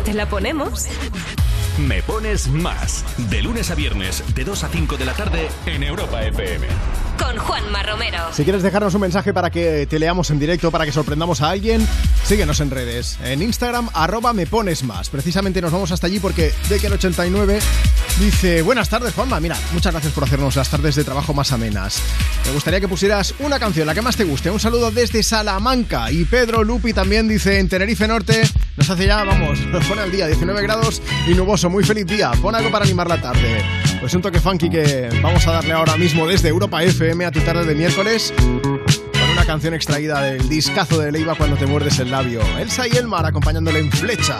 ¿Te 0.06 0.14
la 0.14 0.30
ponemos? 0.30 0.86
Me 1.80 2.04
pones 2.04 2.48
más. 2.48 3.04
De 3.30 3.42
lunes 3.42 3.72
a 3.72 3.76
viernes, 3.76 4.24
de 4.36 4.44
2 4.44 4.64
a 4.64 4.68
5 4.70 4.98
de 4.98 5.06
la 5.06 5.14
tarde, 5.14 5.48
en 5.66 5.82
Europa 5.82 6.24
FM. 6.24 6.68
Con 7.18 7.38
Juanma 7.38 7.82
Romero. 7.82 8.20
Si 8.32 8.44
quieres 8.44 8.62
dejarnos 8.62 8.94
un 8.94 9.02
mensaje 9.02 9.34
para 9.34 9.50
que 9.50 9.88
te 9.88 9.98
leamos 9.98 10.30
en 10.30 10.38
directo, 10.38 10.70
para 10.70 10.86
que 10.86 10.92
sorprendamos 10.92 11.42
a 11.42 11.50
alguien, 11.50 11.88
síguenos 12.24 12.60
en 12.60 12.70
redes. 12.70 13.18
En 13.24 13.42
Instagram, 13.42 13.90
arroba 13.96 14.32
me 14.34 14.46
pones 14.46 14.84
más. 14.84 15.10
Precisamente 15.10 15.60
nos 15.60 15.72
vamos 15.72 15.92
hasta 15.92 16.06
allí 16.06 16.20
porque 16.20 16.54
de 16.70 16.80
que 16.80 16.86
el 16.86 16.94
89 16.94 17.60
dice, 18.20 18.62
buenas 18.62 18.90
tardes 18.90 19.14
Juanma, 19.14 19.40
mira, 19.40 19.58
muchas 19.74 19.94
gracias 19.94 20.14
por 20.14 20.24
hacernos 20.24 20.56
las 20.56 20.70
tardes 20.70 20.96
de 20.96 21.04
trabajo 21.04 21.34
más 21.34 21.52
amenas. 21.52 22.02
Me 22.46 22.52
gustaría 22.52 22.80
que 22.80 22.88
pusieras 22.88 23.34
una 23.40 23.60
canción, 23.60 23.88
la 23.88 23.94
que 23.94 24.02
más 24.02 24.16
te 24.16 24.24
guste. 24.24 24.50
Un 24.50 24.60
saludo 24.60 24.92
desde 24.92 25.24
Salamanca. 25.24 26.12
Y 26.12 26.26
Pedro 26.26 26.64
Lupi 26.64 26.94
también 26.94 27.28
dice, 27.28 27.60
en 27.60 27.70
Tenerife 27.70 28.08
Norte, 28.08 28.44
nos 28.76 28.90
hace 28.90 29.06
ya, 29.06 29.24
vamos, 29.24 29.60
nos 29.68 29.86
pone 29.86 30.02
al 30.02 30.12
día, 30.12 30.28
19 30.28 30.62
grados 30.62 31.02
y 31.28 31.34
nuboso. 31.34 31.70
Muy 31.70 31.84
feliz 31.84 32.06
día. 32.06 32.32
Pon 32.42 32.56
algo 32.56 32.72
para 32.72 32.86
animar 32.86 33.08
la 33.08 33.22
tarde. 33.22 33.64
Pues 34.00 34.14
un 34.14 34.22
toque 34.22 34.40
funky 34.40 34.70
que 34.70 35.10
vamos 35.22 35.48
a 35.48 35.52
darle 35.52 35.74
ahora 35.74 35.98
mismo 35.98 36.28
desde 36.28 36.50
Europa 36.50 36.84
FM 36.84 37.26
a 37.26 37.32
tu 37.32 37.40
tarde 37.42 37.66
de 37.66 37.76
miércoles 37.76 38.34
con 38.38 39.30
una 39.32 39.46
canción 39.46 39.74
extraída 39.74 40.22
del 40.22 40.48
discazo 40.48 41.00
de 41.00 41.12
Leiva 41.12 41.36
cuando 41.36 41.58
te 41.58 41.66
muerdes 41.66 42.00
el 42.00 42.12
labio. 42.12 42.42
Elsa 42.58 42.88
y 42.88 42.96
Elmar 42.96 43.26
acompañándole 43.26 43.80
en 43.80 43.92
flecha. 43.92 44.40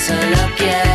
Solo 0.00 0.54
quiero 0.56 0.89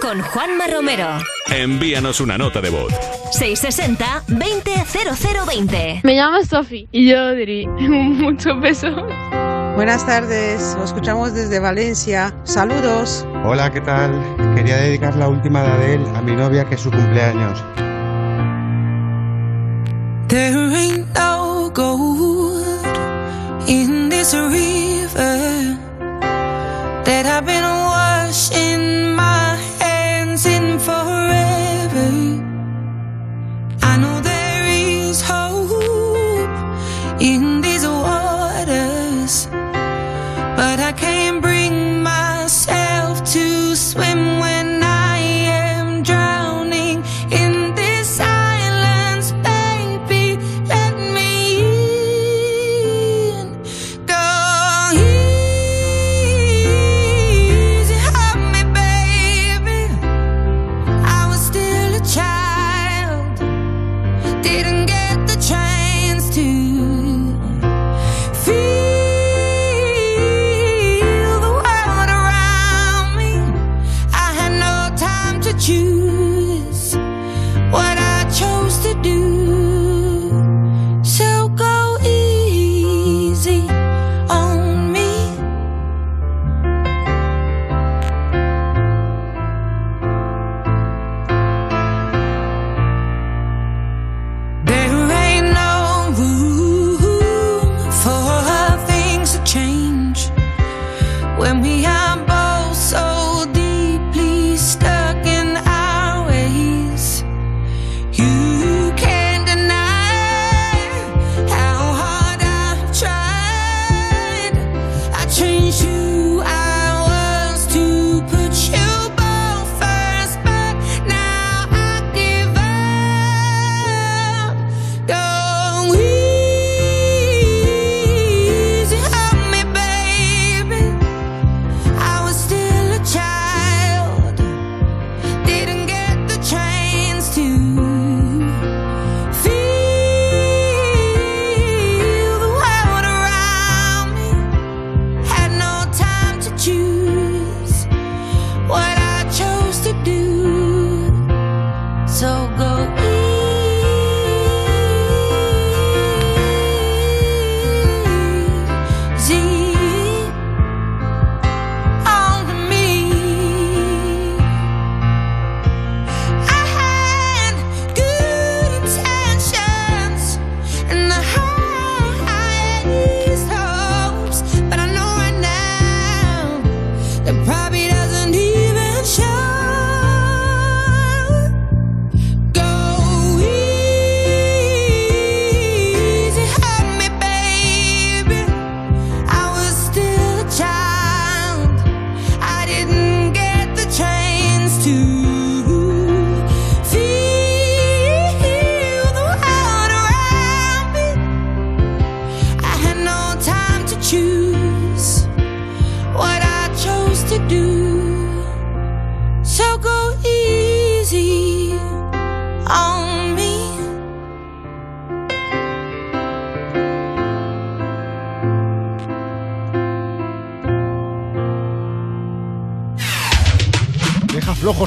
con 0.00 0.20
Juanma 0.20 0.66
Romero. 0.66 1.06
Envíanos 1.50 2.20
una 2.20 2.36
nota 2.38 2.60
de 2.60 2.70
voz. 2.70 2.92
660-200020. 3.38 6.00
Me 6.02 6.14
llamo 6.14 6.42
Sofi 6.44 6.88
y 6.92 7.08
yo 7.08 7.32
diría 7.32 7.68
mucho 7.70 8.60
peso. 8.60 8.88
Buenas 9.74 10.06
tardes, 10.06 10.74
lo 10.78 10.84
escuchamos 10.84 11.34
desde 11.34 11.58
Valencia. 11.58 12.32
Saludos. 12.44 13.26
Hola, 13.44 13.72
¿qué 13.72 13.80
tal? 13.80 14.12
Quería 14.54 14.76
dedicar 14.76 15.16
la 15.16 15.28
última 15.28 15.62
de 15.62 15.68
Adele 15.68 16.08
a 16.16 16.22
mi 16.22 16.32
novia 16.32 16.64
que 16.64 16.76
es 16.76 16.80
su 16.80 16.90
cumpleaños. 16.90 17.62
There 20.28 20.74
ain't 20.74 21.12
no 21.14 21.70
gold 21.74 22.64
in 23.66 24.08
this 24.08 24.32
river 24.34 25.76
that 27.04 27.26
I've 27.26 27.44
been 27.44 27.62
washing 27.64 29.13
forever. 30.84 31.63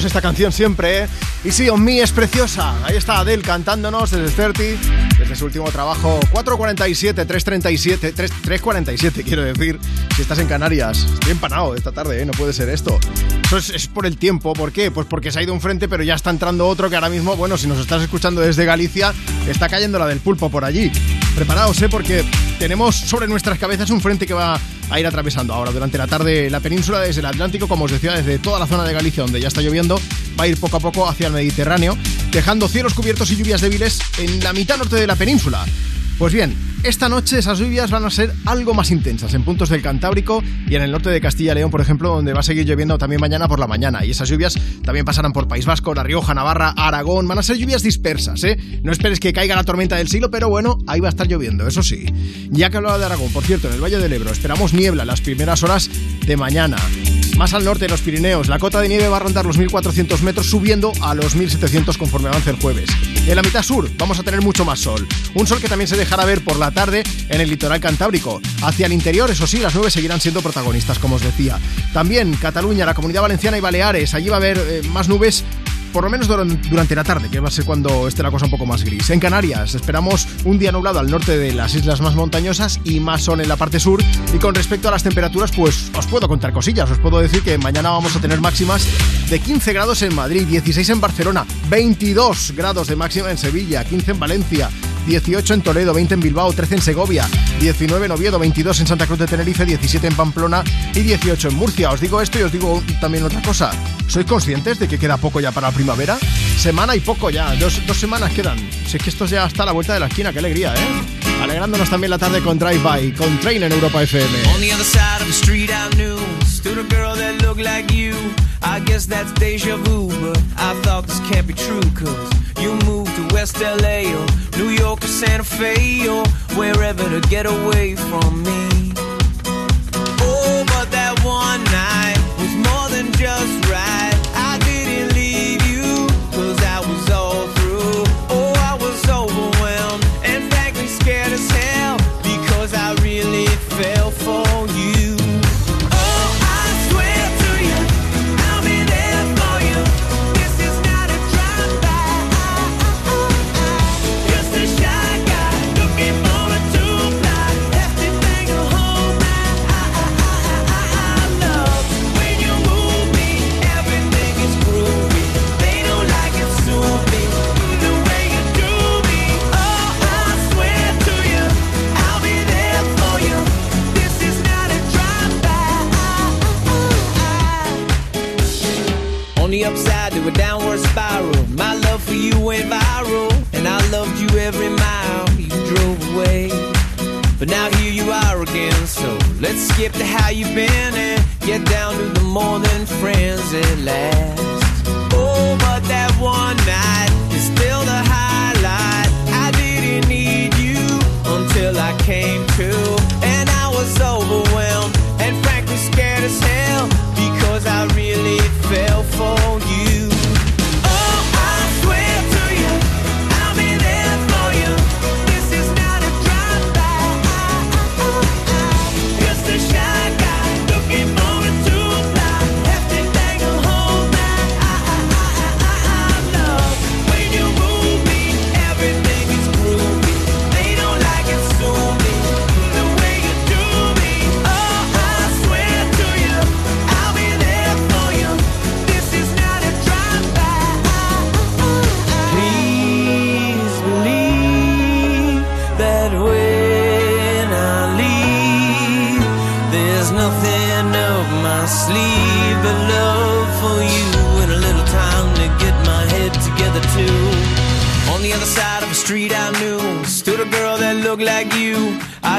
Esta 0.06 0.22
canción 0.22 0.51
siempre, 0.51 1.03
¿eh? 1.03 1.08
Y 1.43 1.51
sí, 1.51 1.69
On 1.69 1.84
Me 1.84 2.00
es 2.00 2.11
preciosa. 2.11 2.76
Ahí 2.85 2.95
está 2.95 3.19
Adele 3.19 3.42
cantándonos 3.42 4.11
desde 4.11 4.32
30, 4.32 5.17
desde 5.17 5.35
su 5.35 5.45
último 5.45 5.69
trabajo. 5.72 6.19
4.47, 6.32 7.26
3.37, 7.26 8.14
3, 8.16 8.32
3.47 8.43 9.24
quiero 9.24 9.43
decir. 9.43 9.80
Si 10.16 10.22
estás 10.22 10.40
en 10.40 10.48
Canarias. 10.48 11.06
Estoy 11.14 11.32
empanado 11.32 11.76
esta 11.76 11.92
tarde, 11.92 12.22
¿eh? 12.22 12.26
No 12.26 12.32
puede 12.34 12.53
ser 12.53 12.69
esto. 12.69 13.00
Eso 13.45 13.58
es, 13.58 13.69
es 13.69 13.88
por 13.88 14.06
el 14.06 14.17
tiempo. 14.17 14.53
¿Por 14.53 14.72
qué? 14.72 14.92
Pues 14.92 15.08
porque 15.08 15.32
se 15.32 15.40
ha 15.40 15.43
ido 15.43 15.53
un 15.53 15.61
frente, 15.61 15.88
pero 15.88 16.03
ya 16.03 16.16
está 16.16 16.30
entrando 16.30 16.67
otro 16.67 16.90
que 16.90 16.95
ahora 16.95 17.09
mismo, 17.09 17.35
bueno, 17.35 17.58
si 17.58 17.67
nos 17.67 17.80
estás 17.80 18.01
escuchando 18.01 18.42
desde 18.42 18.66
Galicia, 18.66 19.14
está 19.48 19.67
cayendo 19.67 20.00
la 20.00 20.08
del 20.08 20.19
pulpo 20.19 20.50
por 20.50 20.64
allí. 20.64 20.92
Preparaos, 21.38 21.80
¿eh? 21.83 21.88
Porque 21.88 22.25
tenemos 22.57 22.95
sobre 22.95 23.27
nuestras 23.27 23.59
cabezas 23.59 23.91
un 23.91 24.01
frente 24.01 24.25
que 24.25 24.33
va 24.33 24.59
a 24.90 24.99
ir 24.99 25.06
atravesando 25.06 25.53
ahora 25.53 25.72
durante 25.72 25.95
la 25.95 26.07
tarde 26.07 26.49
la 26.49 26.61
península 26.61 26.99
desde 26.99 27.19
el 27.19 27.27
Atlántico, 27.27 27.67
como 27.67 27.85
os 27.85 27.91
decía, 27.91 28.14
desde 28.14 28.40
toda 28.40 28.57
la 28.57 28.66
zona 28.66 28.83
de 28.85 28.91
Galicia 28.91 29.22
donde 29.22 29.40
ya 29.40 29.48
está 29.48 29.61
lloviendo, 29.61 30.01
va 30.40 30.45
a 30.45 30.48
ir 30.48 30.59
poco 30.59 30.77
a 30.77 30.80
poco 30.80 31.07
hacia 31.07 31.27
el 31.27 31.33
Mediterráneo, 31.33 31.95
dejando 32.32 32.67
cielos 32.67 32.95
cubiertos 32.95 33.30
y 33.30 33.35
lluvias 33.35 33.61
débiles 33.61 33.99
en 34.17 34.43
la 34.43 34.51
mitad 34.51 34.77
norte 34.77 34.95
de 34.95 35.06
la 35.06 35.16
península. 35.16 35.64
Pues 36.17 36.33
bien, 36.33 36.55
esta 36.83 37.09
noche 37.09 37.37
esas 37.37 37.59
lluvias 37.59 37.91
van 37.91 38.03
a 38.03 38.09
ser 38.09 38.33
algo 38.45 38.73
más 38.73 38.89
intensas 38.89 39.35
en 39.35 39.43
puntos 39.43 39.69
del 39.69 39.83
Cantábrico 39.83 40.43
y 40.67 40.73
en 40.73 40.81
el 40.81 40.91
norte 40.91 41.11
de 41.11 41.21
Castilla 41.21 41.51
y 41.51 41.55
León, 41.55 41.69
por 41.69 41.79
ejemplo, 41.79 42.09
donde 42.09 42.33
va 42.33 42.39
a 42.39 42.43
seguir 42.43 42.65
lloviendo 42.65 42.97
también 42.97 43.21
mañana 43.21 43.47
por 43.47 43.59
la 43.59 43.67
mañana. 43.67 44.03
Y 44.03 44.11
esas 44.11 44.27
lluvias 44.27 44.57
también 44.83 45.05
pasarán 45.05 45.31
por 45.31 45.47
País 45.47 45.67
Vasco, 45.67 45.93
La 45.93 46.01
Rioja, 46.01 46.33
Navarra, 46.33 46.73
Aragón. 46.75 47.27
Van 47.27 47.37
a 47.37 47.43
ser 47.43 47.57
lluvias 47.57 47.83
dispersas, 47.83 48.43
¿eh? 48.45 48.57
No 48.81 48.91
esperes 48.91 49.19
que 49.19 49.31
caiga 49.31 49.55
la 49.55 49.63
tormenta 49.63 49.95
del 49.95 50.07
siglo, 50.07 50.31
pero 50.31 50.49
bueno, 50.49 50.79
ahí 50.87 50.99
va 50.99 51.09
a 51.09 51.11
estar 51.11 51.27
lloviendo, 51.27 51.67
eso 51.67 51.83
sí. 51.83 52.05
Ya 52.49 52.71
que 52.71 52.77
hablaba 52.77 52.97
de 52.97 53.05
Aragón, 53.05 53.31
por 53.31 53.43
cierto, 53.43 53.67
en 53.67 53.75
el 53.75 53.81
Valle 53.81 53.99
del 53.99 54.13
Ebro 54.13 54.31
esperamos 54.31 54.73
niebla 54.73 55.05
las 55.05 55.21
primeras 55.21 55.61
horas 55.61 55.87
de 56.25 56.35
mañana. 56.35 56.77
Más 57.38 57.53
al 57.53 57.64
norte, 57.64 57.85
en 57.85 57.91
los 57.91 58.01
Pirineos, 58.01 58.48
la 58.48 58.57
cota 58.57 58.82
de 58.82 58.90
nieve 58.90 59.07
va 59.07 59.17
a 59.17 59.19
rondar 59.19 59.45
los 59.45 59.59
1.400 59.59 60.22
metros, 60.22 60.49
subiendo 60.49 60.91
a 61.01 61.14
los 61.14 61.38
1.700 61.38 61.95
conforme 61.95 62.30
avance 62.30 62.49
el 62.49 62.56
jueves. 62.56 62.90
En 63.27 63.35
la 63.35 63.43
mitad 63.43 63.61
sur 63.61 63.88
vamos 63.95 64.17
a 64.17 64.24
tener 64.24 64.41
mucho 64.41 64.66
más 64.66 64.80
sol. 64.80 65.07
Un 65.35 65.45
sol 65.45 65.61
que 65.61 65.67
también 65.67 65.88
se 65.88 65.95
dejará 65.95 66.25
ver 66.25 66.43
por 66.43 66.57
la 66.57 66.72
tarde 66.72 67.03
en 67.30 67.40
el 67.40 67.48
litoral 67.48 67.80
cantábrico. 67.80 68.41
Hacia 68.64 68.88
el 68.88 68.93
interior, 68.93 69.30
eso 69.30 69.45
sí, 69.45 69.59
las 69.59 69.75
nubes 69.75 69.93
seguirán 69.93 70.19
siendo 70.19 70.41
protagonistas, 70.41 70.98
como 70.98 71.17
os 71.17 71.22
decía. 71.22 71.59
También 71.93 72.33
Cataluña, 72.41 72.88
la 72.88 72.95
Comunidad 72.95 73.22
Valenciana 73.22 73.56
y 73.57 73.61
Baleares. 73.61 74.16
Allí 74.16 74.30
va 74.30 74.38
a 74.38 74.40
haber 74.40 74.57
eh, 74.57 74.82
más 74.91 75.07
nubes 75.07 75.43
por 75.93 76.03
lo 76.03 76.09
menos 76.09 76.27
duran- 76.27 76.61
durante 76.69 76.95
la 76.95 77.03
tarde, 77.03 77.30
que 77.30 77.40
va 77.40 77.48
a 77.48 77.51
ser 77.51 77.66
cuando 77.66 78.07
esté 78.07 78.24
la 78.24 78.32
cosa 78.32 78.45
un 78.45 78.51
poco 78.51 78.66
más 78.66 78.83
gris. 78.83 79.09
En 79.09 79.19
Canarias 79.19 79.75
esperamos 79.75 80.27
un 80.45 80.57
día 80.59 80.72
nublado 80.72 80.99
al 80.99 81.09
norte 81.09 81.38
de 81.38 81.53
las 81.53 81.74
islas 81.75 82.01
más 82.01 82.16
montañosas 82.16 82.80
y 82.83 82.99
más 82.99 83.24
sol 83.24 83.41
en 83.41 83.48
la 83.49 83.56
parte 83.56 83.80
sur. 83.80 84.01
Y 84.33 84.38
con 84.38 84.56
respecto 84.56 84.88
a 84.88 84.91
las 84.91 85.03
temperaturas, 85.03 85.51
pues 85.51 85.90
os 85.98 86.06
puedo 86.07 86.27
contar 86.27 86.51
cosillas. 86.53 86.90
Os 86.91 86.99
puedo 86.99 87.19
decir 87.19 87.41
que 87.41 87.57
mañana 87.57 87.90
vamos 87.90 88.16
a 88.16 88.19
tener 88.19 88.41
máximas 88.41 88.85
de 89.30 89.40
15 89.40 89.74
grados 89.74 90.01
en 90.01 90.14
Madrid, 90.16 90.45
16 90.48 90.90
en 90.90 91.01
Barcelona, 91.01 91.45
22 91.69 92.53
grados 92.56 92.88
de 92.88 92.95
máxima 92.95 93.32
en 93.32 93.38
Sevilla, 93.38 93.83
15 93.83 94.11
en 94.11 94.19
Valencia. 94.19 94.69
18 95.07 95.53
en 95.53 95.61
Toledo, 95.61 95.93
20 95.93 96.16
en 96.16 96.19
Bilbao, 96.19 96.51
13 96.51 96.75
en 96.75 96.82
Segovia, 96.82 97.25
19 97.61 98.07
en 98.07 98.11
Oviedo, 98.11 98.38
22 98.40 98.82
en 98.82 98.88
Santa 98.88 99.06
Cruz 99.07 99.17
de 99.19 99.25
Tenerife, 99.25 99.66
17 99.66 100.06
en 100.06 100.16
Pamplona 100.16 100.66
y 100.93 100.99
18 100.99 101.48
en 101.48 101.56
Murcia. 101.56 101.91
Os 101.91 102.01
digo 102.01 102.22
esto 102.22 102.40
y 102.40 102.41
os 102.41 102.51
digo 102.51 102.83
también 102.99 103.24
otra 103.24 103.41
cosa. 103.41 103.72
¿Sois 104.07 104.25
conscientes 104.25 104.80
de 104.80 104.90
que 104.90 104.99
queda 104.99 105.16
poco 105.16 105.40
ya 105.40 105.53
para 105.53 105.69
primavera? 105.77 106.17
Semana 106.57 106.95
y 106.95 106.99
poco 106.99 107.30
ya, 107.30 107.53
dos, 107.56 107.85
dos 107.85 107.97
semanas 107.97 108.33
quedan. 108.33 108.57
Si 108.88 108.97
es 108.97 109.03
que 109.03 109.11
esto 109.11 109.25
ya 109.27 109.45
está 109.45 109.61
a 109.61 109.67
la 109.67 109.72
vuelta 109.73 109.93
de 109.93 109.99
la 109.99 110.07
esquina, 110.07 110.33
qué 110.33 110.39
alegría, 110.39 110.73
¿eh? 110.73 111.17
Alegrándonos 111.43 111.88
también 111.88 112.09
la 112.09 112.17
tarde 112.17 112.41
con 112.41 112.57
Drive 112.57 112.81
By, 112.81 113.11
con 113.14 113.39
Train 113.39 113.61
en 113.61 113.72
Europa 113.72 114.01
FM. 114.01 114.27
On 114.56 114.59
the 114.59 114.72
other 114.73 114.83
side 114.83 115.22
of 115.22 115.27
the 115.27 115.33
street 115.33 115.69
I 115.69 115.88
knew 115.95 116.17
Stood 116.47 116.80
a 116.80 116.83
girl 116.83 117.15
that 117.15 117.43
looked 117.43 117.61
like 117.61 117.93
you 117.93 118.15
I 118.64 118.80
guess 118.80 119.06
that's 119.06 119.31
deja 119.33 119.77
vu 119.77 120.07
But 120.07 120.39
I 120.57 120.73
thought 120.81 121.06
this 121.06 121.19
can't 121.30 121.45
be 121.45 121.53
true 121.53 121.80
Cause 121.93 122.31
you 122.59 122.73
moved 122.88 123.15
to 123.15 123.35
West 123.35 123.61
LA 123.61 124.09
Or 124.17 124.25
New 124.57 124.69
York 124.69 125.03
or 125.03 125.07
Santa 125.07 125.43
Fe 125.43 126.07
Or 126.09 126.25
wherever 126.57 127.03
to 127.07 127.22
get 127.30 127.45
away 127.45 127.95
from 127.95 128.41
me 128.41 128.93
Oh, 130.25 130.64
but 130.65 130.89
that 130.89 131.14
one 131.23 131.64
night 131.65 132.17
Was 132.39 132.56
more 132.65 132.89
than 132.89 133.11
just 133.14 133.66
let's 189.48 189.69
skip 189.69 189.93
to 189.93 190.06
how 190.06 190.30
you've 190.30 190.53
been 190.53 190.93
And 190.93 191.24
get 191.42 191.64
down 191.66 191.93
to 191.98 192.06
the 192.19 192.26
more 192.38 192.59
than 192.59 192.85
friends 192.85 193.53
at 193.53 193.77
last. 193.80 194.42
Oh, 195.14 195.56
but 195.59 195.82
that 195.93 196.11
one 196.19 196.58
night 196.80 197.11
is 197.38 197.45
still 197.53 197.82
the 197.92 198.01
highlight. 198.16 199.09
I 199.45 199.48
didn't 199.51 200.09
need 200.09 200.53
you 200.67 200.84
until 201.35 201.74
I 201.80 201.92
came 202.11 202.45
to 202.59 202.72
And 203.24 203.50
I 203.50 203.69
was 203.69 203.90
overwhelmed 204.01 204.47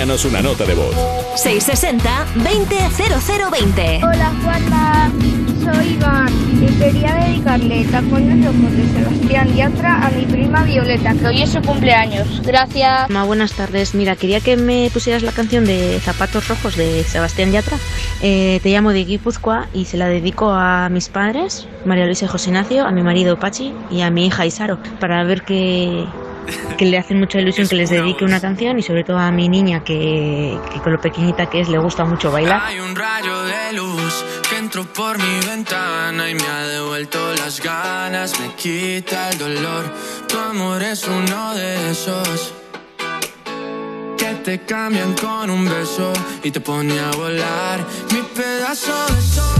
Envíanos 0.00 0.24
una 0.24 0.40
nota 0.40 0.64
de 0.64 0.72
voz. 0.72 0.96
660-200020. 1.36 4.00
Hola 4.02 4.32
Juanma, 4.42 5.12
soy 5.62 5.88
Iván 5.88 6.32
y 6.54 6.68
quería 6.78 7.16
dedicarle 7.16 7.84
Tacones 7.84 8.46
Rojos 8.46 8.72
de 8.78 8.88
Sebastián 8.94 9.54
Yatra 9.54 10.06
a 10.06 10.10
mi 10.10 10.24
prima 10.24 10.64
Violeta, 10.64 11.12
que 11.12 11.26
hoy 11.26 11.42
es 11.42 11.50
su 11.50 11.60
cumpleaños. 11.60 12.40
Gracias. 12.42 13.10
Ma, 13.10 13.24
buenas 13.24 13.52
tardes. 13.52 13.94
Mira, 13.94 14.16
quería 14.16 14.40
que 14.40 14.56
me 14.56 14.88
pusieras 14.90 15.22
la 15.22 15.32
canción 15.32 15.66
de 15.66 16.00
Zapatos 16.00 16.48
Rojos 16.48 16.76
de 16.76 17.04
Sebastián 17.04 17.52
Yatra. 17.52 17.76
Eh, 18.22 18.60
te 18.62 18.70
llamo 18.70 18.94
de 18.94 19.04
Guipúzcoa 19.04 19.68
y 19.74 19.84
se 19.84 19.98
la 19.98 20.08
dedico 20.08 20.50
a 20.50 20.88
mis 20.88 21.10
padres, 21.10 21.68
María 21.84 22.06
Luisa 22.06 22.24
y 22.24 22.28
José 22.28 22.48
Ignacio, 22.48 22.86
a 22.86 22.90
mi 22.90 23.02
marido 23.02 23.38
Pachi 23.38 23.74
y 23.90 24.00
a 24.00 24.10
mi 24.10 24.28
hija 24.28 24.46
Isaro, 24.46 24.78
para 24.98 25.22
ver 25.24 25.42
que, 25.42 26.06
que 26.76 26.84
le 26.86 26.98
hacen 26.98 27.18
mucha 27.18 27.40
ilusión 27.40 27.68
que 27.68 27.76
les 27.76 27.90
dedique 27.90 28.24
una 28.24 28.40
canción 28.40 28.78
y 28.78 28.82
sobre 28.82 29.04
todo 29.04 29.18
a 29.18 29.30
mi 29.30 29.48
niña 29.48 29.84
que, 29.84 30.58
que 30.72 30.80
con 30.80 30.92
lo 30.92 31.00
pequeñita 31.00 31.46
que 31.46 31.60
es 31.60 31.68
le 31.68 31.78
gusta 31.78 32.04
mucho 32.04 32.30
bailar. 32.30 32.62
Hay 32.64 32.80
un 32.80 32.94
rayo 32.94 33.42
de 33.42 33.72
luz 33.74 34.24
que 34.48 34.58
entró 34.58 34.84
por 34.84 35.18
mi 35.18 35.46
ventana 35.46 36.30
y 36.30 36.34
me 36.34 36.46
ha 36.46 36.66
devuelto 36.66 37.18
las 37.34 37.60
ganas, 37.60 38.38
me 38.40 38.54
quita 38.54 39.30
el 39.30 39.38
dolor. 39.38 39.84
Tu 40.26 40.38
amor 40.38 40.82
es 40.82 41.06
uno 41.06 41.54
de 41.54 41.90
esos 41.90 42.54
que 44.16 44.34
te 44.44 44.60
cambian 44.60 45.14
con 45.14 45.50
un 45.50 45.64
beso 45.64 46.12
y 46.42 46.50
te 46.50 46.60
pone 46.60 46.98
a 46.98 47.10
volar. 47.12 47.80
Mi 48.12 48.22
pedazo 48.22 48.92
de 49.14 49.22
sol, 49.22 49.59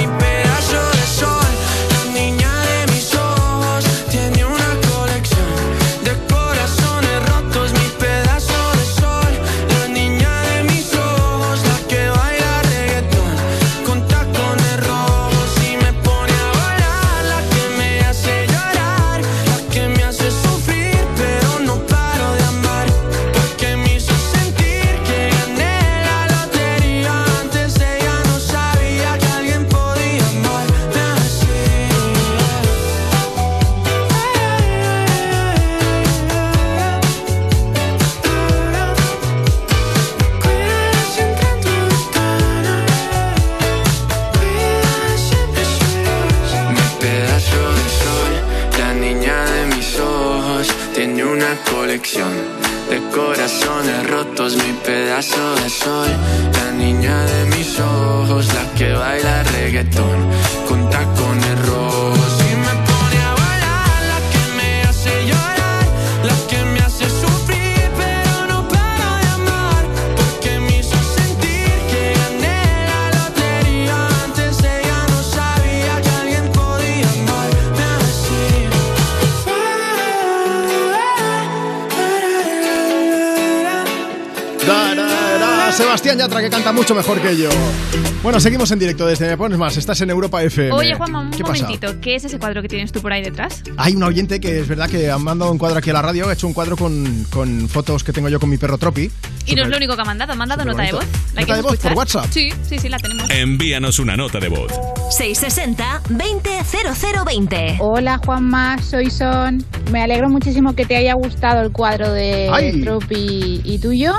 Bueno, 88.23 88.39
seguimos 88.41 88.69
en 88.71 88.79
directo 88.79 89.05
desde 89.05 89.27
Me 89.29 89.37
Pones 89.37 89.57
Más. 89.57 89.77
Estás 89.77 90.01
en 90.01 90.09
Europa 90.09 90.43
FM. 90.43 90.73
Oye, 90.73 90.95
Juanma, 90.95 91.21
un 91.21 91.31
¿Qué 91.31 91.43
pasa? 91.43 91.63
momentito. 91.63 92.01
¿Qué 92.01 92.15
es 92.15 92.25
ese 92.25 92.37
cuadro 92.39 92.61
que 92.61 92.67
tienes 92.67 92.91
tú 92.91 93.01
por 93.01 93.13
ahí 93.13 93.23
detrás? 93.23 93.63
Hay 93.77 93.95
un 93.95 94.03
oyente 94.03 94.41
que 94.41 94.59
es 94.59 94.67
verdad 94.67 94.89
que 94.89 95.09
ha 95.09 95.17
mandado 95.17 95.49
un 95.51 95.57
cuadro 95.57 95.77
aquí 95.79 95.89
a 95.91 95.93
la 95.93 96.01
radio. 96.01 96.27
Ha 96.27 96.33
hecho 96.33 96.45
un 96.47 96.53
cuadro 96.53 96.75
con, 96.75 97.25
con 97.29 97.69
fotos 97.69 98.03
que 98.03 98.11
tengo 98.11 98.27
yo 98.27 98.37
con 98.39 98.49
mi 98.49 98.57
perro 98.57 98.77
Tropi. 98.77 99.09
Y 99.45 99.55
no 99.55 99.63
es 99.63 99.69
lo 99.69 99.77
único 99.77 99.95
que 99.95 100.01
ha 100.01 100.05
mandado. 100.05 100.33
Ha 100.33 100.35
mandado 100.35 100.65
nota 100.65 100.81
de 100.83 100.91
voz. 100.91 101.05
¿La 101.33 101.41
¿Nota 101.41 101.55
de 101.55 101.61
voz 101.61 101.77
por? 101.77 101.93
WhatsApp? 101.93 102.25
Sí, 102.31 102.49
sí, 102.67 102.77
sí, 102.77 102.89
la 102.89 102.99
tenemos. 102.99 103.29
Envíanos 103.29 103.97
una 103.99 104.17
nota 104.17 104.39
de 104.39 104.49
voz. 104.49 104.73
660-200020. 105.17 107.77
Hola 107.79 108.19
Juanma, 108.25 108.77
soy 108.81 109.09
Son. 109.09 109.63
Me 109.91 110.03
alegro 110.03 110.27
muchísimo 110.29 110.75
que 110.75 110.85
te 110.85 110.97
haya 110.97 111.13
gustado 111.13 111.61
el 111.61 111.71
cuadro 111.71 112.11
de 112.11 112.49
¡Ay! 112.51 112.81
Tropi 112.81 113.61
y 113.63 113.79
tuyo. 113.79 114.13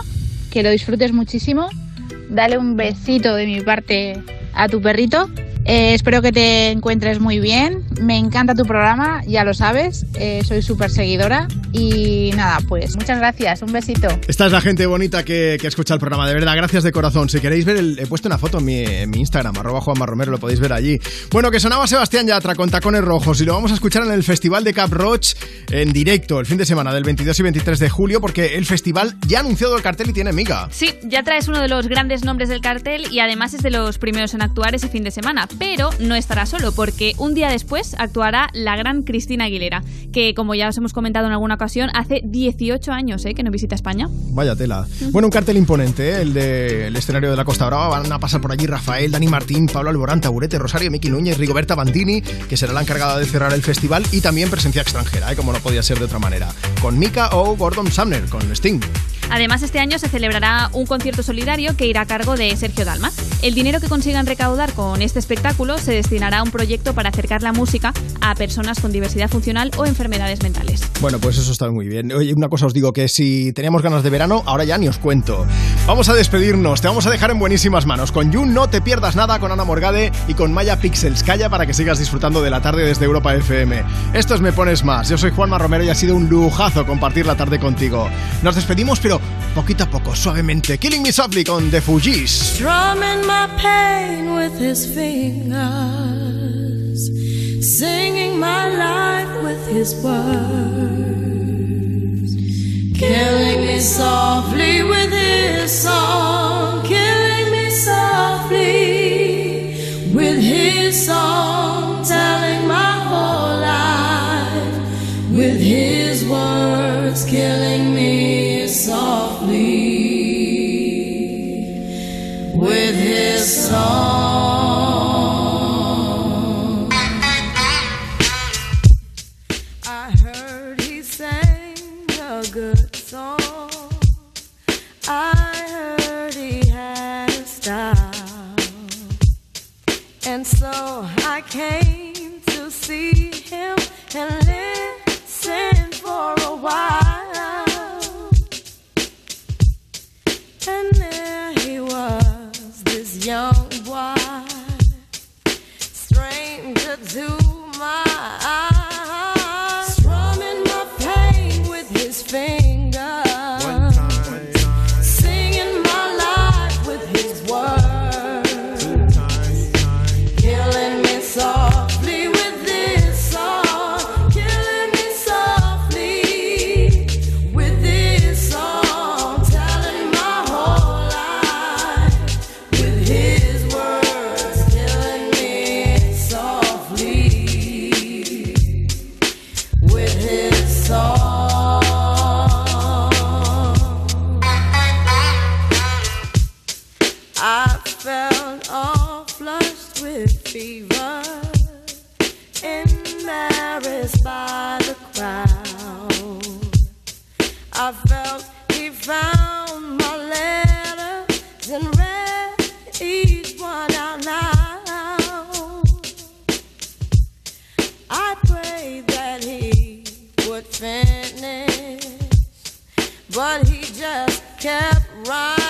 Que 0.51 0.63
lo 0.63 0.71
disfrutes 0.71 1.13
muchísimo. 1.13 1.69
Dale 2.33 2.57
un 2.57 2.79
besito 2.79 3.35
de 3.35 3.45
mi 3.45 3.61
parte 3.61 4.23
a 4.55 4.67
tu 4.67 4.81
perrito. 4.81 5.29
Eh, 5.67 5.93
espero 5.93 6.23
que 6.23 6.33
te 6.33 6.71
encuentres 6.71 7.21
muy 7.21 7.39
bien. 7.41 7.82
Me 8.01 8.17
encanta 8.19 8.55
tu 8.55 8.65
programa, 8.65 9.23
ya 9.27 9.45
lo 9.45 9.55
sabes. 9.55 10.07
Eh, 10.15 10.43
soy 10.47 10.63
súper 10.63 10.91
seguidora. 10.91 11.49
Y 11.73 12.31
nada, 12.37 12.59
pues 12.69 12.97
muchas 12.97 13.19
gracias. 13.19 13.63
Un 13.63 13.73
besito. 13.73 14.09
Esta 14.29 14.47
es 14.47 14.53
la 14.53 14.61
gente 14.61 14.85
bonita 14.87 15.25
que, 15.25 15.57
que 15.61 15.67
escucha 15.67 15.95
el 15.95 16.01
programa, 16.01 16.29
de 16.29 16.35
verdad, 16.35 16.55
gracias 16.57 16.83
de 16.85 16.93
corazón. 16.93 17.29
Si 17.29 17.41
queréis 17.41 17.65
ver, 17.65 17.77
el- 17.79 17.99
he 17.99 18.07
puesto 18.07 18.29
una 18.29 18.39
foto 18.39 18.59
en 18.59 18.65
mi, 18.65 18.79
en 18.81 19.11
mi 19.11 19.19
Instagram, 19.21 19.57
arroba 19.59 19.81
Juanma 19.81 20.05
Romero, 20.07 20.31
lo 20.31 20.39
podéis 20.39 20.61
ver 20.61 20.73
allí. 20.73 20.99
Bueno, 21.31 21.51
que 21.51 21.61
sonaba 21.61 21.87
Sebastián 21.87 22.27
Yatra 22.27 22.55
con 22.55 22.71
tacones 22.71 23.03
rojos 23.03 23.41
y 23.41 23.45
lo 23.45 23.55
vamos 23.55 23.71
a 23.71 23.75
escuchar 23.75 24.03
en 24.05 24.13
el 24.13 24.23
Festival 24.23 24.65
de 24.65 24.75
Cap 24.75 24.91
Roach 24.93 25.35
en 25.71 25.93
directo, 25.93 26.39
el 26.41 26.47
fin 26.47 26.59
de 26.59 26.67
semana 26.67 26.93
del 26.93 27.05
22 27.05 27.39
y 27.41 27.43
23 27.43 27.79
de 27.79 27.89
julio, 27.89 28.21
porque 28.21 28.57
el 28.57 28.67
festival 28.67 29.17
ya 29.27 29.39
ha 29.39 29.41
anunciado 29.41 29.75
el 29.77 29.83
cartel 29.83 30.11
y 30.11 30.13
tiene 30.13 30.33
miga. 30.33 30.69
Sí, 30.71 30.91
ya 31.05 31.23
traes 31.23 31.49
uno 31.49 31.61
de 31.61 31.69
los 31.69 31.89
grandes 31.89 32.25
nombres 32.25 32.49
del 32.51 32.61
cartel 32.61 33.07
y 33.11 33.21
además 33.21 33.55
es 33.55 33.63
de 33.63 33.71
los 33.71 33.97
primeros 33.99 34.35
en 34.35 34.43
actuar 34.43 34.75
ese 34.75 34.89
fin 34.89 35.05
de 35.05 35.11
semana. 35.11 35.49
Pero 35.59 35.91
no 36.01 36.15
estará 36.15 36.45
solo, 36.45 36.73
porque 36.73 37.15
un 37.17 37.35
día 37.35 37.49
después 37.49 37.82
actuará 37.99 38.49
la 38.53 38.77
gran 38.77 39.03
Cristina 39.03 39.45
Aguilera, 39.45 39.83
que 40.13 40.35
como 40.35 40.55
ya 40.55 40.69
os 40.69 40.77
hemos 40.77 40.93
comentado 40.93 41.27
en 41.27 41.33
alguna 41.33 41.55
ocasión, 41.55 41.91
hace 41.95 42.23
18 42.25 42.93
años 42.93 43.25
¿eh? 43.25 43.35
que 43.35 43.43
no 43.43 43.51
visita 43.51 43.75
España. 43.75 44.09
Vaya 44.11 44.57
tela. 44.57 44.87
Bueno, 45.11 45.27
un 45.27 45.33
cartel 45.33 45.57
imponente, 45.57 46.11
¿eh? 46.11 46.23
el 46.23 46.35
del 46.35 46.97
escenario 46.97 47.31
de 47.31 47.37
la 47.37 47.45
Costa 47.45 47.67
Brava. 47.67 47.89
Van 47.89 48.11
a 48.11 48.19
pasar 48.19 48.41
por 48.41 48.53
allí 48.53 48.67
Rafael, 48.67 49.11
Dani 49.11 49.29
Martín, 49.29 49.67
Pablo 49.67 49.91
Alborán, 49.91 50.21
Taburete, 50.21 50.59
Rosario, 50.59 50.91
Miki 50.91 51.11
Núñez, 51.11 51.39
Rigoberta 51.39 51.75
Bandini, 51.75 52.23
que 52.23 52.57
será 52.57 52.73
la 52.73 52.83
encargada 52.83 53.19
de 53.19 53.27
cerrar 53.27 53.53
el 53.53 53.63
festival, 53.63 54.05
y 54.13 54.21
también 54.21 54.51
presencia 54.51 54.83
extranjera, 54.83 55.33
¿eh? 55.33 55.37
como 55.37 55.53
no 55.53 55.59
podía 55.59 55.83
ser 55.83 55.99
de 55.99 56.05
otra 56.05 56.19
manera, 56.19 56.49
con 56.81 56.99
Mika 56.99 57.31
o 57.33 57.57
Gordon 57.57 57.91
Sumner, 57.91 58.25
con 58.29 58.43
Sting. 58.55 58.81
Además, 59.31 59.63
este 59.63 59.79
año 59.79 59.99
se 59.99 60.09
celebrará 60.09 60.71
un 60.73 60.87
concierto 60.87 61.23
solidario 61.23 61.77
que 61.77 61.87
irá 61.87 62.03
a 62.03 62.07
cargo 62.07 62.37
de 62.37 62.55
Sergio 62.57 62.85
Dalma. 62.85 63.11
El 63.43 63.55
dinero 63.55 63.81
que 63.81 63.89
consigan 63.89 64.27
recaudar 64.27 64.73
con 64.73 65.03
este 65.03 65.19
espectáculo 65.19 65.79
se 65.79 65.93
destinará 65.93 66.39
a 66.39 66.43
un 66.43 66.51
proyecto 66.51 66.95
para 66.95 67.09
acercar 67.09 67.43
la 67.43 67.53
música 67.53 67.93
a 68.21 68.35
personas 68.35 68.81
con 68.81 68.93
diversidad 68.93 69.29
funcional 69.29 69.71
o 69.77 69.87
enfermedades 69.87 70.43
mentales. 70.43 70.83
Bueno, 71.01 71.19
pues 71.19 71.39
eso 71.39 71.51
está 71.51 71.71
muy 71.71 71.89
bien. 71.89 72.13
Oye, 72.13 72.35
una 72.35 72.49
cosa 72.49 72.67
os 72.67 72.75
digo, 72.75 72.93
que 72.93 73.09
si 73.09 73.53
teníamos 73.53 73.83
ganas 73.83 74.03
de 74.03 74.11
verano, 74.11 74.43
ahora 74.47 74.65
ya 74.65 74.79
ni 74.79 74.87
os 74.87 74.99
cuento. 74.99 75.47
Vamos 75.87 76.09
a 76.09 76.15
despedirnos, 76.15 76.81
te 76.81 76.89
vamos 76.89 77.07
a 77.07 77.11
dejar 77.11 77.31
en 77.31 77.39
buenísimas 77.39 77.87
manos. 77.87 78.13
Con 78.13 78.31
You 78.31 78.47
no 78.47 78.69
te 78.69 78.81
pierdas 78.81 79.17
nada, 79.17 79.41
con 79.41 79.51
Ana 79.51 79.65
Morgade 79.65 80.13
y 80.29 80.35
con 80.35 80.53
Maya 80.53 80.79
Pixels. 80.79 81.23
Calla 81.23 81.49
para 81.49 81.67
que 81.67 81.75
sigas 81.75 81.99
disfrutando 81.99 82.43
de 82.43 82.51
la 82.51 82.61
tarde 82.61 82.85
desde 82.85 83.05
Europa 83.05 83.35
FM. 83.35 83.83
Esto 84.15 84.35
es 84.35 84.41
Me 84.41 84.53
Pones 84.53 84.85
Más. 84.85 85.09
Yo 85.09 85.19
soy 85.19 85.33
Juanma 85.33 85.59
Romero 85.59 85.83
y 85.85 85.91
ha 85.91 85.95
sido 85.95 86.15
un 86.15 86.29
lujazo 86.29 86.87
compartir 86.87 87.27
la 87.27 87.37
tarde 87.37 87.59
contigo. 87.59 88.09
Nos 88.43 88.55
despedimos, 88.55 89.01
pero 89.13 89.21
poquito 89.55 89.85
a 89.85 89.91
poco, 89.91 90.15
suavemente. 90.15 90.79
Killing 90.79 91.03
Me 91.03 91.13
Softly 91.13 91.45
con 91.45 91.71
The 91.71 91.81
Fugees. 91.81 92.57
Drumming 92.59 93.25
my 93.27 93.49
pain 93.61 94.35
with 94.35 94.59
his 94.59 94.87
fingers, 94.87 95.61
singing 97.61 98.39
my 98.39 98.69
life 98.69 99.43
with 99.43 99.67
his 99.69 99.95
words, 100.03 100.13
killing 102.99 103.67
me 103.67 103.81
softly 103.81 104.83
with 104.83 105.13
his 105.13 105.71
song, 105.71 106.83
killing 106.85 107.51
me 107.51 107.71
softly 107.71 109.75
with 110.15 110.41
his 110.41 111.07
song, 111.07 112.03
telling 112.05 112.67
my 112.67 113.01
whole 113.09 113.61
life 113.61 114.75
with 115.31 115.61
his 115.61 116.25
words, 116.25 117.25
killing 117.25 117.95
me 117.95 118.42
softly 118.73 119.53
with 122.55 122.95
his 122.97 123.69
song. 123.69 123.83
I 129.87 130.11
heard 130.23 130.81
he 130.81 131.03
sang 131.03 131.77
a 132.19 132.43
good 132.51 132.97
song. 132.97 133.39
I 135.07 135.35
heard 135.69 136.35
he 136.35 136.67
had 136.71 137.29
a 137.29 137.45
style. 137.45 138.57
And 140.27 140.47
so 140.47 141.07
I 141.37 141.43
came 141.51 142.41
to 142.47 142.71
see 142.71 143.33
him 143.33 143.77
and 144.15 144.47
listen 144.47 145.93
for 145.93 146.35
a 146.41 146.57
while. 146.57 147.02
Kept 224.63 225.03
right. 225.27 225.62